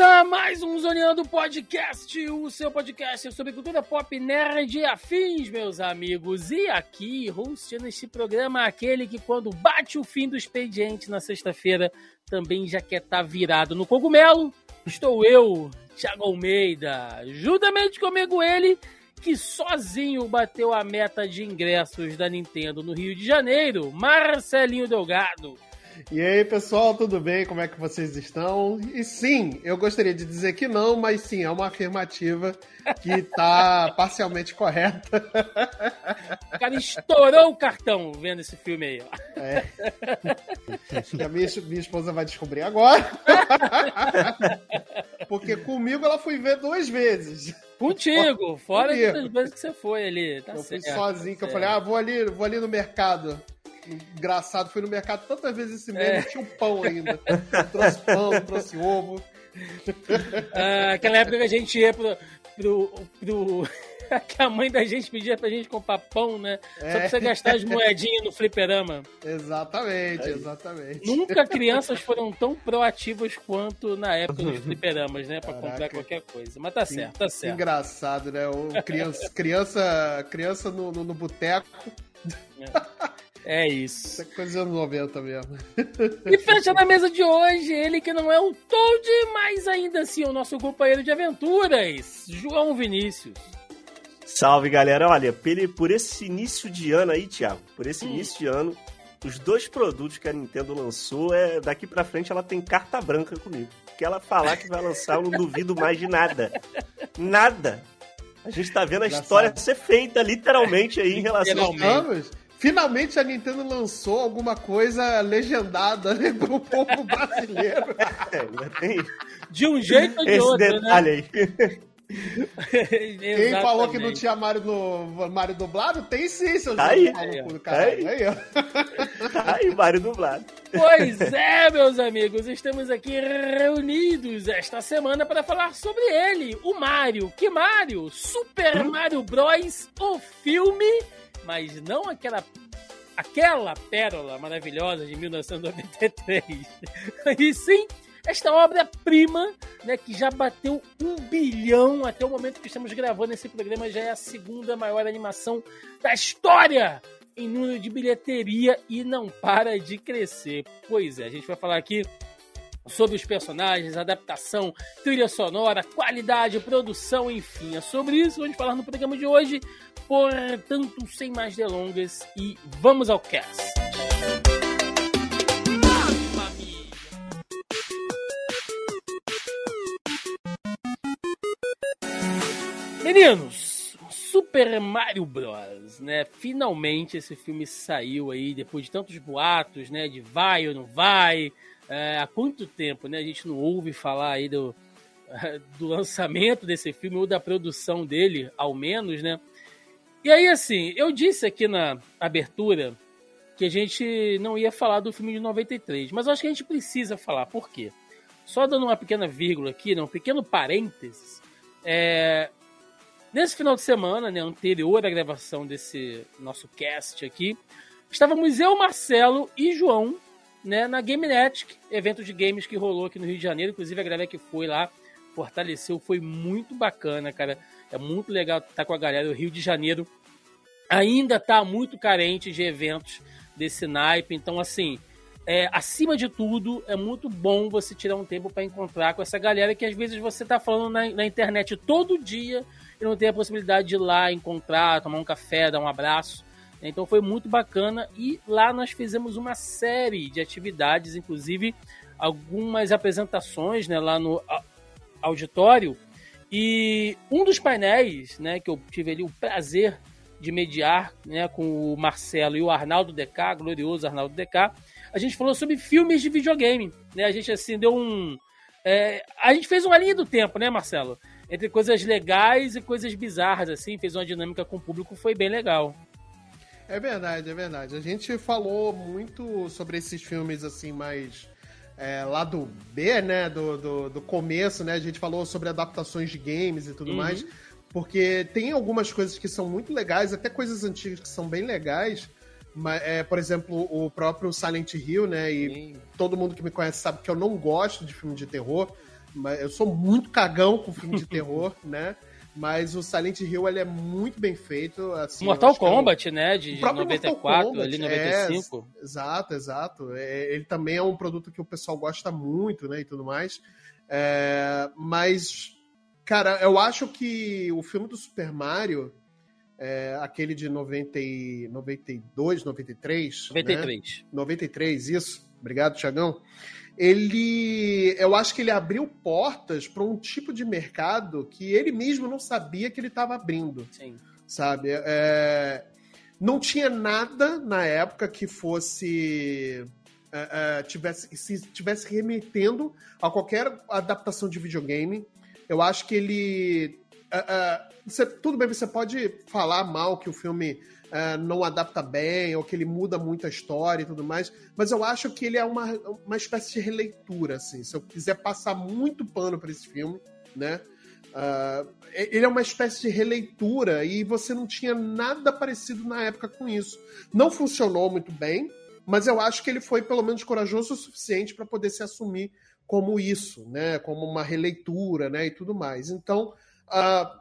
Começa 0.00 0.24
mais 0.24 0.62
um 0.62 0.78
Zoneando 0.78 1.26
Podcast, 1.26 2.18
o 2.30 2.50
seu 2.50 2.70
podcast 2.70 3.30
sobre 3.32 3.52
cultura 3.52 3.82
pop, 3.82 4.18
nerd 4.18 4.78
e 4.78 4.84
afins, 4.86 5.50
meus 5.50 5.78
amigos. 5.78 6.50
E 6.50 6.70
aqui, 6.70 7.30
hosteando 7.36 7.86
este 7.86 8.06
programa, 8.06 8.64
aquele 8.64 9.06
que 9.06 9.18
quando 9.18 9.50
bate 9.50 9.98
o 9.98 10.04
fim 10.04 10.26
do 10.26 10.38
expediente 10.38 11.10
na 11.10 11.20
sexta-feira, 11.20 11.92
também 12.24 12.66
já 12.66 12.80
quer 12.80 13.02
estar 13.02 13.18
tá 13.18 13.22
virado 13.22 13.74
no 13.74 13.84
cogumelo, 13.84 14.50
estou 14.86 15.22
eu, 15.22 15.70
Thiago 15.94 16.24
Almeida. 16.24 17.20
Juntamente 17.26 18.00
comigo 18.00 18.42
ele, 18.42 18.78
que 19.20 19.36
sozinho 19.36 20.26
bateu 20.26 20.72
a 20.72 20.82
meta 20.82 21.28
de 21.28 21.44
ingressos 21.44 22.16
da 22.16 22.26
Nintendo 22.26 22.82
no 22.82 22.94
Rio 22.94 23.14
de 23.14 23.26
Janeiro, 23.26 23.92
Marcelinho 23.92 24.88
Delgado. 24.88 25.58
E 26.10 26.20
aí, 26.20 26.44
pessoal, 26.44 26.94
tudo 26.94 27.20
bem? 27.20 27.44
Como 27.44 27.60
é 27.60 27.68
que 27.68 27.78
vocês 27.78 28.16
estão? 28.16 28.80
E 28.94 29.04
sim, 29.04 29.60
eu 29.62 29.76
gostaria 29.76 30.14
de 30.14 30.24
dizer 30.24 30.54
que 30.54 30.66
não, 30.66 30.96
mas 30.96 31.22
sim, 31.22 31.42
é 31.42 31.50
uma 31.50 31.66
afirmativa 31.66 32.56
que 33.02 33.10
está 33.10 33.92
parcialmente 33.96 34.54
correta. 34.54 35.22
O 36.54 36.58
cara 36.58 36.74
estourou 36.74 37.50
o 37.50 37.56
cartão 37.56 38.12
vendo 38.12 38.40
esse 38.40 38.56
filme 38.56 38.86
aí, 38.86 39.02
ó. 39.02 39.40
É. 39.40 39.64
A 41.24 41.28
minha, 41.28 41.48
minha 41.66 41.80
esposa 41.80 42.12
vai 42.12 42.24
descobrir 42.24 42.62
agora. 42.62 43.10
Porque 45.28 45.56
comigo 45.56 46.04
ela 46.04 46.18
foi 46.18 46.38
ver 46.38 46.56
duas 46.56 46.88
vezes. 46.88 47.54
Contigo, 47.78 48.56
fora 48.56 48.88
das 49.12 49.32
vezes 49.32 49.54
que 49.54 49.60
você 49.60 49.72
foi 49.72 50.06
ali. 50.06 50.42
Tá 50.42 50.52
eu 50.54 50.62
certo, 50.62 50.82
fui 50.82 50.92
sozinho, 50.92 51.34
tá 51.34 51.38
que 51.38 51.44
eu 51.44 51.52
falei, 51.52 51.68
ah, 51.68 51.78
vou 51.78 51.96
ali, 51.96 52.24
vou 52.26 52.44
ali 52.44 52.58
no 52.58 52.68
mercado 52.68 53.40
engraçado, 54.16 54.70
fui 54.70 54.82
no 54.82 54.88
mercado 54.88 55.26
tantas 55.26 55.56
vezes 55.56 55.82
esse 55.82 55.92
mês, 55.92 56.08
é. 56.08 56.22
tinha 56.22 56.42
um 56.42 56.46
pão 56.46 56.82
ainda. 56.82 57.18
trouxe 57.72 57.98
pão, 58.00 58.40
trouxe 58.40 58.76
ovo. 58.76 59.22
Ah, 60.54 60.92
aquela 60.94 61.18
época 61.18 61.38
que 61.38 61.44
a 61.44 61.48
gente 61.48 61.78
ia 61.78 61.92
pro. 61.92 62.16
pro, 62.56 62.92
pro... 63.18 63.68
que 64.26 64.42
a 64.42 64.50
mãe 64.50 64.70
da 64.70 64.84
gente 64.84 65.10
pedia 65.10 65.36
pra 65.36 65.48
gente 65.48 65.68
comprar 65.68 65.98
pão, 65.98 66.38
né? 66.38 66.58
É. 66.80 66.92
Só 66.92 66.98
pra 66.98 67.08
você 67.08 67.20
gastar 67.20 67.56
as 67.56 67.64
moedinhas 67.64 68.24
no 68.24 68.32
fliperama. 68.32 69.02
Exatamente, 69.24 70.28
exatamente. 70.28 71.06
Nunca 71.06 71.46
crianças 71.46 72.00
foram 72.00 72.32
tão 72.32 72.54
proativas 72.54 73.36
quanto 73.36 73.96
na 73.96 74.16
época 74.16 74.42
dos 74.42 74.58
fliperamas, 74.58 75.28
né? 75.28 75.40
Pra 75.40 75.52
Caraca. 75.54 75.70
comprar 75.70 75.88
qualquer 75.90 76.22
coisa. 76.22 76.58
Mas 76.58 76.74
tá 76.74 76.84
certo, 76.84 77.18
tá 77.18 77.28
certo. 77.28 77.54
Engraçado, 77.54 78.32
né? 78.32 78.48
O 78.48 78.82
criança, 78.82 79.30
criança, 79.30 80.26
criança 80.30 80.70
no, 80.70 80.90
no, 80.90 81.04
no 81.04 81.14
boteco. 81.14 81.68
É. 82.60 83.29
É 83.44 83.66
isso. 83.68 84.06
Isso 84.06 84.22
é 84.22 84.24
coisa 84.24 84.60
anos 84.62 84.74
90 84.74 85.22
mesmo. 85.22 85.58
E 86.26 86.38
fecha 86.38 86.72
na 86.72 86.84
mesa 86.84 87.10
de 87.10 87.22
hoje, 87.22 87.72
ele 87.72 88.00
que 88.00 88.12
não 88.12 88.30
é 88.30 88.38
o 88.38 88.52
Toad, 88.52 89.08
mas 89.32 89.66
ainda 89.66 90.00
assim 90.00 90.24
o 90.24 90.32
nosso 90.32 90.58
companheiro 90.58 91.02
de 91.02 91.10
aventuras, 91.10 92.24
João 92.28 92.74
Vinícius. 92.74 93.34
Salve, 94.24 94.70
galera. 94.70 95.08
Olha, 95.08 95.34
por 95.76 95.90
esse 95.90 96.24
início 96.26 96.70
de 96.70 96.92
ano 96.92 97.12
aí, 97.12 97.26
Thiago, 97.26 97.60
por 97.76 97.86
esse 97.86 98.04
hum. 98.04 98.10
início 98.10 98.38
de 98.38 98.46
ano, 98.46 98.76
os 99.24 99.38
dois 99.38 99.68
produtos 99.68 100.18
que 100.18 100.28
a 100.28 100.32
Nintendo 100.32 100.74
lançou, 100.74 101.34
é 101.34 101.60
daqui 101.60 101.86
pra 101.86 102.04
frente 102.04 102.30
ela 102.30 102.42
tem 102.42 102.60
carta 102.60 103.00
branca 103.00 103.36
comigo. 103.36 103.68
Que 103.98 104.04
ela 104.04 104.20
falar 104.20 104.56
que 104.56 104.68
vai 104.68 104.80
lançar, 104.80 105.16
eu 105.16 105.22
não 105.22 105.30
duvido 105.30 105.74
mais 105.74 105.98
de 105.98 106.06
nada. 106.06 106.52
Nada. 107.18 107.82
A 108.44 108.50
gente 108.50 108.72
tá 108.72 108.84
vendo 108.84 109.02
a 109.02 109.06
Engraçado. 109.06 109.22
história 109.22 109.56
ser 109.56 109.74
feita 109.74 110.22
literalmente 110.22 111.00
aí 111.00 111.18
em 111.18 111.22
relação 111.22 111.62
ao. 111.62 111.74
Finalmente 112.60 113.18
a 113.18 113.24
Nintendo 113.24 113.66
lançou 113.66 114.20
alguma 114.20 114.54
coisa 114.54 115.22
legendada 115.22 116.12
né, 116.12 116.30
para 116.30 116.52
o 116.52 116.60
povo 116.60 117.04
brasileiro. 117.04 117.86
É, 118.32 118.96
de 119.50 119.66
um 119.66 119.80
jeito 119.80 120.18
ou 120.18 120.24
de 120.24 120.30
Esse 120.30 120.40
outro, 120.40 120.66
né? 120.66 120.72
detalhe 120.72 121.10
né? 121.10 121.28
aí. 121.32 121.80
Quem 123.18 123.52
falou 123.62 123.88
que 123.88 123.98
não 123.98 124.12
tinha 124.12 124.36
Mario, 124.36 124.62
no, 124.62 125.30
Mario 125.30 125.54
dublado, 125.54 126.02
tem 126.02 126.28
sim, 126.28 126.58
seu 126.58 126.76
tá 126.76 126.88
aí, 126.88 127.08
aí, 127.16 127.42
tá 127.60 127.72
aí. 127.72 128.06
aí, 128.06 129.30
Tá 129.32 129.56
aí, 129.56 129.74
Mario 129.74 130.00
dublado. 130.00 130.44
Pois 130.70 131.20
é, 131.20 131.70
meus 131.70 131.98
amigos, 131.98 132.46
estamos 132.46 132.90
aqui 132.90 133.18
reunidos 133.18 134.48
esta 134.48 134.80
semana 134.80 135.24
para 135.24 135.42
falar 135.42 135.74
sobre 135.74 136.02
ele, 136.02 136.58
o 136.62 136.74
Mario. 136.74 137.32
Que 137.36 137.48
Mario? 137.48 138.10
Super 138.10 138.84
hum? 138.84 138.90
Mario 138.90 139.22
Bros. 139.22 139.88
O 139.98 140.18
filme 140.42 141.02
mas 141.44 141.80
não 141.82 142.08
aquela 142.08 142.44
aquela 143.16 143.74
pérola 143.74 144.38
maravilhosa 144.38 145.04
de 145.04 145.14
1993. 145.14 146.44
e 147.38 147.54
sim, 147.54 147.86
esta 148.26 148.52
obra-prima, 148.52 149.52
né, 149.84 149.96
que 149.96 150.16
já 150.16 150.30
bateu 150.30 150.82
um 151.02 151.16
bilhão 151.16 152.04
até 152.04 152.24
o 152.24 152.30
momento 152.30 152.60
que 152.60 152.68
estamos 152.68 152.92
gravando 152.92 153.34
esse 153.34 153.48
programa, 153.48 153.90
já 153.90 154.00
é 154.00 154.10
a 154.10 154.16
segunda 154.16 154.76
maior 154.76 155.06
animação 155.06 155.62
da 156.02 156.14
história 156.14 157.02
em 157.36 157.48
número 157.48 157.78
de 157.78 157.90
bilheteria 157.90 158.78
e 158.88 159.04
não 159.04 159.28
para 159.28 159.78
de 159.78 159.98
crescer. 159.98 160.64
Pois 160.88 161.18
é, 161.18 161.24
a 161.24 161.30
gente 161.30 161.46
vai 161.46 161.56
falar 161.56 161.76
aqui 161.76 162.02
sobre 162.86 163.16
os 163.16 163.24
personagens, 163.24 163.96
adaptação, 163.96 164.74
trilha 165.02 165.28
sonora, 165.28 165.82
qualidade, 165.82 166.60
produção, 166.60 167.30
enfim. 167.30 167.76
É 167.76 167.80
sobre 167.80 168.16
isso 168.16 168.40
vamos 168.40 168.56
falar 168.56 168.74
no 168.74 168.84
programa 168.84 169.16
de 169.16 169.26
hoje. 169.26 169.60
Portanto, 170.10 171.06
sem 171.06 171.30
mais 171.30 171.54
delongas 171.54 172.26
e 172.36 172.58
vamos 172.80 173.08
ao 173.08 173.20
cast. 173.20 173.62
Meninos, 183.04 183.96
Super 184.10 184.80
Mario 184.80 185.24
Bros, 185.24 186.00
né? 186.00 186.24
Finalmente 186.24 187.16
esse 187.16 187.36
filme 187.36 187.64
saiu 187.64 188.32
aí 188.32 188.52
depois 188.52 188.86
de 188.86 188.90
tantos 188.90 189.16
boatos, 189.16 189.90
né? 189.90 190.08
De 190.08 190.20
vai 190.20 190.66
ou 190.66 190.74
não 190.74 190.86
vai. 190.86 191.52
É, 191.88 192.18
há 192.18 192.26
quanto 192.26 192.66
tempo, 192.66 193.06
né? 193.06 193.18
A 193.18 193.22
gente 193.22 193.46
não 193.46 193.56
ouve 193.56 193.92
falar 193.92 194.32
aí 194.32 194.48
do, 194.48 194.74
do 195.78 195.86
lançamento 195.86 196.66
desse 196.66 196.92
filme 196.92 197.16
ou 197.16 197.28
da 197.28 197.38
produção 197.38 198.04
dele, 198.04 198.50
ao 198.56 198.74
menos, 198.74 199.22
né? 199.22 199.38
E 200.22 200.30
aí, 200.30 200.48
assim, 200.48 200.92
eu 200.96 201.10
disse 201.10 201.46
aqui 201.46 201.66
na 201.66 201.98
abertura 202.18 202.94
que 203.56 203.64
a 203.64 203.70
gente 203.70 204.38
não 204.40 204.56
ia 204.56 204.70
falar 204.70 205.00
do 205.00 205.12
filme 205.12 205.32
de 205.32 205.40
93, 205.40 206.12
mas 206.12 206.28
acho 206.28 206.42
que 206.42 206.46
a 206.46 206.50
gente 206.50 206.64
precisa 206.64 207.16
falar. 207.16 207.46
Por 207.46 207.68
quê? 207.70 207.92
Só 208.44 208.66
dando 208.66 208.86
uma 208.86 208.96
pequena 208.96 209.28
vírgula 209.28 209.70
aqui, 209.70 209.94
né, 209.94 210.02
um 210.02 210.06
pequeno 210.06 210.42
parênteses. 210.42 211.40
É... 211.84 212.50
Nesse 213.32 213.56
final 213.56 213.76
de 213.76 213.82
semana, 213.82 214.30
né, 214.30 214.40
anterior 214.40 215.04
à 215.06 215.10
gravação 215.10 215.66
desse 215.66 216.26
nosso 216.38 216.68
cast 216.68 217.24
aqui, 217.24 217.56
estávamos 218.10 218.58
eu, 218.58 218.76
Marcelo 218.76 219.48
e 219.56 219.72
João 219.72 220.16
né, 220.64 220.86
na 220.86 221.00
GameNet, 221.00 221.66
evento 221.90 222.22
de 222.22 222.32
games 222.32 222.66
que 222.66 222.76
rolou 222.76 223.06
aqui 223.06 223.18
no 223.18 223.26
Rio 223.26 223.36
de 223.36 223.42
Janeiro. 223.42 223.72
Inclusive, 223.72 224.00
a 224.00 224.04
galera 224.04 224.26
que 224.26 224.38
foi 224.38 224.66
lá 224.66 224.90
fortaleceu, 225.34 225.98
foi 225.98 226.20
muito 226.20 226.74
bacana, 226.74 227.32
cara. 227.32 227.58
É 227.90 227.98
muito 227.98 228.32
legal 228.32 228.58
estar 228.58 228.84
com 228.84 228.94
a 228.94 228.98
galera. 228.98 229.28
O 229.28 229.34
Rio 229.34 229.50
de 229.50 229.60
Janeiro 229.60 230.06
ainda 230.88 231.36
está 231.36 231.64
muito 231.64 231.98
carente 231.98 232.52
de 232.52 232.62
eventos 232.62 233.20
desse 233.56 233.86
naipe. 233.86 234.34
Então, 234.34 234.58
assim, 234.58 234.98
é, 235.46 235.68
acima 235.72 236.16
de 236.16 236.28
tudo, 236.28 236.82
é 236.86 236.96
muito 236.96 237.28
bom 237.28 237.68
você 237.68 237.94
tirar 237.94 238.16
um 238.16 238.24
tempo 238.24 238.50
para 238.50 238.62
encontrar 238.62 239.14
com 239.14 239.22
essa 239.22 239.38
galera 239.38 239.74
que 239.74 239.84
às 239.84 239.96
vezes 239.96 240.18
você 240.18 240.42
está 240.42 240.60
falando 240.60 240.92
na, 240.92 241.10
na, 241.10 241.24
internet 241.24 241.76
todo 241.76 242.18
dia 242.18 242.64
e 243.00 243.04
não 243.04 243.16
tem 243.16 243.28
a 243.28 243.32
possibilidade 243.32 243.88
de 243.88 243.94
ir 243.94 243.98
lá 243.98 244.32
encontrar, 244.32 245.00
tomar 245.00 245.18
um 245.18 245.24
café, 245.24 245.70
dar 245.70 245.80
um 245.80 245.88
abraço. 245.88 246.44
Então 246.82 247.04
foi 247.04 247.20
muito 247.20 247.48
bacana 247.48 248.08
e 248.16 248.40
lá 248.46 248.72
nós 248.72 248.90
fizemos 248.90 249.36
uma 249.36 249.54
série 249.54 250.30
de 250.30 250.40
atividades, 250.40 251.14
inclusive 251.14 251.74
algumas 252.18 252.92
apresentações 252.92 253.88
né, 253.88 253.98
lá 253.98 254.18
no 254.18 254.42
auditório 255.20 255.96
e 256.50 257.16
um 257.30 257.44
dos 257.44 257.58
painéis, 257.58 258.38
né, 258.38 258.58
que 258.58 258.70
eu 258.70 258.80
tive 258.90 259.12
ali 259.12 259.22
o 259.22 259.30
prazer 259.40 259.98
de 260.40 260.50
mediar, 260.50 261.12
né, 261.24 261.46
com 261.46 261.92
o 261.92 261.96
Marcelo 261.96 262.56
e 262.56 262.62
o 262.62 262.70
Arnaldo 262.70 263.12
DK, 263.12 263.54
glorioso 263.58 264.06
Arnaldo 264.06 264.34
DK, 264.34 264.70
a 265.12 265.18
gente 265.18 265.36
falou 265.36 265.54
sobre 265.54 265.76
filmes 265.76 266.22
de 266.22 266.28
videogame, 266.28 266.92
né? 267.14 267.24
A 267.24 267.32
gente 267.32 267.50
assim 267.50 267.78
deu 267.78 267.94
um 267.94 268.38
é, 268.84 269.22
a 269.42 269.52
gente 269.52 269.68
fez 269.68 269.84
uma 269.84 269.98
linha 269.98 270.14
do 270.14 270.24
tempo, 270.24 270.58
né, 270.58 270.70
Marcelo? 270.70 271.18
Entre 271.50 271.68
coisas 271.68 272.02
legais 272.04 272.76
e 272.76 272.80
coisas 272.80 273.14
bizarras 273.14 273.68
assim, 273.68 273.98
fez 273.98 274.14
uma 274.16 274.24
dinâmica 274.24 274.64
com 274.64 274.76
o 274.76 274.80
público, 274.80 275.14
foi 275.14 275.34
bem 275.34 275.48
legal. 275.48 275.94
É 276.88 276.98
verdade, 276.98 277.50
é 277.50 277.54
verdade. 277.54 277.96
A 277.96 278.00
gente 278.00 278.38
falou 278.38 278.92
muito 278.92 279.68
sobre 279.68 279.98
esses 279.98 280.22
filmes 280.22 280.64
assim 280.64 280.92
mais 280.92 281.49
é, 282.00 282.24
lado 282.24 282.66
B, 282.94 283.20
né? 283.20 283.50
Do, 283.50 283.76
do, 283.76 284.10
do, 284.10 284.20
começo, 284.22 284.82
né? 284.82 284.94
A 284.94 284.98
gente 284.98 285.18
falou 285.18 285.44
sobre 285.44 285.68
adaptações 285.68 286.30
de 286.30 286.38
games 286.38 286.86
e 286.86 286.94
tudo 286.94 287.10
uhum. 287.10 287.18
mais. 287.18 287.44
Porque 287.90 288.48
tem 288.54 288.72
algumas 288.72 289.12
coisas 289.12 289.38
que 289.38 289.46
são 289.46 289.68
muito 289.68 289.92
legais, 289.92 290.32
até 290.32 290.48
coisas 290.48 290.82
antigas 290.82 291.20
que 291.20 291.28
são 291.28 291.46
bem 291.46 291.66
legais. 291.66 292.30
Mas, 292.74 293.02
é, 293.02 293.22
por 293.22 293.38
exemplo, 293.38 293.86
o 293.90 294.10
próprio 294.10 294.52
Silent 294.52 294.94
Hill, 294.94 295.26
né? 295.26 295.52
E 295.52 295.68
Sim. 295.68 295.96
todo 296.16 296.36
mundo 296.36 296.54
que 296.54 296.62
me 296.62 296.70
conhece 296.70 296.98
sabe 296.98 297.18
que 297.22 297.30
eu 297.30 297.34
não 297.34 297.56
gosto 297.56 298.04
de 298.04 298.14
filme 298.14 298.34
de 298.34 298.46
terror. 298.46 298.90
Mas 299.34 299.60
eu 299.60 299.68
sou 299.68 299.94
muito 299.94 300.30
cagão 300.30 300.78
com 300.78 300.92
filme 300.92 301.18
de 301.18 301.26
terror, 301.26 301.74
né? 301.84 302.16
Mas 302.60 302.94
o 302.94 303.02
Silent 303.02 303.40
Hill 303.40 303.66
ele 303.66 303.78
é 303.78 303.86
muito 303.86 304.38
bem 304.38 304.54
feito. 304.54 305.12
Assim, 305.12 305.46
Mortal 305.46 305.74
Kombat, 305.74 306.28
é 306.28 306.30
um... 306.30 306.34
né? 306.34 306.58
De 306.58 306.78
94, 306.78 307.68
Kombat, 307.70 307.82
ali 307.82 307.96
95. 307.96 308.86
É, 308.98 309.02
exato, 309.02 309.54
exato. 309.54 310.12
É, 310.12 310.52
ele 310.52 310.66
também 310.66 310.96
é 310.96 311.02
um 311.02 311.16
produto 311.16 311.50
que 311.50 311.62
o 311.62 311.64
pessoal 311.64 311.96
gosta 311.96 312.30
muito, 312.30 312.86
né? 312.86 313.00
E 313.00 313.04
tudo 313.06 313.24
mais. 313.24 313.62
É, 314.06 314.90
mas, 314.94 315.74
cara, 316.22 316.58
eu 316.60 316.78
acho 316.78 317.08
que 317.08 317.72
o 317.72 317.82
filme 317.82 318.06
do 318.06 318.16
Super 318.18 318.52
Mario, 318.52 319.10
é, 319.78 320.18
aquele 320.20 320.54
de 320.54 320.68
90 320.68 321.18
e 321.18 321.66
92, 321.72 322.62
93. 322.62 323.48
93. 323.48 324.18
Né? 324.24 324.28
93, 324.34 325.08
isso. 325.08 325.50
Obrigado, 325.58 325.96
Tiagão 325.96 326.42
ele 327.00 328.14
eu 328.18 328.34
acho 328.34 328.54
que 328.54 328.60
ele 328.60 328.70
abriu 328.70 329.06
portas 329.06 329.88
para 329.88 330.02
um 330.04 330.18
tipo 330.18 330.52
de 330.52 330.66
mercado 330.66 331.46
que 331.50 331.72
ele 331.72 331.90
mesmo 331.90 332.28
não 332.28 332.38
sabia 332.38 332.90
que 332.90 333.00
ele 333.00 333.06
estava 333.06 333.34
abrindo. 333.34 333.88
Sim. 333.90 334.18
Sabe? 334.46 334.90
É, 334.90 335.82
não 336.38 336.60
tinha 336.60 336.90
nada 336.90 337.58
na 337.58 337.86
época 337.86 338.28
que 338.28 338.46
fosse. 338.46 339.86
É, 340.30 340.78
é, 340.78 340.82
tivesse, 340.82 341.34
se 341.34 341.62
tivesse 341.72 342.06
remetendo 342.06 342.94
a 343.20 343.30
qualquer 343.30 343.80
adaptação 343.88 344.46
de 344.46 344.58
videogame. 344.58 345.26
Eu 345.70 345.80
acho 345.80 346.06
que 346.06 346.14
ele. 346.14 347.00
É, 347.30 347.38
é, 347.38 347.88
você, 348.06 348.26
tudo 348.26 348.58
bem, 348.58 348.68
você 348.68 348.86
pode 348.86 349.36
falar 349.46 349.84
mal 349.84 350.18
que 350.18 350.28
o 350.28 350.34
filme 350.34 350.78
uh, 351.10 351.38
não 351.38 351.62
adapta 351.62 352.02
bem, 352.02 352.54
ou 352.56 352.64
que 352.64 352.74
ele 352.74 352.84
muda 352.84 353.18
muito 353.18 353.46
a 353.46 353.50
história 353.50 354.02
e 354.02 354.06
tudo 354.06 354.24
mais, 354.24 354.52
mas 354.76 354.90
eu 354.90 355.04
acho 355.04 355.30
que 355.30 355.44
ele 355.44 355.58
é 355.58 355.64
uma, 355.64 355.86
uma 356.24 356.36
espécie 356.36 356.72
de 356.72 356.80
releitura, 356.80 357.56
assim. 357.56 357.84
Se 357.84 357.94
eu 357.94 358.00
quiser 358.00 358.34
passar 358.34 358.74
muito 358.74 359.24
pano 359.24 359.58
para 359.58 359.70
esse 359.70 359.88
filme, 359.88 360.20
né? 360.54 360.80
Uh, 361.30 361.88
ele 362.12 362.44
é 362.44 362.48
uma 362.48 362.62
espécie 362.62 363.02
de 363.02 363.08
releitura 363.08 364.04
e 364.04 364.24
você 364.24 364.52
não 364.52 364.66
tinha 364.66 364.94
nada 364.94 365.52
parecido 365.52 366.02
na 366.04 366.22
época 366.22 366.48
com 366.48 366.68
isso. 366.68 366.98
Não 367.32 367.50
funcionou 367.50 368.10
muito 368.10 368.32
bem, 368.32 368.68
mas 369.06 369.26
eu 369.28 369.40
acho 369.40 369.62
que 369.62 369.70
ele 369.70 369.80
foi 369.80 370.02
pelo 370.02 370.22
menos 370.22 370.42
corajoso 370.42 370.94
o 370.94 370.96
suficiente 370.96 371.54
para 371.54 371.64
poder 371.64 371.90
se 371.90 372.02
assumir 372.02 372.50
como 372.84 373.20
isso, 373.20 373.64
né? 373.70 374.00
Como 374.00 374.26
uma 374.26 374.42
releitura, 374.42 375.30
né? 375.30 375.46
E 375.46 375.50
tudo 375.52 375.72
mais. 375.72 376.10
Então, 376.10 376.52
uh, 376.88 377.39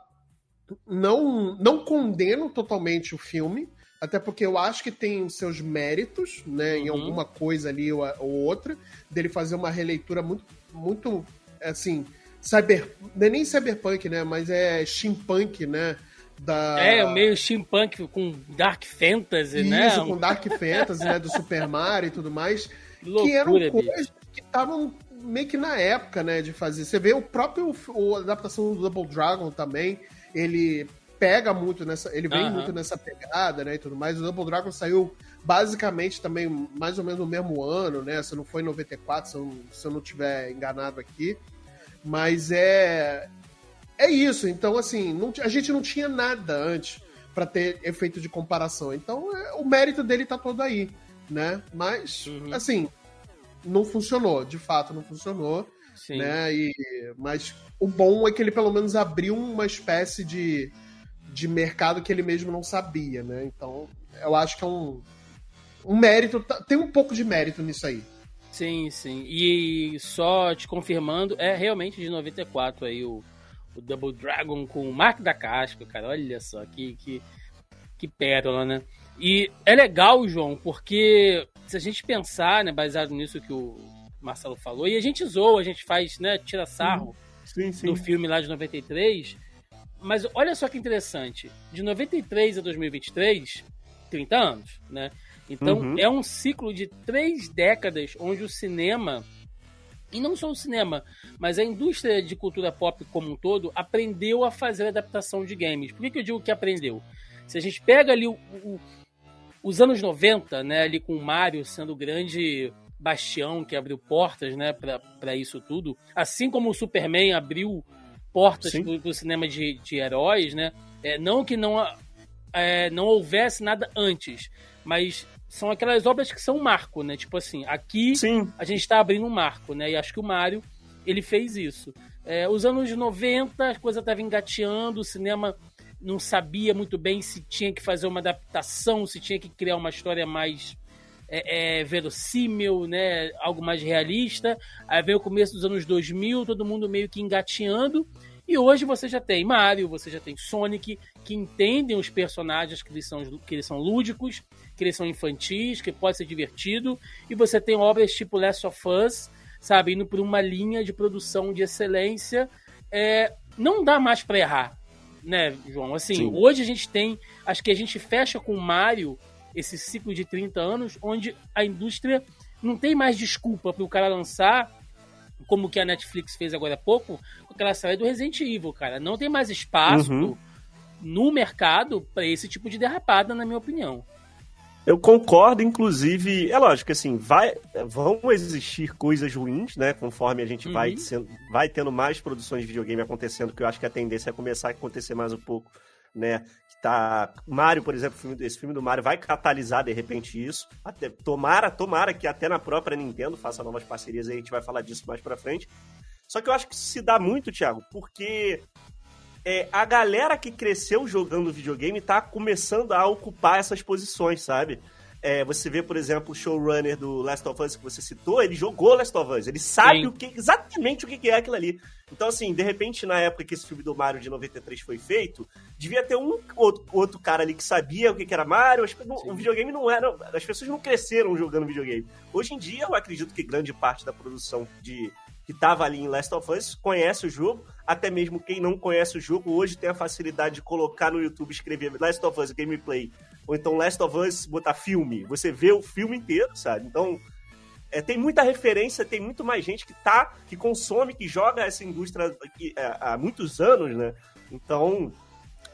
não, 0.87 1.55
não 1.55 1.83
condeno 1.83 2.49
totalmente 2.49 3.15
o 3.15 3.17
filme, 3.17 3.67
até 4.01 4.17
porque 4.17 4.45
eu 4.45 4.57
acho 4.57 4.83
que 4.83 4.91
tem 4.91 5.27
seus 5.29 5.59
méritos, 5.59 6.41
né, 6.45 6.75
uhum. 6.75 6.85
em 6.85 6.89
alguma 6.89 7.25
coisa 7.25 7.69
ali 7.69 7.91
ou, 7.91 8.05
ou, 8.19 8.29
outra, 8.29 8.77
dele 9.09 9.29
fazer 9.29 9.55
uma 9.55 9.69
releitura 9.69 10.21
muito, 10.21 10.43
muito 10.73 11.25
assim, 11.61 12.05
cyber, 12.41 12.95
não 13.15 13.27
é 13.27 13.29
nem 13.29 13.43
cyberpunk, 13.43 14.07
né, 14.07 14.23
mas 14.23 14.49
é 14.49 14.85
steampunk, 14.85 15.65
né, 15.65 15.97
da... 16.39 16.79
É, 16.79 17.05
meio 17.11 17.35
steampunk 17.35 18.07
com 18.07 18.33
Dark 18.49 18.85
Fantasy, 18.85 19.59
Isso, 19.59 19.69
né? 19.69 19.87
Isso, 19.87 20.05
com 20.05 20.17
Dark 20.17 20.43
Fantasy, 20.43 21.03
né, 21.03 21.19
do 21.19 21.29
Super 21.29 21.67
Mario 21.67 22.07
e 22.07 22.11
tudo 22.11 22.31
mais, 22.31 22.69
Loucura, 23.03 23.25
que 23.25 23.35
eram 23.35 23.71
coisas 23.71 24.07
bicho. 24.07 24.13
que 24.33 24.41
estavam 24.41 24.93
meio 25.21 25.47
que 25.47 25.57
na 25.57 25.77
época, 25.77 26.23
né, 26.23 26.41
de 26.41 26.53
fazer. 26.53 26.85
Você 26.85 26.99
vê 26.99 27.13
o 27.13 27.21
próprio 27.21 27.75
o, 27.89 28.15
a 28.15 28.19
adaptação 28.19 28.73
do 28.73 28.81
Double 28.81 29.05
Dragon 29.05 29.51
também, 29.51 29.99
ele 30.33 30.87
pega 31.19 31.53
muito 31.53 31.85
nessa. 31.85 32.15
Ele 32.15 32.27
vem 32.27 32.45
uhum. 32.45 32.51
muito 32.51 32.71
nessa 32.71 32.97
pegada, 32.97 33.63
né? 33.63 33.75
E 33.75 33.77
tudo 33.77 33.95
mais. 33.95 34.17
O 34.17 34.23
Double 34.23 34.45
Dragon 34.45 34.71
saiu 34.71 35.15
basicamente 35.43 36.21
também 36.21 36.47
mais 36.75 36.97
ou 36.97 37.03
menos 37.03 37.19
no 37.19 37.27
mesmo 37.27 37.61
ano, 37.61 38.01
né? 38.01 38.23
Se 38.23 38.35
não 38.35 38.45
foi 38.45 38.61
em 38.61 38.65
94, 38.65 39.29
se 39.29 39.37
eu, 39.37 39.53
se 39.71 39.85
eu 39.85 39.91
não 39.91 40.01
tiver 40.01 40.51
enganado 40.51 40.99
aqui. 40.99 41.37
Mas 42.03 42.51
é. 42.51 43.29
É 43.97 44.09
isso. 44.09 44.47
Então, 44.47 44.77
assim, 44.77 45.13
não, 45.13 45.33
a 45.41 45.49
gente 45.49 45.73
não 45.73 45.81
tinha 45.81 46.07
nada 46.07 46.55
antes 46.55 47.01
para 47.35 47.45
ter 47.45 47.79
efeito 47.83 48.21
de 48.21 48.29
comparação. 48.29 48.93
Então, 48.93 49.35
é, 49.35 49.53
o 49.53 49.65
mérito 49.65 50.03
dele 50.03 50.25
tá 50.25 50.37
todo 50.37 50.61
aí, 50.61 50.89
né? 51.29 51.61
Mas, 51.73 52.25
uhum. 52.25 52.53
assim, 52.53 52.87
não 53.65 53.83
funcionou. 53.83 54.45
De 54.45 54.57
fato, 54.57 54.93
não 54.93 55.03
funcionou. 55.03 55.69
Sim. 55.95 56.17
Né? 56.17 56.53
E, 56.53 56.73
mas 57.17 57.53
o 57.79 57.87
bom 57.87 58.27
é 58.27 58.31
que 58.31 58.41
ele 58.41 58.51
pelo 58.51 58.71
menos 58.71 58.95
abriu 58.95 59.35
uma 59.35 59.65
espécie 59.65 60.23
de, 60.23 60.71
de 61.31 61.47
mercado 61.47 62.01
que 62.01 62.11
ele 62.11 62.21
mesmo 62.21 62.51
não 62.51 62.61
sabia, 62.61 63.23
né? 63.23 63.45
Então, 63.45 63.87
eu 64.21 64.35
acho 64.35 64.57
que 64.57 64.63
é 64.63 64.67
um, 64.67 65.01
um 65.85 65.95
mérito, 65.95 66.43
tem 66.67 66.77
um 66.77 66.91
pouco 66.91 67.15
de 67.15 67.23
mérito 67.23 67.63
nisso 67.63 67.87
aí. 67.87 68.03
Sim, 68.51 68.89
sim. 68.89 69.23
E 69.27 69.97
só 69.99 70.53
te 70.53 70.67
confirmando, 70.67 71.35
é 71.37 71.55
realmente 71.55 72.01
de 72.01 72.09
94 72.09 72.85
aí 72.85 73.05
o, 73.05 73.23
o 73.75 73.81
Double 73.81 74.11
Dragon 74.11 74.67
com 74.67 74.89
o 74.89 74.93
Mark 74.93 75.21
da 75.21 75.33
Casca, 75.33 75.85
cara. 75.85 76.09
Olha 76.09 76.39
só 76.41 76.65
que, 76.65 76.95
que, 76.95 77.21
que 77.97 78.07
pérola, 78.07 78.65
né? 78.65 78.81
E 79.19 79.51
é 79.65 79.75
legal, 79.75 80.27
João, 80.27 80.55
porque 80.55 81.47
se 81.67 81.77
a 81.77 81.79
gente 81.79 82.03
pensar, 82.03 82.63
né, 82.63 82.71
baseado 82.71 83.11
nisso 83.11 83.39
que 83.39 83.53
o 83.53 83.77
Marcelo 84.21 84.55
falou, 84.55 84.87
e 84.87 84.97
a 84.97 85.01
gente 85.01 85.25
zoa, 85.25 85.61
a 85.61 85.63
gente 85.63 85.83
faz, 85.83 86.19
né, 86.19 86.37
tira 86.37 86.65
sarro 86.65 87.07
uhum. 87.07 87.28
Sim, 87.59 87.71
sim. 87.71 87.87
do 87.87 87.95
filme 87.95 88.27
lá 88.27 88.39
de 88.39 88.47
93, 88.47 89.37
mas 90.01 90.25
olha 90.33 90.55
só 90.55 90.67
que 90.67 90.77
interessante, 90.77 91.51
de 91.71 91.83
93 91.83 92.57
a 92.57 92.61
2023, 92.61 93.63
30 94.09 94.37
anos, 94.37 94.79
né? 94.89 95.11
Então 95.49 95.79
uhum. 95.79 95.99
é 95.99 96.07
um 96.07 96.23
ciclo 96.23 96.73
de 96.73 96.87
três 97.05 97.49
décadas 97.49 98.15
onde 98.19 98.43
o 98.43 98.49
cinema, 98.49 99.23
e 100.11 100.19
não 100.19 100.35
só 100.35 100.49
o 100.49 100.55
cinema, 100.55 101.03
mas 101.37 101.59
a 101.59 101.63
indústria 101.63 102.21
de 102.21 102.35
cultura 102.35 102.71
pop 102.71 103.03
como 103.05 103.31
um 103.31 103.35
todo, 103.35 103.71
aprendeu 103.75 104.43
a 104.43 104.51
fazer 104.51 104.87
adaptação 104.87 105.43
de 105.43 105.55
games. 105.55 105.91
Por 105.91 106.01
que, 106.01 106.11
que 106.11 106.19
eu 106.19 106.23
digo 106.23 106.41
que 106.41 106.51
aprendeu? 106.51 107.01
Se 107.47 107.57
a 107.57 107.61
gente 107.61 107.81
pega 107.81 108.13
ali 108.13 108.27
o, 108.27 108.33
o, 108.63 108.79
os 109.63 109.81
anos 109.81 110.01
90, 110.01 110.63
né, 110.63 110.83
ali 110.83 110.99
com 110.99 111.15
o 111.15 111.23
Mario 111.23 111.65
sendo 111.65 111.93
o 111.93 111.95
grande 111.95 112.71
bastião 112.99 113.63
que 113.63 113.75
abriu 113.75 113.97
portas, 113.97 114.55
né, 114.55 114.73
para 114.73 115.35
isso 115.35 115.61
tudo. 115.61 115.97
Assim 116.15 116.49
como 116.49 116.69
o 116.69 116.73
Superman 116.73 117.33
abriu 117.33 117.83
portas 118.33 118.71
para 118.71 119.09
o 119.09 119.13
cinema 119.13 119.47
de, 119.47 119.79
de 119.79 119.97
heróis, 119.97 120.53
né? 120.53 120.71
É, 121.01 121.17
não 121.17 121.43
que 121.43 121.55
não, 121.55 121.77
é, 122.53 122.89
não 122.89 123.05
houvesse 123.05 123.63
nada 123.63 123.89
antes, 123.95 124.49
mas 124.83 125.25
são 125.47 125.71
aquelas 125.71 126.05
obras 126.05 126.31
que 126.31 126.41
são 126.41 126.57
um 126.57 126.61
marco, 126.61 127.01
né? 127.01 127.17
Tipo 127.17 127.37
assim, 127.37 127.65
aqui 127.65 128.15
Sim. 128.15 128.51
a 128.57 128.63
gente 128.63 128.81
está 128.81 128.99
abrindo 128.99 129.25
um 129.25 129.29
marco, 129.29 129.73
né? 129.73 129.91
E 129.91 129.95
acho 129.95 130.13
que 130.13 130.19
o 130.19 130.23
Mario, 130.23 130.61
ele 131.05 131.21
fez 131.21 131.55
isso. 131.55 131.93
É, 132.25 132.47
os 132.47 132.65
anos 132.65 132.91
90, 132.91 133.71
a 133.71 133.79
coisa 133.79 133.99
estava 134.01 134.21
engateando, 134.21 134.99
o 134.99 135.03
cinema 135.03 135.55
não 135.99 136.19
sabia 136.19 136.73
muito 136.73 136.97
bem 136.97 137.21
se 137.21 137.41
tinha 137.41 137.73
que 137.73 137.81
fazer 137.81 138.07
uma 138.07 138.19
adaptação, 138.19 139.05
se 139.05 139.19
tinha 139.19 139.39
que 139.39 139.49
criar 139.49 139.75
uma 139.75 139.89
história 139.89 140.25
mais 140.25 140.77
é, 141.29 141.79
é, 141.79 141.83
verossímil, 141.83 142.87
né? 142.87 143.31
Algo 143.39 143.61
mais 143.61 143.81
realista. 143.81 144.57
Aí 144.87 145.01
veio 145.03 145.17
o 145.17 145.21
começo 145.21 145.53
dos 145.53 145.63
anos 145.63 145.85
2000, 145.85 146.45
todo 146.45 146.65
mundo 146.65 146.89
meio 146.89 147.07
que 147.07 147.21
engatinhando. 147.21 148.07
E 148.47 148.57
hoje 148.57 148.83
você 148.83 149.07
já 149.07 149.21
tem 149.21 149.45
Mario, 149.45 149.87
você 149.87 150.09
já 150.09 150.19
tem 150.19 150.35
Sonic, 150.35 150.97
que 151.23 151.35
entendem 151.35 151.95
os 151.95 152.09
personagens 152.09 152.81
que 152.81 152.91
eles 152.91 153.07
são, 153.07 153.23
que 153.45 153.53
eles 153.53 153.65
são 153.67 153.77
lúdicos, 153.77 154.41
que 154.75 154.83
eles 154.83 154.95
são 154.95 155.05
infantis, 155.05 155.81
que 155.81 155.91
pode 155.91 156.17
ser 156.17 156.25
divertido. 156.25 156.99
E 157.29 157.35
você 157.35 157.61
tem 157.61 157.75
obras 157.75 158.11
tipo 158.11 158.39
Last 158.39 158.65
of 158.65 158.79
Us, 158.87 159.29
sabe? 159.59 159.93
Indo 159.93 160.07
por 160.07 160.19
uma 160.19 160.41
linha 160.41 160.83
de 160.83 160.91
produção 160.91 161.53
de 161.53 161.61
excelência. 161.61 162.49
É, 162.91 163.35
não 163.55 163.83
dá 163.83 163.99
mais 163.99 164.23
para 164.23 164.39
errar, 164.39 164.79
né, 165.23 165.55
João? 165.67 165.93
Assim, 165.93 166.15
Sim. 166.15 166.31
hoje 166.33 166.63
a 166.63 166.65
gente 166.65 166.89
tem. 166.89 167.19
Acho 167.45 167.63
que 167.63 167.69
a 167.69 167.75
gente 167.75 167.99
fecha 167.99 168.39
com 168.39 168.55
Mario 168.57 169.15
esse 169.55 169.77
ciclo 169.77 170.13
de 170.13 170.25
30 170.25 170.59
anos, 170.59 170.97
onde 171.01 171.35
a 171.53 171.63
indústria 171.63 172.23
não 172.61 172.77
tem 172.77 172.93
mais 172.93 173.17
desculpa 173.17 173.73
para 173.73 173.83
o 173.83 173.89
cara 173.89 174.07
lançar, 174.07 174.71
como 175.47 175.69
que 175.69 175.79
a 175.79 175.85
Netflix 175.85 176.35
fez 176.35 176.53
agora 176.53 176.73
há 176.73 176.77
pouco, 176.77 177.19
com 177.45 177.53
aquela 177.53 177.73
série 177.73 177.97
do 177.97 178.05
Resident 178.05 178.41
Evil, 178.41 178.73
cara. 178.73 178.99
Não 178.99 179.17
tem 179.17 179.29
mais 179.29 179.49
espaço 179.49 180.11
uhum. 180.11 180.37
no 181.01 181.31
mercado 181.31 182.01
para 182.13 182.25
esse 182.25 182.47
tipo 182.47 182.69
de 182.69 182.77
derrapada, 182.77 183.33
na 183.33 183.45
minha 183.45 183.57
opinião. 183.57 184.03
Eu 184.85 184.97
concordo, 184.97 185.61
inclusive, 185.61 186.49
é 186.49 186.57
lógico 186.57 186.91
assim, 186.91 187.17
vai, 187.17 187.53
vão 187.85 188.19
existir 188.31 188.95
coisas 188.95 189.35
ruins, 189.35 189.77
né? 189.77 189.93
Conforme 189.93 190.41
a 190.41 190.45
gente 190.45 190.67
uhum. 190.67 190.73
vai, 190.73 190.97
sendo, 190.97 191.27
vai 191.51 191.69
tendo 191.69 191.91
mais 191.91 192.19
produções 192.19 192.61
de 192.61 192.67
videogame 192.67 193.01
acontecendo, 193.01 193.53
que 193.53 193.61
eu 193.61 193.67
acho 193.67 193.79
que 193.79 193.85
a 193.85 193.89
tendência 193.89 194.29
é 194.29 194.33
começar 194.33 194.69
a 194.69 194.71
acontecer 194.71 195.13
mais 195.13 195.31
um 195.31 195.37
pouco, 195.37 195.69
né? 196.15 196.43
Tá. 196.81 197.33
Mario, 197.47 197.83
por 197.83 197.93
exemplo, 197.93 198.17
esse 198.41 198.57
filme 198.57 198.73
do 198.73 198.81
Mario 198.81 199.03
vai 199.03 199.17
catalisar 199.17 199.83
de 199.83 199.93
repente 199.93 200.43
isso. 200.43 200.67
Até, 200.83 201.09
tomara, 201.09 201.69
tomara 201.69 202.13
que 202.13 202.27
até 202.27 202.47
na 202.49 202.59
própria 202.59 202.97
Nintendo 202.97 203.37
faça 203.37 203.63
novas 203.63 203.83
parcerias 203.83 204.27
aí, 204.27 204.35
a 204.35 204.37
gente 204.37 204.51
vai 204.51 204.61
falar 204.61 204.81
disso 204.81 205.03
mais 205.07 205.21
pra 205.21 205.37
frente. 205.37 205.67
Só 206.27 206.41
que 206.41 206.49
eu 206.49 206.53
acho 206.53 206.67
que 206.67 206.75
se 206.75 207.01
dá 207.01 207.17
muito, 207.17 207.51
Thiago, 207.51 207.81
porque 207.91 208.61
é, 209.43 209.67
a 209.71 209.83
galera 209.85 210.37
que 210.37 210.51
cresceu 210.51 211.07
jogando 211.07 211.51
videogame 211.51 211.99
tá 212.01 212.21
começando 212.21 212.91
a 212.91 213.05
ocupar 213.05 213.59
essas 213.59 213.81
posições, 213.81 214.41
sabe? 214.41 214.79
É, 215.21 215.43
você 215.43 215.69
vê, 215.69 215.83
por 215.83 215.97
exemplo, 215.97 216.31
o 216.31 216.35
showrunner 216.35 216.95
do 216.95 217.21
Last 217.21 217.47
of 217.47 217.61
Us 217.61 217.75
que 217.75 217.83
você 217.83 218.01
citou, 218.01 218.41
ele 218.41 218.55
jogou 218.55 218.95
Last 218.95 219.15
of 219.17 219.31
Us, 219.31 219.47
ele 219.47 219.59
sabe 219.59 220.07
o 220.07 220.13
que, 220.13 220.33
exatamente 220.35 221.03
o 221.03 221.07
que 221.07 221.29
é 221.29 221.35
aquilo 221.35 221.55
ali. 221.55 221.79
Então, 222.11 222.29
assim, 222.29 222.53
de 222.53 222.63
repente, 222.63 223.05
na 223.05 223.19
época 223.19 223.43
que 223.43 223.53
esse 223.53 223.65
filme 223.67 223.83
do 223.83 223.95
Mario 223.95 224.19
de 224.19 224.29
93 224.29 224.79
foi 224.81 224.97
feito, 224.97 225.47
devia 225.77 226.03
ter 226.03 226.15
um 226.15 226.39
outro, 226.55 226.85
outro 226.91 227.19
cara 227.19 227.43
ali 227.43 227.53
que 227.53 227.63
sabia 227.63 228.11
o 228.11 228.15
que 228.15 228.33
era 228.33 228.45
Mario. 228.45 228.85
O 229.25 229.35
videogame 229.35 229.71
não 229.71 229.91
era. 229.91 230.15
As 230.33 230.43
pessoas 230.43 230.69
não 230.69 230.79
cresceram 230.79 231.37
jogando 231.37 231.67
videogame. 231.67 232.07
Hoje 232.33 232.53
em 232.53 232.57
dia, 232.57 232.85
eu 232.85 232.95
acredito 232.95 233.33
que 233.33 233.43
grande 233.43 233.73
parte 233.73 234.05
da 234.05 234.13
produção 234.13 234.67
de 234.81 235.11
que 235.49 235.53
estava 235.53 235.83
ali 235.83 235.99
em 235.99 236.07
Last 236.07 236.31
of 236.35 236.51
Us 236.51 236.75
conhece 236.75 237.25
o 237.25 237.29
jogo, 237.29 237.65
até 237.85 238.11
mesmo 238.11 238.39
quem 238.39 238.61
não 238.61 238.77
conhece 238.77 239.17
o 239.17 239.21
jogo 239.21 239.51
hoje 239.51 239.75
tem 239.75 239.89
a 239.89 239.95
facilidade 239.95 240.55
de 240.55 240.61
colocar 240.61 241.11
no 241.11 241.19
YouTube, 241.19 241.49
escrever 241.49 241.91
Last 241.99 242.23
of 242.23 242.39
Us 242.39 242.51
gameplay, 242.51 243.11
ou 243.49 243.55
então 243.55 243.75
Last 243.75 244.01
of 244.03 244.15
Us 244.15 244.45
botar 244.45 244.75
filme, 244.75 245.25
você 245.25 245.51
vê 245.51 245.71
o 245.71 245.81
filme 245.81 246.15
inteiro, 246.15 246.55
sabe? 246.55 246.85
Então, 246.85 247.19
é, 247.91 247.99
tem 247.99 248.15
muita 248.15 248.43
referência, 248.43 249.03
tem 249.03 249.19
muito 249.19 249.43
mais 249.43 249.65
gente 249.65 249.87
que 249.87 249.93
tá, 250.03 250.35
que 250.45 250.55
consome, 250.55 251.15
que 251.15 251.27
joga 251.27 251.63
essa 251.63 251.83
indústria 251.83 252.27
aqui, 252.43 252.71
é, 252.77 252.95
há 253.01 253.17
muitos 253.17 253.59
anos, 253.59 253.97
né? 253.97 254.13
Então, 254.51 255.11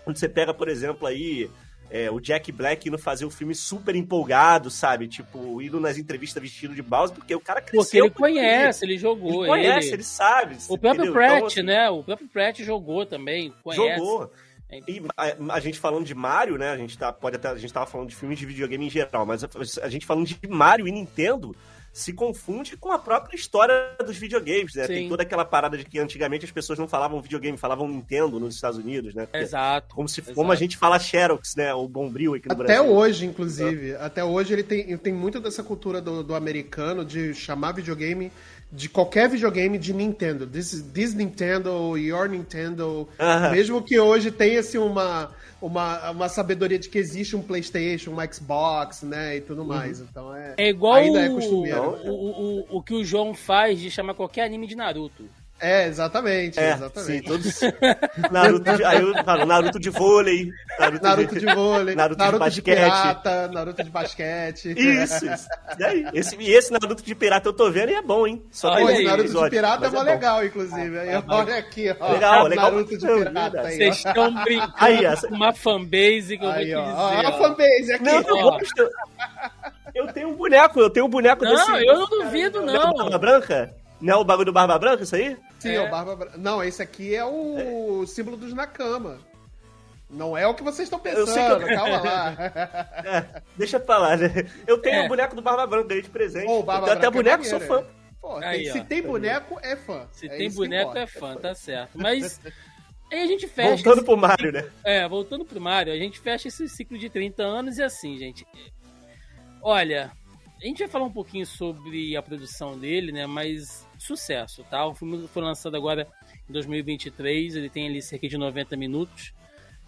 quando 0.05 0.15
você 0.15 0.29
pega, 0.29 0.53
por 0.53 0.69
exemplo, 0.69 1.05
aí 1.05 1.51
é, 1.91 2.09
o 2.09 2.21
Jack 2.21 2.49
Black 2.49 2.87
indo 2.87 2.97
fazer 2.97 3.25
o 3.25 3.29
filme 3.29 3.53
super 3.53 3.93
empolgado, 3.93 4.69
sabe? 4.69 5.09
Tipo, 5.09 5.61
indo 5.61 5.77
nas 5.77 5.97
entrevistas 5.97 6.41
vestido 6.41 6.73
de 6.73 6.81
Bowser, 6.81 7.13
porque 7.13 7.35
o 7.35 7.41
cara 7.41 7.59
cresceu. 7.59 8.05
Porque 8.05 8.23
ele 8.29 8.37
conhece, 8.39 8.85
ele, 8.85 8.93
ele 8.93 8.99
jogou. 9.01 9.43
Ele 9.43 9.51
conhece, 9.51 9.87
ele, 9.89 9.95
ele 9.97 10.03
sabe. 10.03 10.55
O 10.69 10.77
próprio 10.77 11.07
entendeu? 11.07 11.13
Pratt, 11.13 11.35
então, 11.35 11.47
assim, 11.47 11.61
né? 11.61 11.89
O 11.89 12.01
próprio 12.01 12.29
Pratt 12.29 12.61
jogou 12.61 13.05
também, 13.05 13.53
conhece. 13.61 13.99
Jogou. 13.99 14.31
É 14.69 14.79
e 14.87 15.01
a, 15.15 15.53
a, 15.55 15.59
gente 15.59 15.79
falando 15.79 16.05
de 16.05 16.15
Mario, 16.15 16.57
né? 16.57 16.71
A 16.71 16.77
gente 16.77 16.97
tá, 16.97 17.13
pode 17.13 17.35
até, 17.35 17.49
a 17.49 17.57
gente 17.57 17.71
tava 17.71 17.85
falando 17.85 18.09
de 18.09 18.15
filmes 18.15 18.39
de 18.39 18.45
videogame 18.45 18.85
em 18.85 18.89
geral, 18.89 19.25
mas 19.25 19.43
a, 19.43 19.49
a 19.83 19.89
gente 19.89 20.05
falando 20.05 20.25
de 20.25 20.39
Mario 20.47 20.87
e 20.87 20.91
Nintendo, 20.91 21.55
se 21.95 22.11
confunde 22.11 22.75
com 22.75 22.91
a 22.91 22.99
própria 22.99 23.37
história 23.37 23.95
dos 24.05 24.17
videogames, 24.17 24.75
né? 24.75 24.85
Sim. 24.85 24.93
Tem 24.93 25.09
toda 25.09 25.23
aquela 25.23 25.45
parada 25.45 25.77
de 25.77 25.85
que 25.85 25.97
antigamente 25.97 26.43
as 26.43 26.51
pessoas 26.51 26.77
não 26.77 26.89
falavam 26.89 27.21
videogame, 27.21 27.57
falavam 27.57 27.87
Nintendo 27.87 28.37
nos 28.37 28.53
Estados 28.53 28.77
Unidos, 28.77 29.15
né? 29.15 29.25
Exato. 29.33 29.95
Como, 29.95 30.09
se, 30.09 30.19
exato. 30.19 30.35
como 30.35 30.51
a 30.51 30.55
gente 30.55 30.75
fala 30.75 30.99
Xerox, 30.99 31.55
né? 31.55 31.73
O 31.73 31.87
Bombril 31.87 32.35
aqui 32.35 32.49
no 32.49 32.53
Até 32.53 32.63
Brasil. 32.65 32.83
Até 32.83 32.91
hoje, 32.91 33.25
inclusive. 33.25 33.95
Até 33.95 34.25
hoje 34.25 34.51
ele 34.51 34.63
tem, 34.63 34.97
tem 34.97 35.13
muito 35.13 35.39
dessa 35.39 35.63
cultura 35.63 36.01
do, 36.01 36.21
do 36.21 36.35
americano 36.35 37.05
de 37.05 37.33
chamar 37.33 37.71
videogame 37.71 38.29
de 38.75 38.89
qualquer 38.89 39.29
videogame 39.29 39.77
de 39.77 39.93
Nintendo. 39.93 40.45
This, 40.45 40.83
this 40.93 41.13
Nintendo, 41.13 41.97
your 41.97 42.27
Nintendo. 42.27 43.07
Uh 43.17 43.23
-huh. 43.23 43.51
Mesmo 43.51 43.81
que 43.81 43.97
hoje 43.97 44.31
tenha 44.31 44.59
assim, 44.59 44.77
uma, 44.77 45.31
uma, 45.61 46.11
uma 46.11 46.29
sabedoria 46.29 46.77
de 46.77 46.89
que 46.89 46.97
existe 46.97 47.35
um 47.35 47.41
PlayStation, 47.41 48.11
um 48.11 48.33
Xbox, 48.33 49.01
né? 49.03 49.37
E 49.37 49.41
tudo 49.41 49.61
uhum. 49.61 49.67
mais. 49.67 50.01
Então 50.01 50.35
é. 50.35 50.55
É 50.57 50.69
igual 50.69 50.95
ainda 50.95 51.21
é 51.21 51.29
costumeiro. 51.29 51.97
O, 52.03 52.09
o, 52.09 52.59
o, 52.59 52.77
o 52.77 52.83
que 52.83 52.93
o 52.93 53.03
João 53.03 53.33
faz 53.33 53.79
de 53.79 53.89
chamar 53.89 54.13
qualquer 54.13 54.43
anime 54.43 54.67
de 54.67 54.75
Naruto. 54.75 55.23
É, 55.59 55.87
exatamente, 55.87 56.59
é, 56.59 56.73
exatamente. 56.73 57.11
Sim, 57.11 57.21
todos. 57.21 57.61
Naruto 58.29 58.75
de, 58.75 58.83
aí 58.83 59.01
eu 59.01 59.23
falo, 59.23 59.45
Naruto 59.45 59.79
de 59.79 59.89
vôlei. 59.89 60.51
Naruto, 60.77 61.03
Naruto 61.03 61.33
de, 61.33 61.39
de, 61.39 61.55
vôlei. 61.55 61.95
Naruto, 61.95 62.19
Naruto 62.19 62.33
de 62.33 62.39
basquete. 62.39 62.75
De 62.75 62.81
pirata, 62.81 63.47
Naruto 63.47 63.83
de 63.83 63.89
basquete. 63.89 64.75
Isso, 64.77 65.25
isso. 65.25 65.47
E, 65.79 65.83
aí, 65.83 66.05
esse, 66.13 66.35
e 66.35 66.51
esse 66.53 66.73
Naruto 66.73 67.01
de 67.01 67.15
pirata 67.15 67.47
eu 67.47 67.53
tô 67.53 67.71
vendo 67.71 67.91
e 67.91 67.95
é 67.95 68.01
bom, 68.01 68.27
hein? 68.27 68.43
Só 68.51 68.77
esse 68.79 69.03
Naruto 69.03 69.43
de 69.43 69.49
pirata 69.49 69.85
é 69.85 69.89
mó 69.89 70.01
é 70.01 70.03
legal, 70.03 70.45
inclusive. 70.45 70.99
Aí, 70.99 71.23
olha 71.25 71.55
aqui, 71.55 71.95
ó. 71.99 72.11
Legal, 72.11 72.47
legal. 72.47 72.71
Naruto 72.71 72.97
de 72.97 73.07
pirata 73.07 73.61
aí. 73.61 73.77
Vocês 73.77 73.95
estão 73.97 74.33
brincando 74.43 74.73
aí, 74.75 75.05
essa... 75.05 75.27
com 75.27 75.35
uma 75.35 75.53
fanbase 75.53 76.37
que 76.37 76.43
eu 76.43 76.49
aí, 76.49 76.73
vou 76.73 76.83
te 76.83 76.89
ó, 76.89 77.09
dizer. 77.09 77.25
Ó, 77.25 77.29
a 77.29 77.31
fanbase 77.31 77.93
aqui. 77.93 78.03
Não, 78.03 78.21
eu 78.21 78.23
gosto. 78.23 78.89
Eu 79.95 80.07
tenho 80.11 80.29
um 80.29 80.35
boneco, 80.35 80.79
eu 80.81 80.89
tenho 80.89 81.05
um 81.05 81.09
boneco 81.09 81.45
não, 81.45 81.51
desse. 81.55 81.71
Não, 81.71 81.79
eu 81.79 81.99
não 81.99 82.07
duvido, 82.07 82.61
não. 82.61 82.93
Barba 82.93 83.17
Branca? 83.17 83.73
Não 84.01 84.13
é 84.13 84.17
o 84.17 84.25
bagulho 84.25 84.47
do 84.47 84.53
Barba 84.53 84.77
Branca, 84.77 85.03
isso 85.03 85.15
aí? 85.15 85.37
Sim, 85.59 85.71
é. 85.71 85.81
o 85.81 85.89
Barba 85.89 86.15
Branca. 86.15 86.37
Não, 86.37 86.63
esse 86.63 86.81
aqui 86.81 87.15
é 87.15 87.23
o 87.23 88.03
é. 88.03 88.05
símbolo 88.05 88.37
dos 88.37 88.53
Nakama. 88.53 89.19
Não 90.09 90.37
é 90.37 90.45
o 90.47 90.53
que 90.53 90.63
vocês 90.63 90.85
estão 90.85 90.99
pensando, 90.99 91.67
eu... 91.67 91.75
calma 91.75 91.99
lá. 91.99 92.35
É, 93.05 93.41
deixa 93.57 93.77
eu 93.77 93.85
falar, 93.85 94.17
né? 94.17 94.29
Eu 94.67 94.77
tenho 94.79 94.97
o 94.97 94.99
é. 95.01 95.05
um 95.05 95.07
boneco 95.07 95.35
do 95.35 95.41
Barba 95.41 95.65
Branca 95.65 95.93
aí 95.93 96.01
de 96.01 96.09
presente. 96.09 96.47
Oh, 96.47 96.59
eu 96.59 96.65
tenho 96.65 96.91
até 96.91 97.09
boneco, 97.09 97.43
sou 97.45 97.59
fã. 97.59 97.85
Pô, 98.21 98.37
aí, 98.37 98.63
tem, 98.63 98.71
se 98.71 98.83
tem 98.83 99.01
boneco, 99.01 99.59
é 99.61 99.75
fã. 99.75 100.07
Se 100.11 100.27
tem 100.27 100.51
boneco, 100.51 100.97
é 100.97 101.05
fã, 101.05 101.35
tá 101.35 101.53
certo. 101.55 101.91
Mas 101.95 102.39
aí 103.11 103.21
a 103.21 103.27
gente 103.27 103.47
fecha. 103.47 103.75
Voltando 103.75 103.97
esse... 103.97 104.05
pro 104.05 104.17
Mario, 104.17 104.51
né? 104.51 104.71
É, 104.83 105.07
voltando 105.07 105.45
pro 105.45 105.61
Mario, 105.61 105.93
a 105.93 105.97
gente 105.97 106.19
fecha 106.19 106.47
esse 106.47 106.67
ciclo 106.69 106.97
de 106.97 107.09
30 107.09 107.43
anos 107.43 107.77
e 107.77 107.83
assim, 107.83 108.17
gente. 108.17 108.45
Olha, 109.61 110.11
a 110.61 110.65
gente 110.65 110.79
vai 110.79 110.87
falar 110.87 111.05
um 111.05 111.11
pouquinho 111.11 111.45
sobre 111.45 112.15
a 112.15 112.21
produção 112.21 112.77
dele, 112.77 113.11
né? 113.11 113.27
Mas 113.27 113.84
sucesso, 114.05 114.63
tá? 114.69 114.85
O 114.85 114.93
filme 114.93 115.27
foi 115.27 115.43
lançado 115.43 115.75
agora 115.75 116.07
em 116.49 116.53
2023, 116.53 117.55
ele 117.55 117.69
tem 117.69 117.87
ali 117.87 118.01
cerca 118.01 118.27
de 118.27 118.37
90 118.37 118.77
minutos 118.77 119.33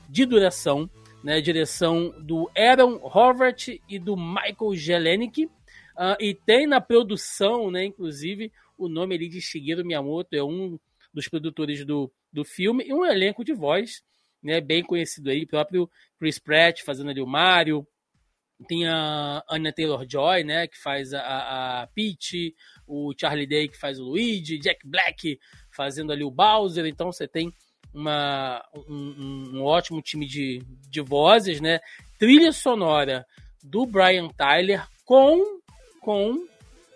de 0.09 0.25
duração, 0.25 0.89
né? 1.23 1.39
Direção 1.41 2.13
do 2.19 2.49
Aaron 2.57 2.99
Horvath 3.01 3.67
e 3.87 3.99
do 3.99 4.15
Michael 4.15 4.75
Jelenic. 4.75 5.45
Uh, 5.45 6.15
e 6.19 6.33
tem 6.33 6.67
na 6.67 6.79
produção, 6.79 7.71
né, 7.71 7.85
inclusive, 7.85 8.51
o 8.77 8.87
nome 8.87 9.15
ali 9.15 9.27
de 9.27 9.41
Shigeru 9.41 9.83
Miyamoto, 9.83 10.35
é 10.35 10.43
um 10.43 10.79
dos 11.11 11.27
produtores 11.27 11.83
do, 11.83 12.11
do 12.31 12.45
filme, 12.45 12.83
e 12.87 12.93
um 12.93 13.03
elenco 13.03 13.43
de 13.43 13.51
voz, 13.51 14.03
né, 14.43 14.61
bem 14.61 14.83
conhecido 14.83 15.31
aí, 15.31 15.43
próprio 15.47 15.89
Chris 16.19 16.37
Pratt 16.37 16.83
fazendo 16.83 17.09
ali 17.09 17.19
o 17.19 17.25
Mario, 17.25 17.87
tem 18.67 18.87
a 18.87 19.43
Anya 19.49 19.73
Taylor-Joy, 19.73 20.43
né, 20.43 20.67
que 20.67 20.77
faz 20.77 21.13
a, 21.13 21.81
a 21.81 21.87
Peach, 21.87 22.55
o 22.87 23.13
Charlie 23.15 23.47
Day 23.47 23.67
que 23.67 23.77
faz 23.77 23.99
o 23.99 24.05
Luigi, 24.05 24.57
Jack 24.57 24.87
Black 24.87 25.39
fazendo 25.69 26.11
ali 26.11 26.23
o 26.23 26.31
Bowser, 26.31 26.85
então 26.85 27.11
você 27.11 27.27
tem 27.27 27.53
uma, 27.93 28.63
um, 28.87 29.55
um 29.55 29.63
ótimo 29.63 30.01
time 30.01 30.25
de, 30.25 30.61
de 30.89 31.01
vozes, 31.01 31.59
né, 31.59 31.79
trilha 32.17 32.51
sonora 32.51 33.25
do 33.63 33.85
Brian 33.85 34.29
Tyler 34.29 34.87
com, 35.05 35.59
com 36.01 36.47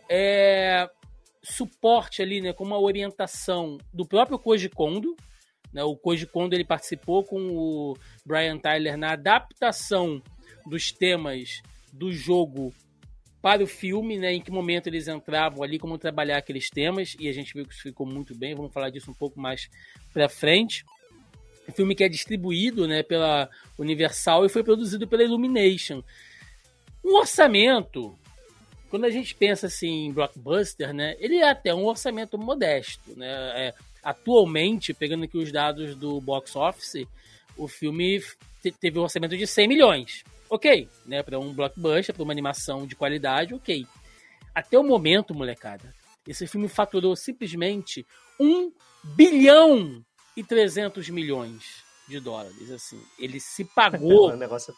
é, 0.10 0.90
suporte 1.44 2.22
ali, 2.22 2.42
né, 2.42 2.54
com 2.54 2.64
uma 2.64 2.80
orientação 2.80 3.78
do 3.94 4.06
próprio 4.06 4.40
Koji 4.40 4.70
Kondo, 4.70 5.16
né, 5.74 5.84
o 5.84 5.96
Koji 5.96 6.28
Kondo 6.28 6.54
ele 6.54 6.66
participou 6.66 7.24
com 7.24 7.40
o 7.52 7.98
Brian 8.26 8.58
Tyler 8.58 8.98
na 8.98 9.14
adaptação 9.14 10.22
dos 10.66 10.92
temas 10.92 11.62
do 11.92 12.12
jogo 12.12 12.74
para 13.42 13.64
o 13.64 13.68
filme, 13.68 14.18
né? 14.18 14.34
Em 14.34 14.42
que 14.42 14.52
momento 14.52 14.88
eles 14.88 15.08
entravam 15.08 15.64
ali, 15.64 15.80
como 15.80 15.98
trabalhar 15.98 16.38
aqueles 16.38 16.70
temas, 16.70 17.16
e 17.20 17.28
a 17.28 17.34
gente 17.34 17.54
viu 17.54 17.66
que 17.66 17.74
isso 17.74 17.84
ficou 17.84 18.06
muito 18.06 18.36
bem. 18.36 18.54
Vamos 18.54 18.72
falar 18.72 18.90
disso 18.90 19.10
um 19.10 19.16
pouco 19.16 19.40
mais 19.40 19.70
para 20.14 20.30
frente. 20.30 20.86
O 21.68 21.72
filme 21.72 21.96
que 21.96 22.04
é 22.04 22.10
distribuído, 22.10 22.88
né, 22.88 23.02
pela 23.02 23.50
Universal 23.78 24.46
e 24.46 24.50
foi 24.50 24.64
produzido 24.64 25.08
pela 25.08 25.24
Illumination. 25.24 26.04
Um 27.04 27.16
orçamento, 27.16 28.18
quando 28.90 29.06
a 29.06 29.10
gente 29.10 29.34
pensa 29.34 29.68
assim 29.68 30.06
em 30.06 30.12
blockbuster, 30.12 30.94
né, 30.94 31.16
ele 31.20 31.38
é 31.38 31.50
até 31.50 31.74
um 31.74 31.86
orçamento 31.86 32.38
modesto, 32.38 33.18
né? 33.18 33.28
É, 33.56 33.74
atualmente, 34.04 34.94
pegando 34.94 35.24
aqui 35.24 35.38
os 35.38 35.52
dados 35.52 35.96
do 35.96 36.20
box 36.22 36.56
office, 36.56 37.08
o 37.58 37.68
filme 37.68 38.22
teve 38.80 39.00
um 39.00 39.04
orçamento 39.04 39.36
de 39.36 39.48
100 39.48 39.68
milhões 39.68 40.24
ok, 40.52 40.90
né? 41.06 41.24
Para 41.24 41.40
um 41.40 41.54
blockbuster, 41.54 42.14
para 42.14 42.24
uma 42.24 42.34
animação 42.34 42.86
de 42.86 42.96
qualidade, 42.96 43.54
ok. 43.54 43.88
Até 44.54 44.78
o 44.78 44.84
momento, 44.84 45.34
molecada, 45.34 45.96
esse 46.28 46.46
filme 46.46 46.68
faturou 46.68 47.16
simplesmente 47.16 48.06
1 48.38 48.72
bilhão 49.16 50.04
e 50.36 50.44
300 50.44 51.10
milhões 51.10 51.84
de 52.08 52.20
dólares, 52.20 52.70
assim. 52.70 53.02
Ele 53.18 53.40
se 53.40 53.64
pagou 53.64 54.36
negócio... 54.36 54.76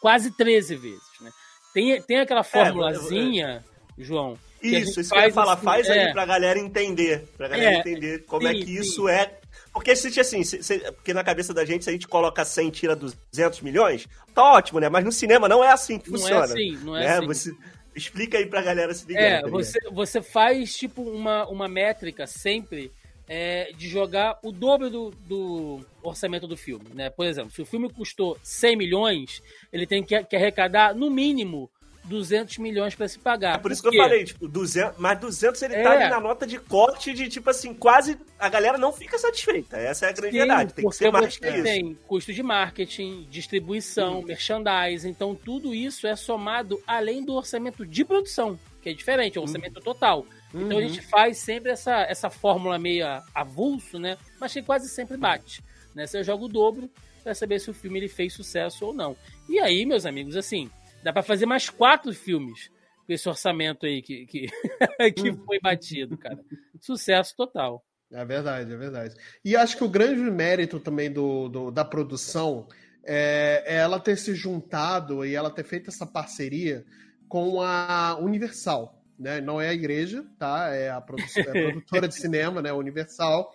quase 0.00 0.36
13 0.36 0.74
vezes, 0.74 1.20
né? 1.20 1.30
Tem, 1.72 2.02
tem 2.02 2.18
aquela 2.18 2.42
formulazinha, 2.42 3.64
é, 3.98 4.02
João... 4.02 4.36
Isso, 4.60 5.00
isso 5.00 5.12
que 5.12 5.18
eu 5.18 5.24
ia 5.24 5.32
falar, 5.32 5.56
faz 5.56 5.88
é, 5.88 6.06
aí 6.06 6.12
pra 6.12 6.24
galera 6.24 6.56
entender, 6.56 7.26
pra 7.36 7.48
galera 7.48 7.76
é, 7.76 7.78
entender 7.80 8.24
como 8.26 8.46
sim, 8.46 8.48
é 8.48 8.52
que 8.64 8.76
isso 8.76 9.06
sim. 9.06 9.10
é 9.10 9.40
porque 9.72 9.94
se 9.96 10.20
assim, 10.20 10.44
se, 10.44 10.62
se, 10.62 10.78
porque 10.92 11.14
na 11.14 11.24
cabeça 11.24 11.52
da 11.52 11.64
gente, 11.64 11.84
se 11.84 11.90
a 11.90 11.92
gente 11.92 12.08
coloca 12.08 12.44
100 12.44 12.68
e 12.68 12.70
tira 12.70 12.96
200 12.96 13.60
milhões, 13.60 14.08
tá 14.34 14.42
ótimo, 14.42 14.80
né? 14.80 14.88
Mas 14.88 15.04
no 15.04 15.12
cinema 15.12 15.48
não 15.48 15.62
é 15.62 15.72
assim 15.72 15.98
que 15.98 16.10
não 16.10 16.16
é 16.16 16.20
funciona. 16.20 16.46
Não 16.46 16.52
é 16.52 16.52
assim, 16.52 16.84
não 16.84 16.96
é 16.96 17.00
né? 17.00 17.18
assim. 17.18 17.26
Você, 17.26 17.56
explica 17.94 18.38
aí 18.38 18.46
pra 18.46 18.62
galera 18.62 18.92
se 18.94 19.06
ligar. 19.06 19.22
É, 19.22 19.42
tá 19.42 19.48
você, 19.48 19.78
você 19.90 20.22
faz 20.22 20.74
tipo 20.74 21.02
uma, 21.02 21.46
uma 21.46 21.68
métrica 21.68 22.26
sempre 22.26 22.90
é, 23.28 23.72
de 23.72 23.88
jogar 23.88 24.38
o 24.42 24.50
dobro 24.50 24.90
do, 24.90 25.10
do, 25.26 25.80
orçamento 26.02 26.46
do 26.46 26.56
filme. 26.56 26.86
Né? 26.94 27.10
Por 27.10 27.26
exemplo, 27.26 27.50
se 27.50 27.62
o 27.62 27.66
filme 27.66 27.90
custou 27.90 28.38
100 28.42 28.76
milhões, 28.76 29.42
ele 29.72 29.86
tem 29.86 30.02
que, 30.02 30.22
que 30.24 30.36
arrecadar 30.36 30.94
no 30.94 31.10
mínimo 31.10 31.70
200 32.04 32.58
milhões 32.58 32.94
para 32.94 33.06
se 33.06 33.18
pagar. 33.18 33.54
É 33.54 33.56
por, 33.56 33.62
por 33.62 33.72
isso 33.72 33.82
que 33.82 33.88
eu 33.88 34.02
falei, 34.02 34.24
tipo, 34.24 34.48
200, 34.48 34.98
mas 34.98 35.20
200 35.20 35.62
ele 35.62 35.74
tá 35.74 35.80
é. 35.80 35.82
tá 35.82 35.90
ali 35.92 36.08
na 36.10 36.20
nota 36.20 36.46
de 36.46 36.58
corte 36.58 37.12
de, 37.12 37.28
tipo 37.28 37.48
assim, 37.50 37.72
quase 37.72 38.18
a 38.38 38.48
galera 38.48 38.76
não 38.76 38.92
fica 38.92 39.18
satisfeita. 39.18 39.76
Essa 39.76 40.06
é 40.06 40.08
a 40.08 40.12
grande 40.12 40.32
Sim, 40.32 40.38
verdade. 40.38 40.74
Tem 40.74 40.88
que 40.88 40.96
ser 40.96 41.12
mais 41.12 41.36
que 41.36 41.48
isso. 41.48 41.62
Tem 41.62 41.94
custo 42.06 42.32
de 42.32 42.42
marketing, 42.42 43.26
distribuição, 43.30 44.20
Sim. 44.20 44.26
merchandising, 44.26 45.08
então 45.08 45.34
tudo 45.34 45.74
isso 45.74 46.06
é 46.06 46.16
somado 46.16 46.82
além 46.86 47.24
do 47.24 47.34
orçamento 47.34 47.86
de 47.86 48.04
produção, 48.04 48.58
que 48.82 48.88
é 48.88 48.92
diferente, 48.92 49.38
é 49.38 49.40
o 49.40 49.44
orçamento 49.44 49.76
uhum. 49.76 49.84
total. 49.84 50.26
Então 50.52 50.78
uhum. 50.78 50.78
a 50.78 50.82
gente 50.82 51.00
faz 51.02 51.38
sempre 51.38 51.70
essa, 51.70 52.02
essa 52.02 52.28
fórmula 52.28 52.78
meio 52.78 53.06
avulso, 53.34 53.98
né? 53.98 54.18
Mas 54.40 54.52
que 54.52 54.62
quase 54.62 54.88
sempre 54.88 55.16
bate. 55.16 55.62
Né? 55.94 56.06
Você 56.06 56.22
joga 56.22 56.44
o 56.44 56.48
dobro 56.48 56.90
para 57.22 57.34
saber 57.34 57.60
se 57.60 57.70
o 57.70 57.74
filme 57.74 57.98
ele 58.00 58.08
fez 58.08 58.34
sucesso 58.34 58.86
ou 58.86 58.92
não. 58.92 59.16
E 59.48 59.58
aí, 59.60 59.86
meus 59.86 60.04
amigos, 60.04 60.36
assim, 60.36 60.70
Dá 61.02 61.12
para 61.12 61.22
fazer 61.22 61.46
mais 61.46 61.68
quatro 61.68 62.12
filmes 62.14 62.70
com 63.06 63.12
esse 63.12 63.28
orçamento 63.28 63.86
aí 63.86 64.02
que, 64.02 64.26
que, 64.26 64.46
que 65.16 65.32
foi 65.44 65.60
batido, 65.60 66.16
cara. 66.16 66.38
Sucesso 66.80 67.34
total. 67.36 67.84
É 68.10 68.24
verdade, 68.24 68.72
é 68.72 68.76
verdade. 68.76 69.14
E 69.44 69.56
acho 69.56 69.76
que 69.76 69.84
o 69.84 69.88
grande 69.88 70.20
mérito 70.30 70.78
também 70.78 71.10
do, 71.10 71.48
do 71.48 71.70
da 71.70 71.84
produção 71.84 72.68
é, 73.04 73.64
é, 73.66 73.76
ela 73.76 73.98
ter 73.98 74.16
se 74.16 74.34
juntado 74.34 75.24
e 75.24 75.34
ela 75.34 75.50
ter 75.50 75.64
feito 75.64 75.88
essa 75.88 76.06
parceria 76.06 76.84
com 77.28 77.60
a 77.62 78.16
Universal. 78.20 79.02
Né? 79.18 79.40
Não 79.40 79.60
é 79.60 79.68
a 79.68 79.74
igreja, 79.74 80.24
tá? 80.38 80.68
É 80.74 80.90
a, 80.90 81.00
produ 81.00 81.22
é 81.36 81.40
a 81.40 81.70
produtora 81.70 82.08
de 82.08 82.14
cinema, 82.14 82.60
né? 82.60 82.72
Universal. 82.72 83.54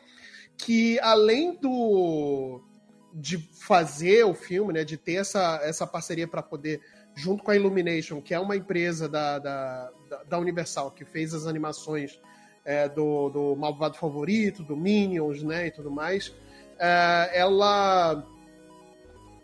Que 0.58 1.00
além 1.00 1.56
do 1.60 2.64
de 3.14 3.38
fazer 3.38 4.24
o 4.26 4.34
filme, 4.34 4.74
né? 4.74 4.84
De 4.84 4.98
ter 4.98 5.16
essa, 5.16 5.60
essa 5.64 5.86
parceria 5.86 6.28
para 6.28 6.42
poder 6.42 6.82
junto 7.18 7.44
com 7.44 7.50
a 7.50 7.56
Illumination, 7.56 8.22
que 8.22 8.34
é 8.34 8.40
uma 8.40 8.56
empresa 8.56 9.10
da, 9.10 9.40
da, 9.40 9.92
da 10.30 10.38
Universal, 10.38 10.92
que 10.92 11.04
fez 11.04 11.34
as 11.34 11.48
animações 11.48 12.22
é, 12.64 12.88
do, 12.88 13.30
do 13.30 13.56
Malvado 13.56 13.98
Favorito, 13.98 14.64
do 14.64 14.78
Minions, 14.78 15.42
né, 15.42 15.68
e 15.68 15.72
tudo 15.72 15.90
mais, 15.90 16.32
é, 16.78 17.32
ela 17.34 18.24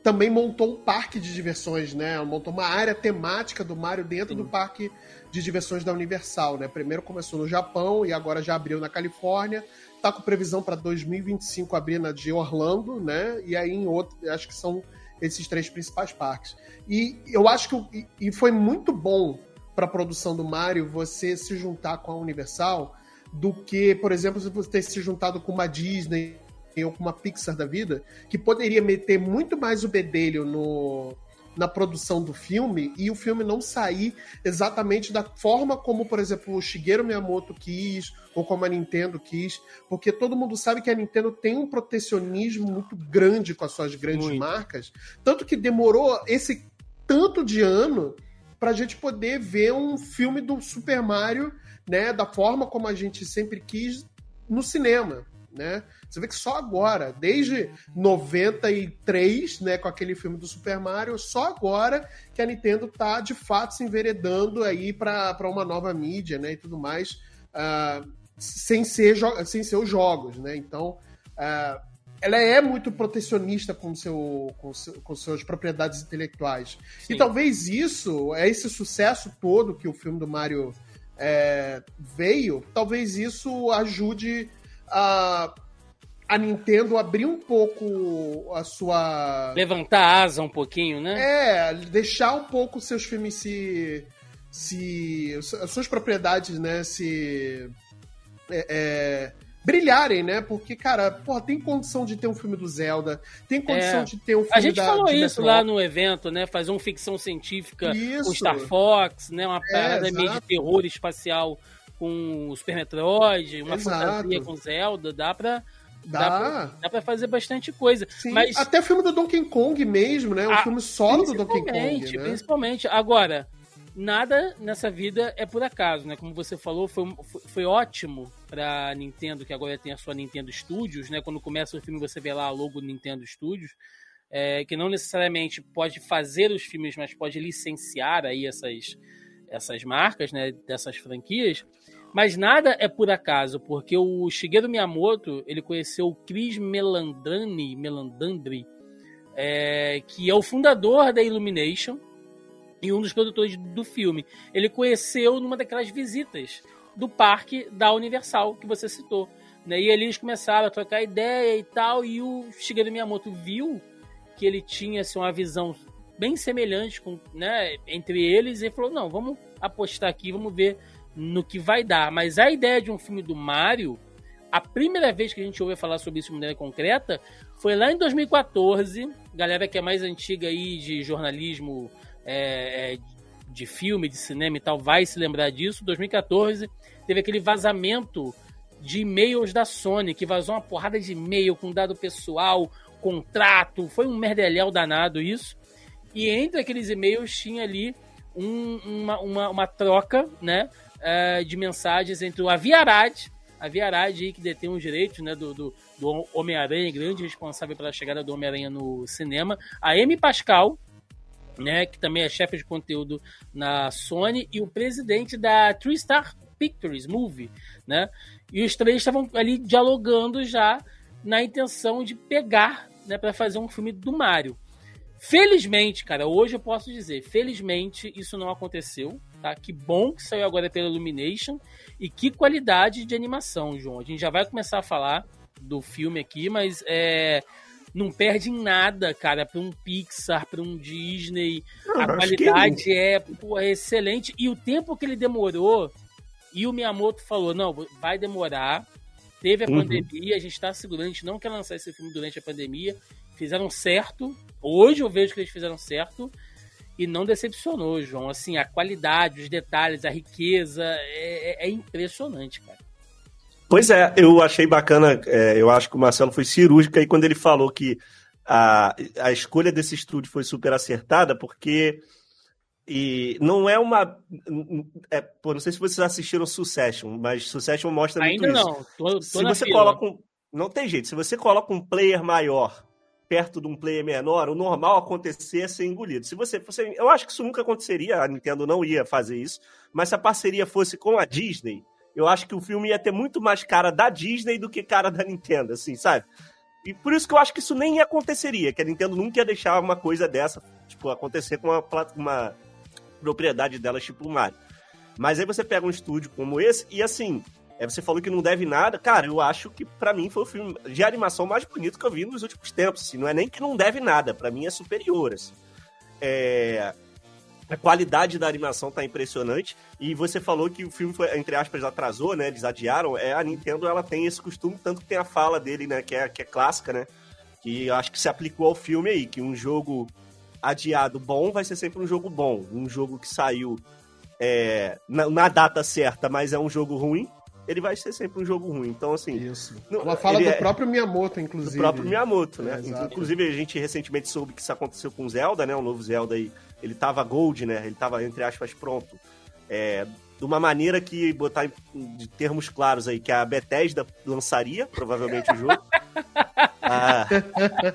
também 0.04 0.30
montou 0.30 0.74
um 0.74 0.84
parque 0.84 1.20
de 1.20 1.34
diversões, 1.34 1.94
né? 1.94 2.16
Ela 2.16 2.26
montou 2.26 2.52
uma 2.52 2.66
área 2.66 2.94
temática 2.94 3.64
do 3.64 3.74
Mario 3.74 4.04
dentro 4.04 4.36
Sim. 4.36 4.44
do 4.44 4.46
parque 4.46 4.92
de 5.32 5.42
diversões 5.42 5.84
da 5.86 5.94
Universal, 5.94 6.58
né? 6.58 6.68
Primeiro 6.68 7.02
começou 7.02 7.40
no 7.40 7.48
Japão 7.48 8.06
e 8.06 8.12
agora 8.12 8.44
já 8.44 8.54
abriu 8.54 8.82
na 8.82 8.90
Califórnia. 8.90 9.64
Tá 10.02 10.12
com 10.12 10.22
previsão 10.22 10.62
para 10.62 10.76
2025 10.76 11.74
abrir 11.78 12.00
na 12.00 12.12
de 12.12 12.34
Orlando, 12.34 13.00
né? 13.00 13.42
E 13.46 13.56
aí 13.56 13.72
em 13.72 13.88
outro, 13.88 14.18
acho 14.30 14.46
que 14.46 14.54
são 14.54 14.84
esses 15.22 15.48
três 15.48 15.70
principais 15.70 16.12
parques. 16.12 16.56
E 16.88 17.22
eu 17.28 17.48
acho 17.48 17.70
que 17.70 18.08
e 18.20 18.32
foi 18.32 18.52
muito 18.52 18.92
bom 18.92 19.40
para 19.76 19.86
a 19.86 19.90
produção 19.90 20.36
do 20.36 20.44
Mario 20.44 20.88
você 20.88 21.36
se 21.36 21.58
juntar 21.58 21.98
com 22.00 22.12
a 22.12 22.16
Universal 22.16 22.96
do 23.32 23.52
que, 23.52 23.96
por 23.96 24.12
exemplo, 24.12 24.40
se 24.40 24.50
você 24.50 24.70
ter 24.70 24.82
se 24.84 25.02
juntado 25.02 25.42
com 25.42 25.52
uma 25.52 25.66
Disney 25.66 26.38
ou 26.84 26.92
com 26.92 27.04
uma 27.04 27.14
Pixar 27.14 27.56
da 27.56 27.66
vida, 27.66 28.04
que 28.30 28.38
poderia 28.38 28.82
meter 28.82 29.20
muito 29.20 29.58
mais 29.58 29.84
o 29.84 29.88
bedelho 29.88 30.46
no, 30.46 31.16
na 31.56 31.68
produção 31.68 32.24
do 32.24 32.34
filme 32.34 32.94
e 32.98 33.10
o 33.12 33.16
filme 33.16 33.44
não 33.44 33.62
sair 33.62 34.16
exatamente 34.44 35.14
da 35.14 35.24
forma 35.24 35.78
como, 35.78 36.06
por 36.06 36.20
exemplo, 36.20 36.56
o 36.56 36.62
Shigeru 36.62 37.04
Miyamoto 37.04 37.54
quis 37.54 38.12
ou 38.36 38.44
como 38.44 38.66
a 38.66 38.70
Nintendo 38.70 39.20
quis, 39.20 39.62
porque 39.88 40.12
todo 40.12 40.36
mundo 40.36 40.58
sabe 40.58 40.82
que 40.82 40.90
a 40.90 40.96
Nintendo 40.96 41.32
tem 41.32 41.58
um 41.58 41.70
protecionismo 41.70 42.72
muito 42.72 42.96
grande 42.96 43.54
com 43.54 43.66
as 43.66 43.72
suas 43.72 43.96
grandes 43.96 44.26
muito. 44.26 44.40
marcas, 44.40 44.92
tanto 45.24 45.46
que 45.46 45.56
demorou 45.56 46.20
esse 46.28 46.68
tanto 47.06 47.44
de 47.44 47.62
ano 47.62 48.16
para 48.60 48.72
a 48.72 48.74
gente 48.74 48.96
poder 48.96 49.40
ver 49.40 49.74
um 49.74 49.98
filme 49.98 50.42
do 50.42 50.60
Super 50.62 51.02
Mario, 51.02 51.54
né, 51.88 52.14
da 52.14 52.26
forma 52.26 52.66
como 52.66 52.88
a 52.88 52.94
gente 52.94 53.26
sempre 53.26 53.60
quis 53.60 54.06
no 54.50 54.64
cinema, 54.64 55.26
né? 55.52 55.84
Você 56.14 56.20
vê 56.20 56.28
que 56.28 56.36
só 56.36 56.58
agora, 56.58 57.12
desde 57.12 57.72
93, 57.96 59.62
né, 59.62 59.80
com 59.80 59.88
aquele 59.88 60.14
filme 60.14 60.38
do 60.38 60.46
Super 60.46 60.80
Mario, 60.80 61.18
só 61.18 61.48
agora 61.48 62.08
que 62.36 62.40
a 62.40 62.46
Nintendo 62.46 62.88
tá 62.88 63.20
de 63.20 63.34
fato 63.34 63.74
se 63.74 63.84
enveredando 63.84 64.64
aí 64.64 64.94
para 64.94 65.36
uma 65.50 65.66
nova 65.66 65.92
mídia, 65.92 66.38
né, 66.38 66.52
e 66.52 66.58
tudo 66.58 66.78
mais, 66.78 67.14
uh, 67.50 68.08
sem, 68.38 68.84
ser 68.84 69.18
sem 69.44 69.64
ser 69.64 69.76
os 69.78 69.90
jogos, 69.90 70.38
né? 70.38 70.56
Então, 70.56 71.00
uh, 71.36 71.82
ela 72.22 72.38
é 72.38 72.62
muito 72.62 72.92
protecionista 72.92 73.74
com, 73.74 73.96
seu, 73.96 74.54
com, 74.60 74.72
seu, 74.72 74.94
com 75.02 75.16
suas 75.16 75.44
propriedades 75.44 76.04
intelectuais. 76.04 76.78
Sim. 77.00 77.16
E 77.16 77.18
talvez 77.18 77.68
isso, 77.68 78.36
é 78.36 78.48
esse 78.48 78.70
sucesso 78.70 79.36
todo 79.42 79.74
que 79.74 79.88
o 79.88 79.94
filme 79.94 80.20
do 80.20 80.28
Mario 80.28 80.76
é, 81.18 81.82
veio, 81.98 82.64
talvez 82.72 83.18
isso 83.18 83.72
ajude 83.72 84.48
a 84.88 85.52
a 86.34 86.38
Nintendo 86.38 86.98
abrir 86.98 87.28
um 87.28 87.40
pouco 87.40 88.52
a 88.56 88.64
sua. 88.64 89.54
Levantar 89.54 90.00
a 90.00 90.24
asa 90.24 90.42
um 90.42 90.50
pouquinho, 90.50 91.00
né? 91.00 91.70
É, 91.70 91.74
deixar 91.74 92.34
um 92.34 92.46
pouco 92.46 92.82
seus 92.82 93.04
filmes 93.04 93.36
se. 93.36 94.04
se. 94.50 95.38
as 95.62 95.70
suas 95.70 95.88
propriedades, 95.88 96.58
né? 96.58 96.84
Se. 96.84 97.70
É, 98.50 98.66
é, 98.68 99.32
brilharem, 99.64 100.24
né? 100.24 100.42
Porque, 100.42 100.76
cara, 100.76 101.12
porra, 101.12 101.42
tem 101.42 101.60
condição 101.60 102.04
de 102.04 102.18
ter 102.18 102.28
um 102.28 102.34
filme 102.34 102.58
do 102.58 102.68
Zelda, 102.68 103.22
tem 103.48 103.62
condição 103.62 104.02
é. 104.02 104.04
de 104.04 104.18
ter 104.18 104.36
um 104.36 104.42
filme 104.42 104.58
A 104.58 104.60
gente 104.60 104.76
da, 104.76 104.86
falou 104.86 105.10
isso 105.10 105.42
lá 105.42 105.64
no 105.64 105.80
evento, 105.80 106.32
né? 106.32 106.48
Fazer 106.48 106.72
uma 106.72 106.80
ficção 106.80 107.16
científica 107.16 107.96
isso. 107.96 108.24
com 108.24 108.34
Star 108.34 108.58
Fox, 108.58 109.30
né? 109.30 109.46
Uma 109.46 109.62
é, 109.70 109.72
parada 109.72 110.12
meio 110.12 110.32
de 110.32 110.42
terror 110.42 110.84
espacial 110.84 111.60
com 112.00 112.50
o 112.50 112.56
Super 112.56 112.76
Metroid, 112.76 113.62
uma 113.62 113.76
exato. 113.76 114.00
fantasia 114.00 114.42
com 114.42 114.56
Zelda, 114.56 115.14
dá 115.14 115.32
pra 115.34 115.64
Dá. 116.06 116.20
Dá 116.20 116.40
pra, 116.40 116.66
dá 116.82 116.90
pra 116.90 117.02
fazer 117.02 117.28
bastante 117.28 117.72
coisa. 117.72 118.06
Sim, 118.10 118.32
mas... 118.32 118.56
Até 118.58 118.80
o 118.80 118.84
filme 118.84 119.02
do 119.02 119.12
Donkey 119.12 119.44
Kong 119.46 119.84
mesmo, 119.86 120.36
né? 120.36 120.48
O 120.48 120.52
ah, 120.52 120.64
filme 120.64 120.82
solo 120.82 121.24
do 121.24 121.34
Donkey 121.34 121.62
Kong. 121.62 121.72
Né? 121.72 122.24
Principalmente. 122.24 122.88
Agora, 122.88 123.48
nada 123.96 124.56
nessa 124.60 124.90
vida 124.90 125.34
é 125.38 125.46
por 125.46 125.64
acaso, 125.64 126.08
né? 126.08 126.16
Como 126.16 126.34
você 126.34 126.58
falou, 126.58 126.88
foi, 126.88 127.16
foi, 127.24 127.42
foi 127.42 127.66
ótimo 127.66 128.32
pra 128.48 128.94
Nintendo, 128.96 129.46
que 129.46 129.54
agora 129.54 129.78
tem 129.78 129.94
a 129.94 129.98
sua 129.98 130.14
Nintendo 130.14 130.52
Studios, 130.52 131.10
né? 131.10 131.22
Quando 131.22 131.40
começa 131.40 131.78
o 131.78 131.82
filme, 131.82 132.00
você 132.00 132.20
vê 132.20 132.34
lá 132.34 132.46
a 132.46 132.52
logo 132.52 132.82
Nintendo 132.82 133.26
Studios. 133.26 133.76
É, 134.36 134.66
que 134.66 134.76
não 134.76 134.90
necessariamente 134.90 135.62
pode 135.62 136.00
fazer 136.00 136.50
os 136.50 136.64
filmes, 136.64 136.96
mas 136.98 137.14
pode 137.14 137.40
licenciar 137.40 138.26
aí 138.26 138.48
essas, 138.48 138.98
essas 139.48 139.84
marcas, 139.84 140.32
né? 140.32 140.52
Dessas 140.52 140.98
franquias. 140.98 141.64
Mas 142.14 142.38
nada 142.38 142.78
é 142.80 142.88
por 142.88 143.10
acaso, 143.10 143.60
porque 143.60 143.98
o 143.98 144.30
Shigeru 144.30 144.70
Miyamoto, 144.70 145.44
ele 145.48 145.62
conheceu 145.62 146.08
o 146.08 146.16
Chris 146.16 146.58
Melandani, 146.58 147.76
Melandandri, 147.76 148.68
é, 149.36 150.02
que 150.02 150.30
é 150.30 150.36
o 150.36 150.42
fundador 150.44 151.12
da 151.12 151.24
Illumination 151.24 151.98
e 152.82 152.94
um 152.94 153.02
dos 153.02 153.14
produtores 153.14 153.58
do 153.58 153.84
filme. 153.84 154.26
Ele 154.54 154.70
conheceu 154.70 155.40
numa 155.40 155.58
daquelas 155.58 155.90
visitas 155.90 156.62
do 156.96 157.10
parque 157.10 157.68
da 157.72 157.92
Universal 157.92 158.56
que 158.56 158.68
você 158.68 158.88
citou. 158.88 159.28
Né? 159.66 159.82
E 159.82 159.92
ali 159.92 160.04
eles 160.04 160.18
começaram 160.18 160.68
a 160.68 160.72
trocar 160.72 161.02
ideia 161.02 161.58
e 161.58 161.64
tal, 161.64 162.06
e 162.06 162.22
o 162.22 162.46
Shigeru 162.52 162.92
Miyamoto 162.92 163.32
viu 163.32 163.82
que 164.38 164.46
ele 164.46 164.62
tinha 164.62 165.02
assim, 165.02 165.18
uma 165.18 165.32
visão 165.32 165.76
bem 166.18 166.36
semelhante 166.36 167.02
com, 167.02 167.20
né, 167.34 167.76
entre 167.88 168.24
eles 168.24 168.62
e 168.62 168.70
falou: 168.70 168.92
não, 168.92 169.10
vamos 169.10 169.38
apostar 169.60 170.10
aqui, 170.10 170.32
vamos 170.32 170.54
ver 170.54 170.78
no 171.16 171.44
que 171.44 171.60
vai 171.60 171.84
dar. 171.84 172.12
Mas 172.12 172.38
a 172.38 172.52
ideia 172.52 172.82
de 172.82 172.92
um 172.92 172.98
filme 172.98 173.22
do 173.22 173.36
Mario, 173.36 174.00
a 174.52 174.62
primeira 174.62 175.12
vez 175.12 175.34
que 175.34 175.42
a 175.42 175.44
gente 175.44 175.62
ouviu 175.62 175.78
falar 175.78 175.98
sobre 175.98 176.20
isso 176.20 176.30
de 176.30 176.34
maneira 176.34 176.56
concreta 176.56 177.20
foi 177.58 177.76
lá 177.76 177.92
em 177.92 177.98
2014. 177.98 179.10
Galera 179.34 179.68
que 179.68 179.78
é 179.78 179.82
mais 179.82 180.04
antiga 180.04 180.48
aí 180.48 180.78
de 180.78 181.02
jornalismo, 181.04 181.90
é, 182.26 182.94
é, 182.94 182.98
de 183.48 183.66
filme, 183.66 184.10
de 184.10 184.18
cinema 184.18 184.58
e 184.58 184.60
tal, 184.60 184.78
vai 184.78 185.06
se 185.06 185.20
lembrar 185.20 185.50
disso. 185.50 185.86
2014 185.86 186.70
teve 187.06 187.20
aquele 187.20 187.40
vazamento 187.40 188.34
de 188.82 189.00
e-mails 189.00 189.54
da 189.54 189.64
Sony, 189.64 190.14
que 190.14 190.26
vazou 190.26 190.56
uma 190.56 190.62
porrada 190.62 191.00
de 191.00 191.14
e-mail 191.14 191.56
com 191.56 191.72
dado 191.72 191.96
pessoal, 191.96 192.70
contrato, 193.02 193.88
foi 193.88 194.06
um 194.08 194.18
merdelhão 194.18 194.72
danado 194.72 195.22
isso. 195.22 195.58
E 196.14 196.30
entre 196.30 196.60
aqueles 196.60 196.90
e-mails 196.90 197.36
tinha 197.36 197.64
ali 197.64 197.96
um, 198.36 198.78
uma, 198.78 199.20
uma, 199.20 199.50
uma, 199.50 199.68
troca, 199.68 200.28
né? 200.42 200.70
Uh, 201.04 201.46
de 201.46 201.56
mensagens 201.58 202.22
entre 202.22 202.42
o 202.42 202.50
Aviarad, 202.50 203.28
Aviarad 203.64 204.22
aí 204.22 204.34
que 204.34 204.42
detém 204.42 204.70
os 204.70 204.82
direitos 204.82 205.20
né, 205.20 205.34
do, 205.36 205.54
do, 205.54 205.74
do 205.98 206.28
Homem-Aranha, 206.34 206.92
grande 206.92 207.24
responsável 207.24 207.78
pela 207.78 207.94
chegada 207.94 208.22
do 208.22 208.34
Homem-Aranha 208.34 208.70
no 208.70 209.08
cinema, 209.08 209.58
a 209.82 209.92
Amy 209.92 210.18
Pascal, 210.18 210.78
né, 211.58 211.86
que 211.86 211.98
também 211.98 212.24
é 212.24 212.30
chefe 212.30 212.58
de 212.58 212.66
conteúdo 212.66 213.22
na 213.54 213.90
Sony, 213.90 214.50
e 214.52 214.60
o 214.60 214.68
presidente 214.68 215.38
da 215.38 215.74
TriStar 215.74 216.36
Pictures 216.60 217.08
Movie, 217.08 217.50
né? 217.88 218.10
E 218.52 218.64
os 218.64 218.76
três 218.76 218.98
estavam 218.98 219.30
ali 219.34 219.58
dialogando 219.58 220.44
já 220.44 220.78
na 221.24 221.42
intenção 221.42 222.04
de 222.04 222.16
pegar, 222.16 222.90
né, 223.06 223.18
para 223.18 223.32
fazer 223.32 223.60
um 223.60 223.70
filme 223.70 223.94
do 223.94 224.12
Mario. 224.12 224.58
Felizmente, 225.20 226.04
cara, 226.04 226.28
hoje 226.28 226.56
eu 226.56 226.60
posso 226.60 226.92
dizer, 226.92 227.22
felizmente 227.22 228.12
isso 228.14 228.38
não 228.38 228.50
aconteceu, 228.50 229.22
tá? 229.44 229.54
Que 229.54 229.74
bom 229.74 230.14
que 230.14 230.24
saiu 230.24 230.46
agora 230.46 230.70
pela 230.70 230.88
Illumination 230.88 231.60
e 232.00 232.10
que 232.10 232.32
qualidade 232.32 233.04
de 233.04 233.14
animação, 233.14 233.78
João. 233.78 234.00
A 234.00 234.04
gente 234.04 234.20
já 234.20 234.30
vai 234.30 234.46
começar 234.46 234.80
a 234.80 234.84
falar 234.84 235.26
do 235.62 235.82
filme 235.82 236.22
aqui, 236.22 236.50
mas 236.50 236.82
é 236.88 237.42
não 237.94 238.12
perde 238.12 238.50
em 238.50 238.60
nada, 238.64 239.14
cara, 239.14 239.46
para 239.46 239.62
um 239.62 239.72
Pixar, 239.72 240.48
para 240.48 240.62
um 240.62 240.76
Disney. 240.76 241.64
Não, 241.86 242.02
a 242.02 242.08
qualidade 242.16 242.92
é, 242.92 243.20
pô, 243.20 243.60
é 243.60 243.70
excelente 243.70 244.34
e 244.40 244.50
o 244.50 244.56
tempo 244.56 244.98
que 244.98 245.06
ele 245.06 245.16
demorou 245.16 245.92
e 246.52 246.66
o 246.66 246.74
Miyamoto 246.74 247.22
falou, 247.22 247.54
não, 247.54 247.72
vai 248.02 248.18
demorar. 248.18 248.88
Teve 249.42 249.66
a 249.66 249.68
uhum. 249.68 249.82
pandemia, 249.82 250.36
a 250.36 250.40
gente 250.40 250.54
está 250.54 250.74
segurando, 250.74 251.06
a 251.06 251.10
gente 251.10 251.26
não 251.26 251.38
quer 251.38 251.50
lançar 251.50 251.76
esse 251.76 251.92
filme 251.92 252.14
durante 252.14 252.40
a 252.40 252.42
pandemia. 252.42 252.96
Fizeram 253.36 253.70
certo. 253.70 254.36
Hoje 254.62 255.04
eu 255.04 255.10
vejo 255.10 255.34
que 255.34 255.42
eles 255.42 255.52
fizeram 255.52 255.78
certo 255.78 256.32
e 256.98 257.08
não 257.08 257.26
decepcionou, 257.26 258.02
João. 258.02 258.30
Assim, 258.30 258.58
a 258.58 258.66
qualidade, 258.66 259.42
os 259.42 259.50
detalhes, 259.50 260.06
a 260.06 260.10
riqueza 260.10 260.84
é, 260.84 261.66
é, 261.66 261.68
é 261.68 261.70
impressionante, 261.70 262.62
cara. 262.62 262.80
Pois 263.70 263.90
é, 263.90 264.14
eu 264.16 264.42
achei 264.42 264.68
bacana, 264.68 265.20
é, 265.26 265.60
eu 265.60 265.70
acho 265.70 265.90
que 265.90 265.96
o 265.96 266.00
Marcelo 266.00 266.32
foi 266.32 266.46
cirúrgico 266.46 267.00
aí 267.00 267.08
quando 267.08 267.24
ele 267.24 267.34
falou 267.34 267.72
que 267.72 267.98
a, 268.46 268.96
a 269.20 269.32
escolha 269.32 269.72
desse 269.72 269.96
estúdio 269.96 270.32
foi 270.32 270.44
super 270.44 270.74
acertada, 270.74 271.36
porque 271.36 272.00
e 272.88 273.38
não 273.40 273.70
é 273.70 273.80
uma. 273.80 274.18
É, 275.10 275.22
pô, 275.22 275.54
não 275.54 275.60
sei 275.62 275.72
se 275.72 275.80
vocês 275.80 276.00
assistiram 276.00 276.46
Succession, 276.46 277.18
mas 277.18 277.50
Succession 277.50 277.90
mostra 277.90 278.26
Ainda 278.26 278.48
muito 278.48 278.60
não. 278.60 278.74
isso. 278.74 278.88
Tô, 278.98 279.06
tô 279.06 279.22
se 279.22 279.44
você 279.44 279.66
fila. 279.66 279.80
coloca 279.80 280.06
um, 280.06 280.20
Não 280.52 280.70
tem 280.70 280.90
jeito. 280.90 281.08
Se 281.08 281.16
você 281.16 281.38
coloca 281.38 281.74
um 281.74 281.80
player 281.80 282.22
maior 282.22 282.84
perto 283.28 283.62
de 283.62 283.68
um 283.68 283.76
player 283.76 284.04
menor, 284.04 284.50
o 284.50 284.56
normal 284.56 284.98
acontecer 284.98 285.62
é 285.62 285.68
ser 285.68 285.86
engolido. 285.86 286.26
Se 286.26 286.36
você, 286.36 286.60
você, 286.60 286.94
eu 286.98 287.10
acho 287.10 287.26
que 287.26 287.32
isso 287.32 287.44
nunca 287.44 287.62
aconteceria, 287.62 288.22
a 288.22 288.28
Nintendo 288.28 288.68
não 288.68 288.84
ia 288.84 289.06
fazer 289.06 289.38
isso, 289.38 289.60
mas 289.92 290.10
se 290.10 290.16
a 290.16 290.20
parceria 290.20 290.66
fosse 290.66 290.98
com 290.98 291.18
a 291.18 291.26
Disney, 291.26 291.84
eu 292.16 292.28
acho 292.28 292.48
que 292.48 292.56
o 292.56 292.62
filme 292.62 292.90
ia 292.90 293.00
ter 293.00 293.12
muito 293.12 293.42
mais 293.42 293.64
cara 293.64 293.92
da 293.92 294.10
Disney 294.10 294.58
do 294.60 294.70
que 294.70 294.84
cara 294.84 295.10
da 295.10 295.24
Nintendo, 295.24 295.74
assim, 295.74 295.96
sabe? 295.96 296.26
E 296.86 296.94
por 296.94 297.14
isso 297.14 297.28
que 297.28 297.34
eu 297.34 297.38
acho 297.38 297.54
que 297.54 297.60
isso 297.60 297.74
nem 297.74 298.02
aconteceria, 298.02 298.74
que 298.74 298.82
a 298.82 298.86
Nintendo 298.86 299.16
nunca 299.16 299.40
ia 299.40 299.46
deixar 299.46 299.80
uma 299.80 299.96
coisa 299.96 300.28
dessa, 300.28 300.62
tipo, 300.88 301.10
acontecer 301.10 301.58
com 301.58 301.70
uma, 301.70 301.84
uma 302.16 302.56
propriedade 303.22 303.80
dela, 303.80 304.00
tipo 304.00 304.28
o 304.28 304.30
Mario. 304.30 304.58
Mas 305.18 305.40
aí 305.40 305.46
você 305.46 305.64
pega 305.64 305.86
um 305.86 305.90
estúdio 305.90 306.30
como 306.36 306.60
esse 306.60 306.86
e, 306.92 307.02
assim, 307.02 307.44
é, 307.84 307.90
você 307.90 308.02
falou 308.02 308.22
que 308.22 308.30
não 308.30 308.42
deve 308.42 308.66
nada. 308.66 308.98
Cara, 308.98 309.28
eu 309.28 309.42
acho 309.42 309.70
que 309.70 309.84
para 309.84 310.14
mim 310.14 310.30
foi 310.30 310.44
o 310.44 310.46
filme 310.46 310.76
de 310.90 311.04
animação 311.04 311.46
mais 311.46 311.66
bonito 311.66 312.00
que 312.00 312.06
eu 312.06 312.12
vi 312.12 312.26
nos 312.26 312.42
últimos 312.42 312.72
tempos. 312.72 313.02
Assim. 313.02 313.18
Não 313.18 313.28
é 313.28 313.34
nem 313.34 313.50
que 313.50 313.62
não 313.62 313.76
deve 313.76 314.00
nada, 314.00 314.34
para 314.34 314.50
mim 314.50 314.66
é 314.66 314.70
superior. 314.70 315.34
Assim. 315.34 315.54
É... 316.22 316.94
A 317.70 317.76
qualidade 317.76 318.40
da 318.40 318.48
animação 318.48 318.90
tá 318.90 319.04
impressionante. 319.04 319.76
E 320.00 320.14
você 320.14 320.40
falou 320.40 320.70
que 320.70 320.86
o 320.86 320.92
filme 320.92 321.14
foi, 321.14 321.38
entre 321.38 321.56
aspas, 321.56 321.84
atrasou, 321.84 322.36
né? 322.36 322.48
Eles 322.48 322.64
adiaram. 322.64 323.18
É, 323.18 323.34
a 323.34 323.44
Nintendo 323.44 323.88
ela 323.88 324.04
tem 324.04 324.26
esse 324.26 324.42
costume, 324.42 324.80
tanto 324.82 325.02
que 325.02 325.08
tem 325.08 325.18
a 325.18 325.26
fala 325.26 325.60
dele, 325.60 325.86
né? 325.86 326.02
Que 326.02 326.16
é, 326.16 326.30
que 326.30 326.42
é 326.42 326.46
clássica, 326.46 326.94
né? 326.94 327.08
Que 327.62 327.90
acho 327.90 328.12
que 328.12 328.20
se 328.20 328.30
aplicou 328.30 328.68
ao 328.68 328.76
filme 328.76 329.10
aí, 329.10 329.26
que 329.26 329.42
um 329.42 329.56
jogo 329.56 330.08
adiado 330.62 331.20
bom 331.20 331.52
vai 331.52 331.66
ser 331.66 331.76
sempre 331.76 332.00
um 332.00 332.08
jogo 332.08 332.30
bom. 332.30 332.66
Um 332.72 332.88
jogo 332.88 333.20
que 333.20 333.28
saiu 333.28 333.78
é, 334.40 335.00
na, 335.08 335.30
na, 335.30 335.50
data 335.50 335.84
certa, 335.84 336.30
mas 336.30 336.54
é 336.54 336.60
um 336.60 336.70
jogo 336.70 336.96
ruim, 336.96 337.28
ele 337.68 337.82
vai 337.82 337.96
ser 337.96 338.12
sempre 338.12 338.42
um 338.42 338.46
jogo 338.46 338.72
ruim. 338.72 338.90
Então, 338.90 339.14
assim. 339.14 339.36
Isso. 339.36 339.76
Ela 339.90 340.16
fala 340.16 340.40
do 340.40 340.48
é, 340.48 340.54
próprio 340.54 340.88
Miyamoto, 340.88 341.40
inclusive. 341.40 341.78
Do 341.78 341.82
próprio 341.82 342.06
Miyamoto, 342.06 342.62
né? 342.62 342.82
É, 342.84 343.06
inclusive, 343.06 343.48
a 343.48 343.52
gente 343.52 343.80
recentemente 343.80 344.30
soube 344.30 344.54
que 344.54 344.62
isso 344.62 344.72
aconteceu 344.72 345.12
com 345.12 345.26
o 345.26 345.30
Zelda, 345.30 345.66
né? 345.66 345.76
O 345.76 345.82
novo 345.82 346.02
Zelda 346.02 346.36
aí. 346.36 346.52
Ele 346.82 346.94
tava 346.94 347.24
gold, 347.24 347.66
né? 347.66 347.82
Ele 347.86 347.96
tava, 347.96 348.24
entre 348.24 348.44
aspas, 348.44 348.74
pronto. 348.74 349.18
É, 349.70 350.06
de 350.38 350.46
uma 350.46 350.60
maneira 350.60 351.00
que, 351.00 351.32
botar 351.32 351.72
de 351.96 352.28
termos 352.28 352.68
claros 352.68 353.08
aí, 353.08 353.20
que 353.20 353.32
a 353.32 353.46
Bethesda 353.46 354.06
lançaria, 354.26 354.86
provavelmente, 354.86 355.50
o 355.52 355.56
jogo. 355.56 355.82
ah, 356.82 357.26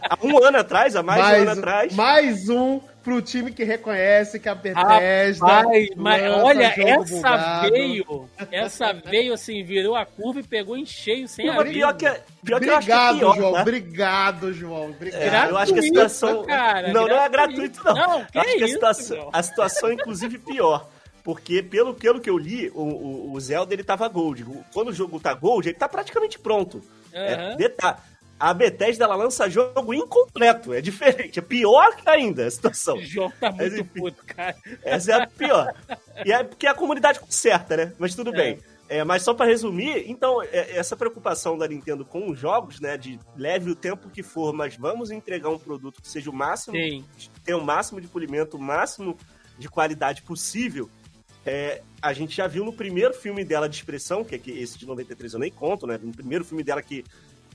há 0.09 0.19
um 0.23 0.43
ano 0.43 0.57
atrás, 0.57 0.97
há 0.97 1.03
mais, 1.03 1.21
mais 1.21 1.39
um 1.39 1.43
ano 1.43 1.61
atrás. 1.61 1.95
Mais 1.95 2.49
um 2.49 2.81
pro 3.09 3.23
time 3.23 3.51
que 3.51 3.65
reconhece 3.65 4.39
que 4.39 4.51
a 4.51 4.55
Bethesda. 4.55 5.47
Rapaz, 5.47 5.89
mas 5.97 6.23
olha, 6.31 6.75
essa 6.77 7.17
bugado. 7.17 7.71
veio. 7.71 8.29
Essa 8.53 8.93
veio 8.93 9.33
assim, 9.33 9.65
virou 9.65 9.97
a 9.97 10.05
curva 10.05 10.41
e 10.41 10.43
pegou 10.43 10.77
em 10.77 10.85
cheio 10.85 11.27
sem 11.27 11.49
a 11.49 11.65
pior 11.65 11.97
que, 11.97 12.07
é, 12.07 12.23
pior 12.45 12.57
Obrigado, 12.57 12.81
que 12.81 12.87
que 12.87 12.93
é 12.93 13.19
pior, 13.19 13.37
João. 13.37 13.53
Né? 13.53 13.61
Obrigado, 13.63 14.53
João. 14.53 14.91
Obrigado. 14.91 15.23
É, 15.23 15.51
eu 15.51 15.57
acho 15.57 15.73
que 15.73 15.79
a 15.79 15.83
situação. 15.83 16.45
Cara, 16.45 16.93
não, 16.93 17.07
gratuito. 17.07 17.15
não 17.15 17.25
é 17.25 17.29
gratuito, 17.31 17.85
não. 17.85 17.95
Não, 17.95 18.25
que 18.27 18.39
acho 18.39 18.51
é 18.51 18.53
que 18.53 18.63
a 18.63 18.67
isso, 18.67 18.75
situação, 18.75 19.31
a 19.33 19.43
situação, 19.43 19.93
inclusive, 19.93 20.39
pior. 20.39 20.87
Porque, 21.25 21.63
pelo, 21.63 21.95
pelo 21.95 22.21
que 22.21 22.29
eu 22.29 22.37
li, 22.37 22.71
o, 22.75 22.83
o, 22.83 23.33
o 23.33 23.41
Zelda 23.41 23.73
ele 23.73 23.85
tava 23.85 24.07
gold. 24.09 24.45
Quando 24.73 24.89
o 24.89 24.95
jogo 24.95 25.19
tá 25.19 25.33
gold, 25.33 25.67
ele 25.67 25.79
tá 25.79 25.89
praticamente 25.89 26.39
pronto. 26.39 26.77
Uhum. 26.77 27.21
É, 27.21 27.57
detalhe 27.57 27.97
a 28.39 28.55
Bethesda 28.55 29.05
ela 29.05 29.17
lança 29.17 29.49
jogo 29.51 29.93
incompleto. 29.93 30.73
É 30.73 30.81
diferente. 30.81 31.39
É 31.39 31.43
pior 31.43 31.97
ainda 32.07 32.47
a 32.47 32.51
situação. 32.51 32.97
O 32.97 33.05
jogo 33.05 33.35
tá 33.41 33.51
muito 33.51 33.63
Mas, 33.63 33.73
enfim, 33.75 34.01
puto, 34.01 34.25
cara. 34.25 34.57
Essa 34.83 35.13
é 35.13 35.23
a 35.23 35.27
pior. 35.27 35.75
E 36.25 36.33
é 36.33 36.45
porque 36.45 36.67
a 36.67 36.75
comunidade 36.75 37.21
conserta, 37.21 37.77
né? 37.77 37.93
Mas 37.99 38.15
tudo 38.15 38.31
é. 38.31 38.37
bem. 38.37 38.59
É, 38.89 39.05
mas 39.05 39.23
só 39.23 39.35
para 39.35 39.45
resumir, 39.45 40.11
então, 40.11 40.43
é, 40.43 40.77
essa 40.77 40.97
preocupação 40.97 41.59
da 41.59 41.69
Nintendo 41.69 42.07
com 42.07 42.31
os 42.31 42.39
jogos, 42.39 42.81
né? 42.81 42.97
De 42.97 43.19
leve 43.37 43.71
o 43.71 43.75
tempo 43.75 44.09
que 44.09 44.23
for, 44.23 44.53
mas 44.53 44.77
vamos 44.77 45.11
entregar 45.11 45.51
um 45.51 45.59
produto 45.59 46.01
que 46.01 46.09
seja 46.09 46.31
o 46.31 46.33
máximo, 46.33 46.75
Sim. 46.75 47.05
tenha 47.45 47.59
o 47.59 47.65
máximo 47.65 48.01
de 48.01 48.09
polimento, 48.09 48.57
o 48.57 48.61
máximo 48.61 49.19
de 49.59 49.69
qualidade 49.69 50.23
possível. 50.23 50.89
É, 51.45 51.83
a 52.01 52.13
gente 52.13 52.37
já 52.37 52.47
viu 52.47 52.65
no 52.65 52.73
primeiro 52.73 53.13
filme 53.13 53.45
dela 53.45 53.69
de 53.69 53.77
expressão, 53.77 54.25
que 54.25 54.35
é 54.35 54.39
que 54.39 54.51
esse 54.51 54.79
de 54.79 54.87
93 54.87 55.35
eu 55.35 55.39
nem 55.39 55.51
conto, 55.51 55.87
né? 55.87 55.99
No 56.01 56.13
primeiro 56.13 56.45
filme 56.45 56.63
dela 56.63 56.83
que 56.83 57.05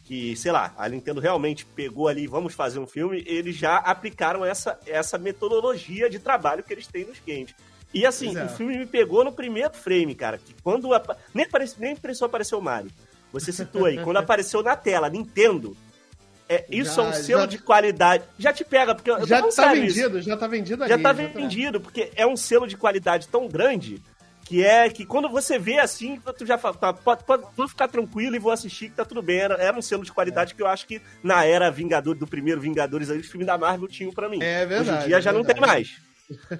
que, 0.03 0.35
sei 0.35 0.51
lá, 0.51 0.73
a 0.77 0.89
Nintendo 0.89 1.21
realmente 1.21 1.65
pegou 1.65 2.07
ali, 2.07 2.27
vamos 2.27 2.53
fazer 2.53 2.79
um 2.79 2.85
filme, 2.85 3.23
eles 3.25 3.55
já 3.55 3.77
aplicaram 3.77 4.43
essa, 4.43 4.77
essa 4.85 5.17
metodologia 5.17 6.09
de 6.09 6.19
trabalho 6.19 6.63
que 6.63 6.73
eles 6.73 6.87
têm 6.87 7.05
nos 7.05 7.19
games. 7.25 7.55
E 7.93 8.05
assim, 8.05 8.35
é. 8.35 8.43
o 8.43 8.49
filme 8.49 8.77
me 8.77 8.85
pegou 8.85 9.23
no 9.23 9.31
primeiro 9.31 9.73
frame, 9.73 10.15
cara, 10.15 10.37
que 10.37 10.53
quando 10.61 10.89
nem, 11.33 11.45
apareceu, 11.45 11.77
nem 11.79 11.95
precisou 11.95 12.25
aparecer 12.25 12.55
o 12.55 12.61
Mario. 12.61 12.91
Você 13.31 13.51
citou 13.51 13.85
aí, 13.85 14.03
quando 14.03 14.17
apareceu 14.17 14.61
na 14.61 14.75
tela, 14.75 15.09
Nintendo, 15.09 15.77
é, 16.49 16.65
isso 16.69 16.95
já, 16.95 17.03
é 17.03 17.07
um 17.07 17.13
selo 17.13 17.41
já, 17.41 17.47
de 17.47 17.57
qualidade. 17.59 18.23
Já 18.37 18.51
te 18.51 18.65
pega, 18.65 18.93
porque 18.93 19.09
já 19.25 19.41
tá 19.41 19.73
vendido, 19.73 20.21
já 20.21 20.35
tá 20.35 20.47
vendido 20.47 20.83
ali, 20.83 20.89
Já 20.89 20.97
tá 20.97 21.13
já 21.13 21.29
tá. 21.29 21.39
vendido, 21.39 21.79
tá... 21.79 21.83
porque 21.83 22.11
é 22.15 22.27
um 22.27 22.35
selo 22.35 22.67
de 22.67 22.75
qualidade 22.75 23.27
tão 23.27 23.47
grande 23.47 24.01
que 24.53 24.63
é 24.63 24.87
que 24.87 25.03
quando 25.03 25.27
você 25.29 25.57
vê 25.57 25.79
assim, 25.79 26.21
tu 26.37 26.45
já 26.45 26.59
fala, 26.59 26.75
tá, 26.75 26.93
pode, 26.93 27.23
pode, 27.23 27.43
vou 27.57 27.67
ficar 27.67 27.87
tranquilo 27.87 28.35
e 28.35 28.39
vou 28.39 28.51
assistir 28.51 28.87
que 28.87 28.95
tá 28.95 29.03
tudo 29.03 29.19
bem. 29.19 29.39
Era, 29.39 29.55
era 29.55 29.75
um 29.75 29.81
selo 29.81 30.03
de 30.03 30.11
qualidade 30.11 30.53
é. 30.53 30.55
que 30.55 30.61
eu 30.61 30.67
acho 30.67 30.85
que 30.85 31.01
na 31.23 31.43
era 31.43 31.71
Vingador, 31.71 32.13
do 32.13 32.27
primeiro 32.27 32.61
Vingadores, 32.61 33.09
aí, 33.09 33.17
os 33.17 33.25
filmes 33.25 33.47
da 33.47 33.57
Marvel 33.57 33.87
tinham 33.87 34.11
para 34.11 34.29
mim. 34.29 34.37
É 34.43 34.63
verdade. 34.63 34.91
Hoje 34.91 35.05
em 35.05 35.07
dia 35.07 35.17
é 35.17 35.21
já 35.21 35.33
não 35.33 35.43
tem 35.43 35.59
mais. 35.59 35.99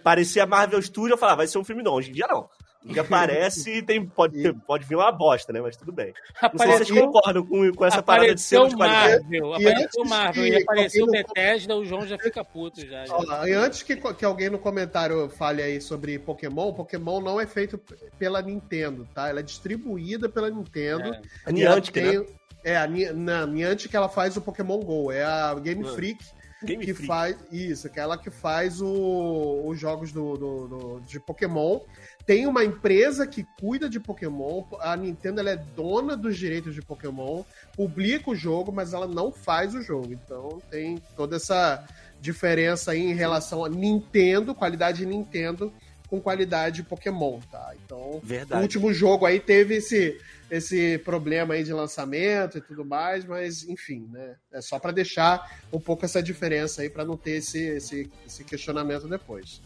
Parecia 0.04 0.44
Marvel 0.48 0.82
Studio, 0.82 1.14
eu 1.14 1.18
falava, 1.20 1.38
vai 1.38 1.48
ser 1.48 1.60
um 1.60 1.64
filme 1.64 1.84
não. 1.84 1.94
Hoje 1.94 2.10
em 2.10 2.14
dia 2.14 2.26
não. 2.28 2.50
Que 2.92 3.00
aparece 3.00 3.78
e 3.78 3.82
tem, 3.82 4.06
pode, 4.06 4.54
pode 4.68 4.86
vir 4.86 4.96
uma 4.96 5.12
bosta, 5.12 5.54
né? 5.54 5.62
Mas 5.62 5.78
tudo 5.78 5.92
bem. 5.92 6.14
Apareceu, 6.42 6.52
não 6.52 6.78
sei 6.78 6.86
se 6.86 6.92
vocês 6.92 7.06
concordam 7.06 7.46
com, 7.46 7.74
com 7.74 7.86
essa 7.86 8.04
parada 8.04 8.36
de 8.36 8.42
selo 8.42 8.68
de 8.68 8.76
qualidade. 8.76 9.24
Marvel, 9.24 9.54
apareceu 9.54 10.06
Marvel 10.06 10.48
e 10.48 10.62
apareceu 10.62 11.08
Bethesda, 11.08 11.76
o 11.78 11.86
João 11.86 12.06
já 12.06 12.18
fica 12.18 12.44
puto 12.44 12.86
já. 12.86 13.06
já. 13.06 13.16
Ó, 13.16 13.48
e 13.48 13.54
antes 13.54 13.84
que, 13.84 13.96
que 13.96 14.26
alguém 14.26 14.50
no 14.50 14.60
comentário 14.60 15.30
fale 15.30 15.62
aí 15.62 15.80
sobre 15.80 16.20
Pokémon, 16.20 16.74
Pokémon 16.74 17.22
não 17.22 17.40
é 17.40 17.48
feito 17.48 17.80
pela 18.20 18.42
Nintendo, 18.42 19.08
tá? 19.14 19.30
Ela 19.30 19.40
é 19.40 19.44
distribuída 19.44 20.28
pela 20.28 20.50
Nintendo. 20.50 21.14
É. 21.14 21.22
A 21.46 21.52
Niantic, 21.52 21.94
tem, 21.94 22.20
né? 22.20 22.26
É, 22.66 22.78
a 22.78 22.88
Niantic 22.88 23.90
que 23.90 23.98
ela 23.98 24.10
faz 24.10 24.36
o 24.36 24.42
Pokémon 24.42 24.80
GO. 24.80 25.12
É 25.12 25.24
a 25.24 25.54
Game 25.56 25.86
ah. 25.86 25.92
Freak 25.94 26.24
Game 26.66 26.86
que 26.86 26.94
Freak. 26.94 27.08
faz 27.08 27.38
isso, 27.52 27.88
aquela 27.88 28.18
que 28.18 28.30
faz 28.30 28.82
o, 28.82 29.64
os 29.66 29.80
jogos 29.80 30.12
do, 30.12 30.38
do, 30.38 30.68
do, 30.68 31.00
de 31.02 31.20
Pokémon. 31.20 31.80
Tem 32.26 32.48
uma 32.48 32.64
empresa 32.64 33.28
que 33.28 33.46
cuida 33.60 33.90
de 33.90 34.00
Pokémon. 34.00 34.64
A 34.80 34.96
Nintendo 34.96 35.48
é 35.48 35.56
dona 35.56 36.16
dos 36.16 36.38
direitos 36.38 36.74
de 36.74 36.82
Pokémon, 36.82 37.44
publica 37.76 38.32
o 38.32 38.36
jogo, 38.36 38.72
mas 38.72 38.94
ela 38.94 39.08
não 39.08 39.32
faz 39.32 39.76
o 39.76 39.82
jogo. 39.82 40.14
Então 40.14 40.62
tem 40.70 41.02
toda 41.16 41.36
essa 41.36 41.86
diferença 42.22 42.92
aí 42.92 43.02
em 43.02 43.14
relação 43.14 43.66
a 43.66 43.70
Nintendo, 43.70 44.56
qualidade 44.56 45.06
Nintendo 45.06 45.74
com 46.14 46.22
qualidade 46.22 46.84
Pokémon, 46.84 47.40
tá? 47.52 47.74
Então, 47.84 48.22
Verdade. 48.24 48.60
o 48.60 48.62
último 48.62 48.94
jogo 48.94 49.26
aí 49.26 49.40
teve 49.40 49.78
esse 49.78 50.16
esse 50.54 51.00
problema 51.00 51.56
aí 51.56 51.64
de 51.64 51.74
lançamento 51.74 52.60
e 52.60 52.62
tudo 52.62 52.86
mais, 52.86 53.26
mas 53.26 53.68
enfim, 53.68 54.08
né? 54.12 54.36
É 54.52 54.62
só 54.62 54.78
para 54.78 54.92
deixar 54.92 55.64
um 55.72 55.80
pouco 55.80 56.06
essa 56.06 56.22
diferença 56.22 56.84
aí 56.84 56.90
para 56.92 57.04
não 57.04 57.18
ter 57.18 57.38
esse, 57.38 57.60
esse, 57.60 58.10
esse 58.26 58.44
questionamento 58.44 59.08
depois. 59.08 59.62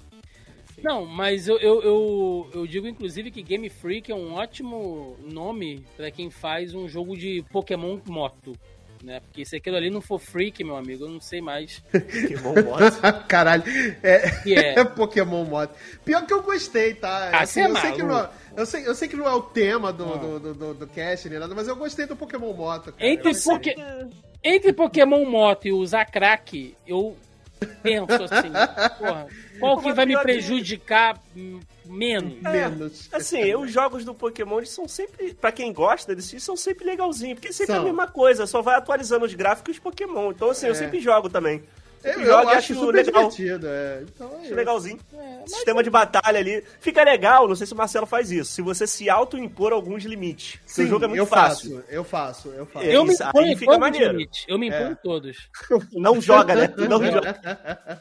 Não, 0.82 1.06
mas 1.06 1.48
eu, 1.48 1.58
eu, 1.58 1.82
eu, 1.82 2.50
eu, 2.54 2.68
digo 2.68 2.88
inclusive 2.88 3.32
que 3.32 3.42
Game 3.42 3.68
Freak 3.68 4.12
é 4.12 4.16
um 4.16 4.34
ótimo 4.34 5.18
nome 5.22 5.84
para 5.98 6.10
quem 6.10 6.30
faz 6.30 6.74
um 6.74 6.88
jogo 6.88 7.18
de 7.18 7.44
Pokémon 7.52 8.00
moto. 8.08 8.54
Né? 9.04 9.20
Porque 9.20 9.46
se 9.46 9.56
aquilo 9.56 9.78
ali 9.78 9.90
não 9.90 10.02
for 10.02 10.20
freak, 10.20 10.64
meu 10.64 10.76
amigo, 10.76 11.06
eu 11.06 11.10
não 11.10 11.22
sei 11.22 11.42
mais. 11.42 11.84
Pokémon 11.92 12.64
Moto. 12.64 13.02
Caralho, 13.28 13.64
é, 14.04 14.52
é. 14.52 14.84
Pokémon 14.86 15.44
Moto. 15.46 15.76
Pior 16.04 16.26
que 16.26 16.34
eu 16.34 16.42
gostei, 16.42 16.94
tá? 16.94 17.30
Ah, 17.34 17.42
assim, 17.42 17.62
eu, 17.62 17.76
é 17.76 17.82
sei 17.82 17.92
que 17.92 18.04
não, 18.04 18.20
é, 18.20 18.30
eu, 18.56 18.66
sei, 18.66 18.88
eu 18.88 18.96
sei 18.96 19.08
que 19.08 19.16
não 19.16 19.28
é 19.28 19.34
o 19.34 19.42
tema 19.42 19.94
do, 19.94 20.14
ah. 20.14 20.18
do, 20.18 20.40
do, 20.40 20.54
do, 20.54 20.74
do 20.74 20.88
cast, 20.88 21.30
nada, 21.30 21.54
mas 21.54 21.68
eu 21.68 21.76
gostei 21.76 22.06
do 22.06 22.16
Pokémon 22.16 22.54
Moto. 22.54 22.92
Cara. 22.94 23.08
Entre, 23.08 23.34
poke... 23.42 23.76
Entre 24.44 24.74
Pokémon 24.74 25.26
Moto 25.26 25.68
e 25.68 25.72
usar 25.72 26.06
crack, 26.06 26.76
eu 26.86 27.16
penso 27.82 28.24
assim, 28.24 28.52
porra, 28.98 29.28
qual 29.60 29.82
que 29.82 29.94
vai 29.94 30.06
me 30.06 30.20
prejudicar 30.22 31.20
menos? 31.88 32.46
É, 32.46 32.70
menos. 32.70 33.10
Assim, 33.12 33.56
os 33.56 33.72
jogos 33.72 34.06
do 34.06 34.14
Pokémon 34.14 34.58
eles 34.58 34.70
são 34.70 34.88
sempre, 34.88 35.34
para 35.34 35.52
quem 35.52 35.72
gosta 35.74 36.14
deles, 36.14 36.44
são 36.44 36.56
sempre 36.56 36.86
legalzinhos, 36.86 37.40
porque 37.40 37.54
sempre 37.54 37.74
são. 37.74 37.78
é 37.78 37.80
a 37.80 37.84
mesma 37.84 38.08
coisa, 38.08 38.46
só 38.46 38.62
vai 38.62 38.76
atualizando 38.76 39.26
os 39.26 39.34
gráficos 39.34 39.76
de 39.76 39.82
Pokémon. 39.82 40.32
Então, 40.32 40.50
assim, 40.50 40.66
é. 40.66 40.70
eu 40.70 40.76
sempre 40.76 41.00
jogo 41.00 41.30
também. 41.30 41.64
Eu, 42.04 42.22
eu 42.22 42.38
acho, 42.38 42.50
acho 42.50 42.74
super 42.76 43.06
legal. 43.06 43.30
divertido. 43.30 43.68
É. 43.68 44.04
Então, 44.04 44.32
é 44.34 44.46
acho 44.46 44.56
legalzinho. 44.56 45.00
É, 45.14 45.48
Sistema 45.48 45.84
de 45.84 45.90
batalha 45.90 46.40
ali. 46.40 46.64
Fica 46.80 47.04
legal, 47.04 47.48
não 47.48 47.56
sei 47.56 47.68
se 47.68 47.74
o 47.74 47.78
Marcelo 47.78 48.06
faz 48.06 48.32
isso. 48.32 48.52
Se 48.52 48.62
você 48.62 48.86
se 48.88 49.10
auto-impor 49.10 49.74
alguns 49.74 50.04
limites. 50.04 50.60
Sim, 50.66 50.84
o 50.84 50.88
jogo 50.88 51.06
é 51.06 51.08
muito 51.08 51.20
eu 51.20 51.26
fácil. 51.26 51.78
Faço, 51.78 51.86
eu 51.90 52.04
faço, 52.04 52.50
eu 52.50 52.66
faço. 52.66 52.86
Eu 52.86 53.06
me 53.06 53.14
imponho 53.14 53.58
fica 53.58 53.78
maneiro. 53.78 54.12
Limites. 54.12 54.46
Eu 54.48 54.58
me 54.58 54.68
imponho 54.68 54.92
é. 54.92 54.96
todos. 54.96 55.50
Não 55.94 56.22
joga, 56.22 56.56
né? 56.56 56.74
Não 56.90 57.04
joga. 57.12 57.40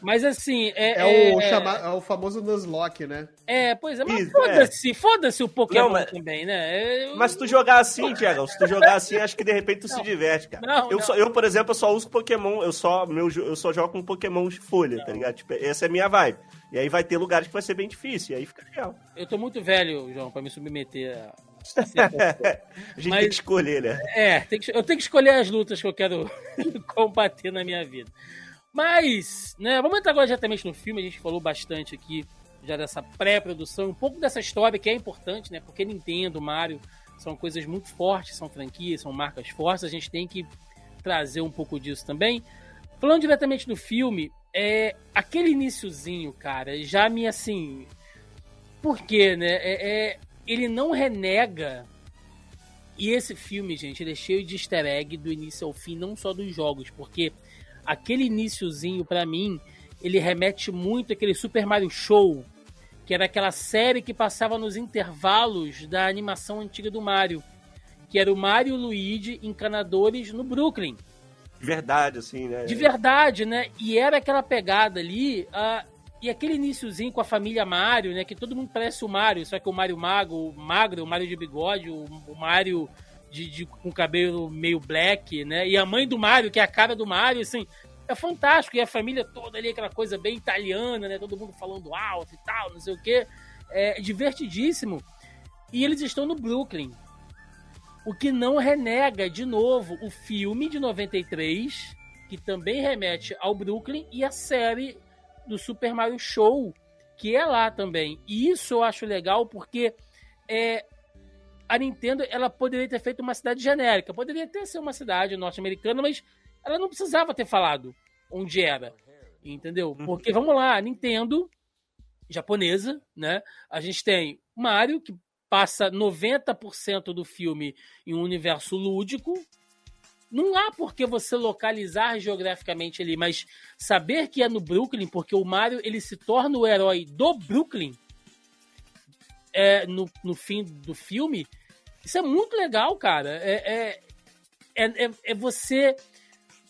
Mas 0.03 0.25
assim. 0.25 0.73
É, 0.75 1.01
é, 1.01 1.35
o, 1.35 1.41
é- 1.41 1.49
chama... 1.49 1.77
é 1.79 1.89
o 1.89 2.01
famoso 2.01 2.43
Nuzlocke, 2.43 3.07
né? 3.07 3.29
É, 3.47 3.75
pois 3.75 4.01
é, 4.01 4.05
mas 4.05 4.31
foda-se, 4.31 4.95
foda-se 4.95 5.43
o 5.43 5.49
Pokémon 5.49 5.91
mas... 5.91 6.11
também, 6.11 6.45
né? 6.45 7.07
Eu... 7.07 7.17
Mas 7.17 7.33
se 7.33 7.39
tu 7.39 7.47
jogar 7.47 7.79
assim, 7.79 8.13
Tiago, 8.15 8.47
se 8.49 8.59
tu 8.59 8.67
jogar 8.67 8.95
assim, 8.95 9.17
acho 9.17 9.37
que 9.37 9.45
de 9.45 9.53
repente 9.53 9.83
tu 9.83 9.89
não. 9.89 9.97
se 9.97 10.03
diverte, 10.03 10.49
cara. 10.49 10.67
Não, 10.67 10.91
eu, 10.91 10.99
não. 10.99 11.05
Só, 11.05 11.15
eu, 11.15 11.31
por 11.31 11.45
exemplo, 11.45 11.71
eu 11.71 11.75
só 11.75 11.95
uso 11.95 12.09
Pokémon, 12.09 12.63
eu 12.63 12.73
só, 12.73 13.07
meu, 13.07 13.29
eu 13.31 13.55
só 13.55 13.73
jogo 13.73 13.86
com 13.89 14.03
Pokémon 14.03 14.51
folha, 14.51 15.05
tá 15.05 15.13
ligado? 15.13 15.35
Tipo, 15.35 15.55
essa 15.55 15.85
é 15.85 15.89
a 15.89 15.91
minha 15.91 16.09
vibe. 16.09 16.39
E 16.73 16.79
aí 16.79 16.89
vai 16.89 17.05
ter 17.05 17.17
lugares 17.17 17.47
que 17.47 17.53
vai 17.53 17.63
ser 17.63 17.75
bem 17.75 17.89
difícil, 17.89 18.35
e 18.35 18.39
aí 18.39 18.47
fica 18.47 18.65
legal. 18.65 18.95
Eu 19.17 19.27
tô 19.27 19.39
muito 19.39 19.63
velho, 19.63 20.13
João, 20.13 20.31
pra 20.31 20.43
me 20.43 20.51
submeter 20.51 21.17
a. 21.17 21.47
a 21.77 23.01
gente 23.01 23.09
Mas, 23.09 23.21
tem 23.21 23.29
que 23.29 23.35
escolher, 23.35 23.83
né? 23.83 23.99
É, 24.15 24.41
que, 24.41 24.71
eu 24.71 24.83
tenho 24.85 24.97
que 24.97 25.03
escolher 25.03 25.31
as 25.31 25.51
lutas 25.51 25.81
que 25.81 25.87
eu 25.87 25.93
quero 25.93 26.31
combater 26.95 27.51
na 27.51 27.65
minha 27.65 27.85
vida. 27.85 28.11
Mas, 28.73 29.57
né, 29.59 29.81
vamos 29.83 29.99
entrar 29.99 30.13
agora 30.13 30.27
diretamente 30.27 30.65
no 30.65 30.73
filme, 30.73 31.01
a 31.01 31.05
gente 31.05 31.19
falou 31.19 31.41
bastante 31.41 31.95
aqui 31.95 32.25
já 32.63 32.77
dessa 32.77 33.03
pré-produção, 33.03 33.89
um 33.89 33.95
pouco 33.95 34.21
dessa 34.21 34.39
história 34.39 34.79
que 34.79 34.91
é 34.91 34.93
importante, 34.93 35.51
né? 35.51 35.61
Porque 35.61 35.85
Nintendo, 35.85 36.41
Mario 36.41 36.81
são 37.19 37.37
coisas 37.37 37.65
muito 37.65 37.89
fortes, 37.89 38.37
são 38.37 38.49
franquias, 38.49 39.01
são 39.01 39.13
marcas 39.13 39.49
fortes, 39.49 39.85
a 39.85 39.89
gente 39.89 40.11
tem 40.11 40.27
que 40.27 40.45
trazer 41.03 41.41
um 41.41 41.51
pouco 41.51 41.79
disso 41.81 42.05
também. 42.05 42.43
Falando 42.99 43.21
diretamente 43.21 43.67
do 43.67 43.77
filme, 43.77 44.31
é 44.55 44.97
aquele 45.15 45.51
iníciozinho, 45.51 46.33
cara, 46.33 46.83
já 46.83 47.09
me 47.11 47.27
assim. 47.27 47.87
Por 48.81 49.03
quê, 49.03 49.37
né? 49.37 49.51
É, 49.51 49.89
é, 49.89 50.19
ele 50.47 50.67
não 50.67 50.93
renega. 50.93 51.87
E 52.99 53.11
esse 53.11 53.35
filme, 53.35 53.77
gente, 53.77 54.03
ele 54.03 54.13
é 54.13 54.15
cheio 54.15 54.43
de 54.43 54.55
easter 54.55 54.87
egg 54.87 55.19
do 55.19 55.31
início 55.31 55.67
ao 55.67 55.75
fim, 55.75 55.95
não 55.95 56.17
só 56.17 56.33
dos 56.33 56.55
jogos, 56.55 56.89
porque 56.89 57.31
aquele 57.85 58.25
iníciozinho, 58.25 59.05
para 59.05 59.27
mim, 59.27 59.61
ele 60.03 60.19
remete 60.19 60.73
muito 60.73 61.13
àquele 61.13 61.35
Super 61.35 61.67
Mario 61.67 61.91
Show, 61.91 62.43
que 63.05 63.13
era 63.13 63.27
aquela 63.27 63.51
série 63.51 64.01
que 64.01 64.15
passava 64.15 64.57
nos 64.57 64.75
intervalos 64.77 65.87
da 65.87 66.07
animação 66.07 66.61
antiga 66.61 66.91
do 66.91 67.03
Mario, 67.03 67.43
que 68.09 68.19
era 68.19 68.33
o 68.33 68.37
Mario 68.37 68.75
e 68.75 68.79
o 68.79 68.81
Luigi 68.81 69.39
encanadores 69.43 70.33
no 70.33 70.43
Brooklyn 70.43 70.97
de 71.59 71.67
verdade, 71.67 72.19
assim, 72.19 72.49
né? 72.49 72.65
De 72.65 72.75
verdade, 72.75 73.45
né? 73.45 73.67
E 73.81 73.99
era 73.99 74.19
aquela 74.19 74.43
pegada 74.43 75.01
ali. 75.01 75.43
Uh, 75.45 75.97
e 76.21 76.31
aquele 76.31 76.55
iníciozinho 76.55 77.13
com 77.13 77.21
a 77.21 77.25
família 77.25 77.65
Mario, 77.65 78.15
né? 78.15 78.25
Que 78.25 78.35
todo 78.35 78.57
mundo 78.57 78.71
parece 78.73 79.05
o 79.05 79.09
Mario, 79.09 79.45
só 79.45 79.59
que 79.59 79.69
o 79.69 79.73
Mario 79.73 79.97
Mago, 79.97 80.49
o 80.49 80.53
magro, 80.53 81.03
o 81.03 81.07
Mario 81.07 81.29
de 81.29 81.37
bigode, 81.37 81.91
o, 81.91 82.05
o 82.05 82.35
Mario 82.35 82.89
de, 83.31 83.49
de, 83.49 83.67
com 83.67 83.93
cabelo 83.93 84.51
meio 84.51 84.81
black, 84.81 85.45
né? 85.45 85.69
E 85.69 85.77
a 85.77 85.85
mãe 85.85 86.07
do 86.07 86.19
Mario, 86.19 86.51
que 86.51 86.61
é 86.61 86.63
a 86.63 86.69
cara 86.69 86.97
do 86.97 87.07
Mario, 87.07 87.43
assim, 87.43 87.67
é 88.09 88.15
fantástico. 88.15 88.77
E 88.77 88.81
a 88.81 88.87
família 88.87 89.25
toda 89.25 89.59
ali, 89.59 89.69
aquela 89.69 89.91
coisa 89.91 90.19
bem 90.19 90.37
italiana, 90.37 91.09
né? 91.09 91.19
Todo 91.19 91.37
mundo 91.37 91.53
falando 91.53 91.95
alto 91.95 92.35
e 92.35 92.39
tal, 92.45 92.73
não 92.73 92.81
sei 92.81 92.95
o 92.95 93.03
quê. 93.03 93.27
É 93.71 94.01
divertidíssimo. 94.01 95.03
E 95.73 95.85
eles 95.85 96.01
estão 96.01 96.25
no 96.27 96.35
Brooklyn, 96.35 96.93
o 98.07 98.15
que 98.15 98.31
não 98.31 98.57
renega, 98.57 99.29
de 99.29 99.45
novo, 99.45 99.99
o 100.01 100.09
filme 100.09 100.69
de 100.69 100.79
93, 100.79 101.97
que 102.29 102.41
também 102.41 102.81
remete 102.81 103.37
ao 103.41 103.53
Brooklyn, 103.53 104.07
e 104.13 104.25
a 104.25 104.31
série 104.31 104.97
do 105.47 105.59
Super 105.59 105.93
Mario 105.93 106.17
Show, 106.17 106.73
que 107.17 107.35
é 107.35 107.45
lá 107.45 107.69
também. 107.69 108.21
E 108.27 108.49
isso 108.49 108.75
eu 108.75 108.83
acho 108.85 109.05
legal 109.05 109.45
porque 109.45 109.93
é, 110.49 110.85
a 111.69 111.77
Nintendo 111.77 112.25
ela 112.31 112.49
poderia 112.49 112.89
ter 112.89 113.01
feito 113.01 113.21
uma 113.21 113.35
cidade 113.35 113.61
genérica. 113.61 114.15
Poderia 114.15 114.45
até 114.45 114.65
ser 114.65 114.79
uma 114.79 114.93
cidade 114.93 115.37
norte-americana, 115.37 116.01
mas 116.01 116.23
ela 116.65 116.79
não 116.79 116.89
precisava 116.89 117.35
ter 117.35 117.45
falado 117.45 117.93
onde 118.31 118.63
era. 118.63 118.95
Entendeu? 119.45 119.97
Uhum. 119.99 120.07
Porque, 120.07 120.33
vamos 120.33 120.55
lá, 120.55 120.77
a 120.77 120.81
Nintendo 120.81 121.51
japonesa, 122.29 123.01
né? 123.17 123.43
A 123.69 123.81
gente 123.81 124.03
tem 124.05 124.41
Mario, 124.55 125.01
que 125.01 125.13
passa 125.49 125.91
90% 125.91 127.15
do 127.15 127.25
filme 127.25 127.75
em 128.07 128.15
um 128.15 128.23
universo 128.23 128.77
lúdico. 128.77 129.35
Não 130.31 130.57
há 130.57 130.73
por 130.73 130.95
que 130.95 131.07
você 131.07 131.37
localizar 131.37 132.19
geograficamente 132.19 133.01
ali, 133.01 133.17
mas 133.17 133.47
saber 133.79 134.29
que 134.29 134.43
é 134.43 134.49
no 134.49 134.61
Brooklyn, 134.61 135.07
porque 135.07 135.35
o 135.35 135.45
Mario 135.45 135.81
ele 135.85 136.01
se 136.01 136.17
torna 136.17 136.59
o 136.59 136.67
herói 136.67 137.05
do 137.05 137.35
Brooklyn 137.35 137.93
é, 139.53 139.87
no, 139.87 140.11
no 140.23 140.35
fim 140.35 140.65
do 140.65 140.95
filme. 140.95 141.47
Isso 142.05 142.19
é 142.19 142.23
muito 142.23 142.57
legal, 142.57 142.97
cara. 142.97 143.39
É, 143.43 144.01
é, 144.75 144.95
é, 145.05 145.11
é 145.25 145.35
você 145.35 145.97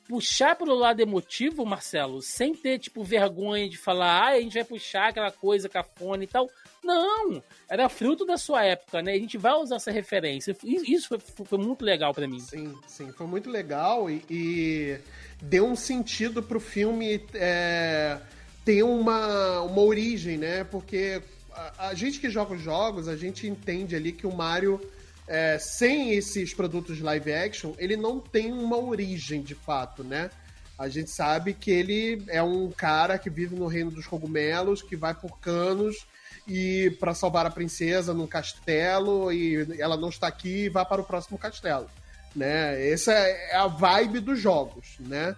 puxar 0.09 0.57
para 0.57 0.71
o 0.71 0.75
lado 0.75 1.01
emotivo, 1.01 1.65
Marcelo, 1.65 2.23
sem 2.23 2.55
ter, 2.55 2.79
tipo, 2.79 3.03
vergonha 3.03 3.69
de 3.69 3.77
falar, 3.77 4.23
ah, 4.23 4.29
a 4.33 4.41
gente 4.41 4.55
vai 4.55 4.65
puxar 4.65 5.09
aquela 5.09 5.31
coisa 5.31 5.69
cafona 5.69 6.25
e 6.25 6.27
tal. 6.27 6.49
Não, 6.83 7.43
era 7.69 7.89
fruto 7.89 8.25
da 8.25 8.37
sua 8.37 8.65
época, 8.65 9.03
né? 9.03 9.13
A 9.13 9.19
gente 9.19 9.37
vai 9.37 9.53
usar 9.55 9.77
essa 9.77 9.91
referência. 9.91 10.57
Isso 10.65 11.09
foi, 11.09 11.19
foi 11.45 11.59
muito 11.59 11.85
legal 11.85 12.15
para 12.15 12.29
mim. 12.29 12.39
Sim, 12.39 12.75
sim, 12.87 13.11
foi 13.13 13.27
muito 13.27 13.51
legal 13.51 14.09
e, 14.09 14.23
e 14.31 14.99
deu 15.43 15.67
um 15.67 15.75
sentido 15.75 16.43
pro 16.43 16.61
filme 16.61 17.21
é, 17.35 18.19
ter 18.65 18.83
uma, 18.85 19.63
uma 19.63 19.81
origem, 19.81 20.39
né? 20.39 20.65
Porque 20.65 21.21
a, 21.53 21.89
a, 21.89 21.95
gente 21.95 22.21
que 22.21 22.31
joga 22.31 22.55
os 22.55 22.61
jogos, 22.61 23.09
a 23.09 23.17
gente 23.17 23.47
entende 23.47 23.97
ali 23.97 24.13
que 24.13 24.27
o 24.27 24.33
Mario, 24.33 24.81
é, 25.27 25.59
sem 25.59 26.13
esses 26.13 26.55
produtos 26.55 27.01
live 27.01 27.33
action, 27.33 27.73
ele 27.79 27.97
não 27.97 28.21
tem 28.21 28.53
uma 28.53 28.79
origem 28.79 29.43
de 29.43 29.55
fato, 29.55 30.05
né? 30.05 30.31
A 30.79 30.89
gente 30.89 31.11
sabe 31.11 31.55
que 31.55 31.71
ele 31.71 32.23
é 32.29 32.43
um 32.43 32.71
cara 32.71 33.19
que 33.19 33.31
vive 33.31 33.57
no 33.57 33.67
reino 33.67 33.91
dos 33.91 34.07
cogumelos, 34.07 34.83
que 34.83 34.95
vai 34.95 35.15
por 35.15 35.39
canos 35.41 36.07
e 36.47 36.95
para 37.01 37.15
salvar 37.15 37.47
a 37.47 37.51
princesa 37.51 38.13
num 38.13 38.27
castelo 38.27 39.33
e 39.33 39.81
ela 39.81 39.97
não 39.97 40.11
está 40.11 40.29
aqui 40.29 40.65
e 40.65 40.69
vai 40.69 40.85
para 40.85 41.01
o 41.01 41.05
próximo 41.05 41.39
castelo, 41.39 41.89
né? 42.35 42.89
Essa 42.89 43.13
é 43.13 43.57
a 43.57 43.67
vibe 43.67 44.21
dos 44.21 44.39
jogos, 44.39 44.97
né? 45.01 45.35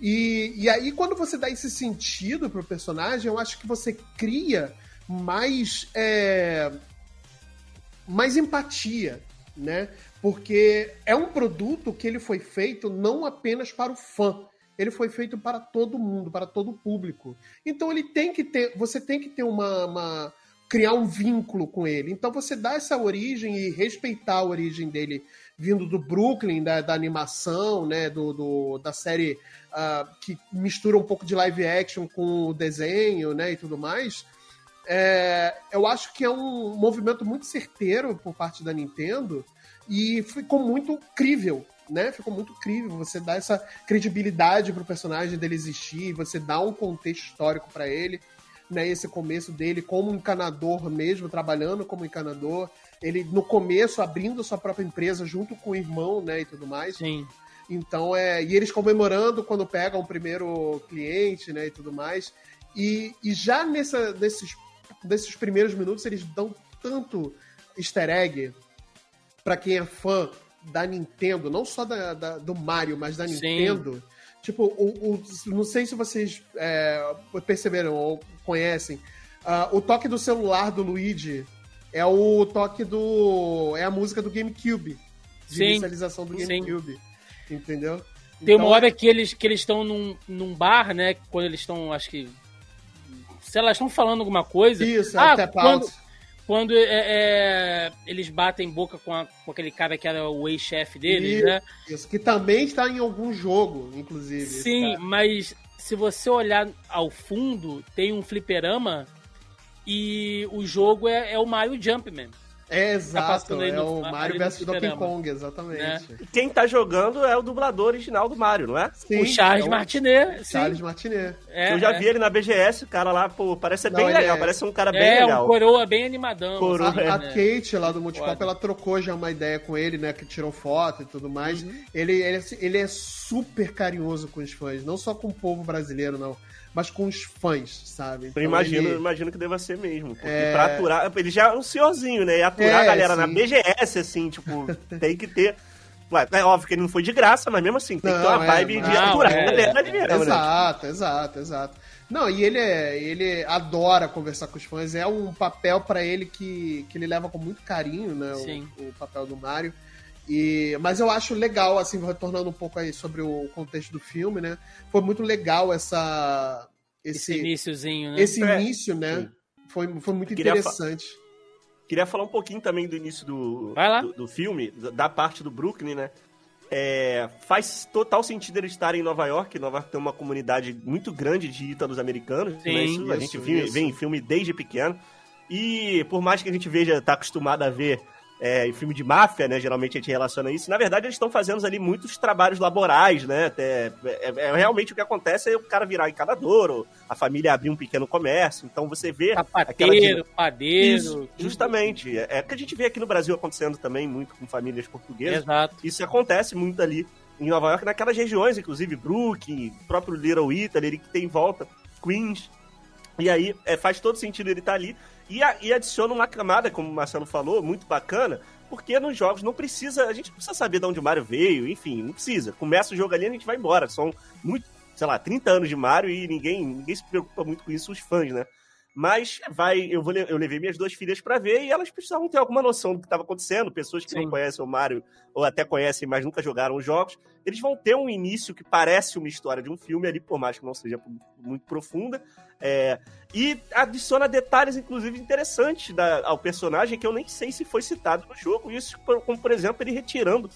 E, 0.00 0.54
e 0.56 0.68
aí 0.68 0.90
quando 0.90 1.14
você 1.14 1.36
dá 1.38 1.48
esse 1.48 1.70
sentido 1.70 2.50
pro 2.50 2.64
personagem, 2.64 3.28
eu 3.28 3.38
acho 3.38 3.58
que 3.58 3.66
você 3.66 3.92
cria 4.16 4.72
mais 5.06 5.86
é, 5.94 6.72
mais 8.06 8.36
empatia, 8.36 9.22
né? 9.56 9.88
Porque 10.20 10.92
é 11.04 11.14
um 11.14 11.26
produto 11.26 11.92
que 11.92 12.06
ele 12.06 12.18
foi 12.18 12.38
feito 12.38 12.88
não 12.88 13.24
apenas 13.24 13.72
para 13.72 13.92
o 13.92 13.96
fã, 13.96 14.46
ele 14.78 14.90
foi 14.90 15.08
feito 15.08 15.36
para 15.36 15.60
todo 15.60 15.98
mundo, 15.98 16.30
para 16.30 16.46
todo 16.46 16.70
o 16.70 16.78
público. 16.78 17.36
Então 17.64 17.90
ele 17.90 18.02
tem 18.02 18.32
que 18.32 18.42
ter, 18.42 18.72
você 18.76 19.00
tem 19.00 19.20
que 19.20 19.28
ter 19.28 19.42
uma, 19.42 19.86
uma, 19.86 20.34
criar 20.68 20.94
um 20.94 21.04
vínculo 21.04 21.66
com 21.66 21.86
ele. 21.86 22.10
Então 22.10 22.32
você 22.32 22.56
dá 22.56 22.74
essa 22.74 22.96
origem 22.96 23.56
e 23.56 23.70
respeitar 23.70 24.36
a 24.36 24.44
origem 24.44 24.88
dele 24.88 25.22
vindo 25.56 25.86
do 25.86 25.98
Brooklyn, 25.98 26.62
da, 26.62 26.80
da 26.80 26.94
animação, 26.94 27.86
né, 27.86 28.08
do, 28.08 28.32
do 28.32 28.78
da 28.78 28.92
série 28.92 29.38
uh, 29.70 30.08
que 30.20 30.36
mistura 30.52 30.96
um 30.96 31.02
pouco 31.02 31.26
de 31.26 31.34
live 31.34 31.66
action 31.66 32.08
com 32.08 32.48
o 32.48 32.54
desenho, 32.54 33.34
né, 33.34 33.52
e 33.52 33.56
tudo 33.56 33.76
mais. 33.76 34.24
É, 34.86 35.56
eu 35.70 35.86
acho 35.86 36.12
que 36.12 36.24
é 36.24 36.30
um 36.30 36.74
movimento 36.74 37.24
muito 37.24 37.46
certeiro 37.46 38.16
por 38.16 38.34
parte 38.34 38.64
da 38.64 38.72
Nintendo 38.72 39.44
e 39.88 40.22
ficou 40.22 40.58
muito 40.58 40.98
crível 41.14 41.64
né, 41.92 42.10
ficou 42.10 42.32
muito 42.32 42.54
crível. 42.54 42.96
Você 42.98 43.20
dá 43.20 43.34
essa 43.34 43.58
credibilidade 43.86 44.72
pro 44.72 44.84
personagem 44.84 45.38
dele 45.38 45.54
existir, 45.54 46.12
você 46.14 46.38
dá 46.40 46.58
um 46.58 46.72
contexto 46.72 47.24
histórico 47.24 47.68
para 47.72 47.86
ele. 47.86 48.20
né, 48.70 48.88
esse 48.88 49.06
começo 49.06 49.52
dele 49.52 49.82
como 49.82 50.14
encanador 50.14 50.88
mesmo, 50.88 51.28
trabalhando 51.28 51.84
como 51.84 52.06
encanador. 52.06 52.70
Ele, 53.02 53.22
no 53.22 53.42
começo, 53.42 54.00
abrindo 54.00 54.42
sua 54.42 54.56
própria 54.56 54.84
empresa 54.84 55.26
junto 55.26 55.54
com 55.54 55.70
o 55.70 55.76
irmão, 55.76 56.22
né, 56.22 56.40
e 56.40 56.44
tudo 56.46 56.66
mais. 56.66 56.96
Sim. 56.96 57.26
Então, 57.68 58.16
é. 58.16 58.42
E 58.42 58.56
eles 58.56 58.72
comemorando 58.72 59.44
quando 59.44 59.66
pegam 59.66 60.00
o 60.00 60.06
primeiro 60.06 60.82
cliente, 60.88 61.52
né, 61.52 61.66
e 61.66 61.70
tudo 61.70 61.92
mais. 61.92 62.32
E, 62.74 63.14
e 63.22 63.34
já 63.34 63.66
nessa, 63.66 64.12
nesses, 64.14 64.56
nesses 65.04 65.34
primeiros 65.36 65.74
minutos, 65.74 66.04
eles 66.06 66.24
dão 66.24 66.54
tanto 66.82 67.34
easter 67.76 68.08
egg 68.10 68.52
pra 69.44 69.56
quem 69.56 69.78
é 69.78 69.84
fã 69.84 70.30
da 70.72 70.86
Nintendo, 70.86 71.50
não 71.50 71.64
só 71.64 71.84
da, 71.84 72.14
da 72.14 72.38
do 72.38 72.54
Mario, 72.54 72.96
mas 72.96 73.16
da 73.16 73.26
Sim. 73.26 73.34
Nintendo. 73.34 74.02
Tipo, 74.42 74.64
o, 74.64 75.14
o- 75.14 75.22
não 75.46 75.64
sei 75.64 75.86
se 75.86 75.94
vocês 75.94 76.42
é, 76.56 77.14
perceberam 77.46 77.94
ou 77.94 78.20
conhecem. 78.44 79.00
ah, 79.44 79.68
o 79.72 79.80
toque 79.80 80.08
do 80.08 80.18
celular 80.18 80.70
do 80.70 80.82
Luigi 80.82 81.44
é 81.92 82.04
o 82.04 82.44
toque 82.46 82.84
do. 82.84 83.74
É 83.76 83.84
a 83.84 83.90
música 83.90 84.20
do 84.22 84.30
GameCube. 84.30 84.98
De 85.48 85.56
Sim. 85.56 85.64
inicialização 85.64 86.24
do. 86.26 86.36
GameCube. 86.36 86.98
Entendeu? 87.50 87.98
Tem 88.44 88.56
uma 88.56 88.64
Então, 88.64 88.66
hora 88.66 88.90
que 88.90 89.06
eles 89.06 89.32
que 89.34 89.46
eles 89.46 89.60
estão 89.60 89.84
num, 89.84 90.16
num 90.26 90.54
bar, 90.54 90.92
né? 90.94 91.14
Quando 91.30 91.44
eles 91.46 91.60
estão, 91.60 91.92
acho 91.92 92.08
que. 92.10 92.28
Se 93.52 93.58
elas 93.58 93.72
estão 93.72 93.90
falando 93.90 94.20
alguma 94.20 94.42
coisa. 94.42 94.82
Isso, 94.82 95.18
ah, 95.20 95.36
quando, 95.48 95.86
quando 96.46 96.74
é, 96.74 96.86
é, 96.88 97.92
eles 98.06 98.30
batem 98.30 98.70
boca 98.70 98.96
com, 98.96 99.12
a- 99.12 99.26
com 99.44 99.50
aquele 99.50 99.70
cara 99.70 99.98
que 99.98 100.08
era 100.08 100.26
o 100.26 100.48
ex-chefe 100.48 100.98
deles, 100.98 101.34
Isso. 101.34 101.44
né? 101.44 101.62
Isso, 101.86 102.08
que 102.08 102.18
também 102.18 102.64
está 102.64 102.88
em 102.88 102.98
algum 102.98 103.30
jogo, 103.30 103.90
inclusive. 103.94 104.46
Sim, 104.46 104.96
mas 104.96 105.54
se 105.76 105.94
você 105.94 106.30
olhar 106.30 106.66
ao 106.88 107.10
fundo, 107.10 107.84
tem 107.94 108.10
um 108.10 108.22
fliperama 108.22 109.06
e 109.86 110.48
o 110.50 110.64
jogo 110.64 111.06
é, 111.06 111.34
é 111.34 111.38
o 111.38 111.44
Mario 111.44 111.76
Jumpman. 111.78 112.30
É 112.72 112.94
exato, 112.94 113.62
é 113.62 113.70
no- 113.72 113.98
o 113.98 114.02
Mario 114.02 114.38
vs 114.38 114.64
Donkey. 114.64 114.90
Kong, 114.96 115.28
exatamente. 115.28 115.78
Né? 115.82 116.00
Quem 116.32 116.48
tá 116.48 116.66
jogando 116.66 117.24
é 117.24 117.36
o 117.36 117.42
dublador 117.42 117.88
original 117.88 118.28
do 118.28 118.36
Mario, 118.36 118.66
não 118.68 118.78
é? 118.78 118.90
Sim, 118.94 119.20
o 119.20 119.26
Charles 119.26 119.66
é 119.66 119.68
Martinet. 119.68 120.38
sim. 120.44 120.52
Charles 120.52 120.80
Martinet. 120.80 121.36
É, 121.48 121.74
eu 121.74 121.78
já 121.78 121.90
é. 121.92 121.98
vi 121.98 122.06
ele 122.06 122.18
na 122.18 122.30
BGS, 122.30 122.84
o 122.84 122.88
cara 122.88 123.12
lá, 123.12 123.28
pô, 123.28 123.56
parece 123.56 123.82
ser 123.82 123.90
Não, 123.90 123.96
bem 123.98 124.06
legal, 124.06 124.36
é- 124.36 124.40
parece 124.40 124.64
um 124.64 124.72
cara 124.72 124.90
bem 124.92 125.02
É, 125.02 125.20
legal. 125.20 125.44
um 125.44 125.46
coroa 125.46 125.84
bem 125.86 126.04
animadão. 126.04 126.58
Coroa, 126.58 126.88
assim, 126.90 127.00
A, 127.00 127.14
a 127.14 127.18
né? 127.18 127.28
Kate 127.28 127.76
lá 127.76 127.92
do 127.92 128.00
Multipop, 128.00 128.30
Foda. 128.32 128.44
ela 128.44 128.54
trocou 128.54 129.00
já 129.02 129.14
uma 129.14 129.30
ideia 129.30 129.58
com 129.58 129.76
ele, 129.76 129.98
né? 129.98 130.12
Que 130.12 130.24
tirou 130.24 130.50
foto 130.50 131.02
e 131.02 131.06
tudo 131.06 131.28
mais. 131.28 131.62
Uhum. 131.62 131.72
Ele, 131.94 132.22
ele, 132.22 132.42
ele 132.60 132.78
é 132.78 132.86
super 132.86 133.72
carinhoso 133.72 134.28
com 134.28 134.40
os 134.40 134.52
fãs, 134.52 134.84
não 134.84 134.96
só 134.96 135.14
com 135.14 135.28
o 135.28 135.32
povo 135.34 135.62
brasileiro, 135.62 136.16
não, 136.18 136.36
mas 136.74 136.90
com 136.90 137.06
os 137.06 137.22
fãs, 137.22 137.82
sabe? 137.86 138.26
Eu 138.26 138.30
Então, 138.30 138.42
imagino, 138.42 138.88
ele- 138.88 138.96
imagino 138.98 139.30
que 139.32 139.38
deva 139.38 139.58
ser 139.58 139.76
mesmo. 139.78 140.14
Porque 140.14 140.26
É. 140.28 140.52
pra 140.52 140.64
aturar. 140.66 141.12
Ele 141.14 141.30
já 141.30 141.48
é 141.48 141.52
um 141.56 141.62
senhorzinho, 141.62 142.24
né? 142.24 142.38
E 142.38 142.42
aturar 142.42 142.70
É, 142.70 142.74
a 142.82 142.84
galera 142.84 143.14
sim. 143.14 143.20
na 143.20 143.26
BGS, 143.26 143.98
assim, 143.98 144.30
tipo, 144.30 144.66
tem 145.00 145.16
que 145.16 145.26
ter. 145.26 145.54
Ué, 146.10 146.26
é 146.32 146.44
óbvio 146.44 146.68
que 146.68 146.74
ele 146.74 146.82
não 146.82 146.88
foi 146.90 147.02
de 147.02 147.10
graça, 147.12 147.50
mas 147.50 147.62
mesmo 147.62 147.78
assim, 147.78 147.98
tem 147.98 148.12
que 148.12 148.18
ter 148.18 148.24
Não, 148.24 148.36
uma 148.36 148.44
é, 148.44 148.46
vibe 148.46 148.78
mas- 148.80 148.88
de 148.90 148.94
Não, 148.94 149.08
aturar 149.08 149.32
é, 149.32 149.40
a 149.40 149.44
galera 149.46 149.80
é. 149.80 149.82
mesmo, 149.92 150.08
né? 150.08 150.22
Exato, 150.24 150.86
exato, 150.86 151.38
exato. 151.38 151.80
Não, 152.10 152.28
e 152.28 152.44
ele 152.44 152.58
é, 152.58 153.02
ele 153.02 153.42
adora 153.44 154.06
conversar 154.06 154.46
com 154.48 154.58
os 154.58 154.64
fãs. 154.64 154.94
É 154.94 155.06
um 155.06 155.32
papel 155.32 155.80
pra 155.80 156.04
ele 156.04 156.26
que, 156.26 156.84
que 156.90 156.98
ele 156.98 157.06
leva 157.06 157.30
com 157.30 157.38
muito 157.38 157.62
carinho, 157.62 158.14
né? 158.14 158.32
o- 158.34 158.36
Sim. 158.44 158.68
O, 158.78 158.92
papel 158.98 159.24
do 159.24 159.34
Mario. 159.36 159.72
E, 160.28 160.76
mas 160.80 161.00
eu 161.00 161.10
acho 161.10 161.34
legal, 161.34 161.78
assim, 161.78 162.04
retornando 162.04 162.48
um 162.48 162.52
pouco 162.52 162.78
aí 162.78 162.92
sobre 162.92 163.20
o 163.22 163.48
contexto 163.54 163.90
do 163.92 163.98
filme, 163.98 164.40
né? 164.40 164.56
Foi 164.90 165.00
muito 165.00 165.22
legal 165.22 165.72
essa 165.72 166.68
Esse 167.04 167.32
esse 167.32 167.38
iníciozinho, 167.40 168.12
né? 168.12 168.20
esse 168.22 168.42
É, 168.42 168.60
início, 168.60 168.94
né? 168.94 169.20
sim. 169.22 169.28
Foi, 169.68 170.00
foi 170.00 170.14
muito 170.14 170.34
Queria 170.34 170.52
interessante. 170.52 171.04
Queria 171.88 172.06
falar 172.06 172.24
um 172.24 172.28
pouquinho 172.28 172.60
também 172.60 172.86
do 172.86 172.96
início 172.96 173.26
do, 173.26 173.74
do, 174.02 174.12
do 174.12 174.28
filme, 174.28 174.70
da 174.70 175.08
parte 175.08 175.42
do 175.42 175.50
Brooklyn, 175.50 175.94
né? 175.94 176.10
É, 176.70 177.28
faz 177.46 177.86
total 177.92 178.22
sentido 178.22 178.56
eles 178.58 178.72
estarem 178.72 179.00
em 179.00 179.04
Nova 179.04 179.26
York. 179.26 179.58
Nova 179.58 179.78
York 179.78 179.90
tem 179.90 180.00
uma 180.00 180.12
comunidade 180.12 180.72
muito 180.84 181.12
grande 181.12 181.48
de 181.48 181.64
ítalos 181.64 181.98
americanos. 181.98 182.62
Sim, 182.62 182.72
né? 182.72 182.84
Isso 182.84 183.12
a 183.12 183.16
isso, 183.16 183.20
gente 183.20 183.38
vê, 183.38 183.64
isso. 183.64 183.72
vê 183.74 183.80
em 183.80 183.92
filme 183.92 184.20
desde 184.20 184.54
pequeno. 184.54 184.98
E 185.50 186.04
por 186.08 186.22
mais 186.22 186.42
que 186.42 186.48
a 186.48 186.52
gente 186.52 186.68
veja, 186.70 187.02
tá 187.02 187.12
acostumado 187.12 187.62
a 187.62 187.68
ver 187.68 188.00
é, 188.44 188.66
em 188.66 188.72
filme 188.72 188.92
de 188.92 189.04
máfia, 189.04 189.46
né? 189.46 189.60
Geralmente 189.60 189.96
a 189.96 190.00
gente 190.00 190.10
relaciona 190.10 190.50
isso. 190.50 190.68
Na 190.68 190.76
verdade, 190.76 191.06
eles 191.06 191.14
estão 191.14 191.30
fazendo 191.30 191.64
ali 191.64 191.78
muitos 191.78 192.18
trabalhos 192.18 192.58
laborais, 192.58 193.22
né? 193.22 193.46
Até, 193.46 193.92
é, 194.04 194.32
é 194.36 194.56
realmente 194.56 194.92
o 194.92 194.96
que 194.96 195.00
acontece 195.00 195.48
é 195.48 195.56
o 195.56 195.62
cara 195.62 195.86
virar 195.86 196.10
encanador, 196.10 196.68
ou 196.68 196.86
a 197.08 197.14
família 197.14 197.54
abrir 197.54 197.70
um 197.70 197.76
pequeno 197.76 198.04
comércio. 198.04 198.68
Então 198.70 198.88
você 198.88 199.12
vê 199.12 199.32
Sapateiro, 199.34 200.24
padeiro. 200.36 200.96
isso, 200.96 201.28
justamente. 201.38 202.18
É 202.18 202.32
é 202.32 202.42
que 202.42 202.54
a 202.54 202.58
gente 202.58 202.74
vê 202.74 202.86
aqui 202.86 202.98
no 202.98 203.06
Brasil 203.06 203.32
acontecendo 203.32 203.78
também, 203.78 204.08
muito 204.08 204.34
com 204.34 204.44
famílias 204.44 204.88
portuguesas. 204.88 205.44
Exato. 205.44 205.76
Isso 205.84 206.02
acontece 206.02 206.56
muito 206.56 206.82
ali 206.82 207.06
em 207.38 207.48
Nova 207.48 207.68
York, 207.70 207.84
naquelas 207.84 208.16
regiões, 208.16 208.58
inclusive 208.58 208.96
Brooklyn, 208.96 209.72
próprio 209.86 210.16
Little 210.16 210.52
Italy, 210.52 210.86
ele 210.88 210.98
que 210.98 211.08
tem 211.08 211.24
em 211.24 211.28
volta, 211.28 211.68
Queens. 212.02 212.50
E 213.18 213.30
aí 213.30 213.54
é, 213.64 213.76
faz 213.76 214.00
todo 214.00 214.18
sentido 214.18 214.50
ele 214.50 214.58
estar 214.58 214.74
ali. 214.74 214.96
E, 215.28 215.42
a- 215.42 215.56
e 215.60 215.72
adiciona 215.72 216.12
uma 216.12 216.26
camada, 216.26 216.70
como 216.70 216.90
o 216.90 216.94
Marcelo 216.94 217.24
falou, 217.26 217.62
muito 217.62 217.86
bacana, 217.86 218.40
porque 218.68 218.98
nos 219.00 219.16
jogos 219.16 219.42
não 219.42 219.52
precisa. 219.52 220.06
A 220.06 220.12
gente 220.12 220.28
não 220.28 220.34
precisa 220.36 220.54
saber 220.54 220.78
de 220.80 220.86
onde 220.86 220.98
o 221.00 221.02
Mario 221.02 221.24
veio, 221.24 221.68
enfim, 221.68 222.02
não 222.02 222.12
precisa. 222.12 222.52
Começa 222.52 222.94
o 222.94 222.96
jogo 222.96 223.14
ali 223.14 223.24
e 223.24 223.28
a 223.28 223.32
gente 223.32 223.46
vai 223.46 223.56
embora. 223.56 223.88
São 223.88 224.12
muito, 224.42 224.66
sei 224.94 225.06
lá, 225.06 225.18
30 225.18 225.50
anos 225.50 225.68
de 225.68 225.76
Mario 225.76 226.10
e 226.10 226.26
ninguém, 226.28 226.64
ninguém 226.66 226.94
se 226.94 227.04
preocupa 227.04 227.44
muito 227.44 227.64
com 227.64 227.70
isso, 227.70 227.92
os 227.92 227.98
fãs, 227.98 228.32
né? 228.32 228.44
Mas 228.94 229.40
vai, 229.50 229.80
eu, 229.90 230.02
vou, 230.02 230.12
eu 230.12 230.36
levei 230.36 230.60
minhas 230.60 230.76
duas 230.76 230.92
filhas 230.92 231.18
pra 231.20 231.38
ver 231.38 231.62
e 231.64 231.70
elas 231.72 231.90
precisavam 231.90 232.28
ter 232.28 232.36
alguma 232.36 232.60
noção 232.60 232.92
do 232.92 233.00
que 233.00 233.06
estava 233.06 233.22
acontecendo. 233.22 233.72
Pessoas 233.72 234.04
que 234.04 234.10
Sim. 234.10 234.24
não 234.24 234.30
conhecem 234.30 234.62
o 234.62 234.68
Mario 234.68 235.02
ou 235.34 235.44
até 235.44 235.64
conhecem, 235.64 236.06
mas 236.06 236.24
nunca 236.24 236.42
jogaram 236.42 236.76
os 236.76 236.84
jogos, 236.84 237.18
eles 237.46 237.58
vão 237.58 237.74
ter 237.74 237.96
um 237.96 238.06
início 238.08 238.54
que 238.54 238.62
parece 238.62 239.18
uma 239.18 239.28
história 239.28 239.62
de 239.62 239.70
um 239.70 239.78
filme 239.78 240.06
ali, 240.06 240.20
por 240.20 240.38
mais 240.38 240.58
que 240.58 240.64
não 240.66 240.74
seja 240.74 241.00
muito 241.38 241.64
profunda. 241.64 242.22
É, 242.60 243.00
e 243.34 243.58
adiciona 243.74 244.28
detalhes, 244.28 244.76
inclusive, 244.76 245.18
interessantes 245.18 245.94
da- 245.94 246.24
ao 246.26 246.36
personagem 246.38 246.98
que 246.98 247.06
eu 247.06 247.12
nem 247.12 247.26
sei 247.26 247.50
se 247.50 247.64
foi 247.64 247.80
citado 247.80 248.26
no 248.28 248.36
jogo. 248.36 248.70
Isso, 248.70 248.98
como, 249.24 249.38
por 249.40 249.50
exemplo, 249.50 249.82
ele 249.82 249.90
retirando 249.90 250.50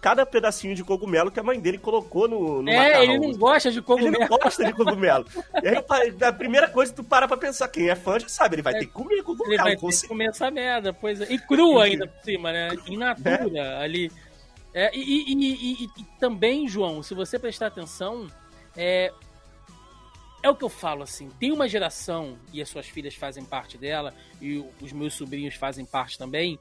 cada 0.00 0.24
pedacinho 0.24 0.74
de 0.74 0.84
cogumelo 0.84 1.30
que 1.30 1.40
a 1.40 1.42
mãe 1.42 1.58
dele 1.58 1.78
colocou 1.78 2.28
no, 2.28 2.62
no 2.62 2.70
É, 2.70 2.76
macarrão. 2.76 3.02
ele 3.02 3.18
não 3.18 3.32
gosta 3.32 3.70
de 3.70 3.78
Ele 3.78 3.84
cogumelo. 3.86 4.18
não 4.20 4.28
gosta 4.28 4.64
de 4.64 4.72
cogumelo. 4.72 5.26
E 5.62 5.68
aí, 5.68 6.16
a 6.22 6.32
primeira 6.32 6.68
coisa 6.68 6.92
que 6.92 6.96
tu 6.96 7.04
para 7.04 7.26
pra 7.26 7.36
pensar, 7.36 7.66
quem 7.68 7.88
é 7.88 7.94
fã 7.96 8.18
já 8.20 8.28
sabe, 8.28 8.54
ele 8.56 8.62
vai 8.62 8.74
É, 8.74 8.78
ter 8.80 8.86
que 8.86 8.92
comer 8.92 9.14
Ele 9.14 9.22
cogumelo. 9.22 9.62
vai 9.64 9.76
com 9.76 9.88
ter 9.88 10.00
que 10.00 10.08
comer 10.08 10.28
essa 10.28 10.50
merda, 10.50 10.92
pois 10.92 11.20
é. 11.20 11.32
E 11.32 11.38
cru 11.38 11.78
ainda 11.80 12.06
por 12.06 12.22
cima, 12.24 12.52
né? 12.52 12.68
In 12.88 12.96
natura 12.98 13.80
ali. 13.80 14.12
É, 14.72 14.94
e, 14.94 15.00
e- 15.00 15.82
e- 15.82 15.84
e- 15.84 16.04
também, 16.20 16.68
João, 16.68 17.02
se 17.02 17.14
você 17.14 17.38
prestar 17.38 17.68
atenção, 17.68 18.26
é, 18.76 19.10
é 20.42 20.50
o 20.50 20.54
que 20.54 20.62
eu 20.64 20.68
falo, 20.68 21.02
assim, 21.02 21.30
tem 21.40 21.50
uma 21.50 21.66
geração, 21.66 22.36
e 22.52 22.60
as 22.60 22.68
suas 22.68 22.86
filhas 22.86 23.14
fazem 23.14 23.42
parte 23.44 23.78
dela, 23.78 24.14
e 24.40 24.62
os 24.80 24.92
meus 24.92 25.14
sobrinhos 25.14 25.54
fazem 25.54 25.84
parte 25.86 26.18
também, 26.18 26.58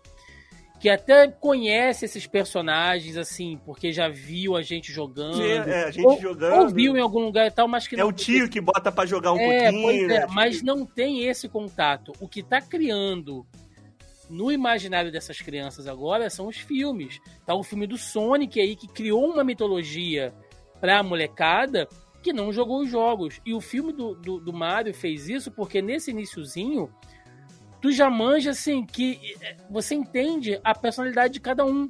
que 0.79 0.89
até 0.89 1.27
conhece 1.27 2.05
esses 2.05 2.27
personagens, 2.27 3.17
assim, 3.17 3.59
porque 3.65 3.91
já 3.91 4.07
viu 4.09 4.55
a 4.55 4.61
gente 4.61 4.91
jogando. 4.91 5.41
É, 5.41 5.85
a 5.85 5.91
gente 5.91 6.05
ou, 6.05 6.19
jogando. 6.19 6.61
ou 6.61 6.69
viu 6.69 6.95
em 6.97 7.01
algum 7.01 7.19
lugar 7.19 7.47
e 7.47 7.51
tal, 7.51 7.67
mas 7.67 7.87
que 7.87 7.95
É 7.95 7.99
não 7.99 8.09
o 8.09 8.13
tio 8.13 8.49
que 8.49 8.59
bota 8.61 8.91
pra 8.91 9.05
jogar 9.05 9.33
um 9.33 9.39
é, 9.39 9.71
pouquinho. 9.71 9.81
pois 9.83 10.01
é, 10.03 10.19
né? 10.19 10.27
mas 10.29 10.61
não 10.61 10.85
tem 10.85 11.25
esse 11.27 11.47
contato. 11.47 12.11
O 12.19 12.27
que 12.27 12.43
tá 12.43 12.61
criando 12.61 13.45
no 14.29 14.51
imaginário 14.51 15.11
dessas 15.11 15.39
crianças 15.39 15.87
agora 15.87 16.29
são 16.29 16.47
os 16.47 16.57
filmes. 16.57 17.19
Tá 17.45 17.55
o 17.55 17.63
filme 17.63 17.87
do 17.87 17.97
Sonic 17.97 18.59
aí 18.59 18.75
que 18.75 18.87
criou 18.87 19.29
uma 19.29 19.43
mitologia 19.43 20.33
pra 20.79 21.01
molecada 21.01 21.87
que 22.21 22.33
não 22.33 22.51
jogou 22.51 22.81
os 22.81 22.89
jogos. 22.89 23.39
E 23.45 23.53
o 23.53 23.61
filme 23.61 23.93
do, 23.93 24.15
do, 24.15 24.39
do 24.39 24.51
Mario 24.51 24.93
fez 24.93 25.29
isso 25.29 25.51
porque 25.51 25.81
nesse 25.81 26.11
iniciozinho 26.11 26.89
tu 27.85 27.91
já 27.91 28.09
manja 28.09 28.49
assim 28.49 28.83
que 28.83 29.35
eh, 29.39 29.55
você 29.69 29.93
entende 29.93 30.59
a 30.63 30.73
personalidade 30.73 31.33
de 31.33 31.39
cada 31.39 31.63
um. 31.63 31.87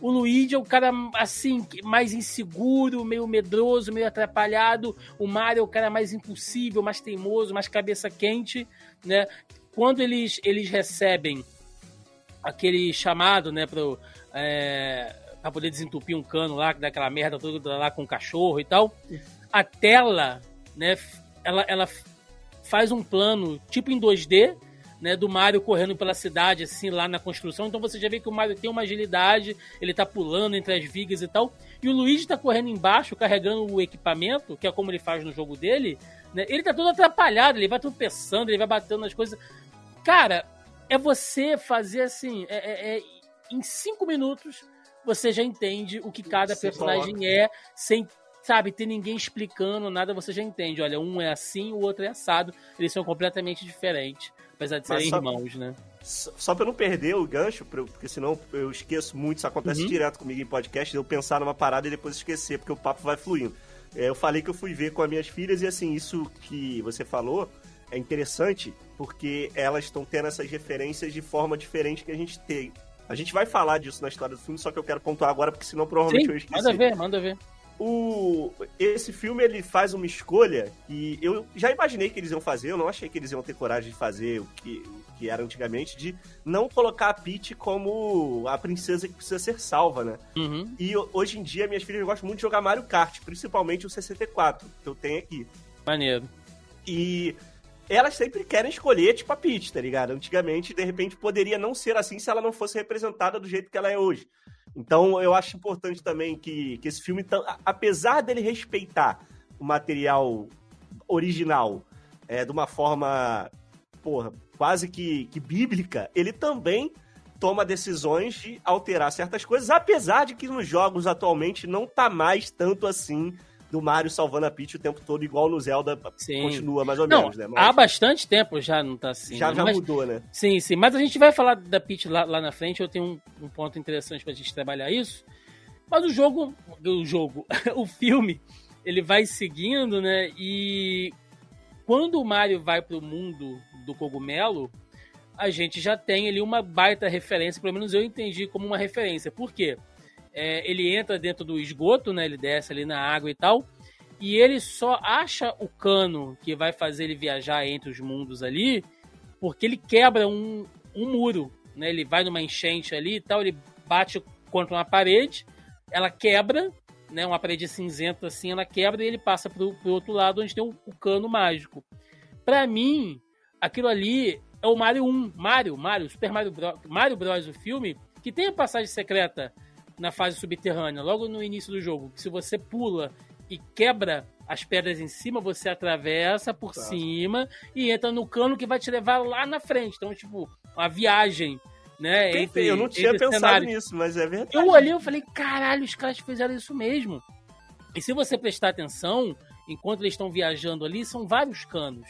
O 0.00 0.10
Luigi 0.10 0.54
é 0.54 0.58
o 0.58 0.64
cara 0.64 0.90
assim 1.14 1.66
mais 1.82 2.14
inseguro, 2.14 3.04
meio 3.04 3.26
medroso, 3.26 3.92
meio 3.92 4.06
atrapalhado. 4.06 4.96
O 5.18 5.26
Mario 5.26 5.60
é 5.60 5.62
o 5.62 5.68
cara 5.68 5.90
mais 5.90 6.14
impossível, 6.14 6.82
mais 6.82 6.98
teimoso, 6.98 7.52
mais 7.52 7.68
cabeça 7.68 8.08
quente, 8.08 8.66
né? 9.04 9.26
Quando 9.74 10.00
eles, 10.00 10.40
eles 10.42 10.70
recebem 10.70 11.44
aquele 12.42 12.90
chamado, 12.94 13.52
né, 13.52 13.66
pro, 13.66 13.98
é, 14.32 15.14
pra 15.42 15.52
poder 15.52 15.68
desentupir 15.68 16.16
um 16.16 16.22
cano 16.22 16.54
lá, 16.54 16.72
que 16.72 16.80
dá 16.80 16.88
aquela 16.88 17.10
merda 17.10 17.38
toda 17.38 17.76
lá 17.76 17.90
com 17.90 18.04
o 18.04 18.08
cachorro 18.08 18.60
e 18.60 18.64
tal, 18.64 18.96
a 19.52 19.62
tela, 19.62 20.40
né, 20.74 20.96
ela, 21.44 21.66
ela 21.68 21.88
faz 22.62 22.90
um 22.90 23.02
plano 23.02 23.60
tipo 23.68 23.90
em 23.90 24.00
2D, 24.00 24.56
né, 25.04 25.18
do 25.18 25.28
Mario 25.28 25.60
correndo 25.60 25.94
pela 25.94 26.14
cidade, 26.14 26.62
assim, 26.62 26.88
lá 26.88 27.06
na 27.06 27.18
construção. 27.18 27.66
Então 27.66 27.78
você 27.78 28.00
já 28.00 28.08
vê 28.08 28.18
que 28.18 28.28
o 28.28 28.32
Mario 28.32 28.56
tem 28.56 28.70
uma 28.70 28.80
agilidade, 28.80 29.54
ele 29.78 29.92
tá 29.92 30.06
pulando 30.06 30.56
entre 30.56 30.72
as 30.72 30.82
vigas 30.82 31.20
e 31.20 31.28
tal. 31.28 31.52
E 31.82 31.90
o 31.90 31.92
Luigi 31.92 32.26
tá 32.26 32.38
correndo 32.38 32.70
embaixo, 32.70 33.14
carregando 33.14 33.70
o 33.70 33.82
equipamento, 33.82 34.56
que 34.56 34.66
é 34.66 34.72
como 34.72 34.90
ele 34.90 34.98
faz 34.98 35.22
no 35.22 35.30
jogo 35.30 35.58
dele, 35.58 35.98
Né? 36.32 36.46
Ele 36.48 36.62
tá 36.62 36.72
todo 36.72 36.88
atrapalhado, 36.88 37.58
ele 37.58 37.68
vai 37.68 37.78
tropeçando, 37.78 38.50
ele 38.50 38.56
vai 38.56 38.66
batendo 38.66 39.02
nas 39.02 39.12
coisas. 39.12 39.38
Cara, 40.02 40.46
é 40.88 40.96
você 40.96 41.58
fazer 41.58 42.00
assim. 42.00 42.46
É, 42.48 42.56
é, 42.56 42.96
é, 42.96 43.02
em 43.52 43.62
cinco 43.62 44.06
minutos 44.06 44.64
você 45.04 45.30
já 45.32 45.42
entende 45.42 46.00
o 46.02 46.10
que 46.10 46.22
cada 46.22 46.54
você 46.54 46.62
personagem 46.62 47.14
coloca. 47.14 47.26
é, 47.26 47.50
sem, 47.76 48.08
sabe, 48.42 48.72
ter 48.72 48.86
ninguém 48.86 49.16
explicando 49.16 49.90
nada, 49.90 50.14
você 50.14 50.32
já 50.32 50.42
entende. 50.42 50.80
Olha, 50.80 50.98
um 50.98 51.20
é 51.20 51.30
assim, 51.30 51.72
o 51.72 51.80
outro 51.80 52.06
é 52.06 52.08
assado. 52.08 52.54
Eles 52.78 52.90
são 52.90 53.04
completamente 53.04 53.66
diferentes, 53.66 54.32
apesar 54.64 54.78
de 54.78 54.86
serem 54.86 55.10
só, 55.10 55.16
irmãos, 55.16 55.54
né? 55.54 55.74
Só, 56.02 56.32
só 56.36 56.54
pra 56.54 56.62
eu 56.62 56.66
não 56.66 56.74
perder 56.74 57.14
o 57.14 57.26
gancho, 57.26 57.64
porque 57.64 58.08
senão 58.08 58.38
eu 58.52 58.70
esqueço 58.70 59.16
muito, 59.16 59.38
isso 59.38 59.46
acontece 59.46 59.82
uhum. 59.82 59.88
direto 59.88 60.18
comigo 60.18 60.40
em 60.40 60.46
podcast, 60.46 60.94
eu 60.94 61.04
pensar 61.04 61.40
numa 61.40 61.54
parada 61.54 61.86
e 61.86 61.90
depois 61.90 62.16
esquecer, 62.16 62.58
porque 62.58 62.72
o 62.72 62.76
papo 62.76 63.02
vai 63.02 63.16
fluindo. 63.16 63.54
É, 63.94 64.08
eu 64.08 64.14
falei 64.14 64.42
que 64.42 64.50
eu 64.50 64.54
fui 64.54 64.74
ver 64.74 64.92
com 64.92 65.02
as 65.02 65.08
minhas 65.08 65.28
filhas 65.28 65.62
e 65.62 65.66
assim, 65.66 65.92
isso 65.92 66.30
que 66.42 66.82
você 66.82 67.04
falou 67.04 67.48
é 67.90 67.98
interessante 67.98 68.74
porque 68.96 69.50
elas 69.54 69.84
estão 69.84 70.04
tendo 70.04 70.26
essas 70.26 70.50
referências 70.50 71.12
de 71.12 71.20
forma 71.20 71.56
diferente 71.56 72.04
que 72.04 72.10
a 72.10 72.16
gente 72.16 72.38
tem. 72.40 72.72
A 73.08 73.14
gente 73.14 73.32
vai 73.32 73.44
falar 73.46 73.78
disso 73.78 74.02
na 74.02 74.08
história 74.08 74.34
do 74.34 74.40
filme, 74.40 74.58
só 74.58 74.72
que 74.72 74.78
eu 74.78 74.84
quero 74.84 75.00
pontuar 75.00 75.30
agora, 75.30 75.52
porque 75.52 75.66
senão 75.66 75.86
provavelmente 75.86 76.26
Sim, 76.26 76.32
eu 76.32 76.36
esqueci. 76.36 76.62
Manda 76.62 76.76
ver, 76.76 76.96
manda 76.96 77.20
ver. 77.20 77.38
O, 77.78 78.52
esse 78.78 79.12
filme 79.12 79.42
ele 79.42 79.62
faz 79.62 79.94
uma 79.94 80.06
escolha 80.06 80.70
que 80.86 81.18
eu 81.20 81.44
já 81.56 81.72
imaginei 81.72 82.08
que 82.08 82.20
eles 82.20 82.30
iam 82.30 82.40
fazer, 82.40 82.70
eu 82.70 82.76
não 82.76 82.86
achei 82.86 83.08
que 83.08 83.18
eles 83.18 83.32
iam 83.32 83.42
ter 83.42 83.54
coragem 83.54 83.90
de 83.90 83.96
fazer 83.96 84.40
o 84.40 84.46
que, 84.56 84.78
o 84.86 85.18
que 85.18 85.28
era 85.28 85.42
antigamente, 85.42 85.96
de 85.96 86.14
não 86.44 86.68
colocar 86.68 87.08
a 87.08 87.14
Peach 87.14 87.54
como 87.56 88.46
a 88.46 88.56
princesa 88.56 89.08
que 89.08 89.14
precisa 89.14 89.38
ser 89.40 89.58
salva, 89.58 90.04
né? 90.04 90.18
Uhum. 90.36 90.72
E 90.78 90.94
hoje 91.12 91.38
em 91.38 91.42
dia 91.42 91.66
minhas 91.66 91.82
filhas 91.82 92.04
gostam 92.04 92.28
muito 92.28 92.38
de 92.38 92.42
jogar 92.42 92.60
Mario 92.60 92.84
Kart, 92.84 93.20
principalmente 93.24 93.86
o 93.86 93.90
64, 93.90 94.68
que 94.82 94.88
eu 94.88 94.94
tenho 94.94 95.18
aqui. 95.18 95.46
Maneiro. 95.84 96.28
E 96.86 97.34
elas 97.88 98.14
sempre 98.14 98.44
querem 98.44 98.70
escolher, 98.70 99.14
tipo, 99.14 99.32
a 99.32 99.36
Peach, 99.36 99.72
tá 99.72 99.80
ligado? 99.80 100.12
Antigamente, 100.12 100.72
de 100.72 100.84
repente, 100.84 101.16
poderia 101.16 101.58
não 101.58 101.74
ser 101.74 101.96
assim 101.96 102.18
se 102.18 102.30
ela 102.30 102.40
não 102.40 102.52
fosse 102.52 102.78
representada 102.78 103.38
do 103.38 103.48
jeito 103.48 103.70
que 103.70 103.76
ela 103.76 103.90
é 103.90 103.98
hoje. 103.98 104.26
Então, 104.76 105.22
eu 105.22 105.34
acho 105.34 105.56
importante 105.56 106.02
também 106.02 106.36
que, 106.36 106.78
que 106.78 106.88
esse 106.88 107.00
filme, 107.00 107.24
apesar 107.64 108.20
dele 108.22 108.40
respeitar 108.40 109.20
o 109.58 109.64
material 109.64 110.48
original 111.06 111.84
é, 112.26 112.44
de 112.44 112.50
uma 112.50 112.66
forma, 112.66 113.50
porra, 114.02 114.32
quase 114.56 114.88
que, 114.88 115.26
que 115.26 115.38
bíblica, 115.38 116.10
ele 116.14 116.32
também 116.32 116.92
toma 117.38 117.64
decisões 117.64 118.34
de 118.34 118.60
alterar 118.64 119.12
certas 119.12 119.44
coisas, 119.44 119.70
apesar 119.70 120.24
de 120.24 120.34
que 120.34 120.48
nos 120.48 120.66
jogos 120.66 121.06
atualmente 121.06 121.66
não 121.66 121.86
tá 121.86 122.08
mais 122.08 122.50
tanto 122.50 122.86
assim 122.86 123.36
do 123.74 123.82
Mario 123.82 124.08
salvando 124.08 124.46
a 124.46 124.50
Peach 124.52 124.76
o 124.76 124.78
tempo 124.78 125.00
todo, 125.04 125.24
igual 125.24 125.50
no 125.50 125.58
Zelda 125.58 125.98
sim. 126.16 126.42
continua 126.42 126.84
mais 126.84 126.96
ou 127.00 127.08
não, 127.08 127.22
menos, 127.22 127.36
né? 127.36 127.48
Mas... 127.48 127.60
Há 127.60 127.72
bastante 127.72 128.28
tempo 128.28 128.60
já 128.60 128.84
não 128.84 128.96
tá 128.96 129.10
assim. 129.10 129.36
Já, 129.36 129.48
né? 129.48 129.56
já 129.56 129.64
Mas... 129.64 129.74
mudou, 129.74 130.06
né? 130.06 130.22
Sim, 130.30 130.60
sim. 130.60 130.76
Mas 130.76 130.94
a 130.94 131.00
gente 131.00 131.18
vai 131.18 131.32
falar 131.32 131.56
da 131.56 131.80
Peach 131.80 132.08
lá, 132.08 132.24
lá 132.24 132.40
na 132.40 132.52
frente, 132.52 132.80
eu 132.80 132.88
tenho 132.88 133.04
um, 133.40 133.46
um 133.46 133.48
ponto 133.48 133.76
interessante 133.76 134.22
pra 134.22 134.32
gente 134.32 134.54
trabalhar 134.54 134.92
isso. 134.92 135.24
Mas 135.90 136.04
o 136.04 136.08
jogo, 136.08 136.54
o 136.86 137.04
jogo, 137.04 137.44
o 137.74 137.84
filme, 137.84 138.40
ele 138.84 139.02
vai 139.02 139.26
seguindo, 139.26 140.00
né? 140.00 140.30
E 140.38 141.12
quando 141.84 142.20
o 142.20 142.24
Mario 142.24 142.62
vai 142.62 142.80
pro 142.80 143.02
mundo 143.02 143.58
do 143.84 143.92
cogumelo, 143.92 144.70
a 145.36 145.50
gente 145.50 145.80
já 145.80 145.96
tem 145.96 146.28
ali 146.28 146.40
uma 146.40 146.62
baita 146.62 147.08
referência, 147.08 147.60
pelo 147.60 147.74
menos 147.74 147.92
eu 147.92 148.04
entendi 148.04 148.46
como 148.46 148.68
uma 148.68 148.78
referência. 148.78 149.32
Por 149.32 149.50
quê? 149.50 149.76
É, 150.34 150.68
ele 150.68 150.94
entra 150.94 151.18
dentro 151.18 151.44
do 151.44 151.58
esgoto, 151.58 152.12
né? 152.12 152.24
Ele 152.24 152.36
desce 152.36 152.72
ali 152.72 152.84
na 152.84 152.98
água 153.00 153.30
e 153.30 153.34
tal. 153.34 153.64
E 154.20 154.36
ele 154.36 154.60
só 154.60 154.98
acha 155.02 155.54
o 155.58 155.68
cano 155.68 156.36
que 156.42 156.56
vai 156.56 156.72
fazer 156.72 157.04
ele 157.04 157.14
viajar 157.14 157.66
entre 157.66 157.90
os 157.90 158.00
mundos 158.00 158.42
ali, 158.42 158.84
porque 159.40 159.66
ele 159.66 159.76
quebra 159.76 160.26
um, 160.26 160.66
um 160.94 161.12
muro, 161.12 161.52
né? 161.76 161.88
Ele 161.90 162.04
vai 162.04 162.24
numa 162.24 162.40
enchente 162.40 162.94
ali 162.94 163.16
e 163.16 163.20
tal, 163.20 163.40
ele 163.40 163.56
bate 163.86 164.22
contra 164.50 164.74
uma 164.74 164.84
parede, 164.84 165.44
ela 165.90 166.10
quebra, 166.10 166.70
né? 167.10 167.26
Uma 167.26 167.38
parede 167.38 167.68
cinzenta 167.68 168.28
assim, 168.28 168.52
ela 168.52 168.64
quebra 168.64 169.02
e 169.04 169.06
ele 169.06 169.18
passa 169.18 169.50
pro, 169.50 169.74
pro 169.74 169.92
outro 169.92 170.12
lado 170.12 170.42
onde 170.42 170.54
tem 170.54 170.64
o, 170.64 170.74
o 170.86 170.94
cano 170.94 171.28
mágico. 171.28 171.84
Para 172.44 172.66
mim, 172.66 173.20
aquilo 173.60 173.88
ali 173.88 174.40
é 174.62 174.66
o 174.66 174.76
Mario 174.76 175.04
1. 175.04 175.32
Mario, 175.36 175.76
Mario, 175.76 176.08
Super 176.08 176.32
Mario 176.32 176.50
Bros. 176.50 176.74
Mario 176.88 177.16
Bros. 177.16 177.46
o 177.46 177.52
filme, 177.52 177.96
que 178.22 178.32
tem 178.32 178.46
a 178.46 178.52
passagem 178.52 178.86
secreta 178.86 179.52
na 179.98 180.10
fase 180.10 180.38
subterrânea, 180.38 181.02
logo 181.02 181.28
no 181.28 181.42
início 181.42 181.72
do 181.72 181.80
jogo, 181.80 182.10
que 182.10 182.20
se 182.20 182.28
você 182.28 182.58
pula 182.58 183.12
e 183.48 183.58
quebra 183.74 184.26
as 184.46 184.64
pedras 184.64 185.00
em 185.00 185.08
cima, 185.08 185.40
você 185.40 185.68
atravessa 185.68 186.52
por 186.52 186.72
tá. 186.74 186.82
cima 186.82 187.48
e 187.74 187.90
entra 187.90 188.12
no 188.12 188.26
cano 188.26 188.56
que 188.56 188.66
vai 188.66 188.78
te 188.78 188.90
levar 188.90 189.18
lá 189.18 189.46
na 189.46 189.60
frente. 189.60 189.96
Então, 189.96 190.14
tipo, 190.14 190.48
uma 190.76 190.88
viagem, 190.88 191.58
né? 191.98 192.36
Entre, 192.36 192.66
eu 192.66 192.76
não 192.76 192.88
tinha 192.88 193.12
pensado 193.12 193.34
cenários. 193.34 193.72
nisso, 193.72 193.94
mas 193.94 194.16
é 194.16 194.26
verdade. 194.26 194.56
Eu 194.56 194.68
olhei 194.68 194.94
e 194.94 195.00
falei, 195.00 195.22
caralho, 195.34 195.84
os 195.84 195.94
caras 195.94 196.18
fizeram 196.18 196.54
isso 196.54 196.74
mesmo. 196.74 197.22
E 197.94 198.02
se 198.02 198.12
você 198.12 198.36
prestar 198.36 198.70
atenção, 198.70 199.36
enquanto 199.68 200.00
eles 200.00 200.14
estão 200.14 200.30
viajando 200.30 200.84
ali, 200.84 201.04
são 201.04 201.26
vários 201.26 201.64
canos. 201.64 202.08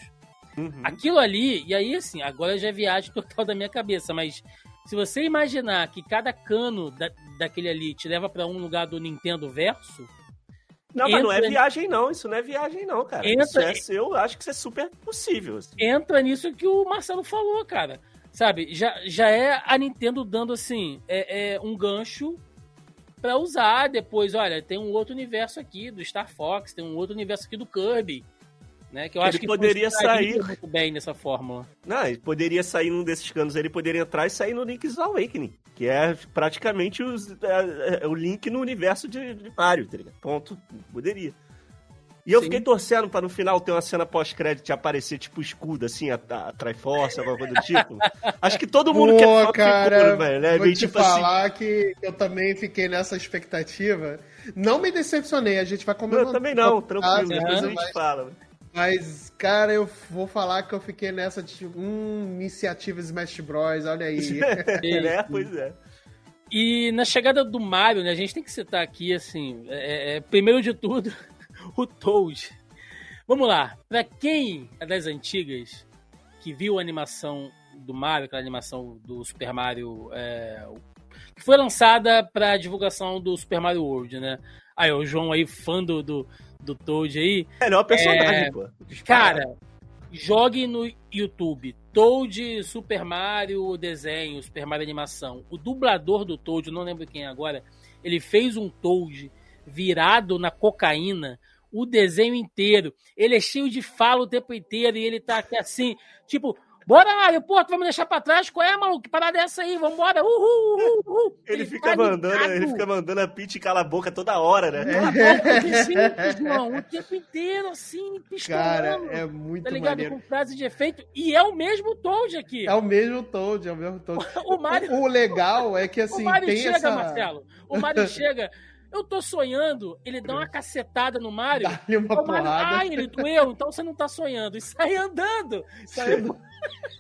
Uhum. 0.57 0.73
Aquilo 0.83 1.19
ali, 1.19 1.65
e 1.67 1.75
aí 1.75 1.95
assim, 1.95 2.23
agora 2.23 2.57
já 2.57 2.69
é 2.69 2.73
viagem 2.73 3.13
total 3.13 3.45
da 3.45 3.55
minha 3.55 3.69
cabeça, 3.69 4.15
mas 4.15 4.43
se 4.87 4.95
você 4.95 5.23
imaginar 5.23 5.89
que 5.89 6.03
cada 6.03 6.33
cano 6.33 6.91
da, 6.91 7.11
daquele 7.39 7.69
ali 7.69 7.95
te 7.95 8.09
leva 8.09 8.29
para 8.29 8.47
um 8.47 8.59
lugar 8.59 8.87
do 8.87 9.01
Nintendo 9.01 9.49
Verso. 9.49 10.07
Não, 10.95 11.09
mas 11.09 11.23
não 11.23 11.33
é 11.33 11.41
viagem, 11.41 11.89
não. 11.89 12.11
Isso 12.11 12.29
não 12.29 12.37
é 12.37 12.43
viagem, 12.43 12.87
não, 12.87 13.05
cara. 13.05 13.27
Entra, 13.29 13.73
isso 13.73 13.93
é, 13.93 13.99
eu 13.99 14.15
acho 14.15 14.37
que 14.37 14.43
isso 14.43 14.51
é 14.51 14.55
super 14.55 14.91
possível. 15.05 15.57
Assim. 15.57 15.75
Entra 15.81 16.23
nisso 16.23 16.53
que 16.53 16.67
o 16.67 16.85
Marcelo 16.85 17.25
falou, 17.25 17.65
cara. 17.65 18.01
Sabe, 18.31 18.75
já, 18.75 19.01
já 19.07 19.29
é 19.29 19.63
a 19.65 19.79
Nintendo 19.79 20.25
dando, 20.25 20.53
assim, 20.53 21.01
é, 21.07 21.55
é 21.55 21.61
um 21.61 21.77
gancho 21.77 22.37
para 23.21 23.37
usar 23.37 23.89
depois. 23.89 24.35
Olha, 24.35 24.61
tem 24.61 24.77
um 24.77 24.93
outro 24.93 25.15
universo 25.15 25.59
aqui 25.59 25.91
do 25.91 26.05
Star 26.05 26.29
Fox, 26.29 26.75
tem 26.75 26.85
um 26.85 26.97
outro 26.97 27.15
universo 27.15 27.47
aqui 27.47 27.57
do 27.57 27.65
Kirby. 27.65 28.25
Né? 28.95 29.09
Que 29.09 29.19
eu 29.19 29.23
ele 29.23 29.29
acho 29.29 29.41
que 29.41 29.47
poderia 29.49 29.91
sair 29.91 30.41
muito 30.41 30.69
bem 30.69 30.93
nessa 30.93 31.13
fórmula. 31.13 31.67
Não, 31.85 32.07
ele 32.07 32.19
poderia 32.19 32.63
sair 32.63 32.91
num 32.91 33.03
desses 33.03 33.29
canos, 33.29 33.57
ele 33.57 33.69
poderia 33.69 34.03
entrar 34.03 34.25
e 34.25 34.31
sair 34.31 34.55
no 34.55 34.63
Link's 34.63 34.97
Awakening, 34.97 35.53
que 35.75 35.89
é 35.89 36.17
praticamente 36.33 37.03
os, 37.03 37.29
é, 37.43 38.03
é, 38.03 38.07
o 38.07 38.15
link 38.15 38.49
no 38.49 38.61
universo 38.61 39.09
de, 39.09 39.35
de 39.35 39.53
Mario, 39.57 39.89
tá 39.89 39.97
ligado? 39.97 40.15
Ponto, 40.21 40.57
poderia. 40.93 41.35
E 42.25 42.33
eu 42.33 42.39
Sim. 42.39 42.45
fiquei 42.45 42.61
torcendo 42.61 43.09
pra 43.09 43.21
no 43.21 43.29
final 43.29 43.61
ter 43.61 43.73
uma 43.73 43.83
cena 43.83 44.07
pós-crédito 44.07 44.71
aparecer, 44.71 45.19
tipo, 45.19 45.43
escudo, 45.43 45.87
assim, 45.87 46.11
a, 46.11 46.15
a 46.15 46.53
Triforce, 46.53 47.19
alguma 47.19 47.37
coisa 47.37 47.53
do 47.53 47.61
tipo. 47.63 47.99
Acho 48.41 48.59
que 48.61 48.67
todo 48.67 48.95
mundo 48.95 49.15
Pô, 49.15 49.19
quer 49.19 49.27
falar 49.27 49.53
cara, 49.53 50.17
velho, 50.17 50.41
né? 50.41 50.57
Vou 50.57 50.69
te 50.69 50.75
tipo 50.75 50.99
assim. 51.01 51.09
falar 51.09 51.47
assim... 51.47 51.55
que 51.57 51.95
eu 52.01 52.13
também 52.13 52.55
fiquei 52.55 52.89
nessa 52.89 53.17
expectativa. 53.17 54.21
Não 54.55 54.79
me 54.79 54.93
decepcionei, 54.93 55.59
a 55.59 55.65
gente 55.65 55.85
vai 55.85 55.97
começar. 55.97 56.23
Eu 56.23 56.33
também 56.33 56.55
não, 56.55 56.81
tranquilo, 56.81 57.29
depois 57.29 57.65
a 57.65 57.69
gente 57.69 57.93
fala. 57.93 58.33
Mas, 58.75 59.33
cara, 59.39 59.73
eu 59.73 59.89
vou 60.11 60.27
falar 60.27 60.65
que 60.65 60.75
eu 60.75 60.81
fiquei 60.81 61.13
nessa 61.13 61.41
de 61.41 61.55
tipo, 61.55 61.79
hum, 61.79 62.35
iniciativa 62.35 62.99
Smash 62.99 63.39
Bros, 63.39 63.87
olha 63.87 64.07
aí. 64.07 64.41
é, 64.83 65.23
pois 65.23 65.55
é. 65.55 65.73
E 66.51 66.91
na 66.91 67.05
chegada 67.05 67.45
do 67.45 67.61
Mario, 67.61 68.03
né, 68.03 68.11
a 68.11 68.17
gente 68.17 68.35
tem 68.35 68.43
que 68.43 68.51
citar 68.51 68.83
aqui, 68.83 69.15
assim, 69.15 69.65
é, 69.69 70.17
é, 70.17 70.21
primeiro 70.21 70.61
de 70.61 70.75
tudo, 70.75 71.13
o 71.79 71.87
Toad. 71.87 72.51
Vamos 73.29 73.47
lá, 73.47 73.79
pra 73.89 74.03
quem 74.03 74.69
é 74.81 74.85
das 74.85 75.07
antigas, 75.07 75.87
que 76.41 76.53
viu 76.53 76.77
a 76.77 76.83
animação 76.83 77.53
do 77.77 77.95
Mario, 77.95 78.27
aquela 78.27 78.43
animação 78.43 78.99
do 79.05 79.25
Super 79.25 79.53
Mario, 79.53 80.11
é, 80.13 80.67
que 81.37 81.43
foi 81.45 81.57
lançada 81.57 82.25
pra 82.25 82.57
divulgação 82.57 83.21
do 83.21 83.37
Super 83.37 83.61
Mario 83.61 83.85
World, 83.85 84.19
né? 84.19 84.39
Aí, 84.77 84.91
o 84.91 85.07
João 85.07 85.31
aí, 85.31 85.47
fã 85.47 85.83
do, 85.83 86.03
do 86.03 86.29
do 86.65 86.75
Toad 86.75 87.19
aí. 87.19 87.47
Melhor 87.61 87.85
personagem, 87.85 88.47
é... 88.47 88.51
pô. 88.51 88.69
Cara, 89.05 89.57
jogue 90.11 90.67
no 90.67 90.91
YouTube. 91.13 91.77
Toad, 91.93 92.63
Super 92.65 93.05
Mario 93.05 93.77
desenho, 93.77 94.43
Super 94.43 94.67
Mario 94.67 94.85
animação. 94.85 95.45
O 95.51 95.57
dublador 95.57 96.25
do 96.25 96.37
Toad, 96.37 96.71
não 96.71 96.83
lembro 96.83 97.07
quem 97.07 97.25
é 97.25 97.27
agora, 97.27 97.63
ele 98.03 98.19
fez 98.19 98.57
um 98.57 98.69
Toad 98.69 99.31
virado 99.67 100.39
na 100.39 100.51
cocaína 100.51 101.39
o 101.73 101.85
desenho 101.85 102.35
inteiro. 102.35 102.95
Ele 103.17 103.37
é 103.37 103.41
cheio 103.41 103.69
de 103.69 103.83
fala 103.83 104.23
o 104.23 104.27
tempo 104.27 104.55
inteiro 104.55 104.97
e 104.97 105.05
ele 105.05 105.21
tá 105.21 105.39
aqui 105.39 105.57
assim, 105.57 105.97
tipo, 106.27 106.57
Bora, 106.87 107.15
Mário, 107.17 107.41
pô, 107.41 107.63
tu 107.65 107.71
vai 107.71 107.79
me 107.79 107.85
deixar 107.85 108.05
pra 108.05 108.21
trás? 108.21 108.51
Qual 108.51 108.67
é, 108.67 108.77
maluco? 108.77 109.03
Que 109.03 109.09
parada 109.09 109.39
é 109.39 109.43
essa 109.43 109.63
aí? 109.63 109.79
Vambora, 109.79 110.23
uhul, 110.23 110.77
uhul, 110.77 111.03
uhul. 111.07 111.39
Ele, 111.47 111.63
ele 111.63 111.71
fica 111.71 111.91
tá 111.91 111.97
mandando, 111.97 112.45
ele 112.45 112.69
fica 112.69 112.87
mandando 112.87 113.21
a 113.21 113.29
Pete 113.29 113.59
calar 113.59 113.85
a 113.85 113.89
boca 113.89 114.11
toda 114.11 114.39
hora, 114.39 114.71
né? 114.71 114.93
Cala 114.93 115.09
a 115.09 115.13
boca, 115.13 115.85
simples, 115.85 116.41
irmão, 116.41 116.77
o 116.77 116.83
tempo 116.83 117.15
inteiro, 117.15 117.69
assim, 117.69 118.21
pistolando. 118.29 118.65
Cara, 118.65 118.89
é 119.11 119.25
muito 119.25 119.65
Tá 119.65 119.71
ligado? 119.71 119.99
Maneiro. 119.99 120.15
Com 120.15 120.21
frase 120.21 120.55
de 120.55 120.65
efeito. 120.65 121.05
E 121.15 121.35
é 121.35 121.43
o 121.43 121.55
mesmo 121.55 121.95
Toad 121.97 122.37
aqui. 122.37 122.67
É 122.67 122.75
o 122.75 122.83
mesmo 122.83 123.23
Toad, 123.23 123.69
é 123.69 123.73
o 123.73 123.77
mesmo 123.77 124.01
Toad. 124.01 124.25
o, 124.45 124.59
Mario... 124.59 124.93
o, 124.93 125.03
o 125.03 125.07
legal 125.07 125.77
é 125.77 125.89
que, 125.89 126.01
assim, 126.01 126.23
o 126.23 126.25
Mario 126.25 126.49
tem 126.49 126.57
chega, 126.59 126.77
essa... 126.77 126.91
Marcelo, 126.91 127.45
o 127.69 127.79
Mario 127.79 128.07
chega... 128.09 128.51
Eu 128.93 129.03
tô 129.03 129.21
sonhando, 129.21 129.99
ele 130.05 130.21
dá 130.21 130.35
uma 130.35 130.47
cacetada 130.47 131.19
no 131.19 131.33
Mario. 131.33 131.69
Dá-lhe 131.69 131.97
uma 131.97 132.15
o 132.15 132.25
Mario, 132.25 132.45
porrada. 132.45 132.77
ai, 132.77 132.87
ele 132.87 133.09
doeu, 133.09 133.51
então 133.51 133.73
você 133.73 133.83
não 133.83 133.93
tá 133.93 134.07
sonhando. 134.07 134.57
E 134.57 134.61
sai 134.61 134.95
andando. 134.95 135.65
Sai 135.85 136.13
andando. 136.13 136.39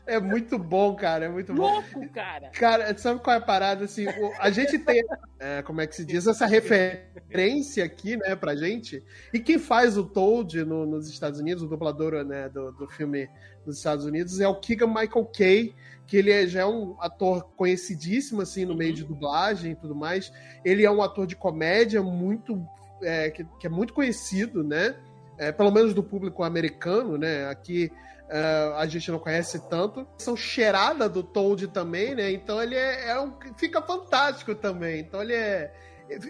É 0.06 0.20
muito 0.20 0.58
bom, 0.58 0.94
cara. 0.94 1.24
É 1.24 1.28
muito 1.28 1.54
bom. 1.54 1.62
Louco, 1.72 2.08
cara. 2.10 2.50
Cara, 2.50 2.96
sabe 2.98 3.20
qual 3.20 3.34
é 3.34 3.38
a 3.38 3.42
parada? 3.42 3.84
Assim, 3.86 4.06
a 4.38 4.50
gente 4.50 4.78
tem, 4.78 5.02
é, 5.38 5.62
como 5.62 5.80
é 5.80 5.86
que 5.86 5.96
se 5.96 6.04
diz, 6.04 6.26
essa 6.26 6.46
referência 6.46 7.84
aqui, 7.84 8.16
né, 8.16 8.36
pra 8.36 8.54
gente. 8.54 9.02
E 9.32 9.38
quem 9.40 9.58
faz 9.58 9.96
o 9.96 10.04
Toad 10.04 10.64
no- 10.64 10.86
nos 10.86 11.08
Estados 11.08 11.40
Unidos, 11.40 11.62
o 11.62 11.68
dublador 11.68 12.24
né, 12.24 12.48
do, 12.48 12.72
do 12.72 12.86
filme 12.88 13.28
nos 13.66 13.78
Estados 13.78 14.04
Unidos, 14.04 14.40
é 14.40 14.48
o 14.48 14.54
Keegan 14.60 14.88
Michael 14.88 15.24
Kay, 15.34 15.74
que 16.06 16.18
ele 16.18 16.30
é- 16.30 16.46
já 16.46 16.60
é 16.60 16.66
um 16.66 16.96
ator 17.00 17.44
conhecidíssimo, 17.56 18.42
assim, 18.42 18.64
no 18.66 18.74
meio 18.76 18.92
de 18.92 19.04
dublagem 19.04 19.72
e 19.72 19.76
tudo 19.76 19.94
mais. 19.94 20.30
Ele 20.64 20.84
é 20.84 20.90
um 20.90 21.02
ator 21.02 21.26
de 21.26 21.34
comédia 21.34 22.02
muito, 22.02 22.62
é, 23.02 23.30
que, 23.30 23.44
que 23.58 23.66
é 23.66 23.70
muito 23.70 23.94
conhecido, 23.94 24.62
né? 24.62 24.94
É, 25.38 25.50
pelo 25.50 25.70
menos 25.72 25.94
do 25.94 26.02
público 26.02 26.44
americano, 26.44 27.16
né? 27.18 27.48
Aqui 27.48 27.90
é, 28.28 28.74
a 28.76 28.86
gente 28.86 29.10
não 29.10 29.18
conhece 29.18 29.68
tanto. 29.68 30.06
São 30.18 30.36
cheirada 30.36 31.08
do 31.08 31.22
Toad 31.22 31.68
também, 31.68 32.14
né? 32.14 32.30
Então 32.32 32.62
ele 32.62 32.74
é, 32.74 33.10
é 33.10 33.20
um, 33.20 33.32
fica 33.56 33.80
fantástico 33.82 34.54
também. 34.54 35.00
Então 35.00 35.22
ele 35.22 35.34
é. 35.34 35.72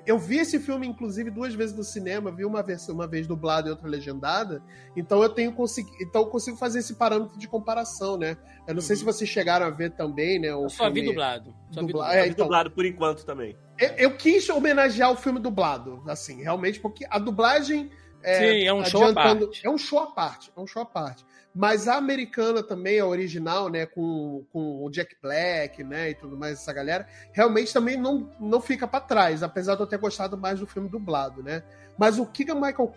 Eu 0.07 0.17
vi 0.17 0.39
esse 0.39 0.61
filme, 0.61 0.87
inclusive, 0.87 1.33
duas 1.33 1.53
vezes 1.53 1.77
no 1.77 1.83
cinema, 1.83 2.31
vi 2.31 2.45
uma 2.45 2.63
vez, 2.63 2.89
uma 2.89 3.09
vez 3.09 3.27
dublado 3.27 3.67
e 3.67 3.71
outra 3.73 3.89
legendada. 3.89 4.63
Então 4.97 5.21
eu 5.21 5.29
tenho 5.29 5.53
consegui, 5.53 5.91
então 6.01 6.23
eu 6.23 6.29
consigo 6.29 6.57
fazer 6.57 6.79
esse 6.79 6.95
parâmetro 6.95 7.37
de 7.37 7.49
comparação, 7.49 8.17
né? 8.17 8.37
Eu 8.69 8.75
não 8.75 8.81
sei 8.81 8.95
se 8.95 9.05
vocês 9.05 9.29
chegaram 9.29 9.67
a 9.67 9.71
ver 9.71 9.91
também, 9.91 10.39
né? 10.39 10.55
O 10.55 10.63
Eu 10.65 10.69
só 10.71 10.89
vi 10.89 10.95
filme 11.01 11.09
dublado. 11.09 11.53
Só 11.73 11.81
vi 11.81 11.87
dubla- 11.89 12.05
dublado. 12.05 12.15
É, 12.15 12.21
Tá 12.23 12.27
então, 12.29 12.45
dublado 12.47 12.71
por 12.71 12.87
enquanto 12.87 13.25
também. 13.27 13.57
eu, 13.77 13.89
eu 13.97 14.17
quis 14.17 14.49
homenagear 14.49 15.11
o 15.11 15.17
filme 15.17 15.41
dublado, 15.41 16.01
assim, 16.07 16.41
realmente, 16.41 16.79
porque 16.79 17.05
a 17.11 17.19
dublagem. 17.19 17.91
Sim, 18.23 18.65
é 18.65 18.73
um 18.73 18.85
show 18.85 19.03
à 19.03 19.09
adiantando- 19.09 19.47
parte. 19.47 19.67
É 19.67 19.71
um 19.71 19.77
show 19.77 19.99
à 19.99 20.07
parte, 20.13 20.53
é 20.57 20.61
um 20.61 20.67
show 20.69 20.83
à 20.83 20.87
parte. 20.87 21.27
Mas 21.55 21.87
a 21.87 21.97
americana 21.97 22.63
também, 22.65 22.99
a 22.99 23.07
original, 23.07 23.69
né, 23.69 23.87
com, 23.87 24.45
com 24.53 24.85
o 24.85 24.91
Jack 24.91 25.17
Black, 25.23 25.85
né, 25.85 26.11
e 26.11 26.15
tudo 26.15 26.37
mais, 26.37 26.55
essa 26.55 26.73
galera, 26.73 27.07
realmente 27.33 27.73
também 27.73 27.97
não, 27.97 28.29
não 28.41 28.61
fica 28.61 28.89
pra 28.89 29.01
trás, 29.01 29.43
apesar 29.43 29.77
de 29.77 29.83
eu 29.83 29.87
ter 29.87 29.99
gostado 29.99 30.37
mais 30.37 30.59
do 30.59 30.67
filme 30.67 30.89
dublado, 30.89 31.45
né. 31.45 31.63
Mas 31.97 32.19
o 32.19 32.27
Keegan 32.27 32.57
Michael 32.57 32.93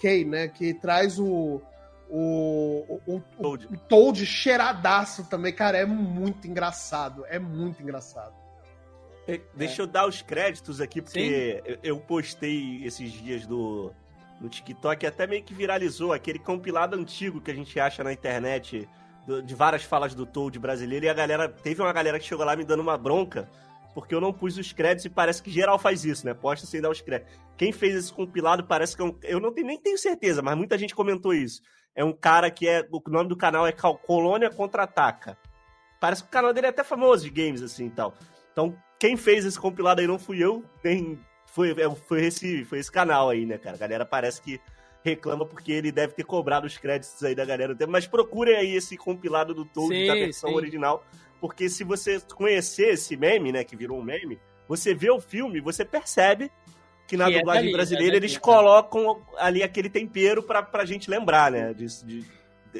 Kay, 0.00 0.24
né, 0.24 0.48
que 0.48 0.74
traz 0.74 1.16
o, 1.20 1.62
o, 2.10 3.00
o, 3.06 3.16
o, 3.16 3.20
Toad. 3.40 3.66
o 3.66 3.76
Toad 3.76 4.26
cheiradaço 4.26 5.24
também, 5.28 5.52
cara, 5.52 5.78
é 5.78 5.86
muito 5.86 6.48
engraçado, 6.48 7.24
é 7.28 7.38
muito 7.38 7.80
engraçado. 7.80 8.34
Deixa 9.54 9.82
eu 9.82 9.86
dar 9.86 10.08
os 10.08 10.20
créditos 10.20 10.80
aqui, 10.80 11.00
porque 11.00 11.62
eu, 11.64 11.78
eu 11.84 12.00
postei 12.00 12.84
esses 12.84 13.12
dias 13.12 13.46
do, 13.46 13.94
no 14.42 14.48
TikTok, 14.48 15.06
até 15.06 15.26
meio 15.26 15.42
que 15.42 15.54
viralizou 15.54 16.12
aquele 16.12 16.38
compilado 16.38 16.96
antigo 16.96 17.40
que 17.40 17.50
a 17.50 17.54
gente 17.54 17.78
acha 17.78 18.02
na 18.02 18.12
internet 18.12 18.88
do- 19.26 19.40
de 19.42 19.54
várias 19.54 19.84
falas 19.84 20.14
do 20.14 20.26
Toad 20.26 20.58
brasileiro, 20.58 21.06
e 21.06 21.08
a 21.08 21.14
galera. 21.14 21.48
Teve 21.48 21.80
uma 21.80 21.92
galera 21.92 22.18
que 22.18 22.26
chegou 22.26 22.44
lá 22.44 22.56
me 22.56 22.64
dando 22.64 22.80
uma 22.80 22.98
bronca, 22.98 23.48
porque 23.94 24.14
eu 24.14 24.20
não 24.20 24.32
pus 24.32 24.58
os 24.58 24.72
créditos, 24.72 25.04
e 25.04 25.10
parece 25.10 25.42
que 25.42 25.50
geral 25.50 25.78
faz 25.78 26.04
isso, 26.04 26.26
né? 26.26 26.34
Posta 26.34 26.66
sem 26.66 26.80
dar 26.80 26.90
os 26.90 27.00
créditos. 27.00 27.32
Quem 27.56 27.70
fez 27.70 27.94
esse 27.94 28.12
compilado 28.12 28.64
parece 28.64 28.96
que 28.96 29.02
é 29.02 29.04
um. 29.04 29.16
Eu 29.22 29.38
não 29.38 29.52
tenho, 29.52 29.68
nem 29.68 29.78
tenho 29.78 29.96
certeza, 29.96 30.42
mas 30.42 30.56
muita 30.56 30.76
gente 30.76 30.94
comentou 30.94 31.32
isso. 31.32 31.62
É 31.94 32.02
um 32.04 32.12
cara 32.12 32.50
que 32.50 32.66
é. 32.66 32.86
O 32.90 33.00
nome 33.10 33.28
do 33.28 33.36
canal 33.36 33.66
é 33.66 33.72
Colônia 33.72 34.50
Contra-Ataca. 34.50 35.38
Parece 36.00 36.22
que 36.22 36.28
o 36.28 36.32
canal 36.32 36.52
dele 36.52 36.66
é 36.66 36.70
até 36.70 36.82
famoso 36.82 37.22
de 37.22 37.30
games, 37.30 37.62
assim 37.62 37.86
e 37.86 37.90
tal. 37.90 38.14
Então, 38.50 38.76
quem 38.98 39.16
fez 39.16 39.44
esse 39.44 39.60
compilado 39.60 40.00
aí 40.00 40.06
não 40.06 40.18
fui 40.18 40.42
eu, 40.42 40.64
nem 40.82 41.16
foi, 41.52 41.70
é, 41.72 41.90
foi, 42.08 42.24
esse, 42.24 42.64
foi 42.64 42.78
esse 42.78 42.90
canal 42.90 43.28
aí, 43.28 43.44
né, 43.44 43.58
cara? 43.58 43.76
A 43.76 43.78
galera 43.78 44.04
parece 44.06 44.40
que 44.40 44.58
reclama 45.04 45.44
porque 45.44 45.70
ele 45.70 45.92
deve 45.92 46.14
ter 46.14 46.24
cobrado 46.24 46.66
os 46.66 46.78
créditos 46.78 47.22
aí 47.22 47.34
da 47.34 47.44
galera. 47.44 47.76
Mas 47.86 48.06
procurem 48.06 48.56
aí 48.56 48.74
esse 48.74 48.96
compilado 48.96 49.52
do 49.54 49.64
Toad 49.64 50.06
da 50.06 50.14
versão 50.14 50.50
sim. 50.50 50.56
original, 50.56 51.04
porque 51.40 51.68
se 51.68 51.84
você 51.84 52.20
conhecer 52.34 52.94
esse 52.94 53.16
meme, 53.16 53.52
né, 53.52 53.64
que 53.64 53.76
virou 53.76 53.98
um 53.98 54.02
meme, 54.02 54.38
você 54.66 54.94
vê 54.94 55.10
o 55.10 55.20
filme, 55.20 55.60
você 55.60 55.84
percebe 55.84 56.50
que 57.06 57.16
na 57.16 57.26
Que 57.26 57.34
é 57.34 57.38
dublagem 57.38 57.64
dali, 57.64 57.72
brasileira 57.72 58.14
é 58.14 58.18
eles 58.18 58.38
colocam 58.38 59.20
ali 59.36 59.62
aquele 59.62 59.90
tempero 59.90 60.42
pra, 60.42 60.62
pra 60.62 60.84
gente 60.86 61.10
lembrar, 61.10 61.50
né, 61.50 61.74
de, 61.74 61.86
de- 62.04 62.24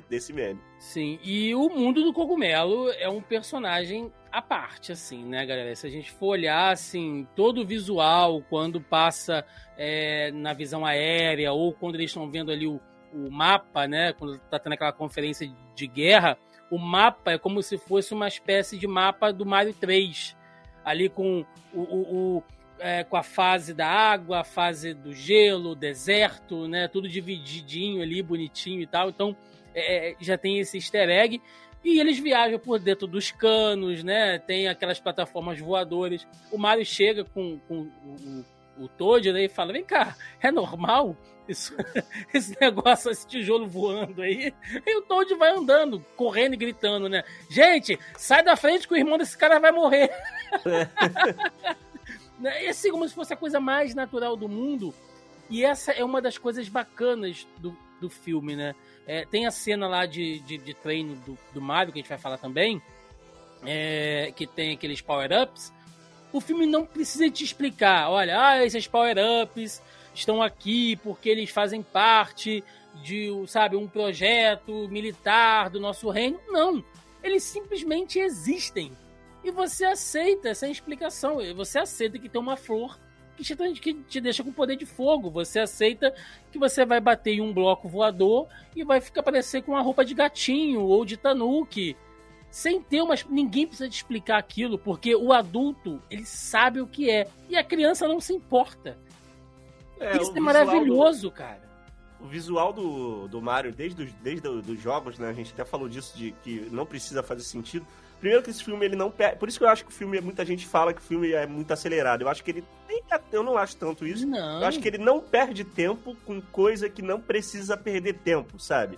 desse 0.08 0.32
meme. 0.32 0.60
Sim, 0.78 1.18
e 1.22 1.54
o 1.54 1.68
mundo 1.68 2.02
do 2.02 2.12
cogumelo 2.12 2.90
é 2.92 3.08
um 3.08 3.20
personagem 3.20 4.12
à 4.30 4.40
parte, 4.40 4.92
assim, 4.92 5.24
né, 5.24 5.44
galera? 5.44 5.74
Se 5.74 5.86
a 5.86 5.90
gente 5.90 6.10
for 6.10 6.28
olhar, 6.28 6.70
assim, 6.72 7.26
todo 7.36 7.60
o 7.62 7.66
visual, 7.66 8.42
quando 8.48 8.80
passa 8.80 9.44
é, 9.76 10.30
na 10.32 10.52
visão 10.52 10.84
aérea, 10.86 11.52
ou 11.52 11.72
quando 11.72 11.96
eles 11.96 12.10
estão 12.10 12.30
vendo 12.30 12.50
ali 12.50 12.66
o, 12.66 12.80
o 13.12 13.30
mapa, 13.30 13.86
né, 13.86 14.12
quando 14.14 14.38
tá 14.38 14.58
tendo 14.58 14.72
aquela 14.72 14.92
conferência 14.92 15.50
de 15.74 15.86
guerra, 15.86 16.38
o 16.70 16.78
mapa 16.78 17.32
é 17.32 17.38
como 17.38 17.62
se 17.62 17.76
fosse 17.76 18.14
uma 18.14 18.26
espécie 18.28 18.78
de 18.78 18.86
mapa 18.86 19.30
do 19.32 19.44
Mario 19.44 19.74
3, 19.74 20.34
ali 20.82 21.10
com 21.10 21.44
o, 21.74 21.80
o- 21.80 22.36
o- 22.38 22.42
é, 22.78 23.04
com 23.04 23.16
a 23.16 23.22
fase 23.22 23.72
da 23.74 23.86
água, 23.86 24.40
a 24.40 24.44
fase 24.44 24.92
do 24.94 25.12
gelo, 25.14 25.74
deserto, 25.76 26.66
né, 26.66 26.88
tudo 26.88 27.06
divididinho 27.08 28.02
ali, 28.02 28.22
bonitinho 28.22 28.80
e 28.80 28.86
tal, 28.86 29.10
então 29.10 29.36
é, 29.74 30.16
já 30.20 30.36
tem 30.36 30.58
esse 30.58 30.76
easter 30.76 31.08
egg. 31.08 31.40
E 31.84 31.98
eles 31.98 32.18
viajam 32.18 32.58
por 32.60 32.78
dentro 32.78 33.06
dos 33.08 33.32
canos, 33.32 34.04
né? 34.04 34.38
Tem 34.38 34.68
aquelas 34.68 35.00
plataformas 35.00 35.58
voadoras. 35.58 36.26
O 36.50 36.56
Mario 36.56 36.84
chega 36.86 37.24
com, 37.24 37.58
com 37.66 37.88
o, 38.04 38.44
o, 38.84 38.88
Toad 38.88 39.32
né, 39.32 39.44
e 39.44 39.48
fala: 39.48 39.72
Vem 39.72 39.84
cá, 39.84 40.16
é 40.40 40.52
normal 40.52 41.16
isso, 41.48 41.74
esse 42.32 42.56
negócio, 42.60 43.10
esse 43.10 43.26
tijolo 43.26 43.66
voando 43.66 44.22
aí? 44.22 44.54
E 44.86 44.96
o 44.96 45.02
Toad 45.02 45.34
vai 45.34 45.50
andando, 45.50 46.04
correndo 46.16 46.54
e 46.54 46.56
gritando, 46.56 47.08
né? 47.08 47.24
Gente, 47.50 47.98
sai 48.16 48.44
da 48.44 48.54
frente 48.54 48.86
que 48.86 48.94
o 48.94 48.96
irmão 48.96 49.18
desse 49.18 49.36
cara 49.36 49.58
vai 49.58 49.72
morrer. 49.72 50.10
Né? 52.42 52.64
E 52.64 52.66
assim, 52.66 52.90
como 52.90 53.08
se 53.08 53.14
fosse 53.14 53.32
a 53.32 53.36
coisa 53.36 53.60
mais 53.60 53.94
natural 53.94 54.36
do 54.36 54.48
mundo. 54.48 54.92
E 55.48 55.64
essa 55.64 55.92
é 55.92 56.04
uma 56.04 56.20
das 56.20 56.36
coisas 56.36 56.68
bacanas 56.68 57.46
do, 57.58 57.78
do 58.00 58.10
filme, 58.10 58.56
né? 58.56 58.74
É, 59.06 59.24
tem 59.24 59.46
a 59.46 59.50
cena 59.50 59.88
lá 59.88 60.06
de, 60.06 60.38
de, 60.40 60.58
de 60.58 60.74
treino 60.74 61.16
do, 61.16 61.38
do 61.52 61.60
Mario, 61.60 61.92
que 61.92 61.98
a 61.98 62.02
gente 62.02 62.08
vai 62.08 62.18
falar 62.18 62.38
também, 62.38 62.80
é, 63.64 64.32
que 64.36 64.46
tem 64.46 64.72
aqueles 64.72 65.00
power-ups. 65.00 65.72
O 66.32 66.40
filme 66.40 66.66
não 66.66 66.86
precisa 66.86 67.28
te 67.30 67.44
explicar, 67.44 68.10
olha, 68.10 68.40
ah, 68.40 68.64
esses 68.64 68.86
power-ups 68.86 69.82
estão 70.14 70.42
aqui 70.42 70.96
porque 70.96 71.28
eles 71.28 71.50
fazem 71.50 71.82
parte 71.82 72.64
de, 73.02 73.30
sabe, 73.46 73.76
um 73.76 73.88
projeto 73.88 74.88
militar 74.88 75.68
do 75.70 75.80
nosso 75.80 76.08
reino. 76.10 76.38
Não, 76.48 76.84
eles 77.22 77.42
simplesmente 77.42 78.18
existem. 78.18 78.92
E 79.44 79.50
você 79.50 79.84
aceita 79.84 80.54
sem 80.54 80.70
explicação. 80.70 81.38
Você 81.54 81.78
aceita 81.78 82.18
que 82.18 82.28
tem 82.28 82.40
uma 82.40 82.56
flor 82.56 82.98
que 83.36 83.42
te, 83.44 83.56
que 83.80 83.94
te 83.94 84.20
deixa 84.20 84.42
com 84.42 84.52
poder 84.52 84.76
de 84.76 84.86
fogo. 84.86 85.30
Você 85.30 85.60
aceita 85.60 86.14
que 86.50 86.58
você 86.58 86.84
vai 86.84 87.00
bater 87.00 87.34
em 87.34 87.40
um 87.40 87.52
bloco 87.52 87.88
voador 87.88 88.48
e 88.74 88.84
vai 88.84 89.00
ficar 89.00 89.22
parecer 89.22 89.62
com 89.62 89.72
uma 89.72 89.82
roupa 89.82 90.04
de 90.04 90.14
gatinho 90.14 90.82
ou 90.82 91.04
de 91.04 91.16
tanuki. 91.16 91.96
Sem 92.50 92.82
ter 92.82 93.00
uma. 93.00 93.14
Ninguém 93.30 93.66
precisa 93.66 93.88
te 93.88 93.96
explicar 93.96 94.36
aquilo, 94.36 94.78
porque 94.78 95.16
o 95.16 95.32
adulto, 95.32 96.02
ele 96.10 96.26
sabe 96.26 96.80
o 96.80 96.86
que 96.86 97.10
é. 97.10 97.26
E 97.48 97.56
a 97.56 97.64
criança 97.64 98.06
não 98.06 98.20
se 98.20 98.34
importa. 98.34 98.98
É, 99.98 100.18
Isso 100.18 100.36
é 100.36 100.40
maravilhoso, 100.40 101.30
cara. 101.30 101.62
O 102.20 102.26
visual 102.26 102.72
do, 102.72 103.26
do 103.26 103.40
Mario, 103.40 103.72
desde, 103.72 104.02
os, 104.02 104.12
desde 104.14 104.46
os 104.46 104.62
dos 104.64 104.80
jogos, 104.80 105.18
né? 105.18 105.28
A 105.28 105.32
gente 105.32 105.52
até 105.52 105.64
falou 105.64 105.88
disso, 105.88 106.16
de 106.16 106.32
que 106.44 106.68
não 106.70 106.84
precisa 106.84 107.22
fazer 107.22 107.42
sentido. 107.42 107.86
Primeiro 108.22 108.40
que 108.44 108.50
esse 108.50 108.62
filme, 108.62 108.84
ele 108.86 108.94
não 108.94 109.10
perde... 109.10 109.36
Por 109.36 109.48
isso 109.48 109.58
que 109.58 109.64
eu 109.64 109.68
acho 109.68 109.84
que 109.84 109.90
o 109.90 109.92
filme, 109.92 110.20
muita 110.20 110.44
gente 110.44 110.64
fala 110.64 110.94
que 110.94 111.00
o 111.00 111.04
filme 111.04 111.32
é 111.32 111.44
muito 111.44 111.72
acelerado. 111.72 112.22
Eu 112.22 112.28
acho 112.28 112.44
que 112.44 112.52
ele... 112.52 112.64
nem- 112.88 113.02
Eu 113.32 113.42
não 113.42 113.56
acho 113.58 113.76
tanto 113.76 114.06
isso. 114.06 114.24
Não. 114.24 114.60
Eu 114.60 114.66
acho 114.68 114.78
que 114.78 114.86
ele 114.86 114.98
não 114.98 115.18
perde 115.18 115.64
tempo 115.64 116.16
com 116.24 116.40
coisa 116.40 116.88
que 116.88 117.02
não 117.02 117.20
precisa 117.20 117.76
perder 117.76 118.12
tempo, 118.14 118.60
sabe? 118.60 118.96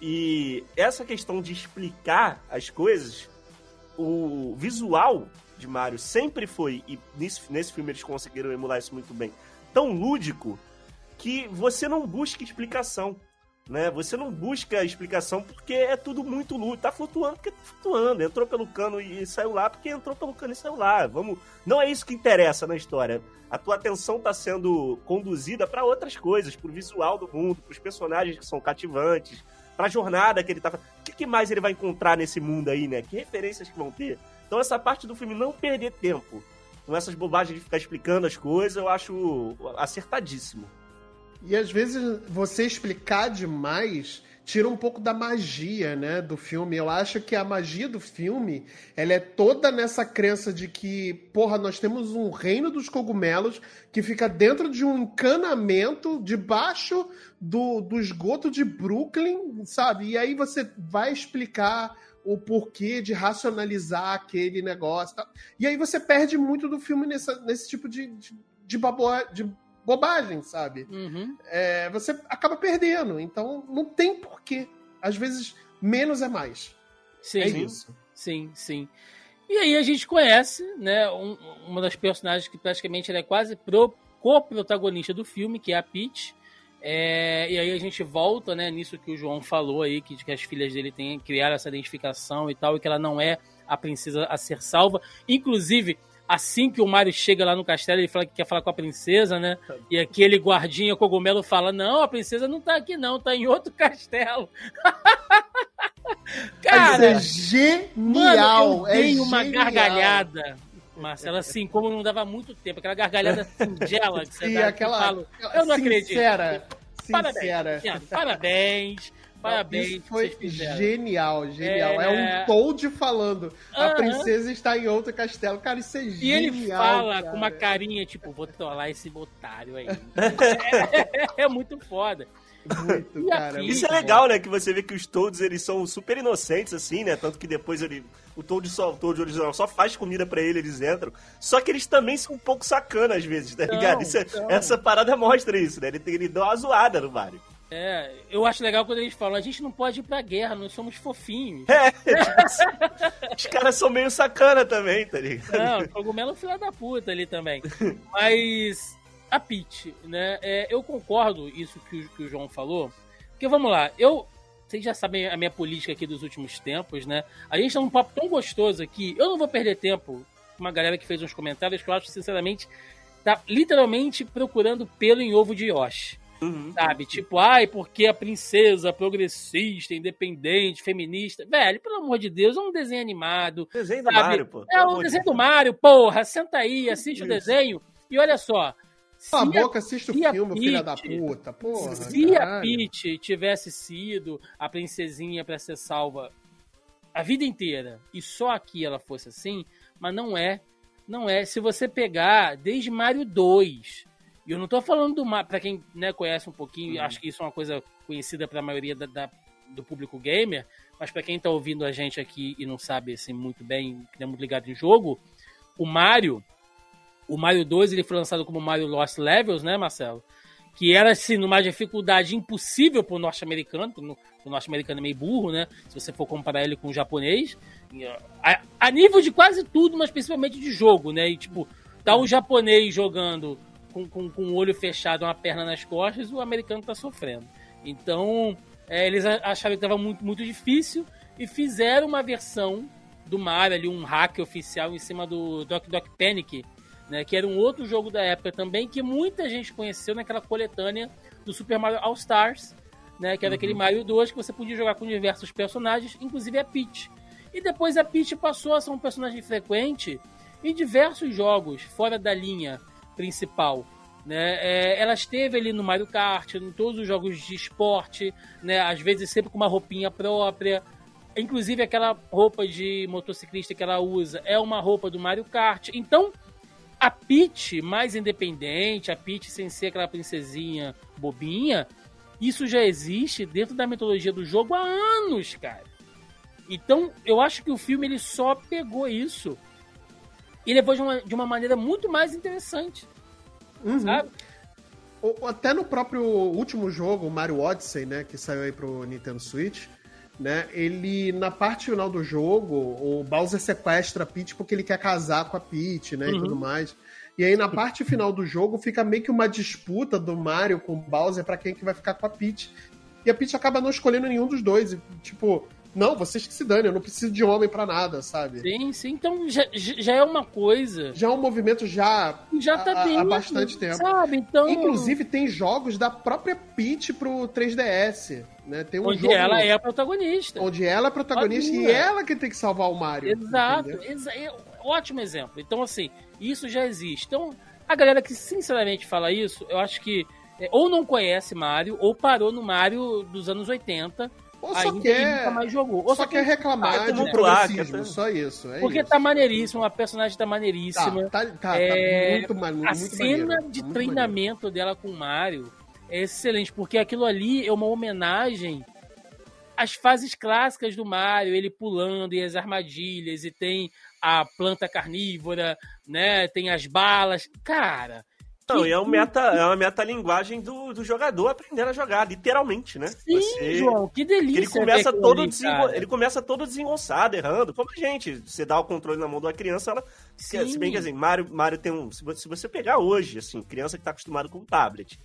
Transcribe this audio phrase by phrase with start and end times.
[0.00, 3.28] E essa questão de explicar as coisas,
[3.98, 5.26] o visual
[5.58, 9.32] de Mario sempre foi, e nesse, nesse filme eles conseguiram emular isso muito bem,
[9.74, 10.56] tão lúdico
[11.18, 13.16] que você não busca explicação.
[13.72, 13.90] Né?
[13.90, 16.82] Você não busca explicação porque é tudo muito lúdico.
[16.82, 18.22] Tá flutuando porque tá flutuando.
[18.22, 21.06] Entrou pelo cano e saiu lá porque entrou pelo cano e saiu lá.
[21.06, 21.38] Vamos...
[21.64, 23.22] Não é isso que interessa na história.
[23.50, 28.38] A tua atenção tá sendo conduzida para outras coisas, pro visual do mundo, pros personagens
[28.38, 29.42] que são cativantes,
[29.74, 32.86] pra jornada que ele tá O que, que mais ele vai encontrar nesse mundo aí,
[32.86, 33.00] né?
[33.00, 34.18] Que referências que vão ter?
[34.46, 36.44] Então essa parte do filme não perder tempo
[36.84, 40.66] com essas bobagens de ficar explicando as coisas, eu acho acertadíssimo.
[41.46, 46.76] E às vezes você explicar demais tira um pouco da magia, né, do filme.
[46.76, 48.66] Eu acho que a magia do filme,
[48.96, 53.60] ela é toda nessa crença de que, porra, nós temos um reino dos cogumelos
[53.92, 57.08] que fica dentro de um encanamento debaixo
[57.40, 60.10] do, do esgoto de Brooklyn, sabe?
[60.10, 65.16] E aí você vai explicar o porquê de racionalizar aquele negócio.
[65.16, 65.28] Tá?
[65.58, 68.36] E aí você perde muito do filme nessa, nesse tipo de, de,
[68.66, 69.50] de, babo, de
[69.84, 70.86] bobagem, sabe?
[70.90, 71.36] Uhum.
[71.46, 73.18] É, você acaba perdendo.
[73.18, 74.68] Então não tem porquê.
[75.00, 76.74] Às vezes, menos é mais.
[77.20, 77.94] Sim, é isso.
[78.14, 78.88] Sim, sim.
[79.48, 83.94] E aí a gente conhece, né, um, uma das personagens que praticamente é quase pro,
[84.20, 86.34] co-protagonista do filme, que é a Peach.
[86.80, 90.32] É, e aí a gente volta, né, nisso que o João falou aí, que, que
[90.32, 93.76] as filhas dele têm criar essa identificação e tal, e que ela não é a
[93.76, 95.00] princesa a ser salva.
[95.28, 95.98] Inclusive,
[96.28, 98.74] assim que o Mario chega lá no castelo, ele fala que quer falar com a
[98.74, 99.58] princesa, né?
[99.90, 103.72] E aquele guardinha cogumelo fala: Não, a princesa não tá aqui, não, tá em outro
[103.76, 104.48] castelo.
[106.62, 108.78] Cara, é genial!
[108.78, 109.64] Mano, eu é dei uma genial.
[109.64, 110.56] gargalhada.
[110.96, 114.98] Marcelo, assim, como não dava muito tempo, aquela gargalhada singela que você Sim, dá, aquela,
[114.98, 116.76] falo, eu não sincera, acredito.
[117.10, 119.12] Parabéns, parabéns, parabéns.
[119.42, 119.88] Parabéns.
[119.88, 122.00] Isso foi genial, genial.
[122.00, 122.04] É...
[122.04, 122.42] é...
[122.42, 123.52] um Toad falando.
[123.74, 125.58] A princesa está em outro castelo.
[125.58, 126.20] Cara, isso é genial.
[126.22, 127.30] E ele fala cara.
[127.30, 129.88] com uma carinha, tipo, vou trollar esse otário aí.
[131.36, 132.28] é, é, muito foda.
[132.64, 133.60] Muito, cara.
[133.64, 134.38] Isso é legal, né?
[134.38, 137.16] Que você vê que os Toads, eles são super inocentes, assim, né?
[137.16, 138.04] Tanto que depois ele...
[138.36, 141.12] O Toad, só, o Toad original só faz comida para ele, eles entram.
[141.40, 143.96] Só que eles também são um pouco sacanas às vezes, tá ligado?
[143.96, 145.88] Não, isso, é, essa parada mostra isso, né?
[145.88, 147.40] Ele, ele dá uma zoada no Mario.
[147.74, 150.72] É, eu acho legal quando eles falam, a gente não pode ir pra guerra, nós
[150.72, 151.66] somos fofinhos.
[151.70, 151.88] É,
[153.34, 155.56] os caras são meio sacana também, tá ligado?
[155.56, 157.62] Não, o cogumelo é filha da puta ali também.
[158.12, 158.94] Mas
[159.30, 162.92] a Peach, né, é, eu concordo isso que o, que o João falou,
[163.30, 164.28] porque vamos lá, eu
[164.68, 167.24] vocês já sabem a minha política aqui dos últimos tempos, né?
[167.48, 169.14] A gente tá num papo tão gostoso aqui.
[169.18, 170.24] Eu não vou perder tempo
[170.56, 172.66] com uma galera que fez uns comentários que eu acho, sinceramente,
[173.22, 176.21] tá literalmente procurando pelo em ovo de Yoshi.
[176.42, 176.72] Uhum.
[176.72, 177.06] Sabe?
[177.06, 181.46] Tipo, ai, porque a princesa progressista, independente, feminista.
[181.46, 183.68] Velho, pelo amor de Deus, é um desenho animado.
[183.72, 184.16] Desenho sabe?
[184.16, 184.66] do Mario, pô.
[184.70, 186.24] É um desenho do Mario, porra.
[186.24, 187.24] Senta aí, assiste Isso.
[187.24, 187.80] o desenho.
[188.10, 188.74] E olha só.
[189.30, 191.52] Cala a boca, assiste o filme, filha da puta.
[191.52, 192.58] Porra, se caralho.
[192.58, 196.32] a Peach tivesse sido a princesinha para ser salva
[197.14, 199.64] a vida inteira e só aqui ela fosse assim,
[200.00, 200.60] mas não é.
[201.06, 201.44] Não é.
[201.44, 204.06] Se você pegar desde Mario 2,
[204.46, 207.02] e eu não tô falando do Mario, pra quem né, conhece um pouquinho, uhum.
[207.02, 209.30] acho que isso é uma coisa conhecida para a maioria da, da,
[209.68, 210.66] do público gamer,
[210.98, 214.20] mas para quem tá ouvindo a gente aqui e não sabe assim muito bem, que
[214.20, 215.18] não é muito ligado em jogo,
[215.78, 216.42] o Mario,
[217.28, 220.22] o Mario 2 ele foi lançado como Mario Lost Levels, né, Marcelo?
[220.74, 223.92] Que era assim, numa dificuldade impossível pro norte-americano,
[224.44, 225.66] o norte-americano é meio burro, né?
[225.88, 227.56] Se você for comparar ele com o japonês,
[228.42, 231.28] a, a nível de quase tudo, mas principalmente de jogo, né?
[231.28, 231.68] E tipo,
[232.02, 233.58] tá um japonês jogando
[233.92, 237.46] com, com, com o olho fechado, uma perna nas costas, o americano está sofrendo.
[237.84, 238.56] Então,
[238.88, 241.06] é, eles acharam que estava muito, muito difícil
[241.38, 242.88] e fizeram uma versão
[243.26, 246.64] do Mario ali, um hack oficial em cima do Doc Doc Panic,
[247.08, 251.10] né, que era um outro jogo da época também, que muita gente conheceu naquela coletânea
[251.44, 252.74] do Super Mario All Stars,
[253.18, 253.56] né, que era uhum.
[253.56, 257.10] aquele Mario 2 que você podia jogar com diversos personagens, inclusive a Peach.
[257.52, 260.20] E depois a Peach passou a ser um personagem frequente
[260.64, 262.80] em diversos jogos fora da linha
[263.22, 263.86] principal.
[264.26, 264.58] Né?
[264.60, 268.80] É, ela esteve ali no Mario Kart, em todos os jogos de esporte, né?
[268.80, 270.82] às vezes sempre com uma roupinha própria.
[271.36, 275.90] Inclusive aquela roupa de motociclista que ela usa é uma roupa do Mario Kart.
[275.94, 276.32] Então,
[276.98, 281.86] a Peach mais independente, a Peach sem ser aquela princesinha bobinha,
[282.40, 285.84] isso já existe dentro da mitologia do jogo há anos, cara.
[286.68, 289.56] Então, eu acho que o filme ele só pegou isso
[290.66, 293.06] e levou de uma, de uma maneira muito mais interessante.
[293.84, 294.00] Uhum.
[294.00, 294.28] Sabe?
[295.46, 299.86] Até no próprio último jogo, Mario Odyssey, né, que saiu aí pro Nintendo Switch,
[300.38, 304.98] né, ele, na parte final do jogo, o Bowser sequestra a Peach porque ele quer
[304.98, 306.36] casar com a Peach, né, uhum.
[306.36, 306.96] e tudo mais.
[307.38, 310.94] E aí, na parte final do jogo, fica meio que uma disputa do Mario com
[310.94, 312.74] o Bowser para quem que vai ficar com a Peach.
[313.24, 314.92] E a Peach acaba não escolhendo nenhum dos dois.
[314.92, 318.60] E, tipo, não, vocês que se dane, eu não preciso de homem para nada, sabe?
[318.60, 319.10] Sim, sim.
[319.10, 321.12] Então já, já é uma coisa.
[321.12, 323.96] Já é um movimento já, já tá há, há bastante tempo.
[323.96, 324.38] Sabe?
[324.38, 324.68] Então...
[324.68, 328.44] Inclusive, tem jogos da própria Peach pro 3DS.
[328.66, 328.84] Né?
[328.84, 330.62] Tem um onde jogo, ela é a protagonista.
[330.62, 333.30] Onde ela é a protagonista e ela que tem que salvar o Mario.
[333.30, 333.90] Exato.
[334.02, 335.60] Exa é, ótimo exemplo.
[335.60, 336.08] Então, assim,
[336.40, 337.26] isso já existe.
[337.26, 337.50] Então,
[337.86, 340.24] a galera que sinceramente fala isso, eu acho que
[340.58, 344.30] é, ou não conhece Mario, ou parou no Mario dos anos 80
[344.62, 346.02] ou só quer, nunca mais jogou.
[346.02, 348.04] Ou só, só quer reclamar de progressismo, né?
[348.04, 348.72] só isso.
[348.72, 349.10] É Porque isso.
[349.10, 351.28] tá maneiríssimo, a personagem tá maneiríssima.
[351.28, 354.70] Tá, tá, tá, é, tá muito, muito A cena maneiro, de treinamento maneiro.
[354.70, 355.72] dela com o Mario
[356.08, 358.84] é excelente, porque aquilo ali é uma homenagem
[359.76, 363.90] às fases clássicas do Mario, ele pulando e as armadilhas, e tem
[364.20, 366.46] a planta carnívora, né?
[366.46, 367.48] Tem as balas.
[367.64, 368.24] Cara,
[368.74, 372.98] não, e é, um meta, é uma metalinguagem do, do jogador aprendendo a jogar, literalmente,
[372.98, 373.08] né?
[373.08, 374.60] Sim, Você, João, que delícia.
[374.60, 377.74] Ele começa, todo desengo, ele começa todo desengonçado, errando.
[377.74, 380.04] Como a gente, você dá o controle na mão de uma criança, ela.
[380.36, 380.66] Sim.
[380.68, 382.10] Se bem que assim, Mario, Mario tem um.
[382.10, 385.18] Se você pegar hoje, assim, criança que tá acostumada com tablet,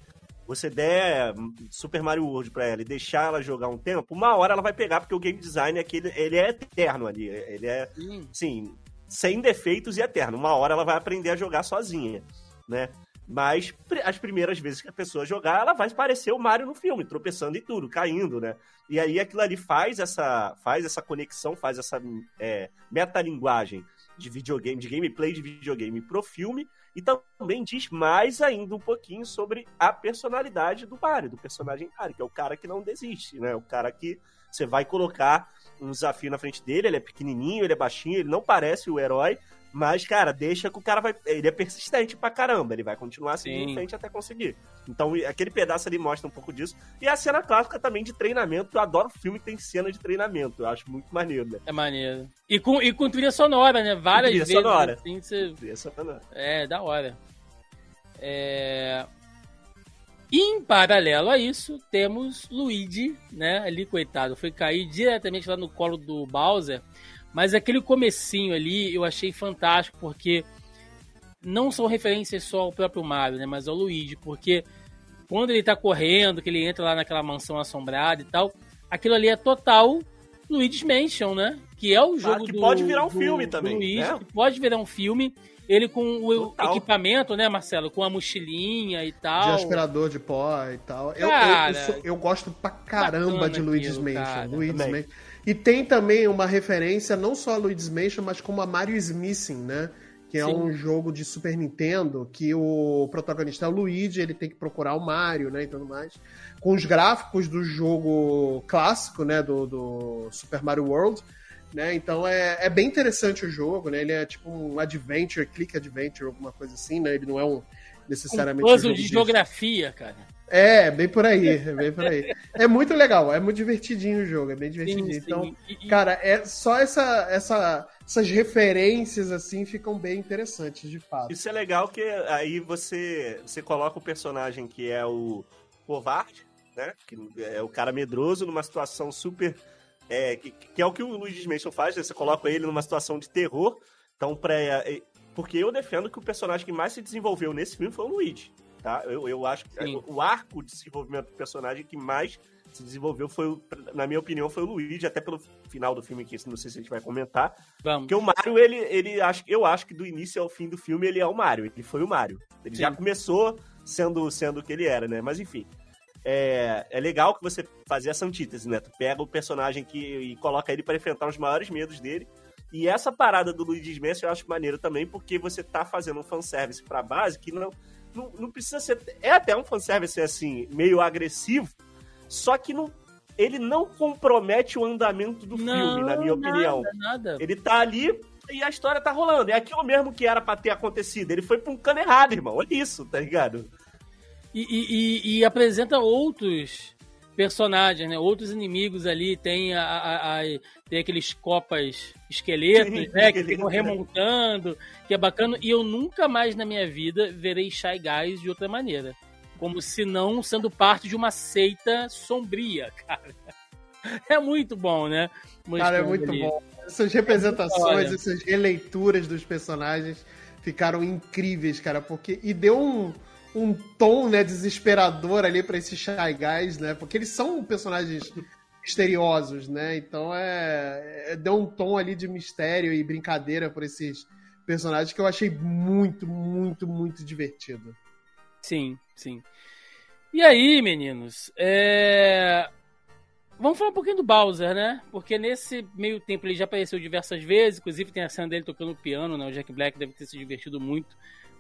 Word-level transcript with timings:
você 0.46 0.70
der 0.70 1.34
Super 1.70 2.02
Mario 2.02 2.26
World 2.26 2.52
pra 2.52 2.66
ela 2.66 2.82
e 2.82 2.86
deixar 2.86 3.26
ela 3.26 3.42
jogar 3.42 3.68
um 3.68 3.78
tempo, 3.78 4.16
uma 4.16 4.36
hora 4.36 4.54
ela 4.54 4.62
vai 4.62 4.74
pegar, 4.74 5.02
porque 5.02 5.16
o 5.16 5.20
game 5.20 5.38
design 5.38 5.78
é 5.78 5.82
aquele, 5.82 6.12
ele 6.16 6.38
é 6.38 6.50
eterno 6.50 7.08
ali. 7.08 7.28
Ele 7.28 7.68
é, 7.68 7.90
sim, 7.96 8.28
sim 8.32 8.76
sem 9.08 9.40
defeitos 9.40 9.98
e 9.98 10.02
eterno. 10.02 10.38
Uma 10.38 10.56
hora 10.56 10.74
ela 10.74 10.84
vai 10.84 10.96
aprender 10.96 11.30
a 11.30 11.36
jogar 11.36 11.64
sozinha, 11.64 12.22
né? 12.68 12.90
Mas 13.28 13.74
as 14.06 14.18
primeiras 14.18 14.58
vezes 14.58 14.82
que 14.82 14.88
a 14.88 14.94
pessoa 14.94 15.26
jogar, 15.26 15.60
ela 15.60 15.74
vai 15.74 15.90
parecer 15.90 16.32
o 16.32 16.40
Mario 16.40 16.66
no 16.66 16.74
filme, 16.74 17.04
tropeçando 17.04 17.58
e 17.58 17.62
tudo, 17.62 17.90
caindo, 17.90 18.40
né? 18.40 18.56
E 18.90 19.00
aí 19.00 19.20
aquilo 19.20 19.42
ali 19.42 19.58
faz 19.58 20.00
essa, 20.00 20.56
faz 20.64 20.86
essa 20.86 21.02
conexão, 21.02 21.54
faz 21.54 21.78
essa 21.78 22.02
é, 22.40 22.70
metalinguagem 22.90 23.86
de 24.18 24.30
videogame, 24.30 24.82
de 24.82 24.88
gameplay 24.88 25.34
de 25.34 25.42
videogame 25.42 26.02
pro 26.02 26.24
filme, 26.24 26.70
e 26.96 27.02
também 27.02 27.64
diz 27.64 27.90
mais 27.90 28.42
ainda 28.42 28.76
um 28.76 28.80
pouquinho 28.80 29.26
sobre 29.26 29.68
a 29.78 29.92
personalidade 29.92 30.86
do 30.86 30.98
Mario, 31.00 31.30
do 31.30 31.38
personagem 31.38 31.92
Mario, 32.00 32.16
que 32.16 32.22
é 32.22 32.26
o 32.26 32.30
cara 32.30 32.56
que 32.56 32.68
não 32.68 32.82
desiste, 32.82 33.40
né? 33.40 33.54
O 33.54 33.62
cara 33.62 33.92
que 33.92 34.20
você 34.50 34.66
vai 34.66 34.86
colocar 34.86 35.52
um 35.80 35.92
desafio 35.92 36.32
na 36.32 36.38
frente 36.38 36.64
dele, 36.64 36.88
ele 36.88 36.98
é 36.98 37.02
pequenininho, 37.02 37.64
ele 37.64 37.74
é 37.74 37.76
baixinho, 37.76 38.20
ele 38.20 38.30
não 38.30 38.42
parece 38.42 38.90
o 38.90 39.00
herói, 39.00 39.38
mas, 39.74 40.06
cara, 40.06 40.32
deixa 40.32 40.70
que 40.70 40.78
o 40.80 40.82
cara 40.82 41.02
vai. 41.02 41.16
Ele 41.26 41.48
é 41.48 41.52
persistente 41.52 42.16
pra 42.16 42.30
caramba, 42.30 42.74
ele 42.74 42.84
vai 42.84 42.96
continuar 42.96 43.38
seguindo 43.38 43.70
em 43.70 43.74
frente 43.74 43.96
até 43.96 44.10
conseguir. 44.10 44.56
Então, 44.88 45.14
aquele 45.28 45.52
pedaço 45.52 45.88
ali 45.88 45.98
mostra 45.98 46.28
um 46.28 46.32
pouco 46.32 46.54
disso. 46.54 46.76
E 47.02 47.08
a 47.08 47.16
cena 47.16 47.44
clássica 47.44 47.80
também 47.80 48.04
de 48.04 48.14
treinamento, 48.14 48.78
eu 48.78 48.82
adoro 48.82 49.10
filme 49.10 49.40
que 49.40 49.46
tem 49.46 49.58
cena 49.58 49.92
de 49.92 50.00
treinamento, 50.00 50.64
eu 50.64 50.68
acho 50.68 50.90
muito 50.90 51.14
maneiro, 51.14 51.50
né? 51.50 51.60
É 51.66 51.72
maneiro. 51.72 52.30
E 52.50 52.60
com, 52.60 52.82
e 52.82 52.94
com 52.94 53.10
trilha 53.10 53.32
sonora, 53.32 53.84
né? 53.84 53.96
Várias 53.96 54.32
trilha 54.32 54.46
vezes. 54.46 54.62
Sonora. 54.62 54.94
Assim, 54.94 55.22
você... 55.22 55.54
Trilha 55.54 55.76
sonora. 55.76 56.22
É, 56.32 56.66
da 56.66 56.82
hora. 56.82 57.18
É... 58.20 59.06
Em 60.32 60.62
paralelo 60.62 61.30
a 61.30 61.38
isso, 61.38 61.80
temos 61.90 62.50
Luigi, 62.50 63.16
né? 63.32 63.60
Ali, 63.60 63.86
coitado, 63.86 64.36
foi 64.36 64.52
cair 64.52 64.86
diretamente 64.90 65.48
lá 65.48 65.56
no 65.56 65.70
colo 65.70 65.96
do 65.96 66.26
Bowser. 66.26 66.82
Mas 67.38 67.54
aquele 67.54 67.80
comecinho 67.80 68.52
ali 68.52 68.96
eu 68.96 69.04
achei 69.04 69.32
fantástico, 69.32 69.96
porque 70.02 70.44
não 71.46 71.70
são 71.70 71.86
referências 71.86 72.44
só 72.44 72.62
ao 72.62 72.72
próprio 72.72 73.04
Mario, 73.04 73.38
né? 73.38 73.46
Mas 73.46 73.68
ao 73.68 73.76
Luigi, 73.76 74.16
porque 74.16 74.64
quando 75.30 75.52
ele 75.52 75.62
tá 75.62 75.76
correndo, 75.76 76.42
que 76.42 76.50
ele 76.50 76.66
entra 76.66 76.84
lá 76.84 76.96
naquela 76.96 77.22
mansão 77.22 77.60
assombrada 77.60 78.24
e 78.24 78.26
tal, 78.26 78.52
aquilo 78.90 79.14
ali 79.14 79.28
é 79.28 79.36
total 79.36 80.00
Luigi's 80.50 80.82
Mansion, 80.82 81.36
né? 81.36 81.60
Que 81.78 81.94
é 81.94 82.04
o 82.04 82.18
jogo 82.18 82.42
ah, 82.42 82.46
que 82.48 82.54
do, 82.54 82.60
pode 82.60 82.84
virar 82.84 83.06
um 83.06 83.10
do, 83.10 83.20
filme 83.20 83.46
também, 83.46 83.76
Luigi, 83.76 84.00
né? 84.00 84.18
que 84.18 84.34
pode 84.34 84.60
virar 84.60 84.78
um 84.78 84.86
filme. 84.88 85.32
Ele 85.70 85.88
com 85.88 86.26
o 86.26 86.48
Total. 86.48 86.72
equipamento, 86.72 87.36
né, 87.36 87.48
Marcelo? 87.48 87.92
Com 87.92 88.02
a 88.02 88.10
mochilinha 88.10 89.06
e 89.06 89.12
tal. 89.12 89.58
De 89.58 89.64
aspirador 89.64 90.10
de 90.10 90.18
pó 90.18 90.66
e 90.74 90.80
tal. 90.80 91.14
Cara, 91.14 91.20
eu, 91.20 91.30
eu, 91.30 91.68
eu, 91.68 91.86
sou, 91.86 92.02
eu, 92.04 92.16
gosto 92.16 92.50
pra 92.50 92.72
caramba 92.72 93.48
de 93.48 93.62
Luigi's 93.62 94.00
Mansion. 94.00 94.24
Cara, 94.24 94.46
Luigi's 94.48 94.76
Mansion. 94.76 95.04
E 95.48 95.56
tem 95.56 95.86
também 95.86 96.28
uma 96.28 96.46
referência, 96.46 97.16
não 97.16 97.34
só 97.34 97.54
a 97.54 97.58
Luigi's 97.58 97.88
Mansion, 97.88 98.22
mas 98.22 98.42
como 98.42 98.62
a 98.62 98.66
Mario 98.66 98.98
is 98.98 99.10
Missing, 99.10 99.64
né? 99.64 99.90
Que 100.30 100.40
é 100.40 100.44
Sim. 100.44 100.54
um 100.54 100.74
jogo 100.74 101.10
de 101.10 101.24
Super 101.24 101.56
Nintendo 101.56 102.30
que 102.34 102.54
o 102.54 103.08
protagonista 103.10 103.66
é 103.66 103.70
o 103.70 103.72
Luigi, 103.72 104.20
ele 104.20 104.34
tem 104.34 104.50
que 104.50 104.56
procurar 104.56 104.94
o 104.96 105.00
Mario, 105.00 105.50
né? 105.50 105.64
E 105.64 105.68
tudo 105.68 105.86
mais. 105.86 106.14
Com 106.60 106.74
os 106.74 106.84
gráficos 106.84 107.48
do 107.48 107.64
jogo 107.64 108.62
clássico, 108.68 109.24
né? 109.24 109.42
Do, 109.42 109.66
do 109.66 110.28
Super 110.32 110.62
Mario 110.62 110.84
World 110.84 111.24
né? 111.74 111.94
Então 111.94 112.28
é, 112.28 112.58
é 112.60 112.70
bem 112.70 112.88
interessante 112.88 113.46
o 113.46 113.50
jogo, 113.50 113.90
né? 113.90 114.02
Ele 114.02 114.12
é 114.12 114.26
tipo 114.26 114.50
um 114.50 114.80
adventure, 114.80 115.46
click 115.46 115.76
adventure, 115.76 116.26
alguma 116.26 116.52
coisa 116.52 116.74
assim, 116.74 117.00
né? 117.00 117.16
Ele 117.16 117.26
não 117.26 117.40
é 117.40 117.46
um 117.46 117.62
necessariamente 118.08 118.68
um 118.68 118.72
puzzle 118.72 118.92
um 118.92 118.94
de 118.94 119.08
geografia, 119.08 119.92
cara. 119.92 120.16
É, 120.50 120.90
bem 120.90 121.10
por 121.10 121.26
aí, 121.26 121.48
é 121.48 121.74
bem 121.74 121.92
por 121.92 122.06
aí. 122.06 122.34
É 122.54 122.68
muito 122.68 122.94
legal, 122.94 123.34
é 123.34 123.40
muito 123.40 123.58
divertidinho 123.58 124.24
o 124.24 124.26
jogo, 124.26 124.52
é 124.52 124.56
bem 124.56 124.72
divertidinho. 124.72 125.14
Sim, 125.14 125.20
sim. 125.20 125.26
Então, 125.26 125.56
e, 125.68 125.88
cara, 125.88 126.18
é 126.22 126.46
só 126.46 126.78
essa, 126.78 127.28
essa, 127.30 127.88
essas 128.06 128.30
referências 128.30 129.32
assim 129.32 129.66
ficam 129.66 130.00
bem 130.00 130.20
interessantes, 130.20 130.90
de 130.90 131.00
fato. 131.00 131.32
Isso 131.32 131.48
é 131.50 131.52
legal 131.52 131.88
que 131.90 132.02
aí 132.30 132.60
você 132.60 133.42
você 133.46 133.62
coloca 133.62 134.00
o 134.00 134.02
personagem 134.02 134.68
que 134.68 134.90
é 134.90 135.06
o 135.06 135.44
covarde, 135.86 136.46
né? 136.76 136.94
Que 137.06 137.18
é 137.44 137.62
o 137.62 137.68
cara 137.68 137.92
medroso 137.92 138.46
numa 138.46 138.64
situação 138.64 139.12
super 139.12 139.56
é, 140.10 140.36
que, 140.38 140.52
que, 140.52 140.82
é 140.82 140.86
o 140.86 140.94
que 140.94 141.04
o 141.04 141.18
Luiz 141.18 141.46
Mansion 141.46 141.72
faz, 141.72 141.96
né? 141.96 142.04
você 142.04 142.14
coloca 142.14 142.50
ele 142.50 142.66
numa 142.66 142.82
situação 142.82 143.20
de 143.20 143.30
terror. 143.30 143.78
Então, 144.16 144.36
pra, 144.36 144.54
é, 144.56 145.02
porque 145.36 145.58
eu 145.58 145.72
defendo 145.72 146.10
que 146.10 146.18
o 146.18 146.22
personagem 146.22 146.66
que 146.66 146.72
mais 146.72 146.94
se 146.94 147.02
desenvolveu 147.02 147.54
nesse 147.54 147.76
filme 147.76 147.92
foi 147.92 148.06
o 148.06 148.08
Luigi. 148.08 148.52
Tá? 148.88 149.04
Eu, 149.04 149.28
eu 149.28 149.46
acho 149.46 149.66
que 149.66 149.84
Sim. 149.84 150.02
o 150.08 150.22
arco 150.22 150.64
de 150.64 150.72
desenvolvimento 150.72 151.28
do 151.28 151.34
personagem 151.34 151.84
que 151.84 151.98
mais 151.98 152.40
se 152.72 152.82
desenvolveu 152.82 153.28
foi, 153.28 153.62
na 153.94 154.08
minha 154.08 154.18
opinião, 154.18 154.50
foi 154.50 154.64
o 154.64 154.66
Luigi, 154.66 155.06
até 155.06 155.20
pelo 155.20 155.42
final 155.68 155.94
do 155.94 156.02
filme, 156.02 156.24
que 156.24 156.38
não 156.48 156.56
sei 156.56 156.72
se 156.72 156.78
a 156.78 156.82
gente 156.82 156.90
vai 156.90 157.02
comentar. 157.02 157.54
Vamos. 157.84 158.04
Porque 158.04 158.16
o 158.16 158.22
Mario, 158.22 158.58
ele, 158.58 158.78
ele 158.78 159.20
acho, 159.20 159.44
eu 159.46 159.66
acho 159.66 159.86
que 159.88 159.94
do 159.94 160.06
início 160.06 160.42
ao 160.42 160.48
fim 160.48 160.70
do 160.70 160.78
filme 160.78 161.06
ele 161.06 161.20
é 161.20 161.26
o 161.26 161.34
Mario, 161.34 161.66
ele 161.66 161.84
foi 161.84 162.02
o 162.02 162.08
Mario. 162.08 162.40
Ele 162.64 162.78
Sim. 162.78 162.84
já 162.84 162.90
começou 162.96 163.60
sendo, 163.84 164.32
sendo 164.32 164.62
o 164.62 164.64
que 164.64 164.72
ele 164.72 164.86
era, 164.86 165.06
né? 165.06 165.20
Mas 165.20 165.38
enfim 165.38 165.68
é, 166.24 166.86
é 166.90 167.00
legal 167.00 167.36
que 167.36 167.42
você 167.42 167.68
fazia 167.86 168.12
essa 168.12 168.26
antítese, 168.26 168.68
né? 168.70 168.80
Tu 168.80 168.92
pega 168.98 169.22
o 169.22 169.28
personagem 169.28 169.84
que, 169.84 169.98
e 169.98 170.36
coloca 170.38 170.72
ele 170.72 170.84
para 170.84 170.96
enfrentar 170.96 171.28
os 171.28 171.38
maiores 171.38 171.70
medos 171.70 172.00
dele. 172.00 172.28
E 172.72 172.88
essa 172.88 173.12
parada 173.14 173.54
do 173.54 173.64
Luigi 173.64 174.00
Mansion 174.00 174.28
eu 174.28 174.32
acho 174.32 174.48
maneiro 174.48 174.78
também, 174.78 175.08
porque 175.08 175.40
você 175.40 175.64
tá 175.64 175.86
fazendo 175.86 176.20
um 176.20 176.24
fanservice 176.24 176.84
pra 176.84 177.02
base 177.02 177.40
que 177.40 177.52
não, 177.52 177.70
não, 178.14 178.32
não 178.40 178.52
precisa 178.52 178.80
ser. 178.80 179.00
É 179.22 179.32
até 179.32 179.56
um 179.56 179.64
fanservice 179.64 180.20
assim, 180.20 180.68
meio 180.72 181.00
agressivo, 181.02 181.70
só 182.28 182.58
que 182.58 182.74
não, 182.74 182.92
ele 183.38 183.60
não 183.60 183.86
compromete 183.86 184.80
o 184.80 184.86
andamento 184.86 185.46
do 185.46 185.58
não, 185.58 185.96
filme, 185.96 186.10
na 186.10 186.18
minha 186.18 186.36
nada, 186.36 186.50
opinião. 186.50 186.84
Nada. 186.96 187.38
Ele 187.40 187.56
tá 187.56 187.80
ali 187.80 188.20
e 188.50 188.64
a 188.64 188.70
história 188.70 189.00
tá 189.00 189.12
rolando. 189.12 189.52
É 189.52 189.54
aquilo 189.54 189.84
mesmo 189.84 190.12
que 190.12 190.26
era 190.26 190.42
pra 190.42 190.56
ter 190.56 190.70
acontecido. 190.70 191.32
Ele 191.32 191.42
foi 191.42 191.58
pra 191.58 191.72
um 191.72 191.78
cano 191.78 192.00
errado, 192.00 192.34
irmão. 192.34 192.56
Olha 192.56 192.68
isso, 192.72 193.06
tá 193.06 193.20
ligado? 193.20 193.70
E, 194.54 194.66
e, 194.70 195.38
e, 195.38 195.46
apresenta 195.46 196.00
outros 196.00 196.96
personagens, 197.38 198.10
né? 198.10 198.18
Outros 198.18 198.50
inimigos 198.52 199.06
ali. 199.06 199.38
Tem, 199.38 199.76
a, 199.76 199.84
a, 199.84 200.42
a 200.42 200.44
tem 200.90 201.00
aqueles 201.00 201.34
copas 201.34 202.14
esqueletos, 202.28 203.14
né? 203.14 203.32
Que 203.32 203.44
ficam 203.44 203.68
remontando, 203.68 204.76
que 205.08 205.14
é 205.14 205.18
bacana. 205.18 205.58
E 205.62 205.70
eu 205.70 205.84
nunca 205.84 206.28
mais 206.28 206.56
na 206.56 206.66
minha 206.66 206.90
vida 206.90 207.32
verei 207.32 207.70
Shy 207.70 208.00
Guys 208.00 208.42
de 208.42 208.50
outra 208.50 208.68
maneira. 208.68 209.16
Como 209.60 209.82
se 209.82 210.04
não 210.04 210.42
sendo 210.42 210.70
parte 210.70 211.08
de 211.08 211.16
uma 211.16 211.30
seita 211.30 212.10
sombria, 212.10 212.92
cara. 213.08 213.36
É 214.28 214.40
muito 214.40 214.76
bom, 214.76 215.08
né? 215.08 215.30
cara, 215.78 215.98
é 215.98 216.04
muito 216.04 216.30
ali. 216.30 216.42
bom. 216.42 216.62
Essas 216.86 217.14
representações, 217.14 218.12
essas 218.14 218.42
releituras 218.44 219.28
dos 219.28 219.44
personagens 219.44 220.26
ficaram 220.62 221.04
incríveis, 221.04 221.80
cara, 221.80 222.02
porque 222.02 222.40
e 222.42 222.54
deu 222.54 222.80
um, 222.80 223.14
um 223.58 223.74
tom, 223.98 224.30
né, 224.30 224.44
desesperador 224.44 225.46
ali 225.46 225.64
para 225.64 225.78
esses 225.78 225.98
Shy 225.98 226.34
Guys, 226.38 226.78
né? 226.78 226.94
Porque 226.94 227.18
eles 227.18 227.30
são 227.30 227.64
personagens 227.64 228.34
misteriosos, 228.82 229.68
né? 229.68 229.98
Então 229.98 230.34
é, 230.34 231.32
é, 231.32 231.36
deu 231.36 231.60
um 231.60 231.66
tom 231.66 231.98
ali 231.98 232.16
de 232.16 232.28
mistério 232.28 232.94
e 232.94 233.04
brincadeira 233.04 233.70
por 233.70 233.84
esses 233.84 234.26
personagens 234.66 235.12
que 235.12 235.20
eu 235.20 235.28
achei 235.28 235.50
muito, 235.50 236.26
muito, 236.26 236.88
muito 236.88 237.24
divertido. 237.24 237.96
Sim, 238.62 238.98
sim. 239.16 239.42
E 240.34 240.42
aí, 240.42 240.82
meninos, 240.82 241.52
é... 241.58 242.70
vamos 243.60 243.78
falar 243.78 243.92
um 243.92 243.94
pouquinho 243.94 244.18
do 244.18 244.24
Bowser, 244.24 244.76
né? 244.76 245.02
Porque 245.12 245.38
nesse 245.38 245.88
meio 245.96 246.20
tempo 246.20 246.46
ele 246.46 246.56
já 246.56 246.66
apareceu 246.66 247.00
diversas 247.00 247.44
vezes, 247.44 247.80
inclusive 247.80 248.12
tem 248.12 248.24
a 248.24 248.30
cena 248.30 248.48
dele 248.48 248.64
tocando 248.64 248.96
piano, 248.96 249.38
né? 249.38 249.48
O 249.48 249.52
Jack 249.52 249.72
Black 249.72 249.98
deve 249.98 250.14
ter 250.14 250.26
se 250.26 250.38
divertido 250.38 250.80
muito 250.80 251.16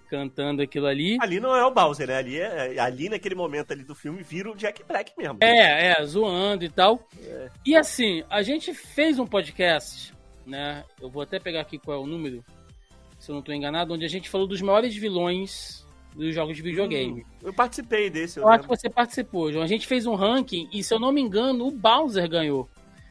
cantando 0.08 0.62
aquilo 0.62 0.88
ali. 0.88 1.18
Ali 1.22 1.39
não 1.39 1.55
é 1.55 1.66
o 1.66 1.72
Bowser, 1.72 2.08
né? 2.08 2.18
Ali, 2.18 2.39
é, 2.39 2.80
ali 2.80 3.10
naquele 3.10 3.36
momento 3.36 3.72
ali 3.72 3.84
do 3.84 3.93
filme 3.93 4.24
vira 4.24 4.51
o 4.51 4.55
Jack 4.55 4.84
Black 4.84 5.14
mesmo. 5.18 5.38
É, 5.41 5.91
é, 5.91 6.05
zoando 6.05 6.64
e 6.64 6.70
tal. 6.70 7.08
É. 7.24 7.49
E 7.66 7.76
assim, 7.76 8.24
a 8.30 8.41
gente 8.41 8.74
fez 8.74 9.20
um 9.20 9.28
podcast, 9.28 10.14
né? 10.45 10.84
Eu 11.01 11.10
vou 11.10 11.22
até 11.22 11.39
pegar 11.39 11.62
aqui 11.62 11.78
qual 11.78 11.97
é 11.97 11.99
o 12.01 12.08
número, 12.08 12.43
se 13.20 13.30
eu 13.30 13.34
não 13.34 13.39
estou 13.41 13.53
enganado, 13.53 13.93
onde 13.93 14.05
a 14.05 14.10
gente 14.10 14.30
falou 14.30 14.47
dos 14.47 14.62
maiores 14.62 14.95
vilões 14.95 15.86
dos 16.16 16.34
jogos 16.34 16.55
de 16.58 16.64
videogame. 16.64 17.22
Hum, 17.22 17.26
eu 17.43 17.53
participei 17.53 18.10
desse. 18.10 18.39
Eu, 18.39 18.43
eu 18.43 18.49
acho 18.49 18.64
que 18.64 18.70
você 18.70 18.89
participou, 18.89 19.51
João. 19.51 19.64
A 19.64 19.68
gente 19.68 19.86
fez 19.86 20.05
um 20.08 20.16
ranking 20.16 20.68
e, 20.74 20.84
se 20.84 20.93
eu 20.93 20.99
não 20.99 21.12
me 21.12 21.22
engano, 21.22 21.68
o 21.68 21.72
Bowser 21.72 22.28
ganhou. 22.28 22.68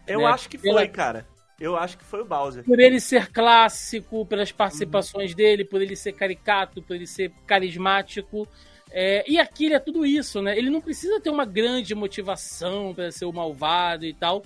Eu 0.07 0.21
né? 0.21 0.27
acho 0.27 0.49
que 0.49 0.59
foi, 0.59 0.71
Pela... 0.71 0.89
cara. 0.89 1.27
Eu 1.59 1.77
acho 1.77 1.97
que 1.97 2.05
foi 2.05 2.21
o 2.21 2.25
Bowser. 2.25 2.65
Por 2.65 2.79
ele 2.79 3.01
ser 3.01 3.31
clássico, 3.31 4.27
pelas 4.27 4.53
participações 4.53 5.31
uhum. 5.31 5.37
dele, 5.37 5.65
por 5.65 5.81
ele 5.81 5.97
ser 5.97 6.13
caricato, 6.13 6.83
por 6.83 6.95
ele 6.95 7.07
ser 7.07 7.33
carismático. 7.47 8.47
É, 8.91 9.25
e 9.27 9.39
aqui 9.39 9.67
ele 9.67 9.75
é 9.75 9.81
tudo 9.81 10.05
isso, 10.05 10.43
né? 10.43 10.57
Ele 10.57 10.71
não 10.71 10.81
precisa 10.81 11.21
ter 11.21 11.31
uma 11.31 11.45
grande 11.45 11.95
motivação 11.95 12.95
para 12.95 13.11
ser 13.11 13.25
o 13.25 13.33
malvado 13.33 14.05
e 14.05 14.13
tal. 14.13 14.43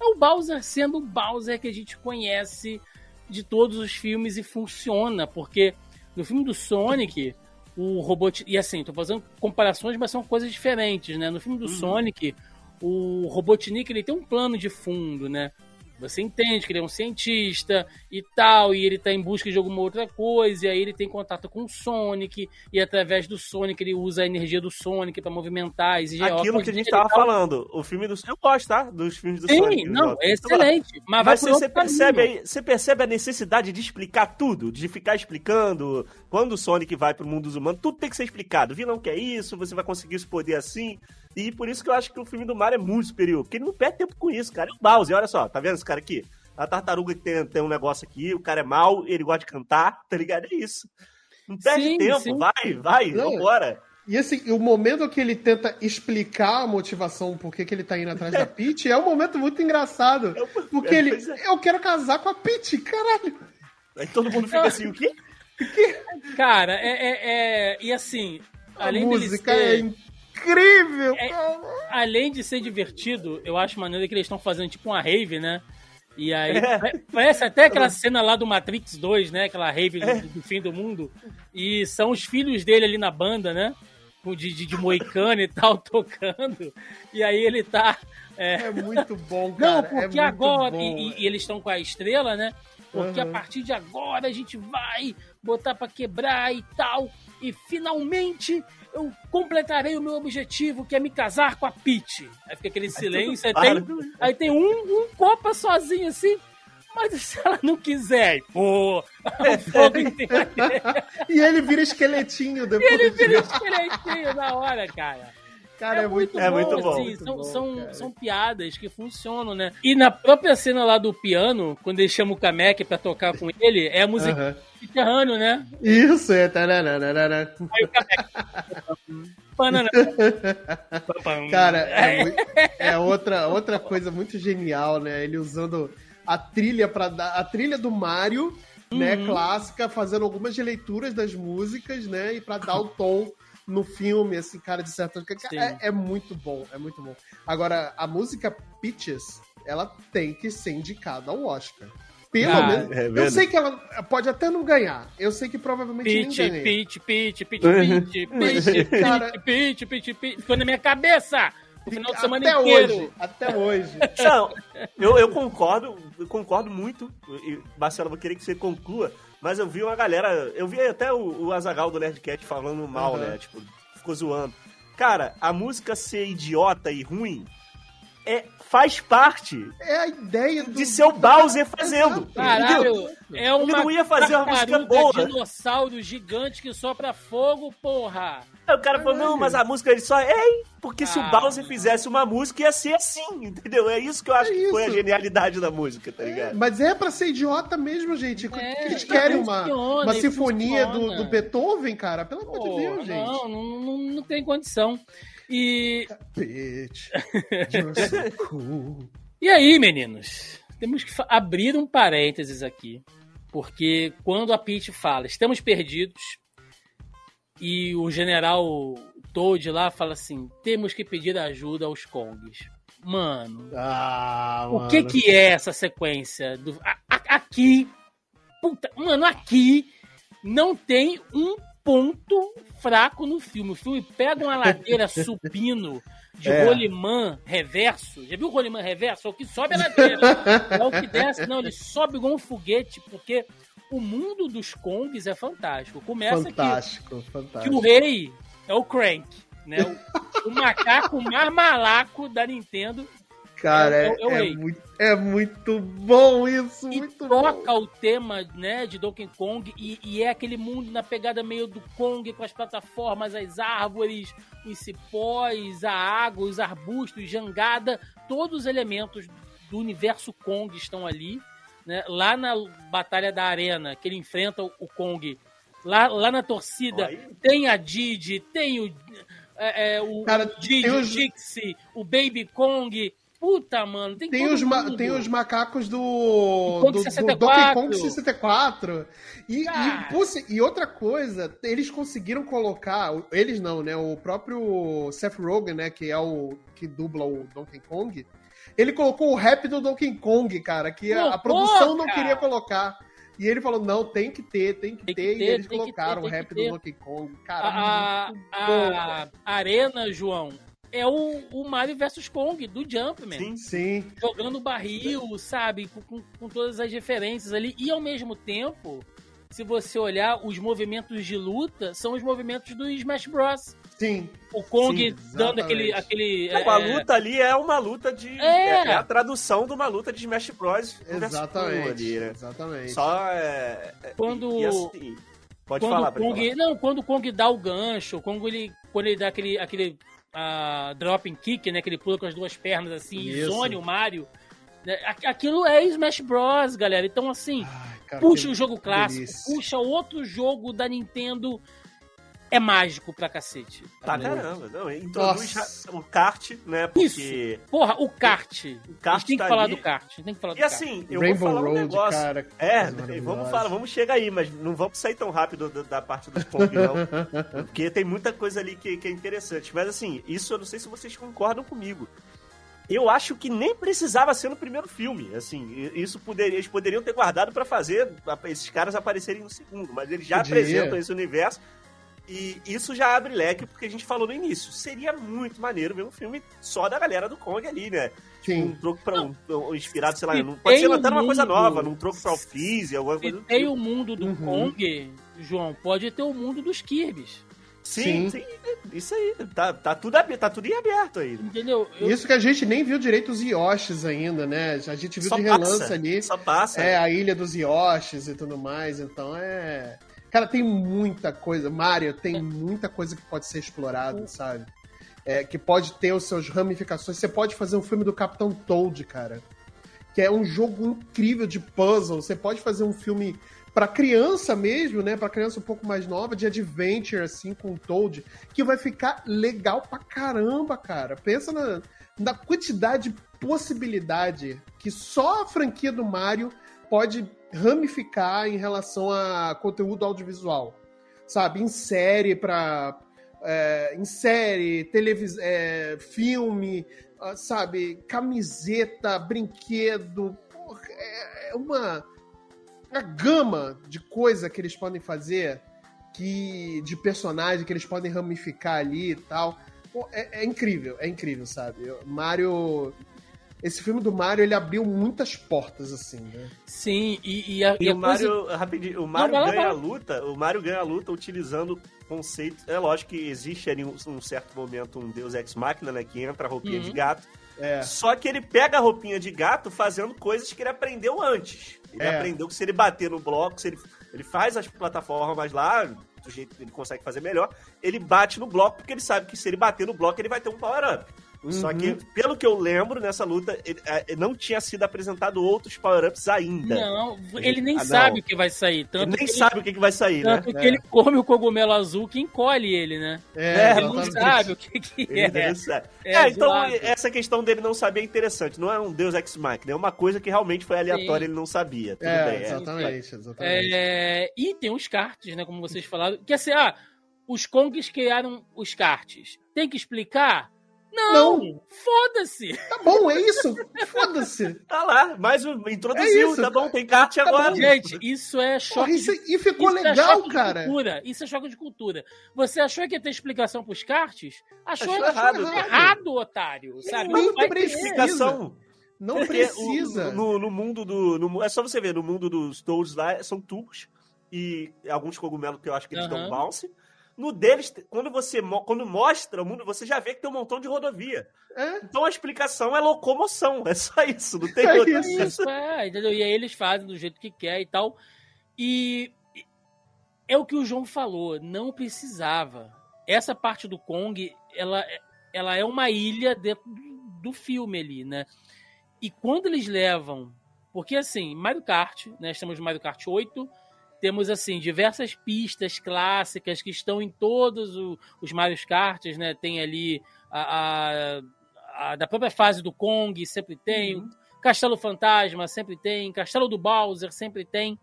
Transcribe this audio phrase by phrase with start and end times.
[0.00, 2.80] É o Bowser sendo o Bowser que a gente conhece
[3.28, 5.74] de todos os filmes e funciona, porque
[6.16, 7.34] no filme do Sonic,
[7.76, 8.50] o Robotnik.
[8.50, 11.30] E assim, tô fazendo comparações, mas são coisas diferentes, né?
[11.30, 11.76] No filme do uhum.
[11.76, 12.34] Sonic,
[12.80, 15.52] o Robotnik ele tem um plano de fundo, né?
[15.98, 19.56] Você entende que ele é um cientista e tal, e ele tá em busca de
[19.56, 23.82] alguma outra coisa, e aí ele tem contato com o Sonic, e através do Sonic
[23.82, 27.68] ele usa a energia do Sonic para movimentar, exigir Aquilo que a gente tava falando,
[27.72, 28.84] o filme do Eu gosto, tá?
[28.90, 29.82] Dos filmes do Sim, Sonic.
[29.82, 31.02] Sim, não, é excelente.
[31.06, 36.06] Mas, mas você, percebe aí, você percebe a necessidade de explicar tudo, de ficar explicando
[36.28, 38.72] quando o Sonic vai pro mundo dos humanos, tudo tem que ser explicado.
[38.72, 40.98] O vilão quer isso, você vai conseguir esse poder assim.
[41.36, 43.42] E por isso que eu acho que o filme do Mario é muito superior.
[43.42, 44.70] Porque ele não perde tempo com isso, cara.
[44.70, 46.24] E o Bowser, olha só, tá vendo esse cara aqui?
[46.56, 49.46] A tartaruga que tem, tem um negócio aqui, o cara é mal, ele gosta de
[49.46, 50.46] cantar, tá ligado?
[50.50, 50.88] É isso.
[51.48, 52.38] Não perde sim, tempo, sim.
[52.38, 53.32] vai, vai, não.
[53.32, 53.82] vambora.
[54.06, 57.98] E assim, o momento que ele tenta explicar a motivação por que, que ele tá
[57.98, 60.34] indo atrás da Peach é um momento muito engraçado.
[60.36, 61.48] É, porque é, ele, é.
[61.48, 63.38] eu quero casar com a Peach, caralho.
[63.96, 65.12] Aí todo mundo fica assim, o quê?
[66.36, 68.40] Cara, é, é, é, E assim,
[68.76, 69.84] a além música ser...
[69.84, 69.94] é
[70.34, 71.30] incrível, é,
[71.90, 75.62] Além de ser divertido, eu acho maneiro que eles estão fazendo tipo uma rave, né?
[76.16, 76.78] E aí, é.
[77.12, 79.44] parece até aquela cena lá do Matrix 2, né?
[79.44, 81.10] Aquela rave do, do, fim do mundo.
[81.52, 83.74] E são os filhos dele ali na banda, né?
[84.24, 86.72] De, de, de moicano e tal, tocando.
[87.12, 87.98] E aí ele tá.
[88.36, 89.72] É, é muito bom, cara.
[89.72, 90.76] Não, porque é agora.
[90.76, 92.52] E, e, eles estão com a estrela, né?
[92.90, 93.28] Porque uhum.
[93.28, 97.10] a partir de agora a gente vai botar para quebrar e tal.
[97.42, 98.62] E finalmente
[98.94, 102.30] eu completarei o meu objetivo, que é me casar com a Peach.
[102.48, 106.38] Aí fica aquele silêncio, aí tem, aí tem um, um copa sozinho assim.
[106.94, 109.98] Mas se ela não quiser, pô, o fogo
[111.28, 112.90] E ele vira esqueletinho depois.
[112.90, 115.34] E ele vira esqueletinho na hora, cara.
[115.78, 116.92] Cara, é, é muito, é muito bom.
[116.92, 119.72] Assim, muito são, bom, são, são, piadas que funcionam, né?
[119.82, 123.50] E na própria cena lá do piano, quando ele chama o Kamek pra tocar com
[123.60, 124.73] ele, é a música uh -huh.
[124.86, 125.66] Subterrâneo, né?
[125.82, 126.48] Isso, é.
[127.72, 127.88] Aí o.
[131.50, 132.34] Cara, é,
[132.78, 135.24] é, outra, outra coisa muito genial, né?
[135.24, 135.90] Ele usando
[136.26, 138.56] a trilha para dar a trilha do Mario,
[138.90, 139.26] né, uhum.
[139.26, 143.30] clássica, fazendo algumas releituras das músicas, né, e para dar o tom
[143.66, 147.14] no filme, assim, cara, de certa é, é muito bom, é muito bom.
[147.46, 151.88] Agora, a música Peaches, ela tem que ser indicada ao Oscar.
[152.34, 152.90] Pelo ah, menos.
[152.90, 153.76] É eu sei que ela
[154.10, 155.06] pode até não ganhar.
[155.16, 156.62] Eu sei que provavelmente pitch, nem ganha.
[156.64, 160.40] Pitch, pitch, pitch, pitch, pitch, pitch, pitch, pitch, pitch.
[160.40, 161.52] Ficou na minha cabeça!
[161.86, 162.92] O final de semana até inteiro.
[162.92, 163.98] Hoje, até hoje.
[164.18, 164.50] Não,
[164.98, 167.08] eu, eu concordo, eu concordo muito.
[167.46, 169.12] E, Marcelo, vou querer que você conclua.
[169.40, 170.28] Mas eu vi uma galera.
[170.56, 173.20] Eu vi até o, o Azagal do Nerdcat falando mal, uhum.
[173.20, 173.38] né?
[173.38, 173.62] Tipo,
[173.94, 174.52] ficou zoando.
[174.96, 177.46] Cara, a música ser idiota e ruim
[178.26, 178.44] é
[178.74, 179.70] faz parte.
[179.80, 180.72] É a ideia do...
[180.72, 182.26] de ser o Bowser fazendo.
[182.34, 185.12] Caralho, é uma Ele não ia fazer uma música boa.
[185.12, 188.40] dinossauro gigante que sopra fogo, porra.
[188.66, 191.30] Aí o cara falou, não, mas a música ele só é, porque ah, se o.
[191.30, 193.88] Bowser fizesse uma música ia ser assim, entendeu?
[193.88, 196.50] É isso que eu acho é que foi a genialidade da música, tá ligado?
[196.50, 198.50] É, mas é pra ser idiota mesmo, gente.
[198.52, 199.66] É, Eles querem uma,
[200.02, 203.24] uma sinfonia do, do, Beethoven, cara, pelo amor de Deus, gente.
[203.24, 204.98] Não, não, não, não tem condição.
[205.48, 206.06] E.
[208.48, 209.08] Cool.
[209.40, 210.58] e aí, meninos?
[210.78, 213.02] Temos que abrir um parênteses aqui.
[213.52, 216.20] Porque quando a Peach fala, estamos perdidos,
[217.60, 218.94] e o general
[219.32, 222.68] Toad lá fala assim: temos que pedir ajuda aos Kongs.
[223.04, 226.56] Mano, ah, o que que é essa sequência?
[226.56, 227.88] Do, a, a, aqui,
[228.62, 229.92] puta, mano, aqui
[230.42, 231.54] não tem um
[231.84, 233.70] ponto fraco no filme.
[233.72, 236.02] O filme pega uma ladeira subindo
[236.34, 236.64] de É.
[236.64, 238.26] rolimã reverso.
[238.26, 239.28] Já viu o rolimã reverso?
[239.28, 240.20] É o que sobe a ladeira.
[240.70, 241.46] é o que desce.
[241.46, 243.46] Não, ele sobe igual um foguete, porque
[243.90, 246.00] o mundo dos Kongs é fantástico.
[246.00, 247.76] Começa que, Fantástico, que fantástico.
[247.76, 248.32] o rei
[248.66, 249.24] é o Crank,
[249.66, 249.78] né?
[250.44, 253.06] O, o macaco mais malaco da Nintendo
[253.64, 257.40] Cara, é é, é é muito, é muito bom isso, e muito bom.
[257.40, 261.66] toca o tema né, de Donkey Kong e, e é aquele mundo na pegada meio
[261.66, 264.34] do Kong com as plataformas, as árvores,
[264.66, 267.98] os cipós, a água, os arbustos, jangada,
[268.28, 269.26] todos os elementos
[269.70, 271.40] do universo Kong estão ali.
[271.86, 272.04] Né?
[272.06, 272.52] Lá na
[272.90, 275.38] Batalha da Arena, que ele enfrenta o Kong,
[275.82, 277.18] lá, lá na torcida, Aí.
[277.40, 278.94] tem a Didi, tem o,
[279.56, 283.10] é, é, o Cara, Didi, o Dixie, o Baby Kong.
[283.44, 287.36] Puta, mano, tem, Tem os, ma- tem os macacos do, do, do 64.
[287.36, 289.06] Donkey Kong 64.
[289.46, 293.12] E, e, e outra coisa, eles conseguiram colocar.
[293.30, 293.94] Eles não, né?
[293.94, 295.90] O próprio Seth Rogen, né?
[295.90, 298.26] Que é o que dubla o Donkey Kong.
[298.78, 302.98] Ele colocou o rap do Donkey Kong, cara, que a, a produção não queria colocar.
[303.38, 305.36] E ele falou: não, tem que ter, tem que Tem que ter.
[305.36, 306.70] ter, e eles colocaram ter, o rap do.
[306.70, 307.30] Donkey Kong.
[307.44, 308.32] Cara, a,
[308.66, 309.30] bom.
[309.44, 310.48] a Arena, João,
[310.94, 313.38] é o, o Mario vs Kong do Jumpman.
[313.38, 313.56] Sim.
[313.56, 314.04] Sim.
[314.20, 315.88] Jogando barril, sabe?
[315.88, 317.74] Com, com- com todas as referências ali.
[317.78, 319.00] E ao mesmo tempo,
[319.50, 323.76] se você olhar, os movimentos de luta são os movimentos do Smash Bros.
[323.98, 324.28] Sim.
[324.52, 325.92] O Kong Sim, dando aquele.
[325.92, 328.28] aquele Não, a é, luta ali é uma luta de.
[328.40, 328.44] É.
[328.70, 331.00] É, é a tradução de uma luta de Smash Bros.
[331.08, 331.78] Exatamente.
[331.82, 332.30] Kong ali, né?
[332.34, 332.92] Exatamente.
[332.92, 333.94] Só é.
[334.02, 335.16] é- Quando- e assim,
[335.64, 336.56] pode quando falar, o pode Kong, falar.
[336.56, 339.96] Não, quando o Kong dá o gancho, quando ele, quando ele dá aquele, aquele
[340.34, 341.80] ah, dropping kick, né?
[341.80, 343.50] Que ele pula com as duas pernas assim, Isso.
[343.52, 344.26] zone o Mario.
[344.84, 347.06] né, aqu- Aquilo é Smash Bros, galera.
[347.06, 349.54] Então, assim, Ai, cara, puxa o jogo clássico, delícia.
[349.54, 351.58] puxa outro jogo da Nintendo.
[352.50, 353.82] É mágico pra cacete.
[354.04, 354.36] Tá Entendeu?
[354.36, 354.68] caramba.
[354.68, 355.90] Não, introduz Nossa.
[355.96, 356.86] o kart, né?
[356.86, 357.58] Porque.
[357.70, 358.64] Porra, o kart.
[358.64, 359.74] O a kart gente tem que tá falar ali.
[359.76, 360.04] do kart.
[360.04, 360.72] A gente tem que falar do E kart.
[360.72, 362.20] assim, eu Rainbow vou falar um Road, negócio.
[362.20, 362.46] cara.
[362.58, 362.90] É,
[363.20, 366.44] vamos falar, vamos chegar aí, mas não vamos sair tão rápido da, da parte do
[366.46, 366.94] Kong, não.
[367.64, 369.72] porque tem muita coisa ali que, que é interessante.
[369.74, 372.06] Mas assim, isso eu não sei se vocês concordam comigo.
[372.88, 375.34] Eu acho que nem precisava ser no primeiro filme.
[375.34, 378.12] Assim, isso poderia, eles poderiam ter guardado pra fazer
[378.44, 380.52] esses caras aparecerem no segundo, mas eles já Podia.
[380.54, 381.60] apresentam esse universo.
[382.28, 384.72] E isso já abre leque, porque a gente falou no início.
[384.72, 388.10] Seria muito maneiro ver um filme só da galera do Kong ali, né?
[388.40, 388.76] Um Sim.
[388.80, 391.44] troco pra um, um inspirado, sei lá, Se não, pode ser até um uma coisa
[391.44, 393.72] nova, num troco pra o Freeze, alguma Se coisa do tem tipo.
[393.72, 394.36] o mundo do Uhum.
[394.36, 397.42] Kong, João, pode ter o mundo dos Kirbys.
[397.82, 398.40] Sim, Sim.
[398.40, 398.44] sim,
[398.94, 399.34] isso aí.
[399.54, 401.34] Tá, tá, tudo, tá tudo em aberto aí.
[401.34, 401.86] Entendeu?
[402.00, 404.76] Eu- Isso que a gente nem viu direito os Yoshis ainda, né?
[404.86, 406.22] A gente viu Só de relance passa, ali.
[406.22, 406.80] Só passa.
[406.82, 409.00] É, a ilha dos Yoshis e tudo mais.
[409.00, 409.98] Então é.
[410.34, 411.70] Cara, tem muita coisa.
[411.70, 414.66] Mario tem muita coisa que pode ser explorada, sabe?
[415.24, 417.18] É, que pode ter os seus ramificações.
[417.18, 419.40] Você pode fazer um filme do Capitão Toad, cara.
[420.12, 422.20] Que é um jogo incrível de puzzle.
[422.20, 423.38] Você pode fazer um filme
[423.72, 425.16] pra criança mesmo, né?
[425.16, 429.22] Pra criança um pouco mais nova, de adventure, assim, com o Toad, que vai ficar
[429.24, 431.14] legal pra caramba, cara.
[431.14, 431.80] Pensa na,
[432.18, 436.50] na quantidade de possibilidade que só a franquia do Mario
[436.90, 437.24] pode
[437.54, 440.78] ramificar em relação a conteúdo audiovisual.
[441.26, 441.62] Sabe?
[441.62, 442.98] Em série pra.
[443.42, 446.86] é, em série, televis é, filme,
[447.20, 447.96] ah, sabe?
[448.08, 450.36] Camiseta, brinquedo.
[450.52, 452.04] Porra, é, é uma,
[452.90, 455.60] uma gama de coisa que eles podem fazer,
[456.14, 459.58] que de personagem que eles podem ramificar ali e tal.
[460.12, 461.90] É, é incrível, é incrível, sabe?
[462.04, 462.92] Mario.
[463.64, 466.50] Esse filme do Mario, ele abriu muitas portas, assim, né?
[466.66, 469.56] Sim, e, e a, E e a o coisa- Mario, rapidinho, o Mario lá, ganha
[469.56, 472.62] vai a luta, o Mario ganha a luta utilizando conceitos.
[472.68, 476.04] É lógico que existe ali um, um certo momento um Deus Ex Machina, né?
[476.04, 476.84] Que entra a roupinha Uhum.
[476.84, 477.26] de gato.
[477.58, 477.80] É.
[477.82, 481.80] Só que ele pega a roupinha de gato fazendo coisas que ele aprendeu antes.
[481.92, 482.16] Ele É.
[482.16, 483.78] aprendeu que se ele bater no bloco, se ele,
[484.12, 487.48] ele faz as plataformas lá, do jeito que ele consegue fazer melhor,
[487.82, 490.40] ele bate no bloco, porque ele sabe que se ele bater no bloco, ele vai
[490.40, 491.10] ter um power-up.
[491.52, 491.78] Só Uhum.
[491.78, 496.26] que, pelo que eu lembro, nessa luta, ele, eh, não tinha sido apresentado outros power-ups
[496.28, 496.74] ainda.
[496.74, 497.84] Não, ele nem Ah, não.
[497.86, 498.74] sabe o que vai sair.
[498.80, 500.36] ele Tanto nem que sabe o que, que vai sair, né?
[500.36, 503.20] Tanto que ele come o cogumelo azul que encolhe ele, né?
[503.36, 505.52] É, ele não sabe o que, que Ele é.
[505.52, 505.74] não.
[505.74, 508.60] É, É, então essa questão dele não saber é interessante.
[508.60, 511.32] Não é um Deus Ex Machina, é uma coisa que realmente foi aleatória, Sim.
[511.32, 511.96] ele não sabia.
[511.96, 512.34] Tudo É, bem.
[512.40, 512.46] é.
[512.46, 513.70] exatamente, exatamente.
[513.72, 515.44] É, e tem os karts, né?
[515.44, 516.18] Como vocês falaram.
[516.24, 516.74] Que assim, ah,
[517.26, 519.38] os Kongs criaram os karts.
[519.54, 520.50] Tem que explicar?
[520.94, 521.62] Não, Não.
[521.68, 522.56] foda-se.
[522.68, 523.54] Tá bom, é isso.
[523.86, 524.54] Foda-se.
[524.66, 526.40] Tá lá, mais um, É introduziu, isso.
[526.40, 527.50] tá bom, tem kart Tá agora.
[527.50, 527.56] bom.
[527.56, 530.64] Gente, isso é choque Porra, de isso, e ficou Isso é legal, de cara.
[530.64, 531.02] cultura.
[531.04, 532.04] Isso é choque de cultura.
[532.34, 534.42] Você achou que ia ter explicação pros karts?
[534.64, 535.40] Achou, Achou errado.
[535.40, 535.56] errado.
[535.56, 536.80] errado, otário.
[536.82, 537.12] Sabe?
[537.12, 537.72] nem Não vai precisa.
[537.80, 537.86] ter.
[537.88, 538.56] Explicação.
[539.00, 540.08] Não Porque precisa.
[540.10, 541.18] o- no, no mundo do.
[541.18, 543.88] no- é só você ver, no mundo dos Toads lá são tubos
[544.30, 546.20] e alguns cogumelos que eu acho que eles Aham.
[546.20, 546.70] dão bounce.
[547.16, 550.58] No deles, quando você quando mostra o mundo, você já vê que tem um montão
[550.58, 551.28] de rodovia.
[551.56, 553.62] É, Então a explicação é locomoção.
[553.66, 554.98] É só isso, não tem É outra.
[555.00, 555.22] isso.
[555.22, 556.12] Isso, é, entendeu?
[556.12, 557.96] E aí eles fazem do jeito que quer e tal.
[558.58, 559.12] E
[560.26, 562.72] é o que o João falou, não precisava.
[563.06, 564.84] Essa parte do Kong, ela,
[565.32, 568.26] ela é uma ilha dentro do- do filme ali, né?
[569.00, 570.32] E quando eles levam.
[570.72, 572.32] Porque assim, Mario Kart, né?
[572.32, 573.48] Estamos no Mario Kart 8.
[574.00, 579.34] Temos assim diversas pistas clássicas que estão em todos o- os Mario Karts, né?
[579.34, 581.22] Tem ali a, a-
[581.92, 583.96] a da própria fase do Kong, sempre tem.
[583.96, 584.08] Uhum.
[584.42, 587.78] Castelo Fantasma sempre tem, Castelo do Bowser sempre tem,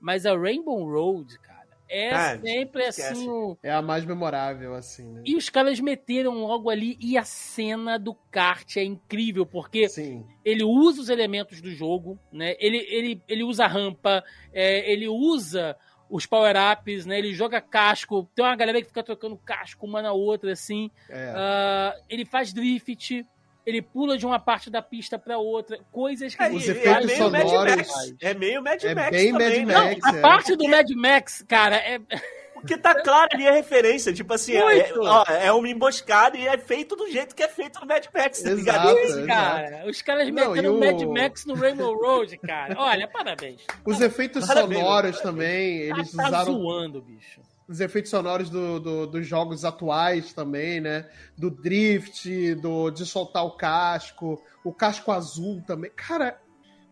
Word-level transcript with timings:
mas 0.00 0.24
a 0.24 0.34
Rainbow 0.36 0.82
Road, 0.90 1.38
cara, 1.40 1.55
é 1.88 2.10
Ah, 2.12 2.38
sempre 2.38 2.82
esquece. 2.82 3.12
assim 3.12 3.28
o... 3.28 3.56
é 3.62 3.72
a 3.72 3.80
mais 3.82 4.04
memorável, 4.04 4.74
assim, 4.74 5.10
né? 5.12 5.22
E 5.24 5.36
os 5.36 5.48
caras 5.48 5.78
meteram 5.80 6.34
logo 6.46 6.68
ali, 6.70 6.96
e 7.00 7.16
a 7.16 7.24
cena 7.24 7.98
do 7.98 8.14
kart 8.30 8.76
é 8.76 8.84
incrível, 8.84 9.46
porque 9.46 9.88
Sim. 9.88 10.24
ele 10.44 10.64
usa 10.64 11.00
os 11.00 11.08
elementos 11.08 11.60
do 11.60 11.70
jogo, 11.70 12.18
né? 12.32 12.56
Ele, 12.58 12.78
ele, 12.88 13.22
ele 13.28 13.42
usa 13.44 13.64
a 13.64 13.68
rampa, 13.68 14.22
é, 14.52 14.90
ele 14.90 15.08
usa 15.08 15.76
os 16.08 16.24
power-ups, 16.24 17.04
né? 17.04 17.18
Ele 17.18 17.34
joga 17.34 17.60
casco, 17.60 18.28
tem 18.34 18.44
uma 18.44 18.54
galera 18.54 18.80
que 18.80 18.86
fica 18.86 19.02
trocando 19.02 19.36
casco 19.36 19.84
uma 19.86 20.00
na 20.00 20.12
outra, 20.12 20.52
assim. 20.52 20.90
É. 21.08 21.32
Ah, 21.34 21.96
ele 22.08 22.24
faz 22.24 22.52
drift, 22.52 23.26
ele 23.66 23.82
pula 23.82 24.16
de 24.16 24.24
uma 24.24 24.38
parte 24.38 24.70
da 24.70 24.80
pista 24.80 25.18
pra 25.18 25.36
outra, 25.38 25.78
coisas 25.90 26.34
que 26.34 26.42
É, 26.42 26.48
Os 26.50 26.62
e- 26.62 26.66
você 26.66 26.70
é 26.70 26.74
efeitos 26.76 27.06
meio 27.06 27.30
Mad 27.30 27.42
sonoros- 27.48 27.76
Max. 27.76 28.14
É 28.22 28.34
meio 28.34 28.62
Mad 28.62 28.84
É 28.84 28.94
Max 28.94 29.10
bem 29.10 29.32
também, 29.32 29.66
Mad 29.66 29.74
né? 29.76 29.90
Max. 29.90 30.04
A 30.04 30.16
é. 30.16 30.20
parte 30.20 30.56
do 30.56 30.68
Mad 30.68 30.88
Max, 30.94 31.44
cara, 31.48 31.76
é, 31.76 31.98
Porque 32.60 32.76
tá 32.78 32.94
claro 33.02 33.28
ali 33.32 33.46
a 33.46 33.52
referência. 33.52 34.12
Tipo 34.12 34.34
assim, 34.34 34.54
é, 34.54 34.64
Muito. 34.64 35.00
ó, 35.02 35.24
é 35.28 35.52
uma 35.52 35.68
emboscada 35.68 36.36
e 36.36 36.46
é 36.46 36.56
feito 36.58 36.96
do 36.96 37.08
jeito 37.10 37.34
que 37.34 37.42
é 37.42 37.48
feito 37.48 37.80
no 37.80 37.86
Mad 37.86 38.04
Max, 38.14 38.42
tá 38.42 38.50
ligado? 38.50 38.88
Exato. 38.98 39.06
Isso, 39.18 39.26
cara. 39.26 39.84
Os 39.88 40.02
caras 40.02 40.26
Não, 40.28 40.50
meteram 40.50 40.76
e 40.76 40.80
Mad 40.92 41.02
o- 41.02 41.12
Max 41.12 41.44
no 41.46 41.54
Rainbow 41.54 41.96
Road, 41.96 42.36
cara. 42.38 42.74
Olha, 42.78 43.06
parabéns. 43.08 43.60
Os 43.84 44.00
efeitos 44.00 44.46
Parabéns, 44.46 44.80
sonoros 44.80 45.20
também, 45.20 45.88
Tá, 45.88 45.96
eles 45.98 46.12
tá 46.12 46.26
usaram 46.28 46.52
zoando, 46.52 47.02
bicho. 47.02 47.40
os 47.68 47.80
efeitos 47.80 48.10
sonoros 48.10 48.48
do- 48.50 48.80
do- 48.80 49.06
dos 49.06 49.26
jogos 49.26 49.64
atuais 49.64 50.32
também, 50.32 50.80
né? 50.80 51.08
Do 51.36 51.50
drift, 51.50 52.54
do, 52.56 52.90
de 52.90 53.04
soltar 53.06 53.44
o 53.44 53.52
casco, 53.52 54.40
o 54.64 54.72
casco 54.72 55.10
azul 55.12 55.62
também. 55.66 55.90
Cara, 55.94 56.38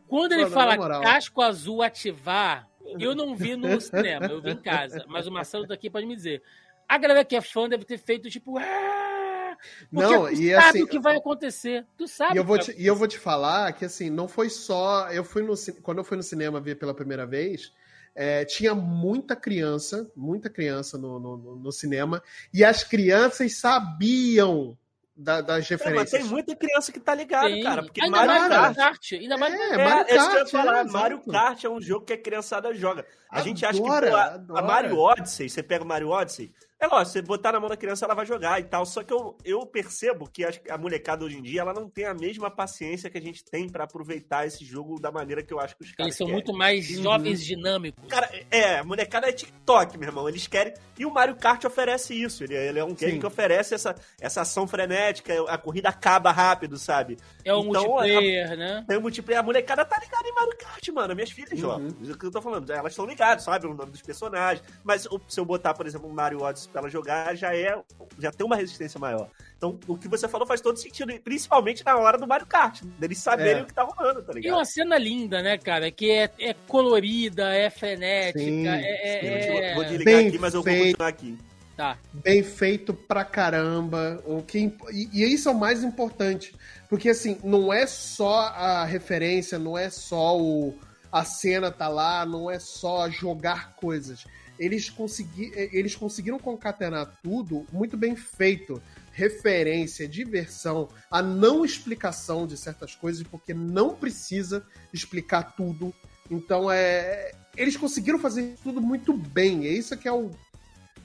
Quando 0.07 0.33
ele 0.33 0.43
Mano, 0.43 0.55
fala 0.55 1.01
casco 1.01 1.41
azul 1.41 1.83
ativar, 1.83 2.69
eu 2.99 3.15
não 3.15 3.35
vi 3.37 3.57
no 3.57 3.81
cinema, 3.81 4.27
eu 4.27 4.41
vi 4.43 4.51
em 4.51 4.57
casa. 4.57 5.05
Mas 5.09 5.27
o 5.27 5.33
Marcelo 5.33 5.67
daqui 5.67 5.89
pode 5.91 6.07
me 6.07 6.15
dizer. 6.17 6.43
A 6.89 6.99
galera 6.99 7.25
que 7.25 7.35
é 7.37 7.41
fã 7.41 7.69
deve 7.69 7.85
ter 7.85 7.99
feito 7.99 8.29
tipo. 8.31 8.59
"Ah!" 8.59 9.57
Porque 9.91 10.15
Não, 10.15 10.27
tu 10.27 10.33
e 10.33 10.51
sabe 10.55 10.67
assim- 10.69 10.83
o 10.83 10.87
que 10.87 10.99
vai 11.01 11.17
acontecer. 11.17 11.87
Tu 11.97 12.07
sabe. 12.07 12.35
e 12.35 12.37
eu, 12.37 12.43
o 12.43 12.47
vou 12.47 12.59
que 12.59 12.65
te, 12.65 12.75
e 12.83 12.87
eu 12.87 12.95
vou 12.97 13.09
te 13.09 13.19
falar 13.19 13.73
que 13.73 13.85
assim, 13.87 14.11
não 14.11 14.29
foi 14.29 14.51
só. 14.51 15.09
Eu 15.11 15.25
fui 15.25 15.43
no 15.43 15.55
Quando 15.83 15.99
eu 15.99 16.05
fui 16.05 16.17
no 16.17 16.23
cinema 16.23 16.61
ver 16.61 16.75
pela 16.75 16.93
primeira 16.93 17.25
vez, 17.27 17.73
é, 18.15 18.45
tinha 18.45 18.75
muita 18.75 19.35
criança, 19.35 20.11
muita 20.15 20.51
criança 20.51 20.99
no, 20.99 21.19
no- 21.19 21.57
no 21.57 21.73
cinema, 21.73 22.23
e 22.53 22.63
as 22.65 22.85
crianças 22.85 23.57
sabiam 23.59 24.77
da- 25.17 25.41
das 25.41 25.51
É, 25.51 25.59
mas 25.61 25.69
referências. 25.71 26.11
tem 26.23 26.25
muita 26.31 26.57
criança 26.57 26.91
que 26.93 26.99
tá 27.01 27.15
ligado, 27.15 27.47
Tem. 27.49 27.63
cara. 27.63 27.83
Porque 27.83 28.03
Ainda 28.03 28.17
Mario 28.17 28.31
mais 28.33 28.49
Kart- 28.49 28.61
Mario 28.63 28.77
Kart. 28.77 29.13
Ainda 29.13 29.37
mais 29.39 29.55
É, 29.55 29.57
Mario 29.59 29.75
É, 29.81 29.85
Mario 29.85 30.05
é 30.13 30.17
isso 30.17 30.27
que 30.31 30.33
eu 30.35 30.39
ia 30.39 30.45
Kart, 30.45 30.51
falar. 30.51 30.79
é, 30.81 30.85
Mario. 30.85 31.21
Kart 31.27 31.65
é 31.65 31.69
um 31.69 31.81
jogo 31.81 32.05
que 32.07 32.13
a 32.13 32.19
criançada 32.19 32.75
joga. 32.75 33.07
A 33.31 33.41
gente 33.43 33.65
acha 33.65 33.81
que 33.81 33.87
Adora, 33.89 34.11
pô, 34.11 34.17
a, 34.17 34.21
a 34.21 34.35
adora. 34.35 34.63
Mario 34.63 34.99
Odyssey, 34.99 35.49
você 35.49 35.63
pega 35.63 35.85
o 35.85 35.87
Mario 35.87 36.09
Odyssey, 36.11 36.53
é 36.81 36.87
lógico, 36.87 37.13
você 37.13 37.23
botar 37.23 37.53
na 37.53 37.61
mão 37.61 37.69
da 37.69 37.77
criança, 37.77 38.05
ela 38.05 38.15
vai 38.15 38.27
jogar 38.27 38.61
e 38.61 38.65
tal. 38.65 38.85
Só 38.85 39.03
que 39.03 39.13
eu, 39.13 39.37
eu 39.45 39.65
percebo 39.67 40.29
que 40.29 40.45
a, 40.45 40.51
a 40.71 40.77
molecada 40.79 41.25
hoje 41.25 41.39
em 41.39 41.43
dia, 41.43 41.61
ela 41.63 41.73
não 41.73 41.89
tem 41.89 42.05
a 42.05 42.13
mesma 42.15 42.51
paciência 42.51 43.09
que 43.09 43.17
a 43.17 43.21
gente 43.23 43.43
tem 43.45 43.69
pra 43.69 43.85
aproveitar 43.85 44.47
esse 44.47 44.65
jogo 44.65 45.01
da 45.01 45.11
maneira 45.11 45.43
que 45.43 45.53
eu 45.53 45.59
acho 45.61 45.77
que 45.77 45.83
os 45.85 45.93
caras 45.93 46.09
Eles 46.09 46.17
são 46.17 46.27
querem. 46.27 46.43
muito 46.43 46.53
mais 46.57 46.91
Uhum. 46.91 47.03
jovens 47.03 47.45
dinâmicos. 47.45 48.05
Cara, 48.09 48.29
é, 48.51 48.79
a 48.79 48.85
molecada 48.85 49.29
é 49.29 49.33
TikTok, 49.33 49.97
meu 49.97 50.09
irmão. 50.09 50.29
Eles 50.29 50.47
querem. 50.47 50.75
E 50.99 51.07
o 51.07 51.11
Mario 51.11 51.37
Kart 51.37 51.65
oferece 51.65 52.15
isso. 52.15 52.45
Ele, 52.45 52.55
ele 52.55 52.79
é 52.79 52.85
um 52.85 52.95
game 52.95 53.15
Sim. 53.15 53.21
que 53.21 53.27
oferece 53.27 53.75
essa, 53.75 53.95
essa 54.21 54.43
ação 54.43 54.67
frenética, 54.67 55.33
a 55.49 55.57
corrida 55.57 55.89
acaba 55.89 56.31
rápido, 56.33 56.77
sabe? 56.77 57.17
é 57.45 57.53
o 57.55 57.61
então, 57.61 57.85
multiplayer, 57.85 58.57
né? 58.57 58.85
Tem 58.87 58.99
um 58.99 59.01
multiplayer. 59.01 59.41
A 59.41 59.43
molecada 59.43 59.85
tá 59.85 59.99
ligada 60.01 60.29
em 60.29 60.33
Mario 60.35 60.57
Kart, 60.59 60.89
mano. 60.91 61.15
Minhas 61.15 61.31
filhas 61.31 61.55
Uhum. 61.63 61.87
Isso 62.03 62.11
é 62.11 62.15
o 62.15 62.19
que 62.19 62.27
eu 62.27 62.31
tô 62.31 62.43
falando. 62.43 62.69
Elas 62.71 62.93
estão 62.93 63.07
ligadas, 63.07 63.45
sabe? 63.45 63.67
O 63.67 63.75
nome 63.75 63.91
dos 63.93 64.03
personagens. 64.03 64.67
Mas 64.83 65.07
o- 65.07 65.21
se 65.29 65.39
eu 65.41 65.45
botar, 65.45 65.73
por 65.75 65.87
exemplo, 65.87 66.09
um 66.09 66.13
Mario 66.13 66.43
Odyssey 66.43 66.71
pra 66.75 66.81
ela 66.83 66.91
jogar, 66.91 67.37
já 67.37 67.55
é. 67.55 67.81
Já 68.19 68.33
tem 68.33 68.45
uma 68.45 68.57
resistência 68.57 68.99
maior. 68.99 69.29
Então, 69.57 69.79
o 69.87 69.97
que 69.97 70.09
você 70.09 70.27
falou 70.29 70.47
faz 70.47 70.61
todo 70.61 70.77
sentido. 70.77 71.13
e 71.13 71.21
Principalmente 71.21 71.85
na 71.85 71.97
hora 71.97 72.19
do 72.19 72.27
Mario 72.27 72.47
Kart. 72.47 72.83
Deles 72.99 73.19
saberem 73.19 73.61
É. 73.61 73.63
o 73.63 73.67
que 73.67 73.73
tá 73.75 73.85
rolando, 73.85 74.23
tá 74.23 74.33
E 74.33 74.37
ligado? 74.37 74.57
uma 74.57 74.65
cena 74.65 74.99
linda, 74.99 75.41
né, 75.41 75.57
cara? 75.57 75.91
Que 75.91 76.11
é, 76.11 76.31
é 76.41 76.55
colorida, 76.67 77.55
é 77.55 77.71
frenética, 77.71 78.39
Sim, 78.41 78.67
é, 78.67 78.73
Sim, 78.81 78.87
é- 78.87 79.49
eu 79.49 79.53
vou- 79.53 79.63
é- 79.63 79.75
vou 79.75 79.85
desligar 79.85 80.15
Bem 80.17 80.29
aqui, 80.29 80.39
mas 80.39 80.55
eu 80.55 80.63
vou 80.63 80.73
feito. 80.73 80.87
continuar 80.99 81.09
aqui. 81.09 81.39
Tá. 81.77 81.99
bem 82.13 82.41
feito 82.45 82.95
pra 82.95 83.25
caramba. 83.25 84.23
O 84.27 84.43
que, 84.43 84.73
e, 84.93 85.09
e 85.13 85.35
isso 85.35 85.49
é 85.49 85.53
o 85.53 85.59
mais 85.59 85.83
importante. 85.83 86.55
Porque, 86.89 87.09
assim, 87.09 87.37
não 87.43 87.73
é 87.73 87.85
só 87.85 88.43
a 88.55 88.85
referência, 88.85 89.59
não 89.59 89.77
é 89.77 89.91
só 89.91 90.39
o, 90.39 90.73
a 91.11 91.25
cena 91.25 91.73
tá 91.73 91.89
lá, 91.89 92.25
não 92.25 92.49
é 92.49 92.61
só 92.61 93.09
jogar 93.11 93.75
coisas. 93.75 94.25
Eles, 94.59 94.91
consegui, 94.91 95.53
eles 95.55 95.97
conseguiram 95.97 96.39
concatenar 96.39 97.19
tudo 97.23 97.67
muito 97.73 97.97
bem 97.97 98.15
feito. 98.17 98.81
Referência, 99.13 100.09
diversão, 100.09 100.89
a 101.11 101.23
não 101.23 101.65
explicação 101.65 102.47
de 102.47 102.57
certas 102.57 102.95
coisas, 102.95 103.23
porque 103.23 103.55
não 103.55 103.95
precisa 103.95 104.67
explicar 104.93 105.55
tudo. 105.57 105.95
Então, 106.31 106.71
é. 106.71 107.33
Eles 107.57 107.77
conseguiram 107.77 108.19
fazer 108.19 108.57
tudo 108.63 108.81
muito 108.81 109.13
bem. 109.13 109.67
É 109.67 109.71
isso 109.71 109.97
que 109.97 110.09
é 110.09 110.13
o, 110.13 110.31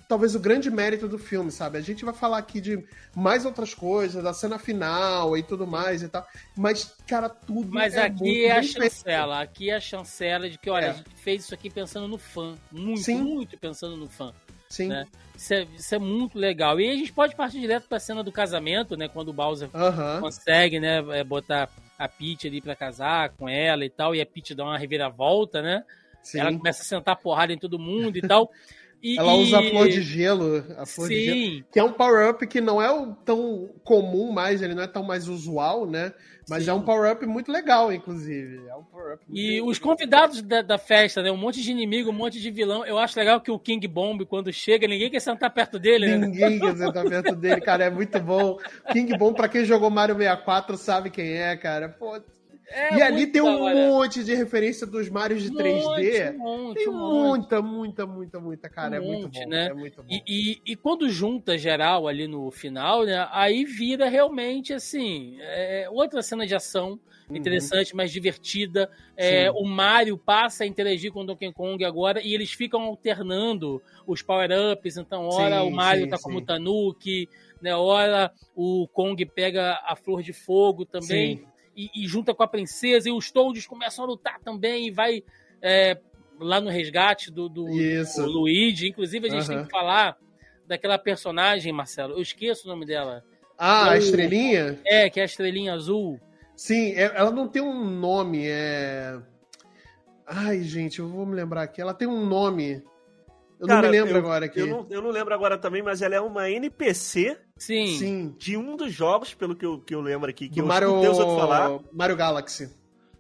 talvez 0.10 0.34
o 0.34 0.40
grande 0.40 0.72
mérito 0.72 1.08
do 1.08 1.20
filme, 1.20 1.52
sabe? 1.52 1.78
A 1.78 1.82
gente 1.82 2.04
vai 2.04 2.14
falar 2.16 2.40
aqui 2.40 2.60
de 2.60 2.84
mais 3.16 3.46
outras 3.46 3.76
coisas, 3.76 4.24
da 4.24 4.34
cena 4.34 4.58
final 4.58 5.38
e 5.38 5.44
tudo 5.44 5.68
mais 5.68 6.02
e 6.02 6.10
tal. 6.10 6.26
Mas, 6.58 6.96
cara, 7.08 7.30
tudo 7.30 7.72
Mas 7.72 7.94
é 7.94 8.02
aqui 8.08 8.46
é 8.46 8.52
a 8.52 8.56
bem 8.60 8.64
feito. 8.68 8.84
chancela. 8.92 9.40
Aqui 9.40 9.70
é 9.70 9.76
a 9.76 9.80
chancela 9.80 10.50
de 10.50 10.58
que, 10.58 10.68
olha, 10.70 10.86
É. 10.86 10.90
a 10.90 10.94
gente 10.94 11.10
fez 11.18 11.44
isso 11.44 11.54
aqui 11.54 11.70
pensando 11.70 12.08
no 12.08 12.18
fã. 12.18 12.56
Muito, 12.72 13.02
Sim. 13.04 13.22
muito 13.22 13.56
pensando 13.60 13.96
no 13.96 14.10
fã. 14.10 14.34
Sim. 14.68 14.88
né? 14.88 15.06
Isso 15.36 15.54
é, 15.54 15.64
isso 15.76 15.96
é 15.96 16.00
muito 16.00 16.38
legal. 16.40 16.80
E 16.80 16.90
a 16.90 16.94
gente 16.96 17.14
pode 17.14 17.36
partir 17.36 17.60
direto 17.60 17.88
pra 17.88 18.00
cena 18.00 18.24
do 18.24 18.32
casamento, 18.32 18.98
né? 18.98 19.08
Quando 19.08 19.30
o 19.30 19.34
Bowser 19.34 19.70
Aham. 19.74 20.22
consegue, 20.22 20.80
né? 20.80 20.98
é, 21.20 21.24
Botar 21.24 21.70
a 21.98 22.08
Peach 22.08 22.48
ali 22.48 22.62
pra 22.62 22.76
casar 22.76 23.30
com 23.30 23.48
ela 23.48 23.86
e 23.86 23.90
tal. 23.90 24.16
E 24.16 24.22
a 24.22 24.26
Peach 24.26 24.54
dá 24.56 24.64
uma 24.64 24.78
reviravolta, 24.78 25.62
né? 25.62 25.84
Sim. 26.22 26.40
Ela 26.40 26.52
começa 26.52 26.82
a 26.82 26.86
sentar 26.86 27.16
porrada 27.16 27.54
em 27.54 27.58
todo 27.60 27.78
mundo 27.80 28.18
e 28.18 28.22
tal. 28.22 28.50
E, 29.02 29.18
Ela 29.18 29.34
usa 29.34 29.60
a 29.60 29.64
flor 29.70 29.88
de 29.88 30.02
gelo. 30.02 30.64
A 30.78 30.86
flor 30.86 31.08
de 31.08 31.24
gelo. 31.24 31.38
Sim, 31.38 31.64
Que 31.72 31.80
é 31.80 31.84
um 31.84 31.94
power-up 31.94 32.46
que 32.48 32.60
não 32.60 32.82
é 32.82 32.88
tão 33.24 33.70
comum 33.84 34.32
mais, 34.32 34.62
ele 34.62 34.76
não 34.76 34.84
é 34.84 34.88
tão 34.88 35.04
mais 35.04 35.28
usual, 35.28 35.86
né? 35.86 36.14
Mas 36.50 36.64
Sim. 36.64 36.72
é 36.72 36.74
um 36.74 36.82
power-up 36.82 37.24
muito 37.28 37.52
legal, 37.52 37.94
inclusive. 37.94 38.60
É 38.68 38.76
um 38.76 38.84
power-up 38.84 39.24
E 39.32 39.58
muito- 39.62 39.70
os 39.70 39.80
convidados 39.80 40.42
da, 40.42 40.62
da 40.64 40.78
festa, 40.80 41.22
né? 41.22 41.32
Um 41.32 41.38
monte 41.38 41.62
de 41.62 41.70
inimigo, 41.72 42.10
um 42.10 42.14
monte 42.14 42.42
de 42.42 42.50
vilão. 42.52 42.84
Eu 42.86 42.98
acho 42.98 43.18
legal 43.20 43.40
que 43.40 43.52
o 43.52 43.60
King 43.60 43.88
Bomb, 43.88 44.26
quando 44.26 44.52
chega, 44.52 44.88
ninguém 44.88 45.10
quer 45.12 45.20
sentar 45.22 45.54
perto 45.54 45.78
dele, 45.80 46.08
né? 46.08 46.18
Ninguém 46.18 46.60
quer 46.60 46.76
sentar 46.76 47.06
perto 47.08 47.36
dele, 47.36 47.62
cara. 47.62 47.86
É 47.86 47.90
muito 47.90 48.20
bom. 48.20 48.58
King 48.92 49.16
Bom, 49.18 49.32
pra 49.34 49.48
quem 49.48 49.64
jogou 49.64 49.90
Mario 49.92 50.16
64, 50.18 50.76
sabe 50.76 51.10
quem 51.10 51.34
é, 51.38 51.56
cara. 51.56 51.88
Pô, 51.88 52.20
É 52.72 52.98
e 52.98 53.02
ali 53.02 53.18
muito 53.18 53.32
tem 53.34 53.42
um 53.42 53.62
hora. 53.64 53.76
monte 53.76 54.24
de 54.24 54.36
referência 54.36 54.86
dos 54.86 55.10
Marios 55.10 55.42
de 55.42 55.52
3D. 55.52 56.38
Monte, 56.38 56.38
monte, 56.38 56.78
Tem 56.78 56.90
um 56.90 56.94
muita, 56.94 57.62
muita, 57.62 58.06
muita, 58.06 58.40
muita, 58.40 58.70
cara. 58.70 58.98
é 58.98 59.00
Um 59.00 59.06
muito 59.06 59.24
monte, 59.24 59.44
bom. 59.44 59.50
né? 59.50 59.66
É 59.68 59.74
muito 59.74 60.04
bom. 60.04 60.10
E, 60.10 60.24
e, 60.28 60.62
e 60.74 60.76
quando 60.76 61.10
junta 61.10 61.58
geral 61.58 62.08
ali 62.08 62.28
no 62.28 62.52
final, 62.52 63.06
né? 63.06 63.28
Aí 63.32 63.66
vira 63.66 64.08
realmente 64.08 64.74
assim, 64.74 65.38
é, 65.40 65.88
outra 65.92 66.22
cena 66.22 66.46
de 66.46 66.54
ação 66.54 67.00
Uhum. 67.30 67.38
interessante, 67.38 67.96
mais 67.96 68.12
divertida. 68.12 68.90
É, 69.16 69.52
o 69.52 69.64
Mario 69.64 70.18
passa 70.18 70.64
a 70.64 70.68
interagir 70.68 71.12
com 71.12 71.22
o 71.22 71.26
Donkey 71.26 71.54
Kong 71.54 71.84
agora 71.86 72.22
e 72.22 72.34
eles 72.34 72.52
ficam 72.52 72.82
alternando 72.82 73.82
os 74.08 74.22
power-ups. 74.22 74.98
Então, 74.98 75.28
ora 75.28 75.62
Sim, 75.62 75.68
o 75.68 75.72
Mario 75.72 76.04
sim, 76.06 76.10
tá 76.10 76.18
como 76.18 76.40
sim. 76.40 76.46
Tanuki, 76.46 77.30
né? 77.62 77.76
Ora 77.76 78.32
o 78.56 78.88
Kong 78.88 79.24
pega 79.28 79.80
a 79.86 79.96
flor 79.96 80.24
de 80.24 80.34
fogo 80.34 80.86
também 80.86 81.38
Sim. 81.38 81.48
E, 81.76 81.90
e 81.96 82.08
junta 82.08 82.34
com 82.34 82.44
a 82.44 82.48
princesa 82.48 83.10
e 83.10 83.12
os 83.12 83.32
Toads 83.32 83.66
começam 83.68 84.06
a 84.06 84.08
lutar 84.08 84.40
também 84.40 84.88
e 84.88 84.92
vai 84.92 85.24
é, 85.62 85.98
lá 86.40 86.60
no 86.62 86.70
resgate 86.70 87.32
do, 87.32 87.50
do, 87.50 87.66
do 87.66 88.26
Luigi. 88.26 88.88
Inclusive, 88.88 89.28
a 89.28 89.32
gente 89.32 89.48
tem 89.48 89.58
Aham. 89.58 89.66
que 89.66 89.72
falar 89.72 90.18
daquela 90.66 90.98
personagem, 90.98 91.74
Marcelo. 91.74 92.14
Eu 92.14 92.22
esqueço 92.22 92.68
o 92.68 92.72
nome 92.72 92.86
dela. 92.86 93.24
Ah, 93.58 93.92
a 93.92 93.98
estrelinha? 93.98 94.80
É, 94.86 95.10
que 95.10 95.20
é 95.20 95.24
a 95.24 95.26
estrelinha 95.26 95.74
azul. 95.74 96.20
Sim, 96.56 96.94
é- 96.94 97.12
ela 97.16 97.32
não 97.32 97.48
tem 97.48 97.62
um 97.62 97.84
nome, 97.84 98.48
é. 98.48 99.20
Ai, 100.26 100.62
gente, 100.62 101.00
eu 101.00 101.08
vou 101.08 101.26
me 101.26 101.36
lembrar 101.36 101.64
aqui. 101.64 101.82
Ela 101.82 101.94
tem 101.94 102.08
um 102.08 102.26
nome. 102.26 102.84
Eu 103.60 103.68
Cara, 103.68 103.82
não 103.82 103.90
me 103.92 103.98
lembro 103.98 104.14
eu- 104.14 104.18
agora 104.20 104.46
aqui. 104.46 104.60
Eu 104.62 104.68
não, 104.68 104.88
eu 104.90 105.02
não 105.02 105.10
lembro 105.10 105.34
agora 105.34 105.58
também, 105.58 105.84
mas 105.84 106.02
ela 106.02 106.16
é 106.16 106.22
uma 106.22 106.50
NPC 106.50 107.38
Sim. 107.58 107.88
Sim. 107.98 108.36
de 108.38 108.56
um 108.56 108.76
dos 108.78 108.94
jogos, 108.94 109.34
pelo 109.34 109.56
que 109.56 109.66
eu, 109.66 109.80
que 109.80 109.94
eu 109.94 110.00
lembro 110.02 110.30
aqui, 110.30 110.48
que 110.48 110.56
Do 110.56 110.62
eu 110.62 110.66
Mario, 110.66 110.88
escutei 110.90 111.10
os 111.10 111.20
outros 111.20 111.38
falar. 111.38 111.80
Mario 111.92 112.16
Galaxy. 112.16 112.70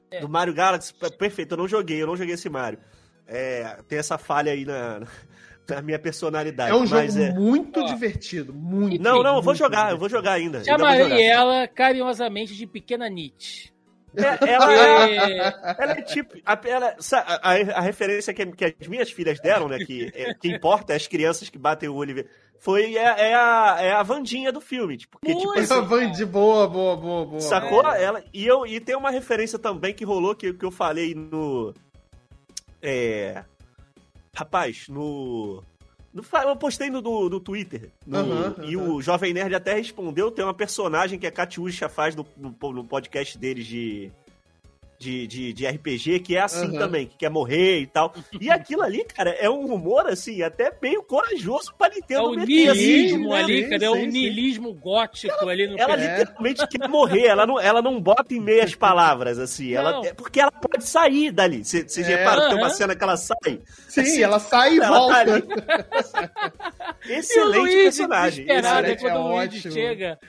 É. 0.09 0.21
Do 0.21 0.29
Mario 0.29 0.53
Galaxy, 0.53 0.93
perfeito, 1.17 1.53
eu 1.53 1.57
não 1.57 1.67
joguei, 1.67 2.01
eu 2.01 2.07
não 2.07 2.15
joguei 2.15 2.33
esse 2.35 2.49
Mario. 2.49 2.79
É, 3.27 3.77
tem 3.87 3.99
essa 3.99 4.17
falha 4.17 4.51
aí 4.53 4.65
na, 4.65 5.01
na 5.69 5.81
minha 5.81 5.99
personalidade. 5.99 6.71
É 6.71 6.73
um 6.73 6.85
jogo 6.87 7.01
mas 7.01 7.15
é... 7.17 7.31
muito 7.33 7.81
Ó. 7.81 7.85
divertido. 7.85 8.53
Muito. 8.53 9.01
Não, 9.03 9.21
não, 9.21 9.35
eu 9.35 9.41
vou 9.41 9.53
jogar, 9.53 9.91
eu 9.91 9.97
vou 9.97 10.09
jogar 10.09 10.31
ainda. 10.33 10.63
Chamarei 10.63 11.21
ela 11.21 11.67
carinhosamente 11.67 12.55
de 12.55 12.65
Pequena 12.65 13.07
Nietzsche. 13.09 13.71
É, 14.15 14.51
ela, 14.51 14.73
é, 14.73 15.37
ela 15.77 15.91
é 15.93 16.01
tipo. 16.01 16.35
A, 16.45 16.59
ela- 16.65 16.95
a, 17.41 17.51
a 17.77 17.81
referência 17.81 18.33
que, 18.33 18.45
que 18.45 18.65
as 18.81 18.87
minhas 18.87 19.11
filhas 19.11 19.39
deram, 19.39 19.67
né? 19.67 19.77
Que, 19.79 20.11
é, 20.15 20.33
que 20.33 20.47
importa 20.47 20.93
é 20.93 20.95
as 20.95 21.07
crianças 21.07 21.49
que 21.49 21.57
batem 21.57 21.87
o 21.89 21.95
olho. 21.95 22.11
e 22.11 22.13
vê, 22.15 22.27
Foi 22.59 22.95
é, 22.95 23.29
é 23.29 23.35
a, 23.35 23.77
é 23.79 23.91
a 23.91 24.03
Vandinha 24.03 24.51
do 24.51 24.59
filme. 24.61 24.97
Tipo, 24.97 25.19
porque, 25.19 25.33
tipo 25.33 25.45
Muito. 25.47 25.59
assim, 25.59 25.73
Essa 25.73 25.81
van 25.81 26.11
de 26.11 26.25
boa, 26.25 26.67
boa, 26.67 26.95
boa, 26.97 27.25
boa. 27.25 27.41
Sacou? 27.41 27.85
É. 27.91 28.03
Ela, 28.03 28.23
e, 28.33 28.45
eu, 28.45 28.65
e 28.65 28.79
tem 28.79 28.95
uma 28.95 29.11
referência 29.11 29.59
também 29.59 29.93
que 29.93 30.03
rolou 30.03 30.33
que, 30.35 30.53
que 30.53 30.65
eu 30.65 30.71
falei 30.71 31.13
no. 31.13 31.73
É. 32.81 33.43
Rapaz, 34.35 34.87
no. 34.87 35.63
Eu 36.13 36.55
postei 36.55 36.89
no, 36.89 37.01
no, 37.01 37.29
no 37.29 37.39
Twitter. 37.39 37.89
no- 38.05 38.17
Aham, 38.17 38.55
E 38.63 38.75
aham. 38.75 38.89
o 38.93 39.01
Jovem 39.01 39.33
Nerd 39.33 39.53
até 39.53 39.73
respondeu. 39.75 40.31
Tem 40.31 40.43
uma 40.43 40.53
personagem 40.53 41.19
que 41.19 41.27
a 41.27 41.31
Katiusha 41.31 41.87
faz 41.87 42.15
no, 42.15 42.25
no, 42.37 42.55
no 42.73 42.83
podcast 42.83 43.37
deles 43.37 43.65
de. 43.67 44.11
De, 44.99 45.25
de, 45.27 45.53
de 45.53 45.65
RPG, 45.65 46.19
que 46.19 46.35
é 46.35 46.41
assim 46.41 46.67
Aham. 46.71 46.77
também, 46.77 47.07
que 47.07 47.15
quer 47.15 47.29
morrer 47.29 47.79
e 47.79 47.87
tal. 47.87 48.13
E 48.37 48.51
aquilo 48.51 48.81
ali, 48.81 49.05
cara, 49.05 49.29
é 49.29 49.49
um 49.49 49.73
humor, 49.73 50.05
assim, 50.09 50.41
até 50.41 50.73
meio 50.81 51.01
corajoso 51.03 51.73
pra 51.77 51.87
é 51.87 51.91
Nintendo 51.95 52.25
o 52.25 52.35
meter, 52.35 52.69
assim, 52.71 52.81
niilismo 52.81 53.29
né? 53.29 53.39
ali, 53.41 53.63
Sim, 53.63 53.69
cara. 53.69 53.85
É 53.85 53.89
o 53.89 53.93
sim, 53.93 54.01
sim. 54.01 54.07
niilismo 54.07 54.73
gótico 54.73 55.47
ali 55.47 55.67
no 55.67 55.79
Ela 55.79 55.95
personagem. 55.95 56.19
literalmente 56.25 56.67
quer 56.67 56.89
morrer, 56.89 57.27
ela 57.27 57.47
não, 57.47 57.57
ela 57.57 57.81
não 57.81 58.01
bota 58.01 58.33
em 58.33 58.41
meias 58.41 58.75
palavras, 58.75 59.39
assim. 59.39 59.73
Ela, 59.73 59.93
Não. 59.93 60.03
é 60.03 60.13
porque 60.13 60.41
ela 60.41 60.51
pode 60.51 60.83
sair 60.83 61.31
dali. 61.31 61.63
Vocês 61.63 61.97
É, 61.97 62.01
reparam 62.17 62.41
que 62.43 62.49
tem 62.49 62.57
uma 62.57 62.69
cena 62.69 62.93
que 62.93 63.01
ela 63.01 63.15
sai? 63.15 63.61
Sim, 63.87 64.01
Assim, 64.01 64.21
ela 64.21 64.39
sai 64.39 64.73
e 64.73 64.77
ela 64.79 64.87
tá 64.89 64.93
volta. 64.99 65.15
ali. 65.21 65.43
E 67.05 67.11
o 67.11 67.15
Excelente 67.19 67.75
personagem. 67.75 68.45
Esse 68.49 68.67
é 68.67 68.95
quando 68.97 69.15
é 69.15 69.19
o 69.19 69.27
Luigi 69.27 69.57
ótimo. 69.59 69.73
chega 69.73 70.19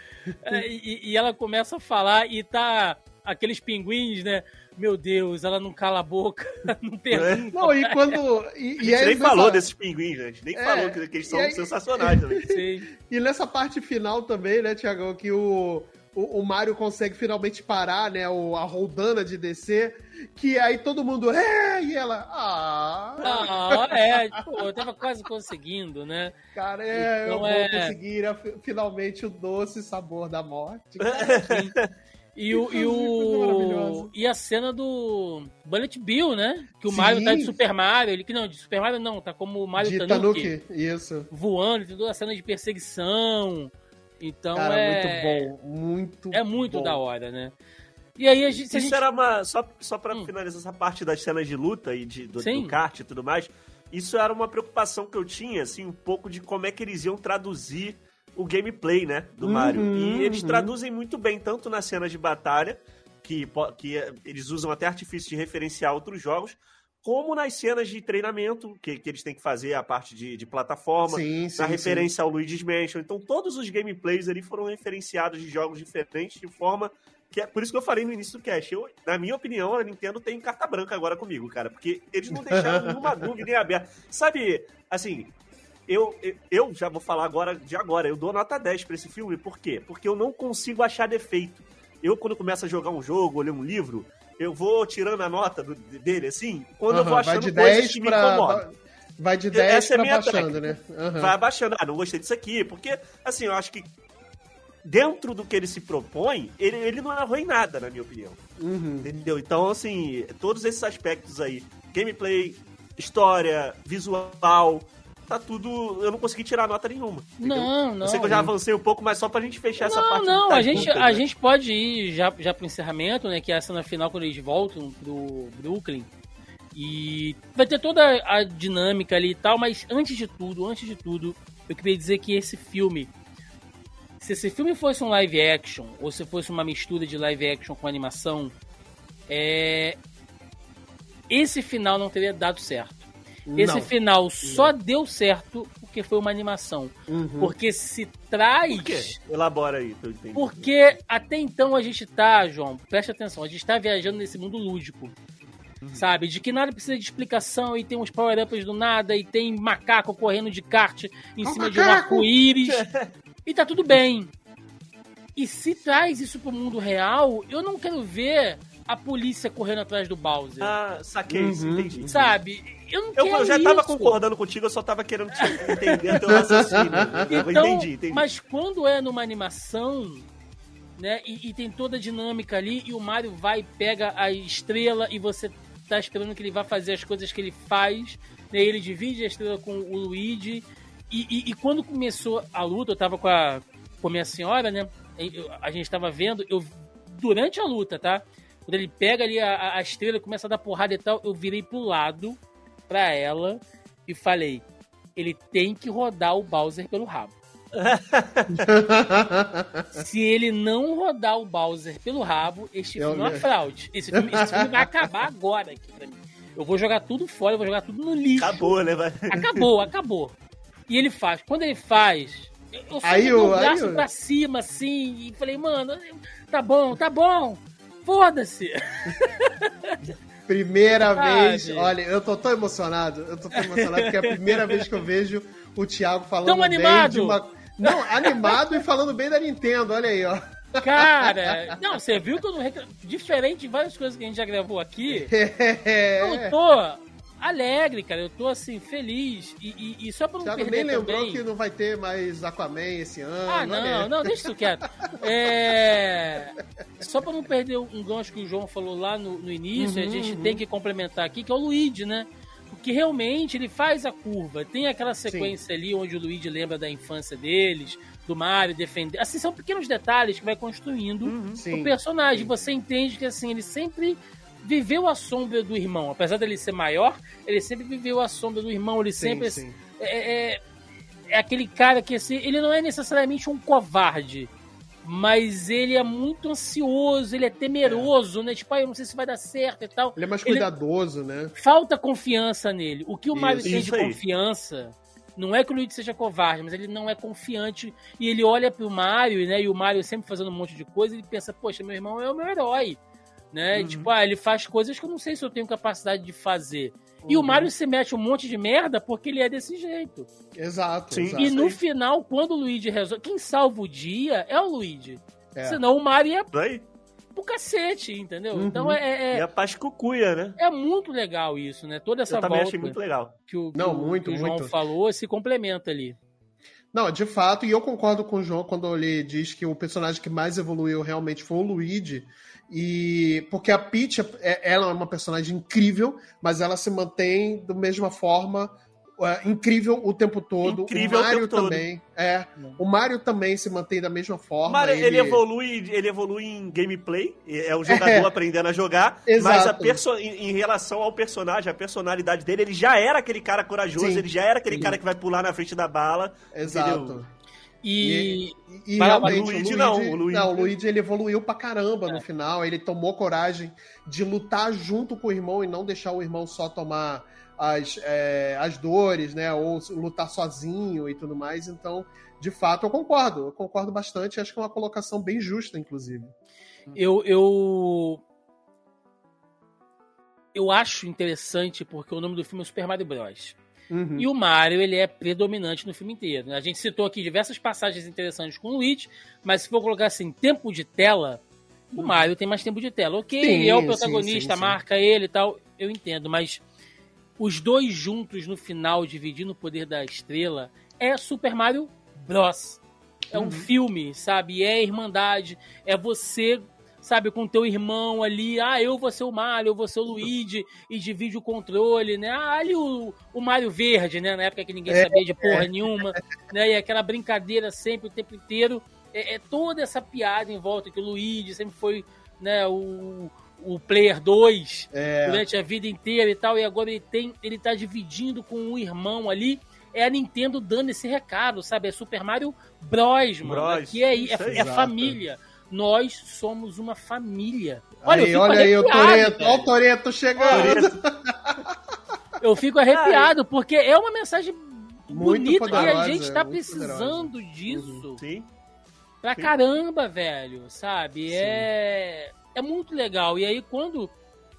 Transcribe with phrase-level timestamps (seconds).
[0.44, 4.42] é, e, e ela começa a falar e tá aqueles pinguins, né?
[4.78, 6.47] Meu Deus, ela não cala a boca,
[6.80, 7.51] não pergunta.
[7.59, 8.16] Não, e quando.
[8.56, 10.24] E, A gente aí nem nessa- falou desses pinguins, né?
[10.26, 12.40] Gente nem É, falou que, que eles são aí- sensacionais também.
[12.47, 12.82] Sei.
[13.10, 15.82] E nessa parte final também, né, Tiagão, que o,
[16.14, 19.97] o, o Mario consegue finalmente parar, né, o, a roldana de descer,
[20.34, 23.16] que aí todo mundo, é, e ela, ah,
[23.90, 26.32] Ah, é, pô, eu tava quase conseguindo, né?
[26.55, 30.98] cara, é, eu Então vou é- conseguir a- finalmente o doce sabor da morte.
[31.47, 31.70] Sim.
[32.42, 36.66] E, o, e, o, e a cena do Bullet Bill, né?
[36.80, 36.96] Que o Sim.
[36.96, 38.14] Mario tá de Super Mario.
[38.14, 41.26] Ele, que não, de Super Mario não, tá como o Mario de Tanuki, Tanuki, isso.
[41.30, 43.70] voando, tem toda a cena de perseguição.
[44.18, 45.48] Então Cara, é.
[45.48, 46.82] muito bom, muito É muito bom.
[46.82, 47.52] da hora, né?
[48.18, 48.68] E aí a gente.
[48.68, 49.44] Isso gente- era uma.
[49.44, 50.24] Só, só pra Hum.
[50.24, 53.50] finalizar essa parte das cenas de luta e de, do, do kart e tudo mais,
[53.92, 57.04] isso era uma preocupação que eu tinha, assim, um pouco de como é que eles
[57.04, 57.96] iam traduzir
[58.36, 59.97] o gameplay, né, do Uhum, Mario.
[59.97, 60.48] E eles uhum.
[60.48, 62.81] traduzem muito bem, tanto nas cenas de batalha,
[63.23, 66.57] que, que eh, eles usam até artifício de referenciar outros jogos,
[67.02, 70.47] como nas cenas de treinamento, que, que eles têm que fazer a parte de, de
[70.47, 71.73] plataforma, Sim, sim, na sim.
[71.73, 73.01] referência ao Luigi's Mansion.
[73.01, 76.90] Então, todos os gameplays ali foram referenciados de jogos diferentes de forma
[77.31, 78.73] que é por isso que eu falei no início do cast.
[78.74, 82.43] Eu, na minha opinião, a Nintendo tem carta branca agora comigo, cara, porque eles não
[82.43, 83.89] deixaram nenhuma dúvida em aberto.
[84.11, 85.32] Sabe, assim,
[85.92, 86.14] eu,
[86.50, 89.58] eu- já vou falar agora de agora, eu dou nota 10 pra esse filme, por
[89.58, 89.82] quê?
[89.86, 91.62] Porque eu não consigo achar defeito.
[92.02, 94.06] Eu, quando começo a jogar um jogo, ou ler um livro,
[94.38, 97.92] eu vou tirando a nota do- dele, assim, quando eu vou achando de coisas 10
[97.92, 98.26] que me pra.
[98.34, 98.72] incomodam.
[99.18, 100.78] Vai de 10 Essa é pra minha baixando, né?
[100.96, 101.20] Aham.
[101.20, 101.76] vai abaixando.
[101.78, 102.64] Ah, não gostei disso aqui.
[102.64, 103.84] Porque, assim, eu acho que
[104.84, 108.32] dentro do que ele se propõe, ele, ele não errou em nada, na minha opinião.
[108.60, 108.96] Uhum.
[108.96, 109.38] Entendeu?
[109.38, 111.62] Então, assim, todos esses aspectos aí,
[111.92, 112.56] gameplay,
[112.96, 114.80] história, visual,
[115.31, 116.02] tá tudo.
[116.02, 117.23] Eu não consegui tirar nota nenhuma.
[117.39, 117.57] Entendeu?
[117.57, 118.07] Não, não.
[118.07, 120.09] Eu sei que eu já avancei um pouco, mas só pra gente fechar essa Não,
[120.09, 121.15] parte não, das a gente, a né?
[121.15, 123.40] gente pode ir já, já pro encerramento, né?
[123.40, 126.05] Que é a cena final quando eles voltam pro Brooklyn.
[126.74, 130.97] E vai ter toda a dinâmica ali e tal, mas antes de tudo, antes de
[130.97, 131.35] tudo,
[131.69, 133.09] eu queria dizer que esse filme.
[134.19, 137.77] Se esse filme fosse um live action, ou se fosse uma mistura de live action
[137.77, 138.51] com animação,
[139.28, 139.97] é.
[141.28, 142.99] Esse final não teria dado certo.
[143.56, 143.82] Esse Não.
[143.82, 146.90] final só deu certo porque foi uma animação.
[147.09, 147.28] Uhum.
[147.40, 148.77] Porque se traz.
[148.77, 149.01] Por quê?
[149.28, 150.35] Elabora aí, tô entendendo.
[150.35, 154.56] Porque até então a gente tá, João, preste atenção, a gente tá viajando nesse mundo
[154.56, 155.10] lúdico.
[155.94, 156.28] Sabe?
[156.28, 160.14] De que nada precisa de explicação e tem uns power-ups do nada e tem macaco
[160.14, 161.05] correndo de kart
[161.36, 162.14] em É um cima de um macaco!
[162.16, 162.68] arco-íris.
[163.47, 164.28] e tá tudo bem.
[165.35, 168.59] E se traz isso pro mundo real, eu não quero ver
[168.92, 170.62] a polícia correndo atrás do Bowser.
[170.64, 171.78] Ah, saquei, isso, Uhum.
[171.78, 172.08] entendi.
[172.10, 172.64] Sabe?
[172.90, 173.86] Eu não Eu, quero eu já tava isso.
[173.86, 175.42] concordando contigo, eu só tava querendo te
[175.72, 176.90] entender teu raciocínio.
[177.30, 178.12] Então, entendi, entendi.
[178.12, 180.18] Mas quando é numa animação,
[180.98, 185.06] né, e, e tem toda a dinâmica ali, e o Mario vai, pega a estrela
[185.10, 185.50] e você
[185.88, 188.18] tá esperando que ele vá fazer as coisas que ele faz,
[188.52, 190.62] né, ele divide a estrela com o Luigi,
[191.10, 193.60] e, e- e quando começou a luta, eu tava com a,
[194.02, 194.88] com a minha senhora, né,
[195.62, 196.64] a gente tava vendo, eu
[197.20, 198.22] durante a luta, tá?
[198.70, 201.34] Quando ele pega ali a, a- estrela e começa a dar porrada e tal, eu
[201.34, 202.38] virei pro lado
[202.86, 203.59] pra ela
[204.06, 204.62] e falei:
[205.16, 207.32] ele tem que rodar o Bowser pelo rabo.
[209.90, 213.90] Se ele não rodar o Bowser pelo rabo, este Eu filme é uma fraude.
[213.92, 216.14] Esse filme, esse filme vai acabar agora aqui pra mim.
[216.56, 218.44] Eu vou jogar tudo fora, eu vou jogar tudo no lixo.
[218.44, 218.94] Acabou, né?
[218.94, 220.30] Vai- Acabou, acabou.
[220.88, 221.42] E ele faz.
[221.47, 225.98] Quando ele faz, eu dei o braço pra cima, assim, e falei, mano,
[226.51, 227.56] tá bom, tá bom.
[228.05, 228.70] Foda-se.
[230.47, 231.40] Primeira Sabe?
[231.48, 234.89] vez, olha, eu tô tão emocionado, eu tô tão emocionado porque é a primeira vez
[234.89, 235.43] que eu vejo
[235.77, 237.12] o Thiago falando Tão bem animado!
[237.12, 237.48] de uma...
[237.78, 240.39] Não, animado e falando bem da Nintendo, olha aí, ó.
[240.82, 242.89] Cara, não, você viu que eu não reclamo.
[243.05, 245.27] Diferente de várias coisas que a gente já gravou aqui,
[245.85, 246.20] É.
[246.22, 247.10] eu tô
[247.40, 248.20] alegre, cara.
[248.22, 249.54] Eu tô assim, feliz.
[249.60, 249.68] E,
[250.00, 251.32] e- e só pra O não Thiago perder nem lembrou também...
[251.32, 253.50] que não vai ter mais Aquaman esse ano.
[253.50, 254.88] Ah, não, não, deixa isso quieto.
[255.22, 256.52] É...
[257.00, 260.08] Só pra não perder um gancho que o João falou lá no, no início, Uhum,
[260.08, 260.42] a gente uhum.
[260.42, 262.26] tem que complementar aqui, que é o Luigi, né?
[262.68, 264.64] Porque realmente ele faz a curva.
[264.64, 269.18] Tem aquela sequência ali onde o Luigi lembra da infância deles, do Mario defender.
[269.18, 271.56] Assim, são pequenos detalhes que vai construindo Uhum.
[271.56, 271.80] Sim.
[271.80, 272.38] o personagem.
[272.40, 272.44] sim.
[272.44, 274.16] Você entende que assim, ele sempre
[274.65, 276.11] viveu a sombra do irmão.
[276.11, 277.16] Apesar dele ser maior,
[277.47, 279.01] ele sempre viveu a sombra do irmão.
[279.01, 279.74] Ele Sim, sempre sim.
[280.01, 280.61] é, é-
[281.28, 284.49] é aquele cara que assim, ele não é necessariamente um covarde,
[285.05, 288.55] mas ele é muito ansioso, ele é temeroso, né?
[288.55, 290.12] Tipo, ah, eu não sei se vai dar certo e tal.
[290.16, 291.51] Ele é mais Ele- cuidadoso, né?
[291.55, 293.05] Falta confiança nele.
[293.09, 294.05] O que o Mario tem de aí.
[294.07, 294.91] confiança
[295.37, 298.70] não é que o Luigi seja covarde, mas ele não é confiante e ele olha
[298.70, 299.62] pro Mario, né?
[299.62, 302.31] E o Mario sempre fazendo um monte de coisa, ele pensa, poxa, meu irmão é
[302.31, 302.99] o meu herói.
[303.52, 303.78] Né?
[303.81, 303.86] Uhum.
[303.86, 306.93] Tipo, ah, ele faz coisas que eu não sei se eu tenho capacidade de fazer.
[307.28, 307.47] E o Uhum.
[307.47, 310.24] Mario se mete um monte de merda porque ele é desse jeito.
[310.56, 311.14] Exato.
[311.14, 311.22] Sim.
[311.22, 311.43] exato.
[311.43, 313.22] E no final, quando o Luigi resolve.
[313.22, 315.18] Quem salva o dia é o Luigi.
[315.55, 315.64] É.
[315.64, 316.81] Senão o Mario ia aí.
[317.35, 318.55] pro cacete, entendeu?
[318.55, 318.66] Uhum.
[318.68, 320.55] Então é, E é, a paz cucuia, né?
[320.56, 321.98] é muito legal isso, né?
[321.98, 323.35] Toda essa Eu também volta achei muito legal.
[323.47, 324.68] que o, que Não, muito, que o João muito.
[324.68, 326.16] falou se complementa ali.
[326.93, 330.20] Não, de fato, e eu concordo com o João quando ele diz que o personagem
[330.20, 332.24] que mais evoluiu realmente foi o Luigi.
[332.70, 337.74] E porque a Peach, é- ela é uma personagem incrível, mas ela se mantém da
[337.74, 338.70] mesma forma
[339.22, 340.82] é, incrível o tempo todo.
[340.82, 341.64] Incrível o o Mario tempo todo.
[341.64, 342.01] também.
[342.16, 342.47] É,
[342.78, 344.78] o Mario também se mantém da mesma forma.
[344.78, 345.18] Mario, ele...
[345.18, 348.24] evolui, ele evolui em gameplay, é o jogador É.
[348.24, 349.55] aprendendo a jogar, Exato.
[349.56, 350.16] mas a perso...
[350.16, 354.18] em, em relação ao personagem, a personalidade dele, ele já era aquele cara corajoso, Sim.
[354.18, 354.82] ele já era aquele Sim.
[354.82, 356.32] cara que vai pular na frente da bala.
[356.55, 356.88] Exato.
[356.88, 357.24] entendeu?
[357.82, 358.52] E,
[358.86, 362.09] E, e Vai o Luigi não, não, o Luigi- o Luigi ele evoluiu pra caramba
[362.09, 362.12] É.
[362.12, 362.65] no final.
[362.65, 363.73] Ele tomou coragem
[364.07, 367.24] de lutar junto com o irmão e não deixar o irmão só tomar
[367.59, 369.52] as, é, as dores, né?
[369.52, 371.69] Ou lutar sozinho e tudo mais.
[371.69, 372.05] Então,
[372.40, 373.47] de fato, eu concordo.
[373.47, 374.40] Eu concordo bastante.
[374.40, 376.24] Acho que é uma colocação bem justa, inclusive.
[376.94, 378.20] eu, eu.
[380.55, 383.55] Eu acho interessante porque o nome do filme é Super Mario Bros.
[383.90, 384.20] Uhum.
[384.20, 386.48] E o Mario, ele é predominante no filme inteiro.
[386.48, 386.56] né?
[386.56, 389.08] A gente citou aqui diversas passagens interessantes com o Luigi,
[389.42, 391.40] mas se for colocar assim, tempo de tela,
[391.96, 393.18] o Mario tem mais tempo de tela.
[393.18, 394.60] Ok, Sim, ele é o protagonista, sim, sim.
[394.60, 396.62] marca ele e tal, eu entendo, mas
[397.38, 401.88] os dois juntos no final, dividindo o poder da estrela, é Super Mario
[402.28, 402.80] Bros.
[403.32, 403.50] É um Uhum.
[403.50, 404.62] filme, sabe?
[404.62, 405.56] É irmandade,
[405.86, 406.60] é você,
[407.11, 410.05] sabe, com teu irmão ali, ah, eu vou ser o Mario, eu vou ser o
[410.05, 412.31] Luigi, e divide o controle, né?
[412.31, 414.37] Ah, ali o, o Mario Verde, né?
[414.37, 416.12] Na época que ninguém É, sabia de porra nenhuma,
[416.53, 416.70] né?
[416.70, 418.81] E aquela brincadeira sempre, o tempo inteiro.
[419.12, 422.05] É, é toda essa piada em volta, que o Luigi sempre foi,
[422.41, 423.28] né, o,
[423.61, 427.59] o Player 2 É, durante a vida inteira e tal, e agora ele tem, ele
[427.59, 429.59] tá dividindo com um irmão ali.
[429.93, 431.89] É a Nintendo dando esse recado, sabe?
[431.89, 433.61] É Super Mario Bros, mano.
[433.61, 434.59] Bros, Aqui é, isso é, aí.
[434.59, 434.77] é Exato.
[434.77, 435.37] família.
[435.70, 437.82] Nós somos uma família.
[438.05, 439.44] Olha, eu aí, fico olha aí o Toreto.
[439.44, 440.90] Olha o Toreto chegando.
[442.42, 447.42] Eu fico arrepiado, porque é uma mensagem Muito bonita e a poderosa, gente tá precisando
[447.52, 448.42] disso Sim.
[449.20, 449.42] pra Sim.
[449.42, 451.28] caramba, velho, sabe?
[451.28, 451.34] Sim.
[451.36, 453.38] É é muito legal.
[453.38, 454.09] E aí, quando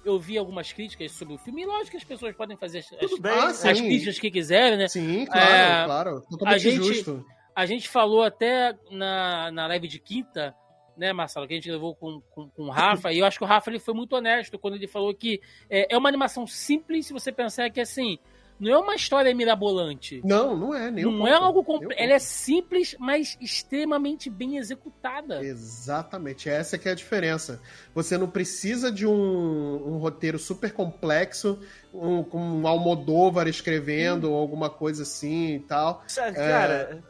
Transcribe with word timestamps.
eu 0.04 0.18
vi 0.18 0.38
algumas 0.38 0.72
críticas 0.72 1.10
sobre 1.12 1.34
o 1.34 1.38
filme, 1.38 1.62
e 1.62 1.66
lógico 1.66 1.90
que 1.90 1.96
as 1.98 2.04
pessoas 2.04 2.34
podem 2.34 2.56
fazer 2.56 2.78
as, 2.78 2.86
as- 2.92 3.24
Ah, 3.24 3.46
as 3.48 3.56
sim. 3.78 3.84
críticas 3.84 4.18
que 4.18 4.30
quiserem, 4.30 4.78
né? 4.78 4.88
Sim, 4.88 5.26
claro, 5.26 5.50
É, 5.50 5.84
claro. 5.84 6.20
Totalmente 6.30 6.54
a 6.68 6.70
gente- 6.70 6.84
justo. 6.84 7.26
A 7.54 7.66
gente 7.66 7.88
falou 7.88 8.22
até 8.22 8.74
na, 8.90 9.50
na 9.52 9.66
live 9.66 9.86
de 9.88 9.98
quinta 9.98 10.54
né, 10.96 11.12
Marcelo, 11.12 11.46
que 11.46 11.54
a 11.54 11.56
gente 11.56 11.70
levou 11.70 11.94
com, 11.94 12.20
com, 12.30 12.48
com 12.48 12.62
o 12.64 12.70
Rafa, 12.70 13.12
e 13.12 13.18
eu 13.18 13.26
acho 13.26 13.38
que 13.38 13.44
o 13.44 13.46
Rafa 13.46 13.70
ele 13.70 13.78
foi 13.78 13.94
muito 13.94 14.14
honesto 14.14 14.58
quando 14.58 14.74
ele 14.74 14.86
falou 14.86 15.14
que 15.14 15.40
é, 15.68 15.94
é 15.94 15.98
uma 15.98 16.08
animação 16.08 16.46
simples 16.46 17.06
se 17.06 17.12
você 17.12 17.32
pensar 17.32 17.70
que 17.70 17.80
assim. 17.80 18.18
Não 18.60 18.70
é 18.70 18.78
uma 18.78 18.94
história 18.94 19.34
mirabolante. 19.34 20.20
Não, 20.24 20.56
não 20.56 20.72
é. 20.72 20.88
Nem 20.88 21.04
não 21.04 21.12
um 21.12 21.26
é 21.26 21.32
algo. 21.32 21.58
nem 21.58 21.64
Comple... 21.64 21.88
pouco. 21.88 22.00
Ela 22.00 22.12
é 22.12 22.18
simples, 22.20 22.94
mas 22.96 23.36
extremamente 23.40 24.30
bem 24.30 24.56
executada. 24.56 25.44
Exatamente, 25.44 26.48
essa 26.48 26.78
que 26.78 26.88
é 26.88 26.92
a 26.92 26.94
diferença. 26.94 27.60
Você 27.92 28.16
não 28.16 28.30
precisa 28.30 28.92
de 28.92 29.04
um, 29.04 29.12
um 29.12 29.98
roteiro 29.98 30.38
super 30.38 30.72
complexo, 30.72 31.58
um, 31.92 32.22
com 32.22 32.38
um 32.38 32.68
Almodóvar 32.68 33.48
escrevendo 33.48 34.30
ou 34.30 34.38
alguma 34.38 34.70
coisa 34.70 35.02
assim 35.02 35.56
e 35.56 35.60
tal. 35.60 36.04
Cara, 36.32 37.02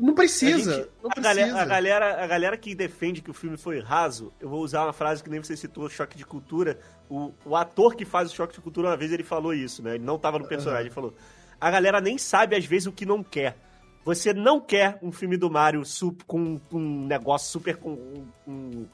Não 0.00 0.14
precisa, 0.14 0.70
a, 0.72 0.74
gente- 0.78 0.88
não 1.02 1.10
a 1.10 1.14
precisa. 1.14 1.34
galera, 1.34 1.60
a, 1.60 1.64
galera, 1.66 2.24
a 2.24 2.26
galera 2.26 2.56
que 2.56 2.74
defende 2.74 3.20
que 3.20 3.30
o 3.30 3.34
filme 3.34 3.56
foi 3.56 3.80
raso, 3.80 4.32
eu 4.40 4.48
vou 4.48 4.62
usar 4.62 4.84
uma 4.84 4.92
frase 4.92 5.22
que 5.22 5.28
nem 5.28 5.42
você 5.42 5.56
citou, 5.56 5.88
choque 5.90 6.16
de 6.16 6.24
cultura. 6.24 6.78
O, 7.08 7.32
o 7.44 7.54
ator 7.56 7.94
que 7.94 8.04
faz 8.04 8.32
o 8.32 8.34
choque 8.34 8.54
de 8.54 8.60
cultura, 8.60 8.88
uma 8.88 8.96
vez 8.96 9.12
ele 9.12 9.22
falou 9.22 9.52
isso, 9.52 9.82
né? 9.82 9.96
Ele 9.96 10.04
não 10.04 10.18
tava 10.18 10.38
no 10.38 10.46
personagem, 10.48 10.86
ele 10.86 10.90
falou. 10.94 11.12
A 11.60 11.70
galera 11.70 12.00
nem 12.00 12.16
sabe, 12.16 12.56
às 12.56 12.64
vezes, 12.64 12.86
o 12.86 12.92
que 12.92 13.04
não 13.04 13.22
quer. 13.22 13.56
Você 14.04 14.32
não 14.32 14.58
quer 14.60 14.98
um 15.02 15.12
filme 15.12 15.36
do 15.36 15.50
Mario 15.50 15.84
sup- 15.84 16.22
com 16.26 16.58
com 16.70 16.78
um 16.78 17.06
negócio 17.06 17.50
super. 17.50 17.76
com 17.76 17.90
um, 17.90 18.26
um- 18.48 18.86